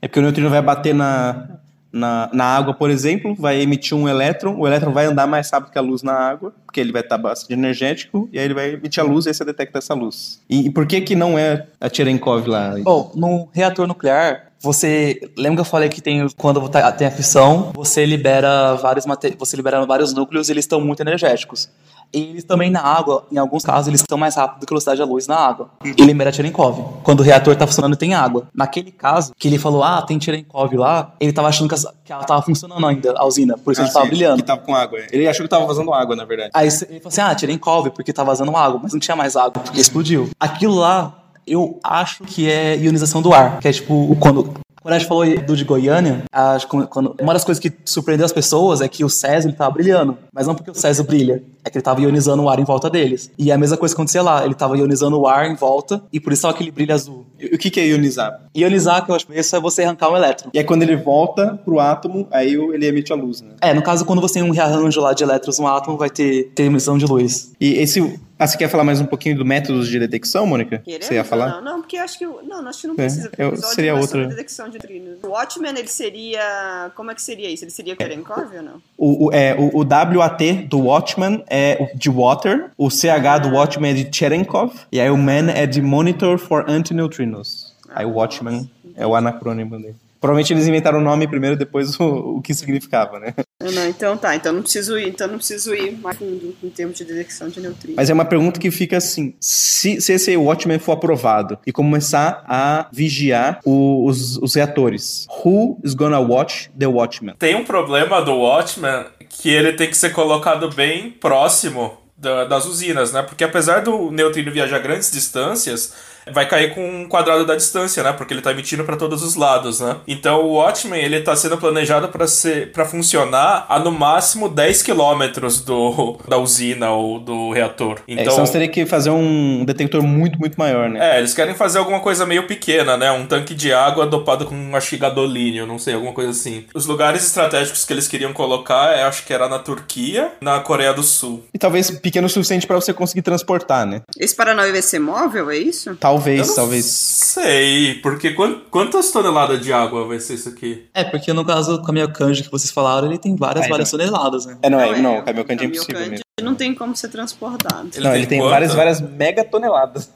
É 0.00 0.08
porque 0.08 0.18
o 0.18 0.22
neutrino 0.22 0.50
vai 0.50 0.60
bater 0.60 0.94
na, 0.94 1.48
na, 1.94 2.28
na 2.32 2.44
água, 2.44 2.74
por 2.74 2.90
exemplo, 2.90 3.34
vai 3.38 3.60
emitir 3.60 3.96
um 3.96 4.08
elétron, 4.08 4.56
o 4.58 4.66
elétron 4.66 4.92
vai 4.92 5.06
andar 5.06 5.26
mais 5.28 5.48
rápido 5.50 5.70
que 5.72 5.78
a 5.78 5.82
luz 5.82 6.02
na 6.02 6.12
água, 6.12 6.52
porque 6.66 6.80
ele 6.80 6.90
vai 6.92 7.02
estar 7.02 7.16
bastante 7.16 7.52
energético, 7.52 8.28
e 8.32 8.38
aí 8.38 8.44
ele 8.44 8.54
vai 8.54 8.74
emitir 8.74 9.02
a 9.02 9.06
luz 9.06 9.26
e 9.26 9.28
aí 9.28 9.34
você 9.34 9.44
detecta 9.44 9.78
essa 9.78 9.94
luz. 9.94 10.40
E, 10.50 10.66
e 10.66 10.70
por 10.70 10.86
que 10.86 11.00
que 11.00 11.14
não 11.14 11.38
é 11.38 11.66
a 11.80 11.88
Cherenkov 11.88 12.46
lá? 12.48 12.74
Bom, 12.82 13.12
no 13.14 13.48
reator 13.52 13.86
nuclear, 13.86 14.48
você 14.60 15.20
lembra 15.36 15.56
que 15.56 15.60
eu 15.60 15.70
falei 15.70 15.88
que 15.88 16.00
tem 16.00 16.26
quando 16.36 16.68
tá- 16.68 16.90
tem 16.90 17.06
a 17.06 17.10
fissão, 17.10 17.70
você 17.74 18.04
libera 18.04 18.74
vários 18.74 19.04
você 19.38 19.56
libera 19.56 19.84
vários 19.86 20.12
núcleos, 20.12 20.48
e 20.48 20.52
eles 20.52 20.64
estão 20.64 20.80
muito 20.80 21.00
energéticos. 21.00 21.70
E 22.14 22.20
eles 22.30 22.44
também 22.44 22.70
na 22.70 22.80
água, 22.80 23.24
em 23.32 23.36
alguns 23.38 23.64
casos, 23.64 23.88
eles 23.88 24.00
estão 24.00 24.16
mais 24.16 24.36
rápido 24.36 24.60
que 24.60 24.72
a 24.72 24.74
velocidade 24.74 24.98
da 25.00 25.04
luz 25.04 25.26
na 25.26 25.36
água. 25.36 25.68
E 25.84 25.90
libera 26.04 26.32
Cherenkov. 26.32 26.78
Quando 27.02 27.20
o 27.20 27.22
reator 27.24 27.56
tá 27.56 27.66
funcionando, 27.66 27.96
tem 27.96 28.14
água. 28.14 28.46
Naquele 28.54 28.92
caso, 28.92 29.32
que 29.36 29.48
ele 29.48 29.58
falou, 29.58 29.82
ah, 29.82 30.00
tem 30.02 30.20
Cherenkov 30.20 30.72
lá, 30.74 31.12
ele 31.18 31.32
tava 31.32 31.48
achando 31.48 31.68
que, 31.68 31.74
as- 31.74 31.86
que 32.04 32.12
ela 32.12 32.22
tava 32.24 32.40
funcionando 32.42 32.86
ainda, 32.86 33.12
a 33.16 33.26
usina. 33.26 33.58
Por 33.58 33.72
isso 33.72 33.80
Ah, 33.82 33.84
ele 33.84 33.92
tava 33.92 34.04
sim, 34.04 34.10
brilhando. 34.10 34.36
Que 34.36 34.42
tava 34.44 34.60
com 34.60 34.74
água. 34.74 34.98
é. 35.00 35.06
Ele 35.10 35.26
achou 35.26 35.44
que 35.44 35.50
tava 35.50 35.66
vazando 35.66 35.92
água, 35.92 36.14
na 36.14 36.24
verdade. 36.24 36.50
Aí 36.54 36.68
ele 36.68 37.00
falou 37.00 37.08
assim: 37.08 37.20
ah, 37.20 37.36
Cherenkov, 37.36 37.88
porque 37.90 38.12
tá 38.12 38.22
vazando 38.22 38.56
água, 38.56 38.78
mas 38.82 38.92
não 38.92 39.00
tinha 39.00 39.16
mais 39.16 39.34
água, 39.36 39.60
porque 39.62 39.80
explodiu. 39.80 40.30
Aquilo 40.38 40.74
lá, 40.76 41.12
eu 41.46 41.78
acho 41.82 42.22
que 42.24 42.48
é 42.50 42.76
ionização 42.78 43.20
do 43.20 43.32
ar, 43.34 43.58
que 43.58 43.68
é 43.68 43.72
tipo, 43.72 44.16
quando. 44.20 44.54
Quando 44.84 44.96
a 44.96 44.98
gente 44.98 45.08
falou 45.08 45.24
do 45.24 45.56
de 45.56 45.64
Goiânia, 45.64 46.24
que 46.60 46.86
quando, 46.88 47.16
uma 47.18 47.32
das 47.32 47.42
coisas 47.42 47.58
que 47.58 47.72
surpreendeu 47.86 48.26
as 48.26 48.32
pessoas 48.32 48.82
é 48.82 48.86
que 48.86 49.02
o 49.02 49.08
Césio 49.08 49.48
ele 49.48 49.56
tava 49.56 49.70
brilhando. 49.70 50.18
Mas 50.30 50.46
não 50.46 50.54
porque 50.54 50.70
o 50.70 50.74
Césio 50.74 51.02
brilha, 51.04 51.42
é 51.64 51.70
que 51.70 51.78
ele 51.78 51.82
tava 51.82 52.02
ionizando 52.02 52.42
o 52.42 52.50
ar 52.50 52.58
em 52.58 52.64
volta 52.64 52.90
deles. 52.90 53.30
E 53.38 53.50
é 53.50 53.54
a 53.54 53.56
mesma 53.56 53.78
coisa 53.78 53.94
acontecia 53.94 54.20
lá, 54.20 54.44
ele 54.44 54.52
tava 54.52 54.76
ionizando 54.76 55.18
o 55.18 55.26
ar 55.26 55.50
em 55.50 55.54
volta, 55.54 56.02
e 56.12 56.20
por 56.20 56.34
isso 56.34 56.42
tava 56.42 56.52
aquele 56.52 56.70
brilho 56.70 56.92
azul. 56.92 57.24
E 57.40 57.46
o 57.46 57.58
que 57.58 57.70
que 57.70 57.80
é 57.80 57.86
ionizar? 57.86 58.42
Ionizar, 58.54 59.06
que 59.06 59.10
eu 59.10 59.14
acho 59.14 59.26
que 59.26 59.32
isso 59.32 59.56
é 59.56 59.58
você 59.58 59.84
arrancar 59.84 60.10
um 60.10 60.16
elétron. 60.18 60.50
E 60.52 60.58
aí 60.58 60.64
quando 60.64 60.82
ele 60.82 60.96
volta 60.96 61.58
pro 61.64 61.80
átomo, 61.80 62.28
aí 62.30 62.52
ele 62.52 62.86
emite 62.86 63.10
a 63.10 63.16
luz, 63.16 63.40
né? 63.40 63.52
É, 63.62 63.72
no 63.72 63.80
caso, 63.80 64.04
quando 64.04 64.20
você 64.20 64.34
tem 64.34 64.42
um 64.42 64.50
rearranjo 64.50 65.00
lá 65.00 65.14
de 65.14 65.24
elétrons 65.24 65.58
no 65.58 65.66
átomo, 65.66 65.96
vai 65.96 66.10
ter, 66.10 66.52
ter 66.54 66.64
emissão 66.64 66.98
de 66.98 67.06
luz. 67.06 67.52
E 67.58 67.72
esse... 67.78 68.20
Ah, 68.44 68.46
você 68.46 68.58
quer 68.58 68.68
falar 68.68 68.84
mais 68.84 69.00
um 69.00 69.06
pouquinho 69.06 69.38
do 69.38 69.42
métodos 69.44 69.88
de 69.88 69.98
detecção, 69.98 70.46
Mônica? 70.46 70.76
Queremos 70.84 71.06
Você 71.06 71.14
ia 71.14 71.24
falar? 71.24 71.48
Não, 71.48 71.62
não, 71.62 71.80
porque 71.80 71.96
eu 71.96 72.02
acho 72.02 72.18
que. 72.18 72.26
Não, 72.26 72.68
acho 72.68 72.82
que 72.82 72.86
não 72.88 72.92
É, 72.92 72.96
precisa. 72.98 73.30
porque 73.30 73.42
eu- 73.42 73.56
seria 73.56 73.92
é 73.92 73.94
outra- 73.94 74.26
detecção 74.26 74.66
de 74.66 74.72
neutrinos. 74.72 75.18
O 75.22 75.28
Watchmen, 75.28 75.70
ele 75.78 75.88
seria. 75.88 76.90
Como 76.94 77.10
é 77.10 77.14
que 77.14 77.22
seria 77.22 77.48
isso? 77.48 77.64
Ele 77.64 77.70
seria 77.70 77.96
Cherenkov 77.98 78.54
ou 78.54 78.62
não? 78.62 78.82
O, 78.98 79.26
o, 79.28 79.32
é, 79.32 79.54
o, 79.54 79.78
o 79.78 80.18
WAT 80.18 80.66
do 80.68 80.78
Watchman 80.78 81.42
é 81.48 81.90
de 81.94 82.10
Water, 82.10 82.66
o 82.76 82.90
CH 82.90 83.38
do 83.44 83.48
Watchman 83.54 83.92
é 83.92 83.94
de 83.94 84.14
Cherenkov, 84.14 84.74
e 84.92 85.00
aí 85.00 85.08
o 85.10 85.16
MAN 85.16 85.50
é 85.50 85.64
de 85.66 85.80
Monitor 85.80 86.36
for 86.36 86.68
Antineutrinos. 86.68 87.72
Aí 87.94 88.04
o 88.04 88.10
Watchman 88.10 88.68
é 88.94 89.06
o 89.06 89.16
anacrônimo 89.16 89.78
dele. 89.80 89.96
Provavelmente 90.20 90.52
eles 90.52 90.66
inventaram 90.66 90.98
o 90.98 91.02
nome 91.02 91.26
primeiro, 91.26 91.56
depois 91.56 91.98
o, 91.98 92.36
o 92.36 92.42
que 92.42 92.52
significava, 92.52 93.18
né? 93.18 93.32
Não, 93.62 93.88
então 93.88 94.16
tá. 94.16 94.34
Então 94.34 94.52
não 94.52 94.62
preciso 94.62 94.98
ir. 94.98 95.08
Então 95.08 95.28
não 95.28 95.36
preciso 95.38 95.74
ir 95.74 95.92
mais 95.98 96.16
fundo 96.18 96.54
em 96.62 96.68
termos 96.70 96.96
de 96.98 97.04
detecção 97.04 97.48
de 97.48 97.60
neutrinos. 97.60 97.96
Mas 97.96 98.10
é 98.10 98.12
uma 98.12 98.24
pergunta 98.24 98.58
que 98.58 98.70
fica 98.70 98.96
assim: 98.96 99.34
se, 99.40 100.00
se 100.00 100.12
esse 100.12 100.36
Watchman 100.36 100.78
for 100.78 100.92
aprovado 100.92 101.58
e 101.66 101.72
começar 101.72 102.44
a 102.48 102.88
vigiar 102.92 103.60
o- 103.64 104.06
os, 104.06 104.36
os 104.38 104.54
reatores, 104.54 105.26
who 105.44 105.78
is 105.84 105.94
gonna 105.94 106.18
watch 106.20 106.68
the 106.78 106.86
Watchman? 106.86 107.36
Tem 107.38 107.54
um 107.54 107.64
problema 107.64 108.20
do 108.22 108.34
Watchman 108.34 109.06
que 109.28 109.48
ele 109.48 109.72
tem 109.72 109.88
que 109.88 109.96
ser 109.96 110.10
colocado 110.12 110.68
bem 110.74 111.10
próximo 111.12 111.96
da- 112.16 112.44
das 112.44 112.66
usinas, 112.66 113.12
né? 113.12 113.22
Porque 113.22 113.44
apesar 113.44 113.80
do 113.82 114.10
neutrino 114.10 114.50
viajar 114.50 114.80
grandes 114.80 115.10
distâncias, 115.12 115.92
vai 116.32 116.46
cair 116.46 116.74
com 116.74 116.86
um 116.86 117.08
quadrado 117.08 117.44
da 117.46 117.56
distância, 117.56 118.02
né? 118.02 118.12
Porque 118.12 118.32
ele 118.32 118.40
tá 118.40 118.50
emitindo 118.50 118.84
para 118.84 118.96
todos 118.96 119.22
os 119.22 119.34
lados, 119.34 119.80
né? 119.80 119.96
Então 120.06 120.44
o 120.44 120.54
Watchman, 120.54 121.00
ele 121.00 121.20
tá 121.20 121.34
sendo 121.36 121.56
planejado 121.58 122.08
para 122.08 122.26
ser 122.26 122.72
para 122.72 122.84
funcionar 122.84 123.66
a 123.68 123.78
no 123.78 123.90
máximo 123.90 124.48
10 124.48 124.82
quilômetros 124.82 125.60
do 125.60 126.18
da 126.28 126.38
usina 126.38 126.90
ou 126.90 127.18
do 127.18 127.52
reator. 127.52 127.98
É, 128.08 128.12
Então, 128.12 128.32
senão 128.32 128.46
você 128.46 128.52
teria 128.52 128.68
que 128.68 128.86
fazer 128.86 129.10
um 129.10 129.64
detector 129.64 130.02
muito, 130.02 130.38
muito 130.38 130.56
maior, 130.56 130.88
né? 130.88 131.16
é, 131.16 131.18
eles 131.18 131.34
querem 131.34 131.54
fazer 131.54 131.78
alguma 131.78 132.00
coisa 132.00 132.24
meio 132.26 132.46
pequena, 132.46 132.96
né? 132.96 133.10
Um 133.10 133.26
tanque 133.26 133.54
de 133.54 133.72
água 133.72 134.06
dopado 134.06 134.46
com 134.46 134.74
acho 134.76 134.90
que 134.90 134.96
gadolínio, 134.96 135.66
não 135.66 135.78
sei, 135.78 135.94
alguma 135.94 136.12
coisa 136.12 136.30
assim. 136.30 136.64
Os 136.74 136.86
lugares 136.86 137.24
estratégicos 137.26 137.84
que 137.84 137.92
eles 137.92 138.08
queriam 138.08 138.32
colocar, 138.32 138.98
eu 138.98 139.06
acho 139.06 139.24
que 139.24 139.32
era 139.32 139.48
na 139.48 139.58
Turquia, 139.58 140.32
na 140.40 140.60
Coreia 140.60 140.92
do 140.92 141.02
Sul. 141.02 141.44
E 141.52 141.58
talvez 141.58 141.90
pequeno 141.90 142.26
o 142.26 142.30
suficiente 142.30 142.66
para 142.66 142.76
você 142.76 142.92
conseguir 142.92 143.22
transportar, 143.22 143.86
né? 143.86 144.02
Esse 144.18 144.34
Paranauê 144.34 144.72
vai 144.72 144.82
ser 144.82 144.98
móvel, 144.98 145.50
é 145.50 145.56
isso? 145.56 145.96
Talvez, 145.96 146.13
Eu 146.40 146.46
não 146.46 146.54
talvez. 146.54 146.84
Sei, 146.86 147.94
porque 148.02 148.30
quan- 148.32 148.60
quantas 148.70 149.10
toneladas 149.10 149.60
de 149.60 149.72
água 149.72 150.06
vai 150.06 150.20
ser 150.20 150.34
isso 150.34 150.48
aqui? 150.48 150.84
É, 150.94 151.04
porque 151.04 151.32
no 151.32 151.44
caso 151.44 151.76
do 151.78 151.82
caminhão 151.82 152.08
kanji 152.12 152.44
que 152.44 152.50
vocês 152.50 152.70
falaram, 152.70 153.08
ele 153.08 153.18
tem 153.18 153.34
várias, 153.36 153.68
várias 153.68 153.92
então. 153.92 154.06
toneladas, 154.06 154.46
né? 154.46 154.56
É, 154.62 154.70
não, 154.70 154.80
é, 154.80 154.88
é, 154.90 154.98
não, 155.00 155.18
o 155.18 155.22
Caminhocante 155.22 155.64
é 155.64 155.66
impossível 155.66 156.00
mesmo. 156.08 156.24
Não 156.42 156.54
tem 156.56 156.74
como 156.74 156.96
ser 156.96 157.08
transportado. 157.08 157.90
não, 158.00 158.14
ele 158.14 158.26
tem 158.26 158.40
quanto? 158.40 158.50
várias, 158.50 158.74
várias 158.74 159.00
mega 159.00 159.44
toneladas. 159.44 160.10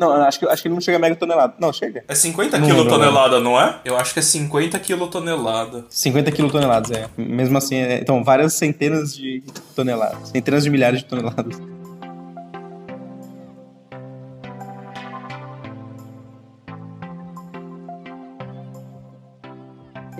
não, 0.00 0.14
eu 0.16 0.22
acho 0.22 0.38
que, 0.40 0.46
acho 0.46 0.62
que 0.62 0.68
ele 0.68 0.74
não 0.74 0.80
chega 0.80 0.96
a 0.96 1.00
mega 1.00 1.14
tonelada. 1.14 1.54
Não, 1.60 1.72
chega. 1.72 2.02
É 2.08 2.14
50 2.14 2.58
Não 2.58 2.66
quilotonelada, 2.66 3.38
não 3.38 3.58
é? 3.60 3.76
Eu 3.84 3.96
acho 3.96 4.12
que 4.12 4.18
é 4.18 4.22
50 4.22 4.78
quilotonelada. 4.80 5.84
50 5.88 6.32
quilotoneladas, 6.32 6.90
é. 6.90 7.06
Mesmo 7.16 7.56
assim, 7.56 7.76
é, 7.76 7.98
então, 8.00 8.22
várias 8.24 8.54
centenas 8.54 9.14
de 9.14 9.42
toneladas. 9.76 10.30
Centenas 10.30 10.64
de 10.64 10.70
milhares 10.70 10.98
de 11.00 11.04
toneladas. 11.06 11.56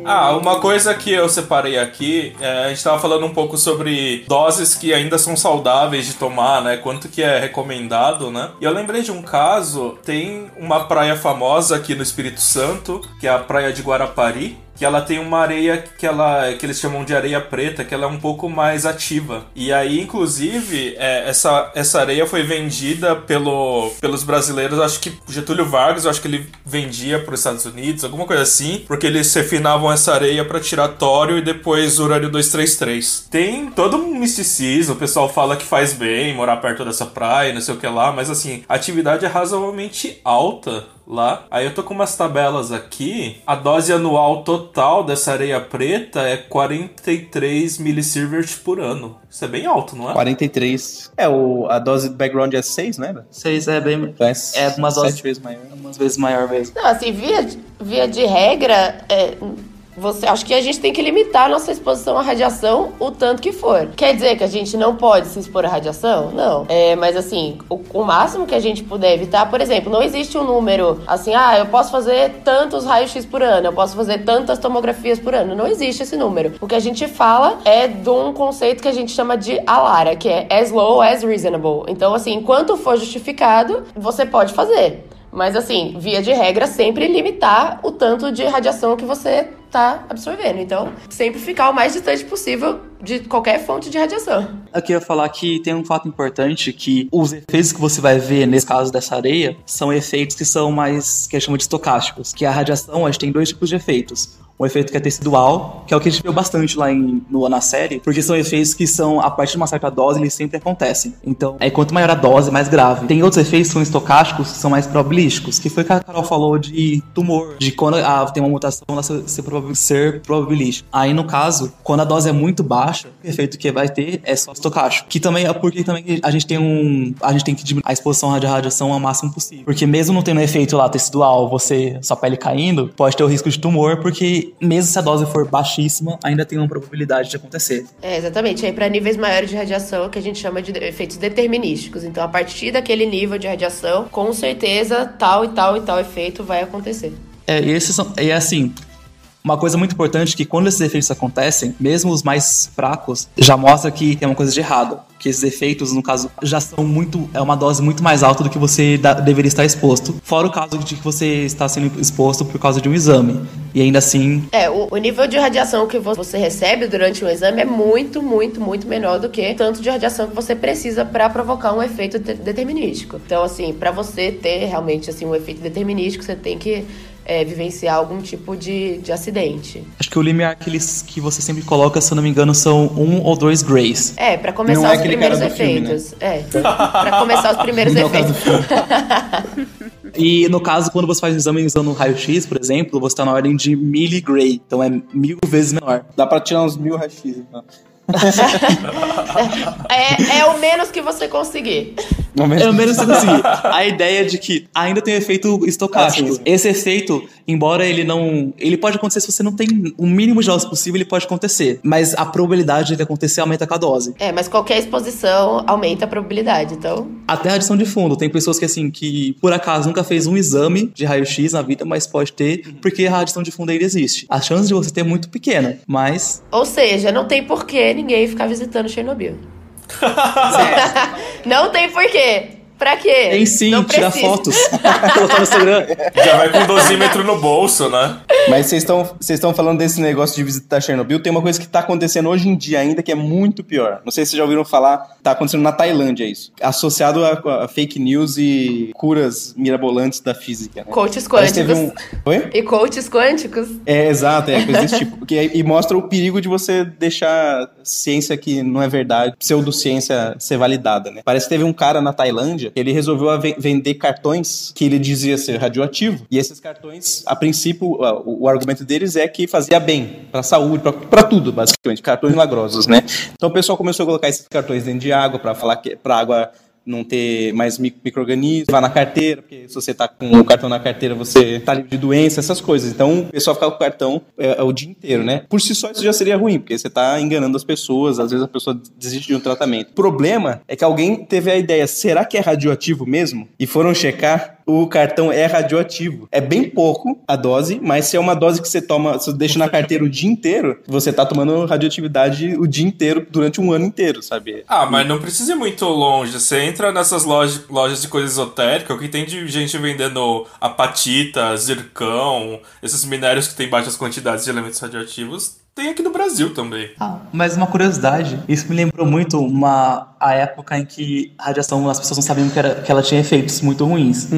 Ah, 0.05 0.37
uma 0.37 0.61
coisa 0.61 0.95
que 0.95 1.13
eu 1.13 1.29
separei 1.29 1.79
aqui, 1.79 2.35
é, 2.41 2.65
a 2.65 2.69
gente 2.69 2.83
tava 2.83 2.99
falando 2.99 3.27
um 3.27 3.35
pouco 3.35 3.57
sobre 3.57 4.25
doses 4.27 4.75
que 4.75 4.93
ainda 4.95 5.19
são 5.19 5.37
saudáveis 5.37 6.07
de 6.07 6.15
tomar, 6.15 6.63
né? 6.63 6.77
Quanto 6.77 7.09
que 7.09 7.23
é 7.23 7.39
recomendado, 7.39 8.31
né? 8.31 8.51
E 8.61 8.65
eu 8.65 8.73
lembrei 8.73 9.03
de 9.03 9.13
um 9.13 9.23
caso, 9.23 9.99
tem 10.05 10.51
uma 10.57 10.85
praia 10.85 11.17
famosa 11.17 11.77
aqui 11.77 11.95
no 11.95 12.03
Espírito 12.03 12.41
Santo, 12.41 13.01
que 13.21 13.27
é 13.27 13.31
a 13.31 13.39
praia 13.39 13.73
de 13.73 13.83
Guarapari, 13.83 14.59
que 14.81 14.85
ela 14.87 15.03
tem 15.03 15.19
uma 15.19 15.41
areia 15.41 15.77
que 15.77 16.07
ela 16.07 16.55
que 16.55 16.65
eles 16.65 16.81
chamam 16.81 17.05
de 17.05 17.15
areia 17.15 17.39
preta, 17.39 17.85
que 17.85 17.93
ela 17.93 18.05
é 18.05 18.09
um 18.09 18.19
pouco 18.19 18.49
mais 18.49 18.87
ativa. 18.87 19.45
E 19.55 19.71
aí, 19.71 20.01
inclusive, 20.01 20.95
é, 20.97 21.29
essa, 21.29 21.71
essa 21.75 22.01
areia 22.01 22.27
foi 22.27 22.45
vendida 22.45 23.15
pelo, 23.15 23.91
pelos 24.01 24.25
brasileiros, 24.25 24.81
acho 24.81 24.99
que 24.99 25.13
Getúlio 25.29 25.67
Vargas, 25.67 26.07
acho 26.07 26.23
que 26.23 26.29
ele 26.29 26.51
vendia 26.65 27.19
para 27.19 27.35
os 27.35 27.41
Estados 27.41 27.67
Unidos, 27.67 28.05
alguma 28.05 28.25
coisa 28.25 28.43
assim, 28.43 28.83
porque 28.87 29.07
eles 29.07 29.35
refinavam 29.35 29.93
essa 29.93 30.15
areia 30.15 30.47
para 30.47 30.59
tirar 30.59 30.89
tório 30.89 31.37
e 31.37 31.43
depois 31.43 31.99
urânio 31.99 32.31
233. 32.31 33.29
Tem 33.31 33.71
todo 33.71 33.99
um 33.99 34.19
misticismo, 34.19 34.95
o 34.95 34.99
pessoal 34.99 35.29
fala 35.29 35.59
que 35.59 35.67
faz 35.67 35.93
bem 35.93 36.35
morar 36.35 36.57
perto 36.57 36.87
dessa 36.87 37.05
praia, 37.05 37.53
não 37.53 37.61
sei 37.61 37.75
o 37.75 37.77
que 37.77 37.87
lá, 37.87 38.13
mas 38.13 38.31
assim, 38.31 38.65
a 38.67 38.77
atividade 38.77 39.27
é 39.27 39.29
razoavelmente 39.29 40.23
alta 40.25 40.87
lá. 41.11 41.45
Aí 41.51 41.65
eu 41.67 41.75
tô 41.75 41.83
com 41.83 41.93
umas 41.95 42.17
tabelas 42.17 42.71
aqui. 42.73 43.39
A 43.47 43.55
dose 43.55 43.93
anual 43.93 44.43
total 44.45 45.03
dessa 45.05 45.33
areia 45.33 45.61
preta 45.61 46.21
é 46.21 46.37
43 46.37 47.79
millisieverts 47.79 48.55
por 48.57 48.81
ano. 48.81 49.17
Isso 49.29 49.45
é 49.45 49.49
bem 49.49 49.67
alto, 49.67 49.97
não 49.97 50.11
é? 50.11 50.13
43. 50.15 51.13
É, 51.17 51.29
o, 51.29 51.67
a 51.69 51.79
dose 51.79 52.09
do 52.09 52.17
background 52.17 52.53
é 52.55 52.63
6, 52.63 52.99
né? 52.99 53.15
Seis 53.31 53.69
é 53.69 53.81
bem. 53.81 54.03
Então 54.03 54.27
é, 54.27 54.33
É 54.55 54.69
umas 54.77 54.95
doses- 54.95 55.13
sete 55.13 55.23
vezes 55.23 55.43
maior. 55.43 55.61
umas 55.75 55.97
vezes 55.97 56.17
maior 56.17 56.49
mesmo. 56.49 56.75
Não, 56.77 56.87
assim, 56.87 57.13
via, 57.13 57.47
via 57.81 58.09
de 58.09 58.25
regra, 58.25 59.05
é, 59.09 59.37
você, 59.97 60.27
acho 60.27 60.47
que 60.47 60.55
a 60.55 60.61
gente 60.61 60.81
tem 60.81 60.93
que 60.93 61.03
limitar 61.03 61.47
a 61.47 61.49
nossa 61.49 61.73
exposição 61.73 62.17
à 62.17 62.23
radiação 62.23 62.93
o 62.99 63.11
tanto 63.11 63.43
que 63.43 63.53
for. 63.53 63.89
Quer 63.97 64.15
dizer 64.15 64.37
que 64.37 64.45
a 64.45 64.47
gente 64.47 64.77
não 64.77 64.97
pode 64.97 65.27
se 65.27 65.39
expor 65.39 65.65
à 65.65 65.69
radiação? 65.69 66.31
Não. 66.31 66.67
É, 66.69 66.95
mas 66.97 67.17
assim, 67.17 67.59
o, 67.69 67.81
o 67.93 68.05
máximo 68.05 68.47
que 68.47 68.55
a 68.55 68.61
gente 68.61 68.83
puder 68.83 69.15
evitar, 69.15 69.51
por 69.51 69.61
exemplo, 69.61 69.91
não 69.91 70.03
existe 70.03 70.39
um 70.39 70.45
número 70.45 71.01
assim, 71.07 71.35
ah, 71.35 71.59
eu 71.59 71.67
posso 71.67 71.91
fazer 71.91 72.41
tantos 72.45 72.85
raios-x 72.85 73.25
por 73.27 73.43
ano, 73.43 73.67
eu 73.67 73.73
posso 73.73 73.97
fazer 73.97 74.25
tantas 74.25 74.59
tomografias 74.59 75.19
por 75.19 75.35
ano. 75.35 75.55
Não 75.55 75.67
existe 75.67 76.03
esse 76.03 76.17
número. 76.17 76.55
O 76.61 76.67
que 76.67 76.75
a 76.75 76.81
gente 76.81 77.07
fala 77.09 77.59
é 77.65 77.89
de 77.89 78.11
um 78.11 78.33
conceito 78.33 78.83
que 78.83 78.89
a 78.89 78.93
gente 78.93 79.13
chama 79.13 79.37
de 79.37 79.61
ALARA, 79.67 80.17
que 80.17 80.29
é 80.29 80.47
as 80.51 80.71
low 80.71 81.01
as 81.01 81.23
reasonable. 81.23 81.85
Então, 81.89 82.15
assim, 82.15 82.35
enquanto 82.35 82.77
for 82.77 82.97
justificado, 82.97 83.85
você 83.95 84.25
pode 84.25 84.53
fazer. 84.53 85.07
Mas 85.33 85.55
assim, 85.55 85.95
via 85.99 86.21
de 86.21 86.33
regra, 86.33 86.67
sempre 86.67 87.07
limitar 87.07 87.79
o 87.83 87.93
tanto 87.93 88.33
de 88.33 88.45
radiação 88.45 88.97
que 88.97 89.05
você 89.05 89.49
tá 89.71 90.05
absorvendo. 90.09 90.59
Então, 90.59 90.93
sempre 91.09 91.41
ficar 91.41 91.71
o 91.71 91.75
mais 91.75 91.93
distante 91.93 92.25
possível 92.25 92.81
de 93.03 93.21
qualquer 93.21 93.65
fonte 93.65 93.89
de 93.89 93.97
radiação. 93.99 94.47
Aqui 94.73 94.93
eu 94.93 94.99
ia 94.99 95.05
falar 95.05 95.29
que 95.31 95.59
tem 95.61 95.75
um 95.75 95.85
fato 95.85 96.07
importante 96.07 96.73
que 96.73 97.09
os 97.11 97.33
efeitos 97.33 97.73
que 97.73 97.81
você 97.81 98.01
vai 98.01 98.19
ver 98.19 98.47
nesse 98.47 98.67
caso 98.67 98.93
dessa 98.93 99.17
areia 99.17 99.57
são 99.65 99.93
efeitos 99.93 100.37
que 100.37 100.45
são 100.45 100.71
mais 100.71 101.27
que 101.27 101.37
a 101.37 101.39
gente 101.39 101.47
chama 101.47 101.57
de 101.59 101.65
estocásticos, 101.65 102.33
que 102.35 102.45
a 102.45 102.51
radiação 102.51 103.07
a 103.07 103.11
gente 103.11 103.21
tem 103.21 103.33
dois 103.33 103.49
tipos 103.49 103.69
de 103.69 103.77
efeitos. 103.77 104.39
Um 104.59 104.67
efeito 104.67 104.91
que 104.91 104.97
é 104.99 105.01
tecidual, 105.01 105.85
que 105.87 105.95
é 105.95 105.97
o 105.97 106.01
que 106.01 106.11
a 106.11 106.13
gente 106.13 106.23
viu 106.23 106.35
bastante 106.35 106.77
lá 106.77 106.93
em, 106.93 107.23
no, 107.31 107.49
na 107.49 107.63
série, 107.63 107.99
porque 107.99 108.21
são 108.21 108.37
efeitos 108.37 108.75
que 108.75 108.87
são, 108.87 109.19
a 109.19 109.31
partir 109.31 109.53
de 109.53 109.57
uma 109.57 109.67
certa 109.67 109.89
dose, 109.91 110.21
eles 110.21 110.35
sempre 110.35 110.59
acontecem. 110.59 111.15
Então, 111.25 111.57
é 111.59 111.71
quanto 111.71 111.95
maior 111.95 112.11
a 112.11 112.15
dose, 112.15 112.51
mais 112.51 112.69
grave. 112.69 113.07
Tem 113.07 113.23
outros 113.23 113.41
efeitos 113.41 113.69
que 113.69 113.73
são 113.73 113.81
estocásticos, 113.81 114.53
que 114.53 114.59
são 114.59 114.71
mais 114.71 114.87
probabilísticos, 114.87 115.59
que 115.59 115.71
foi 115.71 115.83
o 115.83 115.87
que 115.87 115.93
a 115.95 116.01
Carol 116.01 116.25
falou 116.25 116.59
de 116.59 117.03
tumor, 117.15 117.57
de 117.59 117.73
quando 117.73 117.97
ah, 117.97 118.31
tem 118.31 118.43
uma 118.43 118.51
mutação, 118.51 118.85
ela 118.91 119.01
proba- 119.43 119.60
ser 119.75 120.21
probabilístico. 120.21 120.89
Aí, 120.93 121.13
no 121.13 121.25
caso, 121.25 121.73
quando 121.83 122.01
a 122.01 122.05
dose 122.05 122.29
é 122.29 122.33
muito 122.33 122.63
baixa, 122.63 123.09
o 123.23 123.27
efeito 123.27 123.59
que 123.59 123.71
vai 123.71 123.89
ter 123.89 124.21
é 124.25 124.35
só 124.37 124.53
estocástico. 124.53 125.09
Que 125.09 125.21
também 125.21 125.47
é 125.47 125.53
porque 125.53 125.85
também 125.85 126.21
a 126.23 126.31
gente 126.31 126.47
tem 126.47 126.59
um. 126.59 127.15
A 127.23 127.33
gente 127.33 127.45
tem 127.45 127.55
que 127.55 127.65
diminuir 127.65 127.85
a 127.87 127.93
exposição 127.93 128.35
à 128.35 128.39
radiação 128.39 128.93
ao 128.93 129.01
máximo 129.01 129.33
possível. 129.33 129.65
Porque 129.65 129.87
mesmo 129.87 130.15
não 130.15 130.23
tendo 130.23 130.41
efeito 130.41 130.77
lá 130.77 130.89
tecidual, 130.89 131.49
você, 131.49 131.99
sua 132.03 132.17
pele 132.17 132.37
caindo, 132.37 132.91
pode 132.97 133.17
ter 133.17 133.23
o 133.23 133.27
risco 133.27 133.49
de 133.49 133.59
tumor, 133.59 133.99
porque 134.01 134.53
mesmo 134.61 134.91
se 134.91 134.99
a 134.99 135.03
dose 135.03 135.27
for 135.27 135.49
baixíssima, 135.49 136.19
ainda 136.23 136.45
tem 136.45 136.59
uma 136.59 136.69
probabilidade 136.69 137.31
de 137.31 137.37
acontecer. 137.37 137.87
É, 138.03 138.17
exatamente. 138.17 138.65
Aí, 138.65 138.73
para 138.73 138.89
níveis 138.89 139.17
maiores 139.17 139.51
de 139.51 139.57
radiação, 139.57 140.09
que 140.09 140.19
a 140.19 140.23
gente 140.23 140.39
chama 140.39 140.63
de 140.63 140.73
efeitos 140.85 141.17
determinísticos. 141.17 142.05
Então, 142.05 142.23
a 142.23 142.29
partir 142.29 142.73
daquele 142.73 143.07
nível 143.07 143.39
de 143.39 143.47
radiação, 143.47 144.07
com 144.11 144.33
certeza, 144.33 145.07
tal 145.19 145.45
e 145.45 145.49
tal 145.49 145.77
e 145.77 145.81
tal 145.81 146.01
efeito 146.01 146.43
vai 146.43 146.63
acontecer. 146.63 147.13
É, 147.47 147.61
e 147.61 147.71
esses 147.71 147.95
são, 147.95 148.13
é 148.17 148.33
assim, 148.33 148.73
uma 149.43 149.57
coisa 149.57 149.79
muito 149.79 149.93
importante 149.93 150.35
é 150.35 150.37
que 150.37 150.45
quando 150.45 150.67
esses 150.69 150.81
efeitos 150.81 151.11
acontecem, 151.11 151.75
mesmo 151.81 152.13
os 152.13 152.23
mais 152.23 152.71
fracos, 152.75 153.29
já 153.39 153.57
mostra 153.57 153.91
que 153.91 154.15
tem 154.17 154.29
uma 154.29 154.35
coisa 154.35 154.53
de 154.53 154.61
errado. 154.61 154.99
Que 155.19 155.29
esses 155.29 155.43
efeitos, 155.43 155.93
no 155.93 156.03
caso, 156.03 156.31
já 156.43 156.59
são 156.61 156.83
muito. 156.83 157.29
É 157.35 157.41
uma 157.43 157.55
dose 157.55 157.83
muito 157.83 158.03
mais 158.03 158.23
alta 158.23 158.43
do 158.43 158.49
que 158.49 158.59
você 158.59 158.97
da- 158.97 159.13
deveria 159.13 159.49
estar 159.49 159.67
exposto. 159.67 160.15
Fora 160.23 160.47
o 160.47 160.51
caso 160.51 160.79
de 160.79 160.95
que 160.95 161.03
você 161.05 161.45
está 161.45 161.69
sendo 161.69 162.01
exposto 162.01 162.43
por 162.43 162.59
causa 162.59 162.81
de 162.81 162.89
um 162.89 162.95
exame. 162.95 163.39
E 163.75 163.83
ainda 163.83 163.99
assim, 163.99 164.45
É, 164.51 164.71
o, 164.71 164.89
o 164.91 164.97
nível 164.97 165.27
de 165.27 165.37
radiação 165.37 165.87
que 165.87 165.99
vo- 165.99 166.15
você 166.15 166.39
recebe 166.39 166.87
durante 166.87 167.23
um 167.23 167.29
exame 167.29 167.61
é 167.61 167.67
muito, 167.67 168.23
muito, 168.23 168.63
muito 168.63 168.87
menor 168.87 169.19
do 169.21 169.29
que 169.29 169.53
tanto 169.53 169.83
de 169.83 169.91
radiação 169.91 170.27
que 170.27 170.35
você 170.35 170.55
precisa 170.57 171.05
para 171.05 171.29
provocar 171.29 171.75
um 171.75 171.83
efeito 171.83 172.19
de- 172.19 172.35
determinístico. 172.35 173.21
Então, 173.27 173.43
assim, 173.43 173.75
para 173.75 173.91
você 173.91 174.33
ter 174.33 174.65
realmente 174.67 175.11
assim 175.11 175.27
um 175.27 175.35
efeito 175.35 175.61
determinístico, 175.61 176.25
você 176.25 176.35
tem 176.35 176.57
que 176.57 176.87
é, 177.31 177.45
vivenciar 177.45 177.95
algum 177.95 178.21
tipo 178.21 178.57
de, 178.57 178.99
de 178.99 179.13
acidente. 179.13 179.85
acho 180.01 180.11
que 180.11 180.19
o 180.19 180.23
limiar 180.23 180.57
que, 180.57 180.69
eles, 180.69 181.01
que 181.07 181.21
você 181.21 181.41
sempre 181.41 181.63
coloca, 181.63 182.01
se 182.01 182.11
eu 182.13 182.17
não 182.17 182.25
me 182.25 182.29
engano, 182.29 182.53
são 182.53 182.87
um 182.87 183.23
ou 183.23 183.37
dois 183.37 183.63
grays. 183.63 184.15
É, 184.17 184.37
pra 184.37 184.53
começar 184.53 184.81
Não 184.81 184.89
é 184.89 184.95
os 184.95 184.99
aquele 184.99 185.17
primeiros 185.17 185.39
filme, 185.39 185.79
efeitos. 185.79 186.15
É. 186.19 186.39
Pra 186.51 187.21
começar 187.23 187.53
os 187.53 187.63
primeiros 187.63 187.95
Não 187.95 188.03
é 188.03 188.07
efeitos. 188.07 188.37
E 190.17 190.49
no 190.49 190.61
caso, 190.61 190.91
quando 190.91 191.07
você 191.07 191.21
faz 191.21 191.35
o 191.35 191.37
exame 191.37 191.65
usando 191.65 191.93
raio-x, 191.93 192.45
por 192.45 192.59
exemplo, 192.59 192.99
você 192.99 193.13
está 193.13 193.25
na 193.25 193.33
ordem 193.33 193.55
de 193.55 193.77
milligray. 193.77 194.61
Então 194.67 194.83
é 194.83 194.91
mil 195.15 195.39
vezes 195.47 195.73
menor. 195.73 196.05
Dá 196.17 196.27
pra 196.27 196.41
tirar 196.41 196.65
uns 196.65 196.77
mil 196.77 196.97
rachis. 196.97 197.37
Então. 197.37 197.63
É, 199.89 200.41
é 200.41 200.45
o 200.47 200.59
menos 200.59 200.91
que 200.91 201.01
você 201.01 201.29
conseguir. 201.29 201.95
Não 202.35 202.45
É 202.45 202.49
mesmo? 202.49 202.71
o 202.71 202.75
menos 202.75 202.97
que 202.99 203.05
você 203.05 203.13
conseguir. 203.13 203.43
A 203.65 203.85
ideia 203.85 204.25
de 204.25 204.39
que 204.39 204.67
ainda 204.75 205.01
tem 205.01 205.15
um 205.15 205.19
efeito 205.19 205.67
estocástico. 205.67 206.37
Ah. 206.39 206.43
Esse 206.45 206.69
efeito, 206.69 207.23
embora 207.47 207.85
ele 207.87 208.05
não. 208.05 208.53
Ele 208.59 208.77
pode 208.77 208.97
acontecer 208.97 209.21
se 209.21 209.31
você 209.33 209.43
não 209.43 209.53
tem 209.53 209.69
o 209.97 210.07
mínimo 210.07 210.41
de 210.41 210.47
dose 210.47 210.69
possível, 210.69 210.97
ele 210.97 211.05
pode 211.05 211.25
acontecer. 211.25 211.81
Mas 211.83 212.15
a 212.15 212.25
probabilidade 212.25 212.97
de 212.97 213.03
acontecer 213.03 213.41
aumenta 213.41 213.67
com 213.67 213.75
a 213.75 213.79
dose. 213.79 214.15
É, 214.19 214.33
mas 214.33 214.49
qualquer 214.49 214.79
exposição 214.79 215.65
aumenta 215.67 216.05
a 216.05 216.09
probabilidade. 216.09 216.75
Então, 216.75 217.09
Até 217.27 217.49
a 217.49 217.53
radiação 217.53 217.77
de 217.77 217.85
fundo. 217.85 218.17
Tem 218.17 218.29
pessoas 218.29 218.59
que, 218.59 218.65
assim, 218.65 218.91
que 218.91 219.37
por 219.41 219.53
acaso 219.53 219.89
nunca 219.89 220.05
fez 220.05 220.27
um 220.27 220.37
exame 220.37 220.91
de 220.95 221.05
raio-x 221.05 221.53
na 221.53 221.63
vida, 221.63 221.85
mas 221.85 222.07
pode 222.07 222.33
ter, 222.33 222.75
porque 222.81 223.07
a 223.07 223.11
radiação 223.11 223.43
de 223.43 223.51
fundo 223.51 223.71
ainda 223.71 223.85
existe. 223.85 224.27
A 224.29 224.41
chance 224.41 224.69
de 224.69 224.75
você 224.75 224.91
ter 224.91 225.01
é 225.01 225.05
muito 225.05 225.29
pequena, 225.29 225.79
mas. 225.87 226.43
ou 226.53 226.65
seja, 226.65 227.11
não 227.11 227.27
tem 227.27 227.43
porquê 227.45 227.95
ninguém 227.95 228.29
ficar 228.29 228.47
visitando 228.47 228.89
Chernobyl. 228.89 229.35
não 231.45 231.71
tem 231.71 231.91
porquê. 231.91 232.60
Pra 232.81 232.97
quê? 232.97 233.29
Tem 233.31 233.45
sim, 233.45 233.71
não 233.71 233.85
tirar 233.85 234.11
precisa. 234.11 234.33
fotos. 234.33 234.57
Colocar 235.13 235.37
no 235.37 235.43
Instagram. 235.43 235.87
Já 236.17 236.37
vai 236.39 236.51
com 236.51 236.67
dosímetro 236.67 237.23
no 237.23 237.39
bolso, 237.39 237.91
né? 237.91 238.17
Mas 238.49 238.67
vocês 238.67 238.83
estão 238.83 239.05
vocês 239.21 239.37
estão 239.37 239.53
falando 239.53 239.77
desse 239.77 240.01
negócio 240.01 240.35
de 240.35 240.43
visitar 240.43 240.81
Chernobyl. 240.81 241.21
Tem 241.21 241.31
uma 241.31 241.43
coisa 241.43 241.61
que 241.61 241.69
tá 241.69 241.81
acontecendo 241.81 242.31
hoje 242.31 242.49
em 242.49 242.57
dia 242.57 242.81
ainda 242.81 243.03
que 243.03 243.13
é 243.13 243.15
muito 243.15 243.63
pior. 243.63 244.01
Não 244.03 244.11
sei 244.11 244.25
se 244.25 244.31
vocês 244.31 244.39
já 244.39 244.45
ouviram 244.45 244.65
falar. 244.65 245.15
Tá 245.23 245.33
acontecendo 245.33 245.61
na 245.61 245.73
Tailândia 245.73 246.25
isso. 246.25 246.51
Associado 246.63 247.23
a, 247.23 247.65
a 247.65 247.69
fake 247.69 247.99
news 247.99 248.39
e 248.39 248.91
curas 248.95 249.53
mirabolantes 249.59 250.21
da 250.21 250.35
física. 250.35 250.81
Né? 250.81 250.91
Coaches 250.91 251.29
que 251.29 251.37
quânticos. 251.37 251.79
um... 251.79 251.93
Oi? 252.25 252.49
E 252.55 252.63
coaches 252.63 253.11
quânticos. 253.11 253.69
É, 253.85 254.09
exato, 254.09 254.51
é 254.51 254.65
coisa 254.65 254.81
desse 254.81 254.99
tipo. 254.99 255.19
Porque, 255.19 255.51
e 255.53 255.63
mostra 255.63 255.99
o 255.99 256.03
perigo 256.09 256.41
de 256.41 256.49
você 256.49 256.83
deixar 256.83 257.69
ciência 257.85 258.35
que 258.39 258.63
não 258.63 258.83
é 258.83 258.89
verdade, 258.89 259.35
pseudociência 259.39 260.35
ser 260.39 260.57
validada, 260.57 261.11
né? 261.11 261.21
Parece 261.25 261.47
que 261.47 261.51
teve 261.51 261.65
um 261.65 261.73
cara 261.73 262.01
na 262.01 262.13
Tailândia, 262.13 262.70
ele 262.75 262.93
resolveu 262.93 263.31
a 263.31 263.37
ve- 263.37 263.57
vender 263.59 263.95
cartões 263.95 264.73
que 264.75 264.85
ele 264.85 264.99
dizia 264.99 265.37
ser 265.39 265.57
radioativo. 265.59 266.27
E 266.31 266.39
esses 266.39 266.59
cartões, 266.61 267.23
a 267.27 267.35
princípio, 267.37 267.87
o, 267.89 268.43
o 268.45 268.49
argumento 268.49 268.85
deles 268.85 269.17
é 269.17 269.27
que 269.29 269.47
fazia 269.47 269.79
bem 269.81 270.27
pra 270.31 270.43
saúde, 270.43 270.83
pra, 270.83 270.93
pra 270.93 271.23
tudo, 271.23 271.53
basicamente. 271.53 272.03
Cartões 272.03 272.33
milagrosos, 272.33 272.87
né? 272.87 273.03
Então 273.35 273.49
o 273.49 273.53
pessoal 273.53 273.77
começou 273.79 274.05
a 274.05 274.07
colocar 274.07 274.29
esses 274.29 274.47
cartões 274.49 274.85
dentro 274.85 275.01
de 275.01 275.13
água 275.13 275.39
pra 275.39 275.55
falar 275.55 275.77
que 275.77 275.97
pra 275.97 276.17
água 276.19 276.51
não 276.85 277.05
ter 277.05 277.53
mais 277.53 277.79
mi- 277.79 277.95
micro-organismos, 278.05 278.67
vá 278.71 278.81
na 278.81 278.91
carteira, 278.91 279.43
porque 279.43 279.69
se 279.69 279.75
você 279.75 279.93
tá 279.95 280.09
com 280.09 280.31
o 280.33 280.45
cartão 280.45 280.69
na 280.69 280.81
carteira, 280.81 281.15
você 281.15 281.61
tá 281.61 281.75
livre 281.75 281.91
de 281.91 281.99
doença, 281.99 282.41
essas 282.41 282.61
coisas. 282.61 282.91
Então, 282.91 283.21
o 283.21 283.27
pessoal 283.27 283.55
fica 283.55 283.69
com 283.71 283.77
o 283.77 283.79
cartão 283.79 284.23
é, 284.39 284.59
é 284.59 284.63
o 284.63 284.73
dia 284.73 284.89
inteiro, 284.89 285.23
né? 285.23 285.43
Por 285.49 285.61
si 285.61 285.75
só, 285.75 285.91
isso 285.91 286.03
já 286.03 286.13
seria 286.13 286.37
ruim, 286.37 286.59
porque 286.59 286.77
você 286.77 286.89
tá 286.91 287.21
enganando 287.21 287.57
as 287.57 287.65
pessoas, 287.65 288.19
às 288.19 288.31
vezes 288.31 288.45
a 288.45 288.49
pessoa 288.49 288.79
desiste 288.99 289.29
de 289.29 289.35
um 289.37 289.41
tratamento. 289.41 289.91
O 289.91 289.95
problema 289.95 290.63
é 290.67 290.75
que 290.75 290.85
alguém 290.85 291.25
teve 291.25 291.51
a 291.51 291.57
ideia, 291.57 291.87
será 291.87 292.25
que 292.25 292.37
é 292.37 292.41
radioativo 292.41 293.07
mesmo? 293.07 293.49
E 293.59 293.67
foram 293.67 293.95
checar, 293.95 294.59
o 294.71 294.87
cartão 294.87 295.33
é 295.33 295.47
radioativo. 295.47 296.29
É 296.31 296.41
bem 296.41 296.69
pouco 296.69 297.19
a 297.27 297.37
dose, 297.37 297.81
mas 297.83 298.07
se 298.07 298.17
é 298.17 298.21
uma 298.21 298.35
dose 298.35 298.61
que 298.63 298.69
você 298.69 298.81
toma, 298.81 299.15
você 299.15 299.33
deixa 299.33 299.59
na 299.59 299.69
carteira 299.69 300.05
o 300.05 300.09
dia 300.09 300.31
inteiro, 300.31 300.81
você 300.87 301.13
tá 301.13 301.25
tomando 301.27 301.65
radioatividade 301.67 302.55
o 302.57 302.67
dia 302.67 302.87
inteiro, 302.87 303.27
durante 303.31 303.61
um 303.61 303.73
ano 303.73 303.85
inteiro, 303.85 304.23
sabe? 304.23 304.65
Ah, 304.69 304.87
mas 304.87 305.07
não 305.07 305.19
precisa 305.19 305.53
ir 305.53 305.57
muito 305.57 305.85
longe. 305.85 306.33
Você 306.33 306.61
entra 306.61 306.93
nessas 306.93 307.25
lojas, 307.25 307.63
lojas 307.69 308.03
de 308.03 308.09
coisa 308.09 308.27
esotérica, 308.27 308.95
o 308.95 308.99
que 308.99 309.09
tem 309.09 309.25
de 309.25 309.47
gente 309.49 309.77
vendendo 309.79 310.47
apatita, 310.61 311.57
zircão, 311.57 312.61
esses 312.83 313.05
minérios 313.05 313.49
que 313.49 313.55
tem 313.55 313.69
baixas 313.69 313.97
quantidades 313.97 314.45
de 314.45 314.51
elementos 314.51 314.79
radioativos, 314.79 315.61
tem 315.81 315.89
aqui 315.89 316.03
no 316.03 316.11
Brasil 316.11 316.53
também. 316.53 316.91
Ah, 317.01 317.17
mas 317.33 317.57
uma 317.57 317.67
curiosidade, 317.67 318.39
isso 318.47 318.69
me 318.69 318.77
lembrou 318.77 319.07
muito 319.07 319.43
uma 319.43 320.09
a 320.21 320.35
época 320.35 320.77
em 320.77 320.85
que 320.85 321.33
a 321.39 321.47
radiação 321.47 321.89
as 321.89 321.99
pessoas 321.99 322.19
não 322.19 322.23
sabiam 322.23 322.51
que, 322.51 322.59
era, 322.59 322.75
que 322.75 322.93
ela 322.93 323.03
tinha 323.03 323.21
efeitos 323.21 323.63
muito 323.63 323.85
ruins. 323.87 324.29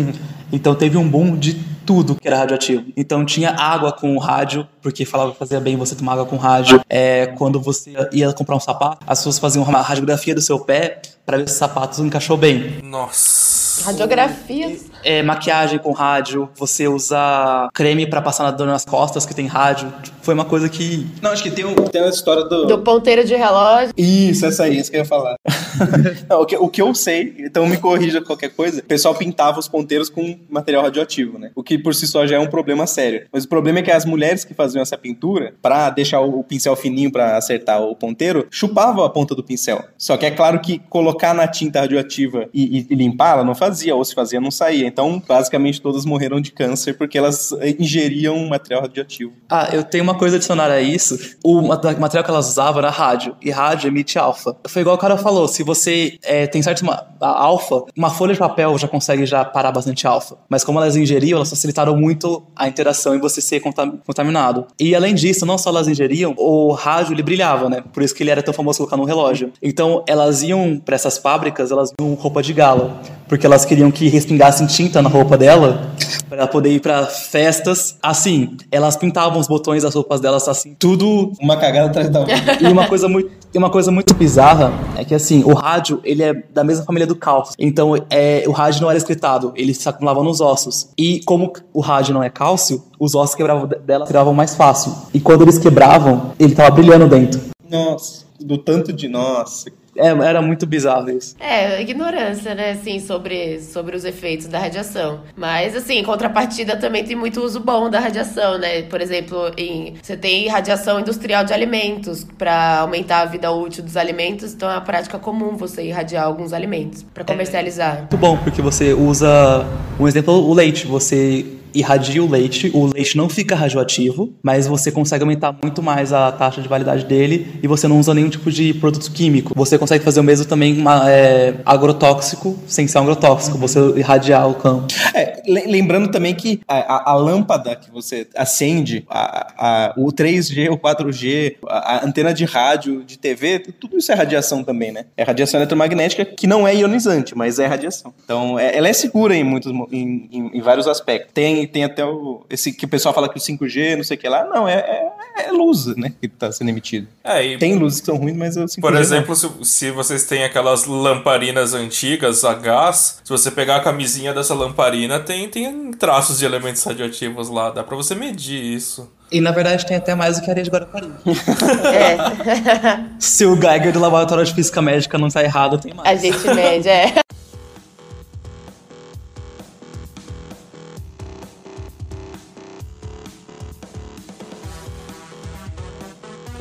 Então 0.52 0.74
teve 0.74 0.96
um 0.96 1.08
boom 1.08 1.34
de 1.36 1.54
tudo 1.84 2.14
que 2.14 2.28
era 2.28 2.38
radioativo. 2.38 2.84
Então 2.96 3.24
tinha 3.24 3.50
água 3.50 3.90
com 3.90 4.16
rádio, 4.18 4.68
porque 4.80 5.04
falava 5.04 5.32
que 5.32 5.38
fazia 5.38 5.58
bem 5.58 5.76
você 5.76 5.96
tomar 5.96 6.12
água 6.12 6.26
com 6.26 6.36
rádio. 6.36 6.80
É, 6.88 7.26
quando 7.26 7.58
você 7.58 7.92
ia 8.12 8.32
comprar 8.32 8.54
um 8.54 8.60
sapato, 8.60 8.98
as 9.04 9.18
pessoas 9.18 9.38
faziam 9.38 9.64
uma 9.64 9.80
radiografia 9.80 10.34
do 10.34 10.40
seu 10.40 10.60
pé 10.60 11.00
para 11.26 11.38
ver 11.38 11.48
se 11.48 11.56
o 11.56 11.58
sapato 11.58 12.04
encaixou 12.04 12.36
bem. 12.36 12.80
Nossa. 12.84 13.51
Radiografias. 13.80 14.90
É, 15.04 15.22
maquiagem 15.22 15.78
com 15.78 15.90
rádio, 15.92 16.48
você 16.54 16.86
usar 16.86 17.68
creme 17.74 18.06
para 18.06 18.22
passar 18.22 18.44
na 18.44 18.50
dor 18.52 18.66
nas 18.66 18.84
costas 18.84 19.26
que 19.26 19.34
tem 19.34 19.46
rádio. 19.46 19.92
Foi 20.22 20.32
uma 20.34 20.44
coisa 20.44 20.68
que 20.68 21.06
Não, 21.20 21.30
acho 21.32 21.42
que 21.42 21.50
tem, 21.50 21.64
um, 21.64 21.74
tem 21.74 22.02
a 22.02 22.08
história 22.08 22.44
do... 22.44 22.66
Do 22.66 22.78
ponteiro 22.78 23.24
de 23.24 23.34
relógio. 23.34 23.92
Isso, 23.96 24.46
essa 24.46 24.64
aí, 24.64 24.78
isso 24.78 24.90
que 24.90 24.96
eu 24.96 25.00
ia 25.00 25.04
falar. 25.06 25.34
Não, 26.30 26.42
o, 26.42 26.46
que, 26.46 26.56
o 26.56 26.68
que 26.68 26.80
eu 26.80 26.94
sei, 26.94 27.34
então 27.40 27.66
me 27.66 27.76
corrija 27.76 28.20
qualquer 28.20 28.50
coisa, 28.50 28.80
o 28.80 28.84
pessoal 28.84 29.14
pintava 29.14 29.58
os 29.58 29.66
ponteiros 29.66 30.08
com 30.08 30.38
material 30.48 30.84
radioativo, 30.84 31.38
né? 31.38 31.50
O 31.56 31.62
que 31.62 31.76
por 31.76 31.94
si 31.94 32.06
só 32.06 32.24
já 32.26 32.36
é 32.36 32.38
um 32.38 32.46
problema 32.46 32.86
sério. 32.86 33.26
Mas 33.32 33.44
o 33.44 33.48
problema 33.48 33.80
é 33.80 33.82
que 33.82 33.90
as 33.90 34.04
mulheres 34.04 34.44
que 34.44 34.54
faziam 34.54 34.82
essa 34.82 34.96
pintura, 34.96 35.54
pra 35.60 35.90
deixar 35.90 36.20
o, 36.20 36.44
pincel 36.44 36.76
fininho 36.76 37.10
pra 37.10 37.36
acertar 37.36 37.82
o 37.82 37.96
ponteiro, 37.96 38.46
chupavam 38.50 39.04
a 39.04 39.10
ponta 39.10 39.34
do 39.34 39.42
pincel. 39.42 39.82
Só 39.98 40.16
que 40.16 40.26
é 40.26 40.30
claro 40.30 40.60
que 40.60 40.78
colocar 40.88 41.34
na 41.34 41.48
tinta 41.48 41.80
radioativa 41.80 42.48
e, 42.54 42.78
e- 42.78 42.86
e 42.90 42.94
limpar, 42.94 43.32
ela 43.32 43.44
não 43.44 43.54
fazia, 43.54 43.71
ou 43.94 44.04
se 44.04 44.14
fazia, 44.14 44.40
não 44.40 44.50
saía. 44.50 44.86
Então, 44.86 45.22
basicamente, 45.26 45.80
todas 45.80 46.04
morreram 46.04 46.40
de 46.40 46.52
câncer 46.52 46.96
porque 46.96 47.16
elas 47.18 47.52
eh, 47.60 47.74
ingeriam 47.78 48.46
material 48.48 48.82
radioativo. 48.82 49.32
Ah, 49.48 49.68
eu 49.72 49.82
tenho 49.84 50.04
uma 50.04 50.14
coisa 50.14 50.36
a 50.36 50.38
adicionar 50.38 50.70
a 50.70 50.80
isso. 50.80 51.18
O 51.44 51.60
mat- 51.62 51.84
material 51.98 52.24
que 52.24 52.30
elas 52.30 52.48
usavam 52.48 52.78
era 52.80 52.90
rádio. 52.90 53.36
E 53.42 53.50
rádio 53.50 53.88
emite 53.88 54.18
alfa. 54.18 54.56
Foi 54.66 54.82
igual 54.82 54.96
o 54.96 54.98
cara 54.98 55.16
falou: 55.16 55.46
se 55.48 55.62
você 55.62 56.18
é, 56.22 56.46
tem 56.46 56.62
certo 56.62 56.84
ma- 56.84 57.04
a 57.20 57.28
alfa, 57.42 57.82
uma 57.96 58.10
folha 58.10 58.32
de 58.32 58.38
papel 58.38 58.76
já 58.78 58.88
consegue 58.88 59.26
já 59.26 59.44
parar 59.44 59.72
bastante 59.72 60.06
alfa. 60.06 60.36
Mas 60.48 60.64
como 60.64 60.78
elas 60.78 60.96
ingeriam, 60.96 61.36
elas 61.36 61.50
facilitaram 61.50 61.96
muito 61.96 62.42
a 62.56 62.66
interação 62.68 63.14
e 63.14 63.18
você 63.18 63.40
ser 63.40 63.60
contam- 63.60 63.98
contaminado. 64.06 64.66
E 64.80 64.94
além 64.94 65.14
disso, 65.14 65.44
não 65.46 65.56
só 65.58 65.70
elas 65.70 65.88
ingeriam, 65.88 66.34
o 66.36 66.72
rádio 66.72 67.12
ele 67.14 67.22
brilhava, 67.22 67.68
né? 67.68 67.82
Por 67.92 68.02
isso 68.02 68.14
que 68.14 68.22
ele 68.22 68.30
era 68.30 68.42
tão 68.42 68.54
famoso 68.54 68.78
colocar 68.78 68.96
no 68.96 69.04
relógio. 69.04 69.52
Então 69.62 70.02
elas 70.06 70.42
iam 70.42 70.80
para 70.84 70.94
essas 70.94 71.18
fábricas, 71.18 71.70
elas 71.70 71.92
iam 72.00 72.14
roupa 72.14 72.42
de 72.42 72.52
gala. 72.52 73.00
porque 73.28 73.46
elas 73.46 73.51
queriam 73.64 73.90
que 73.90 74.08
respingassem 74.08 74.66
tinta 74.66 75.02
na 75.02 75.08
roupa 75.08 75.36
dela 75.36 75.92
para 76.28 76.38
ela 76.38 76.46
poder 76.46 76.70
ir 76.70 76.80
para 76.80 77.04
festas. 77.06 77.96
Assim, 78.02 78.56
elas 78.70 78.96
pintavam 78.96 79.38
os 79.38 79.46
botões 79.46 79.82
das 79.82 79.94
roupas 79.94 80.20
delas 80.20 80.48
assim, 80.48 80.74
tudo 80.78 81.32
Uma 81.40 81.56
cagada 81.58 81.88
atrás 81.88 82.08
da 82.08 82.20
outra. 82.20 82.34
e 82.60 82.66
uma 82.72 82.86
coisa 82.88 83.06
muito, 83.08 83.30
e 83.52 83.58
uma 83.58 83.68
coisa 83.70 83.90
muito 83.90 84.14
bizarra 84.14 84.72
é 84.96 85.04
que 85.04 85.14
assim, 85.14 85.44
o 85.44 85.52
rádio, 85.52 86.00
ele 86.04 86.22
é 86.22 86.32
da 86.52 86.64
mesma 86.64 86.84
família 86.84 87.06
do 87.06 87.14
cálcio. 87.14 87.54
Então, 87.58 87.94
é, 88.08 88.44
o 88.46 88.50
rádio 88.52 88.80
não 88.82 88.88
era 88.88 88.96
excretado, 88.96 89.52
ele 89.54 89.74
se 89.74 89.86
acumulava 89.88 90.22
nos 90.22 90.40
ossos. 90.40 90.88
E 90.96 91.20
como 91.24 91.52
o 91.72 91.80
rádio 91.80 92.14
não 92.14 92.22
é 92.22 92.30
cálcio, 92.30 92.82
os 92.98 93.14
ossos 93.14 93.34
quebravam 93.34 93.66
de- 93.66 93.76
dela 93.76 94.06
quebravam 94.06 94.32
mais 94.32 94.54
fácil. 94.54 94.94
E 95.12 95.20
quando 95.20 95.42
eles 95.42 95.58
quebravam, 95.58 96.32
ele 96.38 96.54
tava 96.54 96.70
brilhando 96.70 97.06
dentro. 97.06 97.40
Nossa, 97.68 98.24
do 98.40 98.56
tanto 98.56 98.92
de 98.92 99.08
nossa. 99.08 99.70
É, 99.96 100.08
era 100.08 100.40
muito 100.40 100.66
bizarro 100.66 101.10
isso. 101.10 101.36
É, 101.38 101.80
ignorância, 101.80 102.54
né, 102.54 102.70
assim, 102.70 102.98
sobre, 102.98 103.60
sobre 103.60 103.96
os 103.96 104.04
efeitos 104.04 104.46
da 104.46 104.58
radiação. 104.58 105.20
Mas, 105.36 105.76
assim, 105.76 105.98
em 105.98 106.04
contrapartida 106.04 106.76
também 106.76 107.04
tem 107.04 107.16
muito 107.16 107.40
uso 107.40 107.60
bom 107.60 107.90
da 107.90 108.00
radiação, 108.00 108.58
né? 108.58 108.82
Por 108.82 109.00
exemplo, 109.00 109.50
em, 109.56 109.94
você 110.02 110.16
tem 110.16 110.48
radiação 110.48 111.00
industrial 111.00 111.44
de 111.44 111.52
alimentos 111.52 112.26
para 112.38 112.78
aumentar 112.80 113.20
a 113.20 113.24
vida 113.26 113.50
útil 113.50 113.82
dos 113.82 113.96
alimentos, 113.96 114.54
então 114.54 114.70
é 114.70 114.74
uma 114.74 114.80
prática 114.80 115.18
comum 115.18 115.56
você 115.56 115.82
irradiar 115.82 116.24
alguns 116.24 116.52
alimentos 116.52 117.02
para 117.02 117.24
comercializar. 117.24 117.98
Muito 117.98 118.16
bom, 118.16 118.36
porque 118.38 118.62
você 118.62 118.92
usa, 118.92 119.66
um 119.98 120.08
exemplo, 120.08 120.34
o 120.34 120.54
leite. 120.54 120.86
Você 120.86 121.46
irradia 121.74 122.22
o 122.22 122.28
leite, 122.30 122.70
o 122.74 122.86
leite 122.86 123.16
não 123.16 123.28
fica 123.28 123.54
radioativo, 123.54 124.32
mas 124.42 124.66
você 124.66 124.90
consegue 124.90 125.22
aumentar 125.24 125.54
muito 125.62 125.82
mais 125.82 126.12
a 126.12 126.30
taxa 126.32 126.60
de 126.60 126.68
validade 126.68 127.04
dele 127.04 127.58
e 127.62 127.66
você 127.68 127.86
não 127.88 127.98
usa 127.98 128.14
nenhum 128.14 128.28
tipo 128.28 128.50
de 128.50 128.74
produto 128.74 129.10
químico. 129.12 129.52
Você 129.56 129.78
consegue 129.78 130.04
fazer 130.04 130.20
o 130.20 130.22
mesmo 130.22 130.44
também 130.46 130.78
uma, 130.78 131.10
é, 131.10 131.54
agrotóxico, 131.64 132.58
sem 132.66 132.86
ser 132.86 132.98
agrotóxico, 132.98 133.58
você 133.58 133.78
irradiar 133.96 134.48
o 134.48 134.54
campo. 134.54 134.86
É, 135.14 135.42
le- 135.46 135.66
lembrando 135.66 136.08
também 136.10 136.34
que 136.34 136.60
a, 136.66 136.78
a- 136.78 137.10
a 137.12 137.14
lâmpada 137.14 137.74
que 137.76 137.90
você 137.90 138.26
acende, 138.36 139.04
a- 139.08 139.92
o 139.96 140.12
3G, 140.12 140.68
o 140.70 140.78
4G, 140.78 141.56
a, 141.68 142.04
antena 142.06 142.32
de 142.32 142.44
rádio, 142.44 143.02
de 143.04 143.18
TV, 143.18 143.58
tudo 143.58 143.98
isso 143.98 144.10
é 144.12 144.14
radiação 144.14 144.62
também, 144.64 144.92
né? 144.92 145.06
É 145.16 145.22
radiação 145.22 145.58
eletromagnética 145.60 146.24
que 146.24 146.46
não 146.46 146.66
é 146.66 146.74
ionizante, 146.74 147.36
mas 147.36 147.58
é 147.58 147.66
radiação. 147.66 148.12
Então, 148.24 148.58
é- 148.58 148.76
ela 148.76 148.88
é 148.88 148.92
segura 148.92 149.34
em 149.34 149.44
muitos, 149.44 149.72
em, 149.92 150.28
em- 150.32 150.50
em 150.54 150.60
vários 150.60 150.86
aspectos. 150.86 151.32
Tem, 151.34 151.61
tem 151.66 151.84
até 151.84 152.04
o, 152.04 152.44
esse 152.48 152.72
que 152.72 152.84
o 152.84 152.88
pessoal 152.88 153.14
fala 153.14 153.28
que 153.28 153.38
o 153.38 153.40
5G, 153.40 153.96
não 153.96 154.04
sei 154.04 154.16
o 154.16 154.20
que 154.20 154.28
lá, 154.28 154.44
não, 154.44 154.68
é, 154.68 154.74
é, 154.74 155.46
é 155.46 155.52
luz, 155.52 155.86
né, 155.96 156.12
que 156.20 156.28
tá 156.28 156.50
sendo 156.52 156.68
emitido. 156.70 157.08
É, 157.24 157.44
e, 157.44 157.58
Tem 157.58 157.74
luzes 157.76 158.00
que 158.00 158.06
são 158.06 158.16
ruins, 158.16 158.36
mas 158.36 158.56
o 158.56 158.64
5G 158.64 158.80
por 158.80 158.92
não. 158.92 159.00
exemplo, 159.00 159.34
se, 159.34 159.48
se 159.62 159.90
vocês 159.90 160.24
têm 160.24 160.44
aquelas 160.44 160.86
lamparinas 160.86 161.74
antigas 161.74 162.44
a 162.44 162.54
gás, 162.54 163.20
se 163.22 163.30
você 163.30 163.50
pegar 163.50 163.76
a 163.76 163.80
camisinha 163.80 164.32
dessa 164.32 164.54
lamparina, 164.54 165.20
tem, 165.20 165.48
tem 165.48 165.90
traços 165.92 166.38
de 166.38 166.44
elementos 166.44 166.82
radioativos 166.82 167.48
lá. 167.48 167.70
Dá 167.70 167.82
pra 167.82 167.96
você 167.96 168.14
medir 168.14 168.62
isso. 168.62 169.10
E 169.30 169.40
na 169.40 169.50
verdade 169.50 169.86
tem 169.86 169.96
até 169.96 170.14
mais 170.14 170.38
do 170.38 170.44
que 170.44 170.50
areia 170.50 170.64
de 170.64 170.70
Guarapari. 170.70 171.10
É, 171.92 172.16
Se 173.18 173.46
o 173.46 173.56
Geiger 173.60 173.92
do 173.92 174.00
Laboratório 174.00 174.44
de 174.44 174.54
Física 174.54 174.82
Médica 174.82 175.16
não 175.18 175.28
tá 175.28 175.42
errado, 175.42 175.78
tem 175.78 175.94
mais. 175.94 176.08
a 176.08 176.14
gente 176.14 176.46
mede, 176.54 176.88
é. 176.88 177.14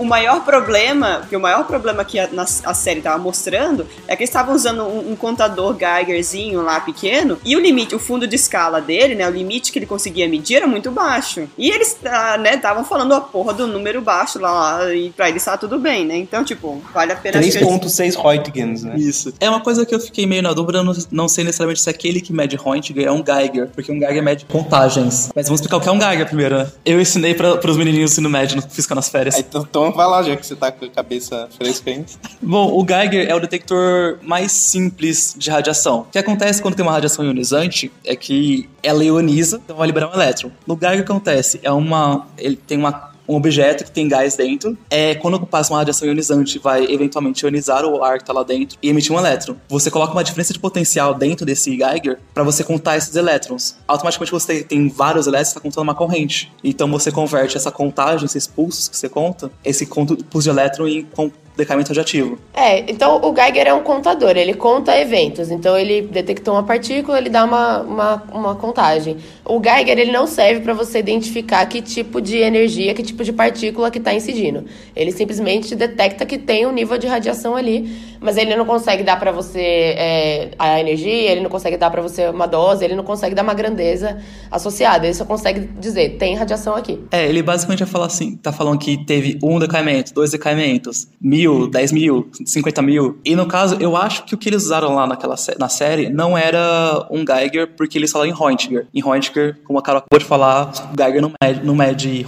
O 0.01 0.05
maior 0.05 0.43
problema, 0.43 1.27
que 1.29 1.35
o 1.35 1.39
maior 1.39 1.63
problema 1.67 2.03
que 2.03 2.17
a, 2.17 2.27
a 2.65 2.73
série 2.73 3.01
tava 3.01 3.19
mostrando 3.19 3.85
é 4.07 4.15
que 4.15 4.23
eles 4.23 4.31
estavam 4.31 4.55
usando 4.55 4.81
um, 4.83 5.11
um 5.11 5.15
contador 5.15 5.77
Geigerzinho 5.77 6.63
lá 6.63 6.79
pequeno 6.79 7.37
e 7.45 7.55
o 7.55 7.59
limite, 7.59 7.93
o 7.93 7.99
fundo 7.99 8.25
de 8.25 8.35
escala 8.35 8.81
dele, 8.81 9.13
né, 9.13 9.27
o 9.27 9.31
limite 9.31 9.71
que 9.71 9.77
ele 9.77 9.85
conseguia 9.85 10.27
medir 10.27 10.55
era 10.55 10.65
muito 10.65 10.89
baixo. 10.89 11.47
E 11.55 11.69
eles, 11.69 11.97
ah, 12.03 12.35
né, 12.39 12.55
estavam 12.55 12.83
falando 12.83 13.13
a 13.13 13.21
porra 13.21 13.53
do 13.53 13.67
número 13.67 14.01
baixo 14.01 14.39
lá, 14.39 14.51
lá 14.51 14.91
e 14.91 15.11
pra 15.11 15.29
eles 15.29 15.45
tá 15.45 15.55
tudo 15.55 15.77
bem, 15.77 16.03
né? 16.03 16.17
Então, 16.17 16.43
tipo, 16.43 16.81
vale 16.91 17.11
a 17.11 17.15
pena 17.15 17.37
acho 17.37 17.51
que 17.51 17.57
eles- 17.59 17.67
3.6 17.67 18.15
Roentgens, 18.15 18.83
né? 18.83 18.95
Isso. 18.97 19.31
É 19.39 19.47
uma 19.47 19.61
coisa 19.61 19.85
que 19.85 19.93
eu 19.93 19.99
fiquei 19.99 20.25
meio 20.25 20.41
na 20.41 20.51
dúvida, 20.51 20.79
eu 20.79 20.83
não, 20.83 20.93
não 21.11 21.29
sei 21.29 21.43
necessariamente 21.43 21.79
se 21.81 21.89
aquele 21.91 22.21
que 22.21 22.33
mede 22.33 22.55
Roentgen 22.55 23.05
é 23.05 23.11
um 23.11 23.23
Geiger, 23.23 23.67
porque 23.67 23.91
um 23.91 23.99
Geiger 23.99 24.23
mede 24.23 24.45
contagens. 24.45 25.29
Mas 25.35 25.45
vamos 25.45 25.59
explicar 25.61 25.77
o 25.77 25.81
que 25.81 25.89
é 25.89 25.91
um 25.91 25.99
Geiger 25.99 26.25
primeiro, 26.25 26.57
né? 26.57 26.67
Eu 26.83 26.99
ensinei 26.99 27.35
para 27.35 27.69
os 27.69 27.77
menininhos 27.77 28.09
do 28.09 28.13
ensino 28.13 28.29
médio 28.31 28.55
no 28.55 28.63
Física 28.63 28.95
nas 28.95 29.07
férias. 29.07 29.35
Aí, 29.35 29.45
então, 29.47 29.90
vai 29.91 30.07
lá, 30.07 30.23
já 30.23 30.35
que 30.35 30.45
você 30.45 30.55
tá 30.55 30.71
com 30.71 30.85
a 30.85 30.89
cabeça 30.89 31.47
fresca 31.57 31.89
ainda. 31.89 32.05
Bom, 32.41 32.71
o 32.71 32.85
Geiger 32.85 33.29
é 33.29 33.35
o 33.35 33.39
detector 33.39 34.17
mais 34.21 34.51
simples 34.51 35.35
de 35.37 35.49
radiação. 35.49 36.01
O 36.01 36.05
que 36.05 36.17
acontece 36.17 36.61
quando 36.61 36.75
tem 36.75 36.83
uma 36.83 36.91
radiação 36.91 37.25
ionizante 37.25 37.91
é 38.05 38.15
que 38.15 38.69
ela 38.81 39.03
ioniza, 39.03 39.61
então 39.63 39.75
vai 39.75 39.87
liberar 39.87 40.09
um 40.09 40.13
elétron. 40.13 40.51
No 40.65 40.77
Geiger 40.77 41.01
acontece? 41.01 41.59
É 41.63 41.71
uma. 41.71 42.27
Ele 42.37 42.55
tem 42.55 42.77
uma. 42.77 43.10
Um 43.27 43.35
objeto 43.35 43.83
que 43.83 43.91
tem 43.91 44.07
gás 44.07 44.35
dentro, 44.35 44.77
é 44.89 45.15
quando 45.15 45.39
passa 45.45 45.71
uma 45.71 45.79
radiação 45.79 46.07
ionizante, 46.07 46.59
vai 46.59 46.85
eventualmente 46.85 47.43
ionizar 47.43 47.85
o 47.85 48.03
ar 48.03 48.17
que 48.19 48.25
tá 48.25 48.33
lá 48.33 48.43
dentro 48.43 48.77
e 48.81 48.89
emitir 48.89 49.13
um 49.15 49.19
elétron. 49.19 49.55
Você 49.69 49.89
coloca 49.89 50.13
uma 50.13 50.23
diferença 50.23 50.53
de 50.53 50.59
potencial 50.59 51.13
dentro 51.13 51.45
desse 51.45 51.75
Geiger 51.77 52.19
para 52.33 52.43
você 52.43 52.63
contar 52.63 52.97
esses 52.97 53.15
elétrons. 53.15 53.77
Automaticamente 53.87 54.31
você 54.31 54.63
tem 54.63 54.89
vários 54.89 55.27
elétrons, 55.27 55.49
está 55.49 55.59
contando 55.59 55.83
uma 55.83 55.95
corrente. 55.95 56.51
Então 56.63 56.89
você 56.89 57.11
converte 57.11 57.57
essa 57.57 57.71
contagem, 57.71 58.25
esses 58.25 58.47
pulsos 58.47 58.87
que 58.87 58.97
você 58.97 59.09
conta, 59.09 59.51
esse 59.63 59.85
pulso 59.85 60.43
de 60.43 60.49
elétron 60.49 60.87
em 60.87 61.07
decaimento 61.55 61.89
radioativo. 61.89 62.37
É, 62.53 62.79
então 62.91 63.21
o 63.23 63.33
Geiger 63.33 63.67
é 63.67 63.73
um 63.73 63.83
contador, 63.83 64.37
ele 64.37 64.53
conta 64.53 64.97
eventos. 64.97 65.51
Então 65.51 65.77
ele 65.77 66.01
detectou 66.03 66.53
uma 66.53 66.63
partícula, 66.63 67.17
ele 67.17 67.29
dá 67.29 67.43
uma, 67.43 67.81
uma, 67.81 68.23
uma 68.33 68.55
contagem. 68.55 69.17
O 69.45 69.61
Geiger 69.61 69.99
ele 69.99 70.11
não 70.11 70.25
serve 70.27 70.61
para 70.61 70.73
você 70.73 70.99
identificar 70.99 71.65
que 71.65 71.81
tipo 71.81 72.21
de 72.21 72.37
energia, 72.37 72.93
que 72.93 73.03
tipo 73.03 73.23
de 73.23 73.33
partícula 73.33 73.91
que 73.91 73.97
está 73.97 74.13
incidindo. 74.13 74.65
Ele 74.95 75.11
simplesmente 75.11 75.75
detecta 75.75 76.25
que 76.25 76.37
tem 76.37 76.65
um 76.65 76.71
nível 76.71 76.97
de 76.97 77.07
radiação 77.07 77.55
ali, 77.55 77.91
mas 78.19 78.37
ele 78.37 78.55
não 78.55 78.65
consegue 78.65 79.03
dar 79.03 79.19
para 79.19 79.31
você 79.31 79.59
é, 79.97 80.49
a 80.57 80.79
energia, 80.79 81.31
ele 81.31 81.41
não 81.41 81.49
consegue 81.49 81.77
dar 81.77 81.89
para 81.89 82.01
você 82.01 82.27
uma 82.27 82.45
dose, 82.45 82.83
ele 82.83 82.95
não 82.95 83.03
consegue 83.03 83.35
dar 83.35 83.43
uma 83.43 83.53
grandeza 83.53 84.17
associada. 84.49 85.05
Ele 85.05 85.13
só 85.13 85.25
consegue 85.25 85.69
dizer 85.79 86.17
tem 86.17 86.35
radiação 86.35 86.75
aqui. 86.75 86.99
É, 87.11 87.27
ele 87.27 87.41
basicamente 87.41 87.79
vai 87.79 87.87
falar 87.87 88.05
assim, 88.05 88.35
tá 88.35 88.51
falando 88.51 88.79
que 88.79 89.03
teve 89.05 89.37
um 89.43 89.59
decaimento, 89.59 90.13
dois 90.13 90.31
decaimentos, 90.31 91.07
mil, 91.19 91.50
dez 91.67 91.91
mil, 91.91 92.29
cinquenta 92.45 92.81
mil. 92.81 93.19
E 93.23 93.35
no 93.35 93.45
caso, 93.45 93.77
eu 93.79 93.95
acho 93.95 94.25
que 94.25 94.35
o 94.35 94.37
que 94.37 94.49
eles 94.49 94.63
usaram 94.63 94.95
lá 94.95 95.07
naquela 95.07 95.35
na 95.59 95.69
série 95.69 96.09
não 96.09 96.37
era 96.37 97.07
um 97.09 97.25
Geiger, 97.25 97.75
porque 97.75 97.97
eles 97.97 98.11
falaram 98.11 98.31
em 98.31 98.33
Roentgen. 98.33 98.81
Em 98.93 98.99
Roentgen, 99.01 99.55
como 99.63 99.79
a 99.79 99.81
Carol 99.81 99.99
acabou 99.99 100.19
de 100.19 100.25
falar, 100.25 100.71
Geiger 100.97 101.21
não 101.21 101.31
mede, 101.41 101.65
não 101.65 101.75
mede. 101.75 102.25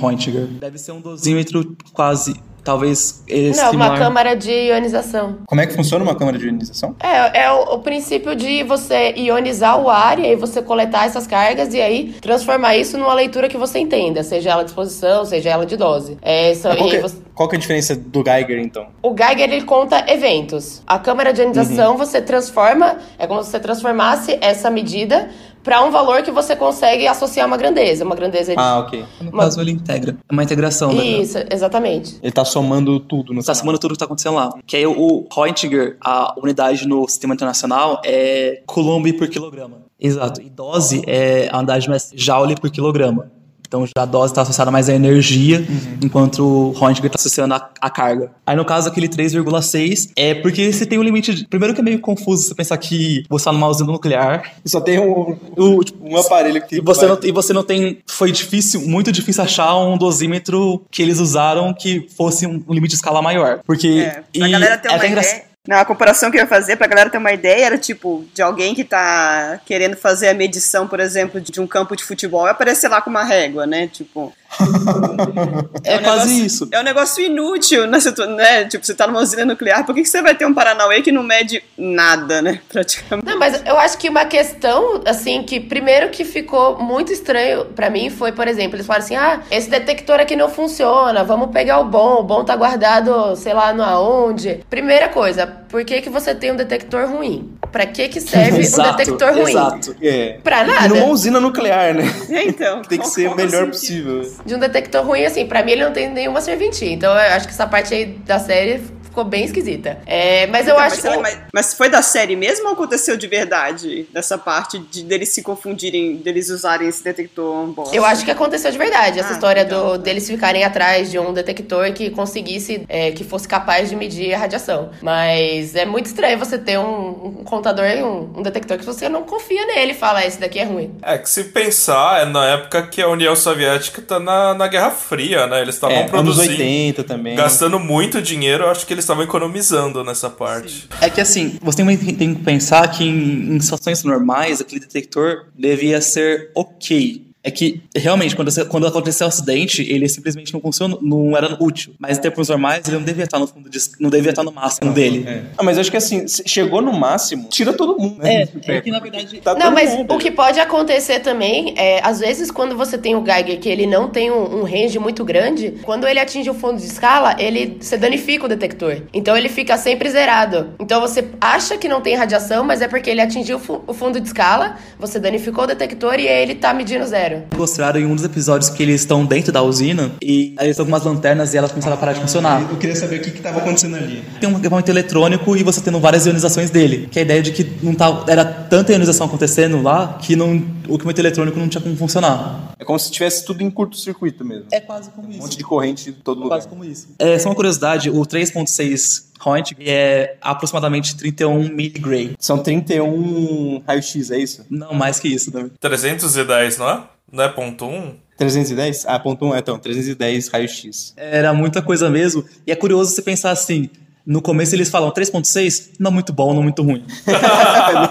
Deve 0.60 0.78
ser 0.78 0.92
um 0.92 1.02
dosímetro 1.02 1.76
quase, 1.92 2.36
talvez, 2.64 3.24
esse 3.28 3.62
Não, 3.62 3.72
uma 3.74 3.98
câmara 3.98 4.36
de 4.36 4.52
ionização. 4.52 5.38
Como 5.46 5.60
é 5.62 5.68
que 5.68 5.74
funciona 5.74 6.04
uma 6.04 6.16
câmara 6.16 6.38
de 6.38 6.46
ionização? 6.46 6.96
É, 7.00 7.44
é 7.44 7.52
o, 7.52 7.76
o 7.76 7.80
princípio 7.80 8.36
de 8.36 8.64
você 8.64 9.14
ionizar 9.18 9.80
o 9.82 9.90
ar 9.90 10.20
e 10.20 10.26
aí 10.26 10.36
você 10.36 10.62
coletar 10.62 11.06
essas 11.06 11.28
cargas 11.28 11.74
e 11.74 11.82
aí 11.82 12.14
transformar 12.22 12.76
isso 12.78 12.98
numa 12.98 13.14
leitura 13.14 13.48
que 13.50 13.58
você 13.58 13.80
entenda, 13.80 14.24
seja 14.24 14.52
ela 14.52 14.64
de 14.64 14.70
exposição, 14.70 15.26
seja 15.26 15.50
ela 15.50 15.66
de 15.66 15.76
dose. 15.78 16.18
É, 16.22 16.54
só- 16.56 16.76
Qual 16.76 16.90
que, 16.90 16.96
aí 16.96 17.00
é- 17.00 17.02
você- 17.02 17.18
qual 17.36 17.50
que 17.50 17.56
é 17.56 17.58
a 17.58 17.60
diferença 17.62 17.96
do 17.96 18.24
Geiger, 18.24 18.60
então? 18.60 18.88
o 19.02 19.16
Geiger 19.16 19.52
ele 19.52 19.64
conta 19.64 20.04
eventos. 20.08 20.82
A 20.88 20.98
câmara 21.00 21.34
de 21.34 21.42
ionização 21.42 21.92
Uhum. 21.92 21.98
você 21.98 22.22
transforma, 22.22 22.98
é 23.20 23.28
como 23.28 23.44
se 23.44 23.50
você 23.52 23.60
transformasse 23.60 24.38
essa 24.42 24.70
medida 24.70 25.30
para 25.64 25.84
um 25.84 25.92
valor 25.92 26.22
que 26.24 26.32
você 26.32 26.56
consegue 26.56 27.08
associar 27.08 27.48
uma 27.48 27.58
grandeza, 27.58 28.04
uma 28.04 28.16
grandeza 28.16 28.54
de... 28.54 28.60
Ah, 28.60 28.80
ok. 28.80 29.06
No 29.22 29.32
caso, 29.32 29.60
ele 29.62 29.72
integra. 29.72 30.18
É 30.30 30.34
uma 30.34 30.44
integração. 30.44 30.92
né? 30.94 31.04
Isso, 31.04 31.38
exatamente. 31.52 32.18
Ele 32.22 32.32
tá 32.32 32.44
somando 32.46 33.00
tudo 33.00 33.34
no 33.34 33.40
Tá 33.40 33.54
final. 33.54 33.56
somando 33.56 33.80
tudo 33.80 33.94
que 33.94 34.00
tá 34.00 34.06
acontecendo 34.06 34.36
lá. 34.36 34.50
Que 34.68 34.78
aí 34.78 34.86
o 34.86 35.26
Roentgen, 35.32 35.94
a 36.02 36.34
unidade 36.38 36.88
no 36.88 37.08
sistema 37.08 37.34
internacional 37.34 38.02
é 38.06 38.62
coulomb 38.66 39.12
por 39.14 39.28
quilograma. 39.30 39.78
Exato. 40.00 40.42
E 40.42 40.50
dose 40.50 41.02
é 41.08 41.48
a 41.52 41.58
unidade 41.60 41.88
mais 41.90 42.12
joule 42.14 42.56
por 42.56 42.70
quilograma. 42.70 43.32
Então 43.74 43.88
já 43.88 44.04
a 44.04 44.06
dose 44.06 44.32
está 44.32 44.44
associada 44.44 44.70
mais 44.70 44.88
à 44.88 44.94
energia, 44.94 45.66
enquanto 46.00 46.44
o 46.44 46.70
Roentgen 46.74 47.08
está 47.08 47.18
associando 47.18 47.56
a, 47.56 47.70
a 47.82 47.90
carga. 47.90 48.30
Aí 48.46 48.56
no 48.56 48.64
caso 48.64 48.88
aquele 48.88 49.10
3,6 49.10 50.12
é 50.16 50.36
porque 50.36 50.72
você 50.72 50.86
tem 50.86 51.00
um 51.00 51.02
limite. 51.02 51.34
De, 51.34 51.48
primeiro 51.48 51.74
que 51.74 51.82
é 51.82 51.84
meio 51.84 52.00
confuso 52.00 52.44
você 52.44 52.54
pensar 52.54 52.78
que 52.78 53.26
você 53.28 53.46
tá 53.46 53.52
numa 53.52 53.68
usina 53.68 53.92
nuclear 53.92 54.44
Só 54.64 54.80
tem 54.80 55.00
um, 55.00 55.36
um, 55.58 55.80
tipo, 55.80 56.08
um 56.08 56.16
aparelho 56.16 56.62
que 56.68 56.76
e 56.76 56.82
você, 56.82 57.08
vai- 57.08 57.18
não, 57.18 57.28
e 57.28 57.32
você 57.32 57.52
não 57.52 57.64
tem. 57.64 57.98
Foi 58.06 58.32
difícil, 58.32 58.82
muito 58.82 59.12
difícil 59.12 59.44
achar 59.44 59.76
um 59.76 59.98
dosímetro 59.98 60.86
que 60.92 61.02
eles 61.02 61.20
usaram 61.20 61.74
que 61.74 62.08
fosse 62.16 62.46
um, 62.46 62.64
limite 62.70 62.90
de 62.90 62.96
escala 62.98 63.24
maior. 63.24 63.62
Porque. 63.66 64.06
É, 64.08 64.24
pra 64.38 64.50
galera 64.50 64.78
ter 64.78 64.90
é 64.90 64.92
uma 64.92 64.98
até 64.98 65.12
ideia. 65.12 65.53
Não, 65.66 65.78
a 65.78 65.86
comparação 65.86 66.30
que 66.30 66.36
eu 66.36 66.42
ia 66.42 66.48
fazer 66.48 66.76
pra 66.76 66.88
galera 66.88 67.10
ter 67.10 67.18
uma 67.18 67.32
ideia 67.32 67.68
era 67.68 67.78
tipo 67.78 68.26
de 68.34 68.42
alguém 68.42 68.76
que 68.76 68.84
tá 68.84 69.62
querendo 69.66 69.96
fazer 69.96 70.28
a 70.28 70.34
medição, 70.34 70.90
por 70.90 71.00
exemplo, 71.00 71.40
de 71.40 71.62
um 71.62 71.66
campo 71.66 71.96
de 71.96 72.04
futebol 72.04 72.46
e 72.46 72.50
aparecer 72.50 72.90
lá 72.90 73.02
com 73.02 73.10
uma 73.10 73.24
régua, 73.24 73.66
né? 73.66 73.88
Tipo, 73.88 74.34
É, 75.84 75.98
um 75.98 76.04
quase 76.04 76.28
negócio- 76.30 76.46
isso. 76.46 76.70
É 76.72 76.80
um 76.80 76.84
negócio 76.84 77.24
inútil, 77.24 77.88
né? 77.88 77.98
Né? 78.38 78.66
Tipo, 78.66 78.86
você 78.86 78.94
tá 78.94 79.06
numa 79.08 79.20
usina 79.22 79.46
nuclear, 79.46 79.86
por 79.86 79.94
que, 79.96 80.02
que 80.02 80.10
você 80.10 80.22
vai 80.22 80.34
ter 80.36 80.46
um 80.46 80.54
Paranauê 80.54 81.02
que 81.02 81.12
não 81.12 81.24
mede 81.24 81.64
nada, 81.78 82.42
né? 82.42 82.62
Praticamente. 82.72 83.28
Não, 83.28 83.38
mas 83.38 83.62
eu 83.66 83.78
acho 83.78 83.98
que 83.98 84.10
uma 84.10 84.26
questão, 84.26 85.02
assim, 85.06 85.44
que 85.44 85.60
primeiro 85.60 86.10
que 86.10 86.24
ficou 86.24 86.78
muito 86.80 87.12
estranho 87.12 87.66
pra 87.66 87.90
mim 87.90 88.10
foi, 88.10 88.32
por 88.32 88.48
exemplo, 88.48 88.76
eles 88.76 88.86
falaram 88.86 89.04
assim: 89.06 89.16
ah, 89.16 89.42
esse 89.52 89.70
detector 89.70 90.20
aqui 90.20 90.36
não 90.36 90.50
funciona, 90.50 91.24
vamos 91.24 91.52
pegar 91.52 91.80
o 91.80 91.86
bom, 91.86 92.20
o 92.20 92.24
bom 92.24 92.44
tá 92.44 92.56
guardado, 92.56 93.36
sei 93.36 93.54
lá, 93.54 93.74
no 93.74 93.84
aonde. 93.84 94.64
Primeira 94.70 95.10
coisa, 95.10 95.46
por 95.48 95.84
que, 95.84 96.02
que 96.02 96.10
você 96.10 96.34
tem 96.34 96.52
um 96.52 96.56
detector 96.56 97.08
ruim? 97.10 97.52
Pra 97.72 97.86
que, 97.86 98.08
que 98.08 98.22
serve 98.22 98.58
um 98.58 98.62
Exato, 98.62 98.98
detector 98.98 99.34
ruim? 99.34 99.52
Exato. 99.52 99.96
É. 100.02 100.38
Pra 100.44 100.64
E 100.64 100.68
nada. 100.68 100.88
numa 100.90 101.06
usina 101.08 101.40
nuclear, 101.40 101.94
né? 101.94 102.04
É, 102.30 102.44
então. 102.46 102.82
Tem 102.84 103.00
que 103.00 103.08
ser 103.08 103.28
o 103.30 103.34
é 103.34 103.36
melhor 103.36 103.74
sentido? 103.74 104.20
possível. 104.20 104.43
De 104.46 104.56
um 104.56 104.60
detector 104.60 105.06
ruim, 105.06 105.24
assim, 105.26 105.46
pra 105.46 105.64
mim 105.64 105.72
ele 105.72 105.86
não 105.86 105.94
tem 105.94 106.10
nenhuma 106.10 106.42
serventia. 106.42 106.92
Então 106.92 107.12
eu 107.14 107.34
acho 107.34 107.48
que 107.48 107.54
essa 107.54 107.68
parte 107.68 107.94
aí 107.94 108.06
da 108.06 108.40
série 108.40 108.82
ficou 109.14 109.24
bem 109.24 109.46
esquisita. 109.46 110.00
É, 110.08 110.48
mas 110.48 110.68
eu 110.68 110.74
Então, 110.74 110.84
acho 110.86 111.04
mas, 111.06 111.22
mas, 111.22 111.40
mas 111.54 111.74
foi 111.76 111.88
da 111.90 112.02
série 112.02 112.36
mesmo 112.36 112.68
ou 112.68 112.74
aconteceu 112.74 113.16
de 113.16 113.28
verdade? 113.28 114.08
Dessa 114.12 114.38
parte 114.38 114.80
de 114.80 115.04
deles 115.04 115.30
se 115.30 115.44
confundirem, 115.44 116.18
deles 116.18 116.50
usarem 116.50 116.88
esse 116.88 117.04
detector 117.04 117.68
bosta? 117.68 117.96
Eu 117.96 118.04
acho 118.06 118.26
que 118.26 118.32
aconteceu 118.32 118.72
de 118.72 118.78
verdade, 118.78 119.20
essa 119.20 119.30
Ah, 119.30 119.34
história 119.34 119.64
legal. 119.64 119.98
do, 119.98 120.04
deles 120.04 120.28
ficarem 120.28 120.64
atrás 120.64 121.12
de 121.12 121.20
um 121.20 121.32
detector 121.32 121.94
que 121.94 122.10
conseguisse, 122.10 122.84
é, 122.90 123.12
que 123.12 123.24
fosse 123.24 123.48
capaz 123.48 123.90
de 123.90 123.96
medir 123.96 124.34
a 124.34 124.38
radiação. 124.40 124.90
Mas 125.02 125.76
é 125.76 125.86
muito 125.86 126.08
estranho 126.08 126.38
você 126.40 126.58
ter 126.58 126.78
um, 126.80 127.10
um 127.40 127.44
contador, 127.44 127.86
um, 127.86 128.40
um 128.40 128.42
detector 128.42 128.78
que 128.78 128.86
você 128.86 129.08
não 129.08 129.24
confia 129.24 129.66
nele 129.68 129.92
e 129.92 129.96
fala, 129.96 130.26
esse 130.26 130.40
daqui 130.40 130.60
é 130.60 130.64
ruim. 130.64 130.96
É 131.04 131.18
que 131.18 131.30
se 131.30 131.44
pensar, 131.46 132.22
é 132.22 132.26
na 132.26 132.46
época 132.46 132.88
que 132.88 133.02
a 133.02 133.08
União 133.08 133.36
Soviética 133.36 134.02
tá 134.02 134.20
na, 134.20 134.54
na 134.54 134.68
Guerra 134.68 134.92
Fria, 134.92 135.46
né? 135.48 135.62
Eles 135.62 135.76
estavam 135.76 135.96
É, 135.96 136.00
anos 136.02 136.12
produzindo, 136.12 136.50
80 136.52 137.04
também. 137.04 137.36
gastando 137.36 137.80
muito 137.80 138.22
dinheiro, 138.22 138.64
eu 138.64 138.70
acho 138.72 138.86
que 138.88 138.94
eles 138.94 139.03
estavam 139.04 139.24
economizando 139.24 140.04
nessa 140.04 140.30
parte. 140.30 140.88
É 141.02 141.10
que 141.10 141.22
assim, 141.22 141.58
você 141.62 141.84
tem, 141.84 141.98
tem 141.98 142.36
que 142.36 142.44
pensar 142.44 142.90
que 142.90 143.04
em, 143.04 143.56
em 143.56 143.60
situações 143.60 144.04
normais, 144.04 144.62
aquele 144.62 144.82
detector 144.82 145.46
devia 145.58 146.02
ser 146.02 146.52
ok. 146.56 147.23
É 147.44 147.52
que, 147.52 147.82
realmente, 147.94 148.36
quando, 148.38 148.50
quando 148.68 148.88
aconteceu 148.88 149.26
o 149.26 149.28
acidente, 149.28 149.82
ele 149.92 150.08
simplesmente 150.08 150.54
não 150.54 150.62
funcionou, 150.62 150.98
não 151.02 151.36
era 151.36 151.58
útil. 151.62 151.94
Mas 152.00 152.18
em 152.18 152.22
tempos 152.22 152.48
normais, 152.48 152.88
ele 152.88 152.96
não 152.98 153.04
devia 153.04 153.26
estar 153.26 153.38
no 153.38 153.46
fundo, 153.46 153.70
de, 153.70 153.78
não 154.00 154.10
devia 154.10 154.30
estar 154.30 154.44
no 154.44 154.52
máximo 154.52 154.94
dele. 154.94 155.26
É. 155.28 155.42
Ah, 155.58 155.64
mas 155.64 155.78
acho 155.78 155.92
que 155.92 155.98
assim, 155.98 156.26
chegou 156.28 156.82
no 156.82 156.94
máximo, 156.94 157.50
tira 157.50 157.74
todo 157.74 157.98
mundo, 158.00 158.20
né? 158.24 158.44
É, 158.66 158.76
é 158.78 158.82
que 158.82 158.90
na 158.90 159.00
verdade. 159.00 159.42
Tá 159.42 159.56
Não, 159.56 159.72
mas 159.72 159.94
mundo. 159.94 160.14
o 160.14 160.18
que 160.18 160.32
pode 160.32 160.58
acontecer 160.60 161.20
também 161.20 161.74
é, 161.78 162.00
às 162.02 162.22
vezes, 162.22 162.50
quando 162.50 162.78
você 162.78 162.98
tem 162.98 163.14
o 163.16 163.26
Geiger 163.26 163.60
que 163.60 163.68
ele 163.68 163.86
não 163.86 164.08
tem 164.08 164.32
um, 164.32 164.60
um 164.62 164.64
range 164.64 164.98
muito 164.98 165.26
grande, 165.26 165.74
quando 165.84 166.08
ele 166.08 166.20
atinge 166.20 166.50
o 166.50 166.54
fundo 166.54 166.78
de 166.80 166.86
escala, 166.86 167.36
ele 167.38 167.78
se 167.82 167.98
danifica 167.98 168.46
o 168.46 168.48
detector. 168.48 169.02
Então 169.14 169.36
ele 169.36 169.50
fica 169.50 169.78
sempre 169.78 170.10
zerado. 170.10 170.74
Então 170.80 171.02
você 171.02 171.28
acha 171.42 171.78
que 171.78 171.90
não 171.90 172.00
tem 172.00 172.16
radiação, 172.16 172.64
mas 172.64 172.82
é 172.82 172.88
porque 172.88 173.10
ele 173.10 173.20
atingiu 173.20 173.58
o 173.58 173.60
fu- 173.60 173.84
o 173.86 173.94
fundo 173.94 174.18
de 174.22 174.28
escala, 174.28 174.78
você 174.98 175.20
danificou 175.20 175.66
o 175.66 175.68
detector 175.68 176.20
e 176.20 176.26
ele 176.28 176.56
tá 176.56 176.74
medindo 176.74 177.06
zero. 177.06 177.33
Mostraram 177.58 178.00
em 178.00 178.06
um 178.06 178.16
dos 178.16 178.24
episódios 178.24 178.70
que 178.70 178.82
eles 178.84 179.02
estão 179.02 179.26
dentro 179.26 179.52
da 179.52 179.62
usina 179.62 180.12
e 180.22 180.54
aí 180.58 180.66
eles 180.68 180.72
estão 180.72 180.86
com 180.86 180.92
umas 180.92 181.04
lanternas 181.04 181.54
e 181.54 181.58
elas 181.58 181.72
começaram 181.72 181.96
a 181.96 182.00
parar 182.00 182.14
de 182.14 182.22
funcionar. 182.22 182.62
Eu 182.70 182.78
queria 182.78 182.96
saber 182.96 183.20
o 183.20 183.22
que, 183.24 183.32
que 183.32 183.42
tava 183.42 183.60
acontecendo 183.60 183.96
ali. 183.96 184.24
Tem 184.40 184.50
um 184.50 184.58
equipamento 184.58 184.90
eletrônico 184.92 185.56
e 185.58 185.64
você 185.64 185.82
tendo 185.82 186.00
várias 186.00 186.26
ionizações 186.26 186.70
dele. 186.70 187.08
Que 187.12 187.20
é 187.20 187.22
a 187.22 187.26
ideia 187.26 187.42
de 187.42 187.52
que 187.52 187.64
não 187.82 187.94
tá, 187.94 188.24
era 188.28 188.44
tanta 188.46 188.92
ionização 188.92 189.28
acontecendo 189.28 189.82
lá 189.82 190.18
que 190.22 190.36
não, 190.36 190.52
o 190.88 190.96
equipamento 190.96 191.22
eletrônico 191.22 191.60
não 191.60 191.68
tinha 191.68 191.82
como 191.82 191.96
funcionar. 191.96 192.74
É 192.80 192.86
como 192.86 193.00
se 193.00 193.12
tivesse 193.12 193.46
tudo 193.46 193.62
em 193.64 193.70
curto-circuito 193.72 194.44
mesmo. 194.44 194.66
É 194.72 194.80
quase 194.80 195.10
como 195.10 195.28
Um 195.28 195.32
isso. 195.32 195.40
monte 195.40 195.58
de 195.58 195.64
corrente 195.64 196.06
de 196.06 196.12
todo 196.14 196.38
lugar. 196.38 196.58
Quase 196.58 196.68
como 196.68 196.84
isso. 196.84 197.08
É, 197.20 197.38
só 197.40 197.50
uma 197.50 197.56
curiosidade, 197.56 198.10
o 198.10 198.22
3.6 198.22 199.24
Point 199.40 199.76
é 199.80 200.38
aproximadamente 200.42 201.18
31 201.18 201.70
miligray. 201.70 202.36
São 202.40 202.58
31 202.60 203.84
raio-x, 203.86 204.32
é 204.32 204.38
isso? 204.38 204.66
Não 204.70 204.94
mais 204.94 205.20
que 205.20 205.28
isso, 205.28 205.54
né? 205.54 205.70
310, 205.80 206.78
não 206.78 206.90
é? 206.90 207.04
Não 207.32 207.44
é 207.44 207.50
ponto 207.50 207.86
1? 207.86 208.16
310? 208.38 209.06
Ah, 209.08 209.20
ponto 209.20 209.46
1, 209.46 209.56
é, 209.56 209.60
então, 209.60 209.78
310 209.78 210.48
raio-x. 210.48 211.14
Era 211.18 211.54
muita 211.54 211.82
coisa 211.82 212.10
mesmo. 212.10 212.46
E 212.66 212.72
é 212.72 212.76
curioso 212.76 213.12
você 213.12 213.22
pensar 213.22 213.52
assim. 213.52 213.90
No 214.26 214.42
começo 214.42 214.74
eles 214.74 214.90
falam 214.90 215.12
3.6, 215.12 215.92
não 216.00 216.10
muito 216.12 216.32
bom, 216.32 216.54
não 216.54 216.64
muito 216.64 216.82
ruim. 216.82 217.06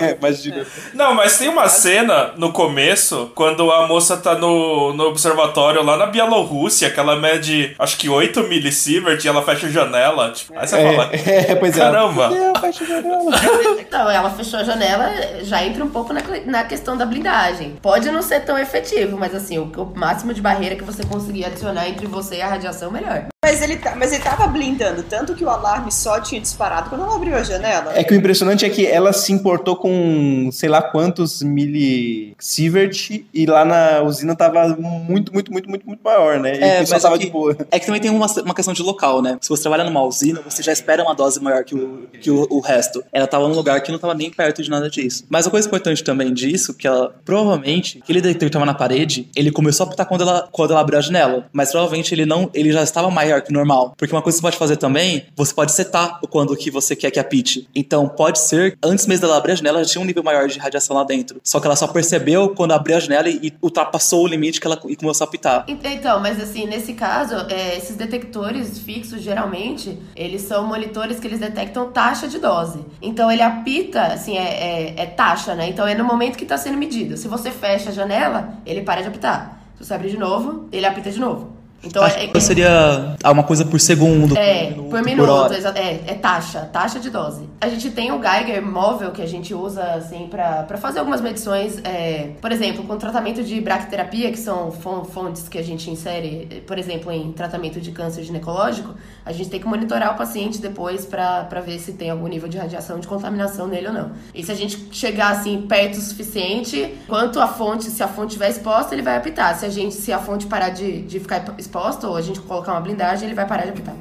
É, 0.01 0.17
Imagina. 0.19 0.67
Não, 0.95 1.15
mas 1.15 1.39
tem 1.39 1.49
uma 1.49 1.69
cena 1.69 2.33
no 2.37 2.53
começo, 2.53 3.31
quando 3.35 3.71
a 3.71 3.87
moça 3.87 4.17
tá 4.17 4.35
no, 4.35 4.93
no 4.93 5.05
observatório 5.05 5.83
lá 5.83 5.97
na 5.97 6.07
Bielorrússia, 6.07 6.91
que 6.91 6.99
ela 7.01 7.17
mede 7.17 7.75
acho 7.79 7.97
que 7.97 8.09
8 8.09 8.43
milisievert 8.45 9.23
e 9.25 9.29
ela 9.29 9.43
fecha 9.43 9.67
a 9.67 9.71
janela. 9.71 10.31
Tipo, 10.33 10.55
aí 10.57 10.67
você 10.67 10.77
fala. 10.77 11.11
É, 11.13 11.53
é, 11.53 11.55
pois 11.55 11.77
é. 11.77 11.81
Caramba! 11.81 12.31
É, 12.35 12.59
fecha 12.61 12.85
a 12.85 12.87
janela. 12.87 13.31
Então, 13.81 14.11
ela 14.11 14.31
fechou 14.31 14.61
a 14.61 14.65
janela, 14.65 15.11
já 15.43 15.65
entra 15.65 15.85
um 15.85 15.91
pouco 15.91 16.13
na, 16.13 16.23
na 16.47 16.65
questão 16.65 16.97
da 16.97 17.05
blindagem. 17.07 17.77
Pode 17.83 18.11
não 18.11 18.23
ser 18.23 18.41
tão 18.41 18.59
efetivo, 18.59 19.17
mas 19.19 19.35
assim, 19.35 19.59
o, 19.59 19.65
o 19.65 19.93
máximo 19.99 20.33
de 20.35 20.41
barreira 20.41 20.77
que 20.77 20.85
você 20.85 21.05
conseguir 21.05 21.45
adicionar 21.45 21.89
entre 21.89 22.07
você 22.07 22.37
e 22.37 22.43
a 22.43 22.49
radiação, 22.49 22.91
melhor. 22.91 23.27
Mas 23.45 23.61
ele, 23.61 23.77
tá- 23.77 23.95
mas 23.97 24.13
ele 24.13 24.23
tava 24.23 24.47
blindando, 24.47 25.03
tanto 25.03 25.35
que 25.35 25.45
o 25.45 25.51
alarme 25.51 25.91
só 26.03 26.21
tinha 26.21 26.41
disparado 26.41 26.91
quando 26.91 27.03
ela 27.03 27.15
abriu 27.15 27.35
a 27.37 27.43
janela. 27.43 27.93
É 27.95 28.03
que 28.05 28.13
o 28.13 28.17
impressionante 28.17 28.65
é 28.65 28.69
que 28.71 28.85
ela 28.87 29.13
se 29.13 29.33
importou 29.33 29.77
com 29.77 30.49
sei 30.53 30.69
lá 30.69 30.83
quantos 30.83 31.43
milisievert 31.43 33.25
e 33.33 33.47
lá 33.47 33.65
na 33.65 34.03
usina 34.03 34.35
tava 34.35 34.69
muito, 34.69 35.33
muito, 35.33 35.53
muito, 35.53 35.69
muito, 35.69 35.87
muito 35.87 36.01
maior, 36.03 36.39
né? 36.41 36.55
E 36.59 36.63
É, 36.63 36.79
pessoal 36.81 36.95
mas 36.97 37.03
tava 37.03 37.15
aqui- 37.17 37.27
de 37.27 37.31
boa. 37.31 37.57
É 37.71 37.79
que 37.79 37.87
também 37.87 38.01
tem 38.01 38.11
uma, 38.11 38.27
uma 38.27 38.55
questão 38.55 38.75
de 38.75 38.83
local, 38.83 39.23
né? 39.23 39.39
Se 39.41 39.49
você 39.49 39.63
trabalha 39.63 39.85
numa 39.85 40.03
usina, 40.03 40.41
você 40.45 40.63
já 40.63 40.73
espera 40.73 41.03
uma 41.03 41.15
dose 41.15 41.41
maior 41.41 41.65
que 41.65 41.75
o, 41.75 42.07
que 42.21 42.31
o, 42.31 42.47
o 42.51 42.61
resto. 42.61 43.03
Ela 43.13 43.27
tava 43.27 43.49
num 43.49 43.55
lugar 43.55 43.81
que 43.83 43.91
não 43.93 43.99
tava 43.99 44.15
nem 44.15 44.31
perto 44.31 44.63
de 44.63 44.71
nada 44.71 44.89
disso. 44.91 45.25
Mas 45.29 45.47
a 45.47 45.51
coisa 45.51 45.67
importante 45.69 46.03
também 46.03 46.33
disso, 46.33 46.75
que 46.75 46.87
ela, 46.87 47.15
provavelmente, 47.25 48.01
aquele 48.03 48.21
detector 48.21 48.49
que 48.49 48.53
tava 48.53 48.67
na 48.67 48.75
parede, 48.75 49.29
ele 49.37 49.51
começou 49.51 49.85
a 49.85 49.87
apitar 49.89 50.07
quando 50.07 50.23
ela, 50.23 50.49
quando 50.51 50.71
ela 50.73 50.81
abriu 50.81 50.99
a 50.99 51.03
janela. 51.03 51.47
Mas 51.53 51.71
provavelmente 51.71 52.15
ele 52.15 52.27
não, 52.27 52.51
ele 52.55 52.73
já 52.73 52.83
estava 52.83 53.11
maior 53.11 53.41
que 53.43 53.51
o 53.51 53.55
normal. 53.55 53.95
Porque 53.97 54.15
uma 54.15 54.23
coisa 54.23 54.37
que 54.37 54.41
você 54.41 54.47
pode 54.47 54.57
fazer 54.59 54.77
também, 54.77 55.25
você 55.37 55.55
pode 55.55 55.73
setar 55.93 56.19
o 56.23 56.27
quando 56.27 56.57
que 56.57 56.71
você 56.71 56.97
quer 56.97 57.11
que 57.11 57.21
apite. 57.21 57.69
Então 57.75 58.09
pode 58.09 58.39
ser, 58.39 58.79
antes 58.83 59.07
mesmo 59.07 59.27
dela 59.27 59.37
abrir 59.37 59.53
a 59.53 59.55
janela, 59.57 59.85
já 59.85 59.91
tinha 59.91 60.03
um 60.03 60.07
nível 60.07 60.23
maior 60.23 60.49
de 60.49 60.59
radiação 60.59 60.97
lá 60.97 61.05
dentro. 61.05 61.39
Só 61.45 61.61
que 61.61 61.67
ela 61.67 61.77
só 61.77 61.87
percebeu 61.87 62.51
quando 62.55 62.73
abriu 62.73 62.97
a 62.97 63.01
janela 63.01 63.29
e, 63.29 63.39
e 63.49 63.53
ultrapassou 63.61 64.25
o 64.25 64.27
limite 64.27 64.61
que 64.61 64.67
ela 64.67 64.81
e 64.89 64.97
começou 64.97 65.25
a 65.25 65.29
apitar. 65.29 65.65
Ent- 65.69 65.83
Então, 65.85 66.19
mas 66.21 66.41
assim, 66.41 66.67
nesse 66.67 66.95
caso, 66.95 67.35
é, 67.51 67.77
esses 67.77 67.97
detectores 67.97 68.79
fixos, 68.79 69.21
geralmente, 69.21 69.99
eles 70.17 70.43
são 70.43 70.67
monitores 70.67 71.21
que 71.21 71.27
eles 71.27 71.39
detectam 71.39 71.91
taxa 71.93 72.27
de 72.27 72.39
dose. 72.39 72.81
Então, 73.03 73.31
ele 73.31 73.43
apita, 73.43 74.03
assim, 74.07 74.37
é, 74.39 74.95
é- 74.97 75.03
é 75.03 75.07
taxa, 75.07 75.55
né? 75.55 75.69
Então, 75.69 75.87
é 75.87 75.95
no 75.95 76.05
momento 76.05 76.37
que 76.39 76.45
está 76.45 76.57
sendo 76.57 76.79
medido. 76.79 77.17
Se 77.17 77.29
você 77.29 77.51
fecha 77.51 77.91
a 77.91 77.93
janela, 77.93 78.55
ele 78.65 78.81
para 78.83 79.03
de 79.03 79.09
apitar. 79.09 79.61
Se 79.77 79.85
você 79.85 79.95
abrir 79.95 80.11
de 80.11 80.19
novo, 80.19 80.69
ele 80.73 80.87
apita 80.87 81.11
de 81.11 81.21
novo. 81.21 81.53
Então, 81.85 82.03
Acho 82.05 82.17
é, 82.19 82.41
seria 82.41 83.17
uma 83.25 83.43
coisa 83.43 83.65
por 83.65 83.81
segundo, 83.81 84.37
é, 84.39 84.67
por 84.67 84.77
minuto, 84.77 84.91
por 84.91 85.03
minuto, 85.05 85.53
exa- 85.55 85.75
é, 85.77 86.01
é 86.07 86.15
taxa, 86.15 86.61
taxa 86.73 87.01
de 87.01 87.11
dose. 87.11 87.49
A 87.61 87.69
gente 87.69 87.91
tem 87.91 88.13
o 88.13 88.21
Geiger 88.23 88.65
móvel 88.65 89.11
que 89.11 89.21
a 89.21 89.27
gente 89.27 89.53
usa, 89.53 89.83
assim, 89.95 90.29
pra 90.31 90.65
fazer 90.79 91.01
algumas 91.01 91.21
medições, 91.21 91.79
é, 91.83 92.31
por 92.41 92.53
exemplo, 92.53 92.85
com 92.85 92.97
tratamento 92.97 93.43
de 93.43 93.61
braquiterapia, 93.61 94.31
que 94.31 94.39
são 94.39 94.71
fon- 94.71 95.05
fontes 95.05 95.49
que 95.49 95.59
a 95.59 95.63
gente 95.63 95.91
insere, 95.91 96.63
por 96.67 96.79
exemplo, 96.79 97.11
em 97.11 97.33
tratamento 97.33 97.81
de 97.81 97.91
câncer 97.91 98.23
ginecológico, 98.23 98.95
a 99.25 99.33
gente 99.33 99.51
tem 99.51 99.61
que 99.61 99.67
monitorar 99.67 100.15
o 100.15 100.17
paciente 100.17 100.59
depois 100.59 101.05
pra 101.05 101.61
ver 101.65 101.79
se 101.79 101.93
tem 101.93 102.11
algum 102.11 102.27
nível 102.27 102.49
de 102.49 102.59
radiação, 102.59 102.99
de 102.99 103.07
contaminação 103.07 103.69
nele 103.69 103.87
ou 103.87 103.93
não. 103.93 104.13
E 104.35 104.43
se 104.43 104.51
a 104.51 104.55
gente 104.55 104.89
chegar, 104.91 105.31
assim, 105.31 105.63
perto 105.63 105.95
o 105.95 106.01
suficiente, 106.01 106.95
quanto 107.07 107.41
a 107.41 107.47
fonte, 107.47 107.85
se 107.85 108.03
a 108.03 108.09
fonte 108.09 108.29
estiver 108.31 108.51
exposta, 108.51 108.95
ele 108.95 109.03
vai 109.03 109.17
apitar. 109.17 109.57
Se 109.57 109.65
a 109.65 109.69
gente, 109.69 109.95
se 109.95 110.13
a 110.13 110.19
fonte 110.19 110.47
parar 110.47 110.71
de, 110.71 111.03
de 111.03 111.21
ficar 111.21 111.55
exposta, 111.57 112.09
ou 112.09 112.17
a 112.17 112.23
gente 112.23 112.41
colocar 112.41 112.73
uma 112.73 112.81
blindagem, 112.81 113.27
ele 113.27 113.35
vai 113.35 113.47
parar 113.47 113.63
de 113.63 113.71
apitar. 113.71 113.95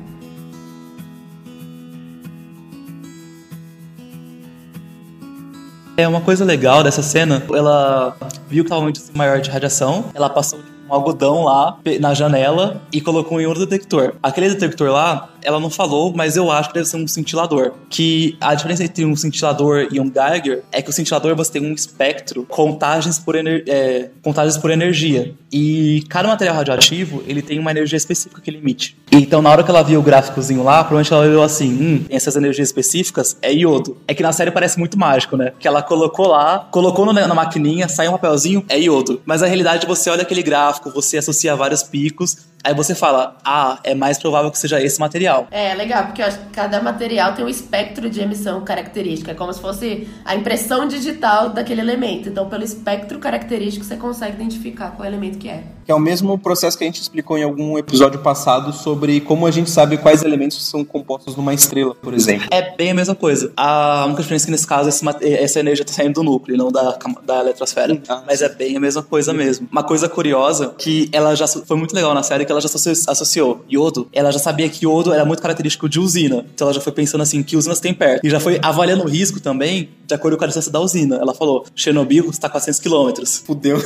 É 5.98 6.07
uma 6.07 6.22
coisa 6.22 6.43
legal 6.43 6.84
dessa 6.84 7.03
cena, 7.03 7.43
ela 7.53 8.18
viu 8.48 8.64
que 8.64 8.69
tava 8.69 8.81
muito 8.81 8.99
maior 9.14 9.39
de 9.39 9.52
radiação, 9.52 10.06
ela 10.15 10.30
passou 10.30 10.60
um 10.91 10.93
algodão 10.93 11.43
lá 11.43 11.77
na 11.99 12.13
janela 12.13 12.81
e 12.91 12.99
colocou 12.99 13.39
em 13.39 13.45
outro 13.45 13.65
detector. 13.65 14.15
Aquele 14.22 14.49
detector 14.49 14.91
lá, 14.91 15.30
ela 15.41 15.59
não 15.59 15.69
falou, 15.69 16.13
mas 16.13 16.35
eu 16.35 16.51
acho 16.51 16.69
que 16.69 16.76
deve 16.76 16.88
ser 16.88 16.97
um 16.97 17.07
cintilador. 17.07 17.73
Que 17.89 18.38
a 18.41 18.53
diferença 18.53 18.84
entre 18.84 19.05
um 19.05 19.15
cintilador 19.15 19.88
e 19.91 19.99
um 19.99 20.11
Geiger 20.11 20.63
é 20.72 20.81
que 20.81 20.89
o 20.89 20.93
cintilador 20.93 21.35
você 21.35 21.53
tem 21.53 21.65
um 21.65 21.73
espectro, 21.73 22.45
contagens 22.47 23.18
por, 23.18 23.35
ener 23.35 23.63
é, 23.68 24.09
contagens 24.22 24.57
por 24.57 24.69
energia. 24.69 25.34
E 25.51 26.03
cada 26.09 26.27
material 26.27 26.55
radioativo, 26.55 27.23
ele 27.26 27.41
tem 27.41 27.57
uma 27.57 27.72
energia 27.72 27.97
específica 27.97 28.41
que 28.41 28.49
ele 28.49 28.57
emite. 28.57 28.97
Então, 29.14 29.42
na 29.42 29.50
hora 29.50 29.62
que 29.62 29.70
ela 29.70 29.84
viu 29.84 30.00
o 30.00 30.04
gráficozinho 30.04 30.64
lá, 30.64 30.86
provavelmente 30.86 31.12
ela 31.12 31.24
olhou 31.24 31.44
assim, 31.44 31.70
hum, 31.74 32.06
essas 32.10 32.38
energias 32.38 32.70
específicas 32.70 33.36
é 33.42 33.54
iodo. 33.54 33.98
É 34.08 34.14
que 34.14 34.24
na 34.24 34.32
série 34.32 34.52
parece 34.52 34.80
muito 34.80 34.98
mágico, 34.98 35.36
né? 35.36 35.52
Que 35.60 35.68
ela 35.68 35.84
colocou 35.84 36.28
lá, 36.28 36.70
colocou 36.72 37.06
no, 37.06 37.12
na 37.12 37.36
maquininha, 37.36 37.90
saiu 37.90 38.12
um 38.12 38.14
papelzinho, 38.14 38.64
é 38.70 38.80
iodo. 38.80 39.22
Mas 39.26 39.42
na 39.42 39.48
realidade 39.48 39.86
você 39.86 40.10
olha 40.10 40.22
aquele 40.22 40.42
gráfico, 40.42 40.90
você 40.92 41.18
associa 41.18 41.54
vários 41.58 41.84
picos, 41.84 42.38
aí 42.64 42.74
você 42.74 42.96
fala, 42.96 43.38
ah, 43.44 43.80
é 43.84 43.94
mais 43.96 44.18
provável 44.18 44.52
que 44.52 44.58
seja 44.58 44.82
esse 44.82 45.00
material. 45.00 45.48
É, 45.52 45.74
legal, 45.74 46.06
porque 46.06 46.22
eu 46.22 46.26
acho 46.26 46.40
que 46.40 46.46
cada 46.52 46.82
material 46.82 47.34
tem 47.34 47.44
um 47.44 47.50
espectro 47.50 48.10
de 48.10 48.22
emissão 48.22 48.62
característico. 48.62 49.32
É 49.32 49.34
como 49.34 49.52
se 49.54 49.60
fosse 49.60 50.08
a 50.26 50.36
impressão 50.36 50.88
digital 50.88 51.50
daquele 51.50 51.82
elemento. 51.82 52.30
Então, 52.30 52.50
pelo 52.50 52.64
espectro 52.64 53.20
característico, 53.20 53.86
você 53.86 53.96
consegue 53.96 54.36
identificar 54.36 54.92
qual 54.92 55.08
elemento 55.08 55.38
que 55.38 55.50
é. 55.50 55.64
Que 55.86 55.92
é 55.92 55.96
o 55.96 56.00
mesmo 56.00 56.38
processo 56.38 56.78
que 56.78 56.84
a 56.84 56.88
gente 56.88 57.02
explicou 57.02 57.38
em 57.38 57.44
algum 57.44 57.78
episódio 57.78 58.20
passado 58.20 58.72
sobre 58.74 59.22
como 59.22 59.48
a 59.48 59.52
gente 59.52 59.70
sabe 59.70 59.98
quais 59.98 60.24
elementos 60.24 60.68
são 60.68 60.84
compostos 60.84 61.36
numa 61.36 61.54
estrela, 61.54 61.96
por 61.96 62.14
exemplo. 62.14 62.48
É 62.52 62.76
bem 62.76 62.92
a 62.92 62.94
mesma 62.94 63.16
coisa. 63.16 63.52
A 63.58 64.06
única 64.06 64.22
diferença 64.22 64.46
é 64.46 64.48
que 64.48 64.52
nesse 64.52 64.68
caso 64.68 64.90
essa 64.90 65.60
energia 65.60 65.84
está 65.84 65.94
saindo 65.94 66.16
do 66.16 66.24
núcleo, 66.24 66.56
e 66.56 66.58
não 66.58 66.72
da, 66.72 66.98
da 67.24 67.40
eletrosfera. 67.40 68.00
Ah, 68.08 68.24
Mas 68.26 68.42
é 68.42 68.50
bem 68.50 68.78
a 68.78 68.80
mesma 68.80 69.02
coisa 69.02 69.34
mesmo. 69.34 69.68
Uma 69.72 69.84
coisa 69.84 70.08
curiosa 70.08 70.74
que 70.78 71.10
ela 71.12 71.36
já 71.36 71.48
foi 71.48 71.78
muito 71.78 71.96
legal 71.96 72.14
na 72.14 72.24
série 72.24 72.46
que 72.52 72.53
ela 72.53 72.61
já 72.61 72.65
associ- 72.68 73.03
associou 73.07 73.65
iodo. 73.69 74.07
Ela 74.11 74.32
já 74.32 74.40
sabia 74.40 74.68
que 74.69 74.86
iodo 74.86 75.14
era 75.14 75.23
muito 75.26 75.41
característico 75.41 75.88
de 75.88 75.99
usina. 75.99 76.45
Então 76.53 76.68
ela 76.68 76.73
já 76.73 76.82
foi 76.82 76.91
pensando 76.91 77.22
assim 77.22 77.41
que 77.41 77.56
usinas 77.56 77.80
tem 77.80 77.94
perto. 77.94 78.26
E 78.26 78.30
já 78.30 78.40
foi 78.40 78.60
avaliando 78.61 79.03
o 79.03 79.07
risco 79.07 79.40
também 79.40 79.90
de 80.06 80.14
acordo 80.14 80.38
com 80.38 80.44
a 80.44 80.48
distância 80.48 80.72
da 80.72 80.80
usina. 80.80 81.15
Ela 81.15 81.34
falou: 81.34 81.65
Chernobyl 81.76 82.30
está 82.30 82.48
a 82.48 82.49
400 82.49 82.80
quilômetros. 82.80 83.41
Fudeu. 83.45 83.78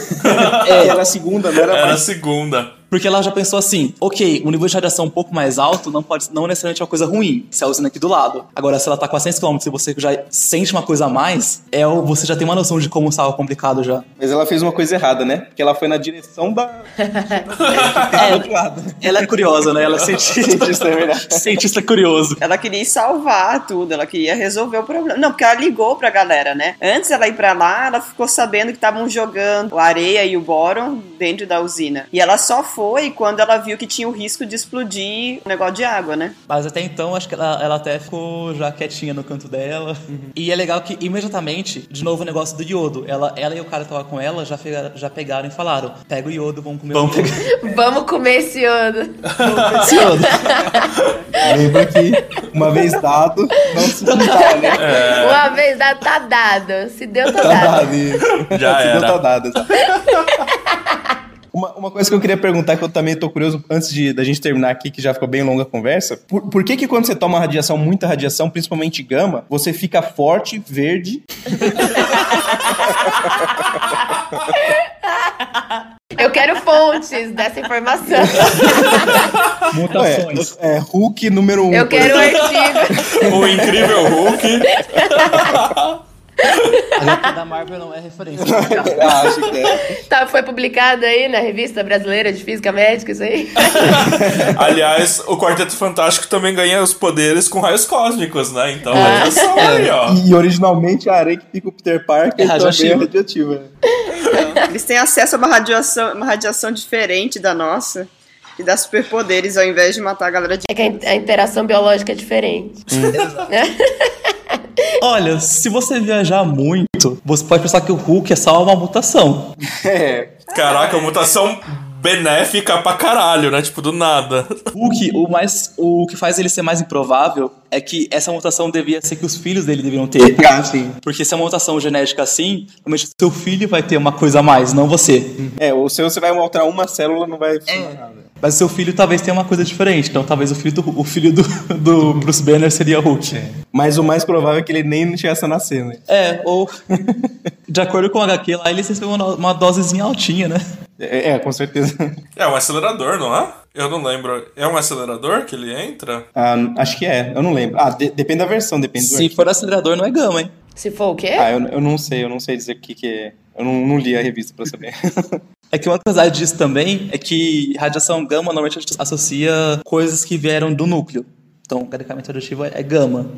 É, 0.67 0.87
era 0.89 1.01
a 1.01 1.05
segunda, 1.05 1.51
não 1.51 1.61
era 1.61 1.73
Era 1.73 1.83
a 1.83 1.87
mais. 1.87 2.01
segunda. 2.01 2.71
Porque 2.89 3.07
ela 3.07 3.21
já 3.21 3.31
pensou 3.31 3.57
assim, 3.59 3.93
ok, 3.99 4.41
o 4.45 4.51
nível 4.51 4.67
de 4.67 4.73
radiação 4.73 5.05
um 5.05 5.09
pouco 5.09 5.33
mais 5.33 5.57
alto 5.59 5.91
não 5.91 6.03
pode 6.03 6.29
não 6.31 6.47
necessariamente 6.47 6.81
é 6.81 6.83
uma 6.83 6.89
coisa 6.89 7.05
ruim, 7.05 7.45
se 7.49 7.63
a 7.63 7.67
usina 7.67 7.87
aqui 7.87 7.99
do 7.99 8.07
lado. 8.07 8.45
Agora, 8.55 8.79
se 8.79 8.87
ela 8.87 8.97
tá 8.97 9.05
a 9.05 9.09
400 9.09 9.39
km 9.39 9.57
e 9.65 9.69
você 9.69 9.95
já 9.97 10.23
sente 10.29 10.71
uma 10.71 10.81
coisa 10.81 11.05
a 11.05 11.09
mais, 11.09 11.63
é 11.71 11.85
o, 11.85 12.01
você 12.01 12.25
já 12.25 12.35
tem 12.35 12.45
uma 12.45 12.55
noção 12.55 12.79
de 12.79 12.89
como 12.89 13.09
estava 13.09 13.31
complicado 13.33 13.83
já. 13.83 14.03
Mas 14.19 14.31
ela 14.31 14.45
fez 14.45 14.61
uma 14.61 14.71
coisa 14.71 14.95
errada, 14.95 15.25
né? 15.25 15.37
Porque 15.37 15.61
ela 15.61 15.75
foi 15.75 15.87
na 15.87 15.97
direção 15.97 16.53
da. 16.53 16.83
É, 16.97 18.29
do 18.31 18.33
outro 18.35 18.51
lado. 18.51 18.95
ela 19.01 19.19
é 19.19 19.25
curiosa, 19.25 19.73
né? 19.73 19.83
Ela 19.83 19.95
é 19.95 19.99
cientista. 19.99 20.35
Cientista, 20.55 20.87
é 20.87 20.95
verdade. 20.95 21.27
cientista 21.29 21.81
curioso. 21.81 22.37
Ela 22.39 22.57
queria 22.57 22.85
salvar 22.85 23.65
tudo, 23.65 23.93
ela 23.93 24.05
queria 24.05 24.35
resolver 24.35 24.77
o 24.77 24.83
problema. 24.83 25.17
Não, 25.17 25.31
porque 25.31 25.43
ela 25.43 25.55
ligou 25.55 25.95
pra 25.95 26.09
galera, 26.09 26.55
né? 26.55 26.75
Antes 26.81 27.09
dela 27.09 27.27
ir 27.27 27.33
pra 27.33 27.53
lá, 27.53 27.87
ela 27.87 28.01
ficou 28.01 28.27
sabendo 28.27 28.67
que 28.67 28.77
estavam 28.77 29.07
jogando 29.09 29.77
a 29.77 29.83
areia 29.83 30.25
e 30.25 30.37
o 30.37 30.41
bóron 30.41 31.01
dentro 31.17 31.45
da 31.47 31.61
usina. 31.61 32.07
E 32.11 32.19
ela 32.19 32.37
só 32.37 32.63
foi 32.75 33.09
quando 33.09 33.39
ela 33.39 33.57
viu 33.57 33.77
que 33.77 33.87
tinha 33.87 34.07
o 34.07 34.11
risco 34.11 34.45
de 34.45 34.53
explodir 34.53 35.39
o 35.45 35.49
negócio 35.49 35.73
de 35.75 35.83
água, 35.85 36.15
né? 36.17 36.33
Mas 36.47 36.65
até 36.65 36.81
então, 36.81 37.15
acho 37.15 37.27
que 37.29 37.33
ela, 37.33 37.57
ela 37.63 37.75
até 37.75 37.97
ficou 37.97 38.53
já 38.53 38.69
quietinha 38.71 39.13
no 39.13 39.23
canto 39.23 39.47
dela. 39.47 39.95
E 40.35 40.51
é 40.51 40.55
legal 40.55 40.81
que, 40.81 40.97
imediatamente, 40.99 41.87
de 41.89 42.03
novo 42.03 42.23
o 42.23 42.25
negócio 42.25 42.57
do 42.57 42.63
iodo. 42.63 43.05
Ela, 43.07 43.33
ela 43.37 43.55
e 43.55 43.61
o 43.61 43.65
cara 43.65 43.83
que 43.85 43.89
tava 43.89 44.03
com 44.03 44.19
ela 44.19 44.43
já, 44.43 44.57
pegaram, 44.57 44.91
já 44.95 45.09
pegaram 45.09 45.47
e 45.47 45.51
falaram: 45.51 45.93
pega 46.07 46.27
o 46.27 46.31
iodo, 46.31 46.61
vamos 46.61 46.81
comer 46.81 46.93
Vamos 46.93 47.15
o 47.15 47.19
iodo. 47.19 47.31
Vamos 47.75 48.03
comer 48.03 48.35
esse 48.39 48.59
iodo. 48.59 49.15
Esse 49.81 49.95
iodo. 49.95 50.23
Lembra 51.57 51.85
que 51.85 52.11
uma 52.53 52.71
vez 52.71 52.91
dado, 53.01 53.47
não 53.73 53.81
se 53.81 54.03
dá, 54.03 54.15
né? 54.15 55.25
Uma 55.29 55.49
vez 55.49 55.77
dado, 55.77 55.99
tá 55.99 56.19
dado. 56.19 56.89
Se 56.89 57.05
deu, 57.05 57.31
tá 57.31 57.41
Tá 57.41 57.49
dado. 57.49 57.91
Já 58.59 58.81
Se 58.81 58.87
era. 58.87 58.99
deu, 58.99 59.09
tá 59.09 59.17
dado. 59.17 59.51
Uma, 61.55 61.73
uma 61.75 61.89
coisa 61.89 62.09
que 62.09 62.13
eu 62.13 62.19
queria 62.19 62.35
perguntar, 62.35 62.75
que 62.75 62.83
eu 62.83 62.89
também 62.89 63.15
tô 63.15 63.29
curioso, 63.29 63.63
antes 63.69 63.89
de, 63.89 64.11
da 64.11 64.25
gente 64.25 64.41
terminar 64.41 64.71
aqui, 64.71 64.91
que 64.91 65.01
já 65.01 65.13
ficou 65.13 65.25
bem 65.25 65.41
longa 65.41 65.63
a 65.63 65.65
conversa, 65.65 66.17
por, 66.17 66.41
por 66.49 66.65
que 66.65 66.75
que 66.75 66.85
quando 66.85 67.05
você 67.05 67.15
toma 67.15 67.39
radiação, 67.39 67.77
muita 67.77 68.05
radiação, 68.05 68.49
principalmente 68.49 69.01
gama, 69.01 69.45
você 69.49 69.71
fica 69.71 70.01
forte, 70.01 70.61
verde, 70.67 71.23
Eu 76.17 76.31
quero 76.31 76.55
fontes 76.57 77.31
dessa 77.31 77.59
informação. 77.59 78.19
Mutações. 79.73 80.57
é, 80.59 80.75
é 80.75 80.79
Hulk 80.79 81.29
número 81.29 81.67
um. 81.67 81.73
Eu 81.73 81.87
quero 81.87 82.17
exemplo. 82.19 82.57
artigo. 82.57 83.35
O 83.35 83.47
incrível 83.47 84.07
Hulk. 84.07 84.47
A 86.37 87.01
HQ 87.03 87.31
da 87.33 87.45
Marvel 87.45 87.79
não 87.79 87.93
é 87.93 87.99
referência. 87.99 88.45
Ah, 89.01 89.21
acho 89.21 89.41
que 89.51 89.57
é. 89.59 90.03
Tá, 90.09 90.27
foi 90.27 90.43
publicado 90.43 91.05
aí 91.05 91.27
na 91.27 91.39
revista 91.39 91.83
brasileira 91.83 92.31
de 92.31 92.43
física 92.43 92.71
médica, 92.71 93.11
isso 93.11 93.23
aí? 93.23 93.51
Aliás, 94.57 95.21
o 95.27 95.37
Quarteto 95.37 95.75
Fantástico 95.75 96.27
também 96.27 96.53
ganha 96.53 96.81
os 96.81 96.93
poderes 96.93 97.47
com 97.47 97.59
raios 97.59 97.85
cósmicos, 97.85 98.51
né? 98.51 98.71
Então, 98.73 98.93
radiação 98.93 99.55
aí, 99.57 99.89
ó. 99.89 100.13
E 100.25 100.33
originalmente 100.33 101.09
a 101.09 101.13
areia 101.15 101.37
que 101.37 101.45
pica 101.45 101.69
o 101.69 101.71
Peter 101.71 102.05
Parker 102.05 102.27
É 102.27 102.31
também 102.31 102.45
é 102.47 102.51
radioativa. 102.51 102.99
radioativa. 102.99 103.63
Eles 104.69 104.83
têm 104.83 104.97
acesso 104.97 105.35
a 105.35 105.37
uma 105.39 105.47
radiação, 105.47 106.13
uma 106.13 106.25
radiação 106.25 106.71
diferente 106.71 107.39
da 107.39 107.53
nossa. 107.53 108.07
Que 108.55 108.63
dá 108.63 108.77
superpoderes 108.77 109.57
ao 109.57 109.65
invés 109.65 109.95
de 109.95 110.01
matar 110.01 110.27
a 110.27 110.31
galera 110.31 110.57
de. 110.57 110.63
É 110.69 110.73
que 110.73 110.81
a 110.81 110.85
in- 110.85 110.99
a 111.05 111.15
interação 111.15 111.65
biológica 111.65 112.11
é 112.11 112.15
diferente. 112.15 112.83
Olha, 115.01 115.39
se 115.39 115.69
você 115.69 115.99
viajar 115.99 116.43
muito, 116.43 117.19
você 117.23 117.43
pode 117.43 117.61
pensar 117.63 117.81
que 117.81 117.91
o 117.91 117.95
Hulk 117.95 118.31
é 118.33 118.35
só 118.35 118.61
uma 118.63 118.75
mutação. 118.75 119.53
É. 119.85 120.29
Caraca, 120.55 120.97
mutação 120.99 121.59
benéfica 122.01 122.77
pra 122.79 122.93
caralho, 122.93 123.49
né? 123.51 123.61
Tipo, 123.61 123.81
do 123.81 123.91
nada. 123.91 124.47
Hulk, 124.73 125.11
o, 125.13 125.27
mais, 125.29 125.73
o 125.77 126.05
que 126.07 126.15
faz 126.15 126.37
ele 126.39 126.49
ser 126.49 126.61
mais 126.61 126.79
improvável 126.81 127.51
é 127.71 127.81
que 127.81 128.07
essa 128.11 128.31
mutação 128.31 128.69
devia 128.69 128.99
ser 129.01 129.15
que 129.15 129.25
os 129.25 129.35
filhos 129.35 129.65
dele 129.65 129.81
deveriam 129.83 130.07
ter. 130.07 130.35
Ah, 130.47 130.63
sim. 130.63 130.91
Porque 131.01 131.25
se 131.25 131.33
é 131.33 131.37
uma 131.37 131.45
mutação 131.45 131.79
genética 131.79 132.21
assim, 132.23 132.67
realmente 132.85 133.09
seu 133.19 133.31
filho 133.31 133.67
vai 133.67 133.81
ter 133.83 133.97
uma 133.97 134.11
coisa 134.11 134.39
a 134.39 134.43
mais, 134.43 134.71
não 134.71 134.87
você. 134.87 135.25
É, 135.59 135.73
o 135.73 135.89
seu 135.89 136.09
você 136.09 136.19
vai 136.19 136.29
alterar 136.29 136.67
uma 136.67 136.87
célula, 136.87 137.25
não 137.27 137.37
vai 137.37 137.59
funcionar 137.59 137.93
nada. 137.93 138.25
Mas 138.45 138.53
seu 138.53 138.69
filho 138.69 138.93
talvez 138.93 139.21
tenha 139.23 139.33
uma 139.33 139.43
coisa 139.43 139.63
diferente. 139.63 140.07
Então 140.07 140.23
talvez 140.23 140.51
o 140.51 140.55
filho 140.55 140.75
do, 140.75 140.99
o 140.99 141.03
filho 141.03 141.33
do, 141.33 141.41
do 141.79 142.13
Bruce 142.13 142.43
Banner 142.43 142.71
seria 142.71 142.99
Hulk. 142.99 143.41
Mas 143.73 143.97
o 143.97 144.03
mais 144.03 144.23
provável 144.23 144.59
é 144.59 144.61
que 144.61 144.71
ele 144.71 144.83
nem 144.83 145.17
chegasse 145.17 145.43
a 145.43 145.47
nascer, 145.47 145.83
né? 145.83 145.97
É, 146.07 146.41
ou. 146.45 146.69
de 147.67 147.81
acordo 147.81 148.07
com 148.11 148.19
o 148.19 148.21
HQ 148.21 148.57
lá, 148.57 148.69
ele 148.69 148.83
recebeu 148.83 149.09
uma, 149.09 149.33
uma 149.33 149.53
dosezinha 149.53 150.03
altinha, 150.03 150.47
né? 150.47 150.57
É, 150.99 151.31
é, 151.31 151.39
com 151.39 151.51
certeza. 151.51 151.95
É 152.35 152.47
um 152.47 152.55
acelerador, 152.55 153.17
não 153.17 153.35
é? 153.35 153.51
Eu 153.73 153.89
não 153.89 154.03
lembro. 154.03 154.45
É 154.55 154.67
um 154.67 154.77
acelerador 154.77 155.45
que 155.45 155.55
ele 155.55 155.73
entra? 155.73 156.23
Ah, 156.35 156.55
acho 156.77 156.99
que 156.99 157.05
é, 157.07 157.33
eu 157.35 157.41
não 157.41 157.51
lembro. 157.51 157.79
Ah, 157.79 157.89
de- 157.89 158.11
depende 158.11 158.39
da 158.39 158.45
versão, 158.45 158.79
depende 158.79 159.09
do 159.09 159.15
Se 159.15 159.27
for 159.29 159.49
acelerador, 159.49 159.95
não 159.95 160.05
é 160.05 160.11
gama, 160.11 160.41
hein? 160.41 160.51
Se 160.75 160.91
for 160.91 161.13
o 161.13 161.15
quê? 161.15 161.29
Ah, 161.39 161.51
eu, 161.51 161.65
eu 161.67 161.81
não 161.81 161.97
sei, 161.97 162.23
eu 162.23 162.29
não 162.29 162.39
sei 162.39 162.55
dizer 162.55 162.73
o 162.73 162.79
que, 162.79 162.93
que 162.93 163.07
é. 163.07 163.33
Eu 163.57 163.65
não, 163.65 163.73
não 163.87 163.97
li 163.97 164.15
a 164.15 164.21
revista 164.21 164.53
pra 164.55 164.67
saber. 164.67 164.93
É 165.75 165.77
que 165.77 165.89
uma 165.89 165.99
curiosidade 165.99 166.39
disso 166.39 166.57
também 166.57 167.09
é 167.11 167.17
que 167.17 167.73
radiação 167.77 168.25
gama 168.25 168.45
normalmente 168.45 168.77
a 168.77 168.79
gente 168.79 168.93
associa 168.97 169.51
coisas 169.83 170.23
que 170.23 170.37
vieram 170.37 170.73
do 170.73 170.87
núcleo. 170.87 171.25
Então, 171.65 171.85
medicamento 171.91 172.27
radioativo 172.27 172.63
é 172.63 172.81
gama. 172.81 173.29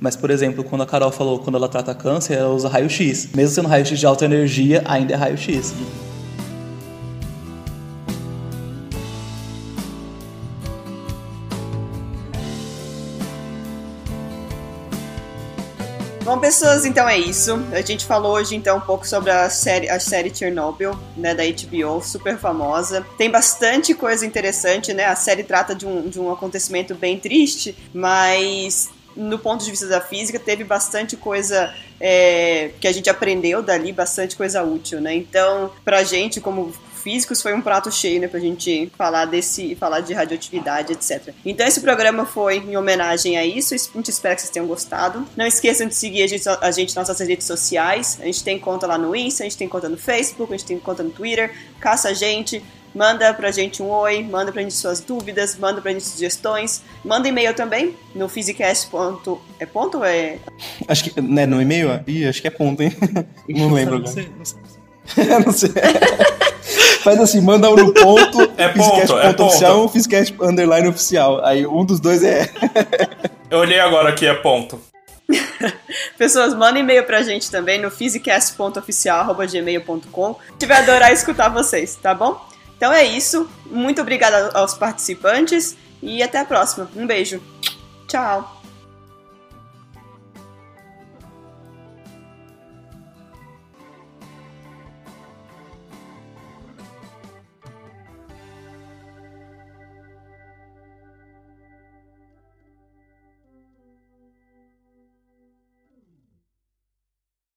Mas, 0.00 0.16
por 0.16 0.28
exemplo, 0.28 0.64
quando 0.64 0.82
a 0.82 0.86
Carol 0.86 1.12
falou 1.12 1.38
quando 1.38 1.54
ela 1.54 1.68
trata 1.68 1.94
câncer, 1.94 2.34
ela 2.34 2.52
usa 2.52 2.68
raio-x. 2.68 3.28
Mesmo 3.32 3.54
sendo 3.54 3.68
raio-x 3.68 3.96
de 3.96 4.06
alta 4.06 4.24
energia, 4.24 4.82
ainda 4.86 5.14
é 5.14 5.16
raio-x. 5.16 5.72
Bom, 16.24 16.38
pessoas, 16.38 16.86
então 16.86 17.06
é 17.06 17.18
isso. 17.18 17.52
A 17.70 17.82
gente 17.82 18.06
falou 18.06 18.32
hoje 18.32 18.56
então 18.56 18.78
um 18.78 18.80
pouco 18.80 19.06
sobre 19.06 19.30
a 19.30 19.50
série, 19.50 19.90
a 19.90 20.00
série 20.00 20.34
Chernobyl, 20.34 20.98
né, 21.14 21.34
da 21.34 21.42
HBO, 21.44 22.02
super 22.02 22.38
famosa. 22.38 23.06
Tem 23.18 23.30
bastante 23.30 23.92
coisa 23.92 24.24
interessante, 24.24 24.94
né? 24.94 25.04
A 25.04 25.14
série 25.14 25.44
trata 25.44 25.74
de 25.74 25.86
um, 25.86 26.08
de 26.08 26.18
um 26.18 26.32
acontecimento 26.32 26.94
bem 26.94 27.20
triste, 27.20 27.76
mas 27.92 28.88
no 29.14 29.38
ponto 29.38 29.62
de 29.62 29.70
vista 29.70 29.86
da 29.86 30.00
física 30.00 30.38
teve 30.38 30.64
bastante 30.64 31.14
coisa 31.14 31.74
é, 32.00 32.70
que 32.80 32.88
a 32.88 32.92
gente 32.92 33.10
aprendeu 33.10 33.62
dali, 33.62 33.92
bastante 33.92 34.34
coisa 34.34 34.62
útil, 34.62 35.02
né? 35.02 35.14
Então, 35.14 35.70
pra 35.84 36.02
gente 36.04 36.40
como 36.40 36.72
físicos 37.04 37.42
foi 37.42 37.52
um 37.52 37.60
prato 37.60 37.92
cheio, 37.92 38.18
né, 38.18 38.26
pra 38.26 38.40
gente 38.40 38.90
falar 38.96 39.26
desse, 39.26 39.74
falar 39.76 40.00
de 40.00 40.14
radioatividade, 40.14 40.94
etc. 40.94 41.34
Então 41.44 41.66
esse 41.66 41.82
programa 41.82 42.24
foi 42.24 42.56
em 42.56 42.76
homenagem 42.76 43.36
a 43.36 43.44
isso, 43.44 43.74
a 43.74 43.76
gente 43.76 44.10
espera 44.10 44.34
que 44.34 44.40
vocês 44.40 44.50
tenham 44.50 44.66
gostado. 44.66 45.26
Não 45.36 45.46
esqueçam 45.46 45.86
de 45.86 45.94
seguir 45.94 46.22
a 46.22 46.26
gente, 46.26 46.48
a 46.48 46.70
gente 46.70 46.96
nas 46.96 47.08
nossas 47.08 47.28
redes 47.28 47.46
sociais, 47.46 48.18
a 48.22 48.24
gente 48.24 48.42
tem 48.42 48.58
conta 48.58 48.86
lá 48.86 48.96
no 48.96 49.14
Insta, 49.14 49.42
a 49.42 49.46
gente 49.46 49.58
tem 49.58 49.68
conta 49.68 49.86
no 49.86 49.98
Facebook, 49.98 50.52
a 50.52 50.56
gente 50.56 50.66
tem 50.66 50.78
conta 50.78 51.02
no 51.02 51.10
Twitter, 51.10 51.54
caça 51.78 52.08
a 52.08 52.14
gente, 52.14 52.62
Manda 52.94 53.34
pra 53.34 53.50
gente 53.50 53.82
um 53.82 53.90
oi, 53.90 54.22
manda 54.22 54.52
pra 54.52 54.62
gente 54.62 54.74
suas 54.74 55.00
dúvidas, 55.00 55.56
manda 55.56 55.82
pra 55.82 55.90
gente 55.90 56.04
sugestões. 56.04 56.80
Manda 57.04 57.26
e-mail 57.26 57.52
também 57.52 57.96
no 58.14 58.28
physicast. 58.28 58.88
É 59.58 59.66
ponto 59.66 59.98
ou 59.98 60.04
é. 60.04 60.38
Acho 60.86 61.02
que. 61.02 61.20
Né, 61.20 61.44
no 61.44 61.60
e-mail? 61.60 61.88
Ih, 62.06 62.28
acho 62.28 62.40
que 62.40 62.46
é 62.46 62.52
ponto, 62.52 62.80
hein? 62.84 62.92
Não 63.50 63.72
lembro 63.72 63.98
Não 63.98 64.06
agora. 64.06 64.12
sei, 64.12 64.28
não 64.38 64.44
sei. 64.44 64.73
não 65.44 65.52
sei. 65.52 65.70
Faz 67.02 67.20
assim, 67.20 67.40
manda 67.40 67.70
um 67.70 67.76
no 67.76 67.92
ponto, 67.92 68.40
É 68.56 68.72
Physicast 68.72 69.06
ponto, 69.08 69.18
é 69.18 69.26
ponto. 69.28 69.44
oficial, 69.44 69.88
Physicast 69.88 70.34
underline 70.40 70.88
oficial. 70.88 71.44
Aí 71.44 71.66
um 71.66 71.84
dos 71.84 72.00
dois 72.00 72.24
é. 72.24 72.50
Eu 73.50 73.58
olhei 73.58 73.78
agora 73.78 74.08
aqui, 74.08 74.26
é 74.26 74.32
ponto. 74.34 74.80
Pessoas, 76.18 76.54
mandem 76.54 76.82
e-mail 76.82 77.04
pra 77.04 77.22
gente 77.22 77.50
também 77.50 77.80
no 77.80 77.90
physicast.oficial.gmail.com. 77.90 80.26
A 80.26 80.52
gente 80.52 80.66
vai 80.66 80.76
adorar 80.78 81.12
escutar 81.12 81.48
vocês, 81.48 81.96
tá 81.96 82.14
bom? 82.14 82.40
Então 82.76 82.92
é 82.92 83.04
isso. 83.04 83.48
Muito 83.66 84.00
obrigada 84.00 84.50
aos 84.54 84.74
participantes 84.74 85.76
e 86.02 86.22
até 86.22 86.38
a 86.40 86.44
próxima. 86.44 86.88
Um 86.96 87.06
beijo. 87.06 87.40
Tchau. 88.08 88.63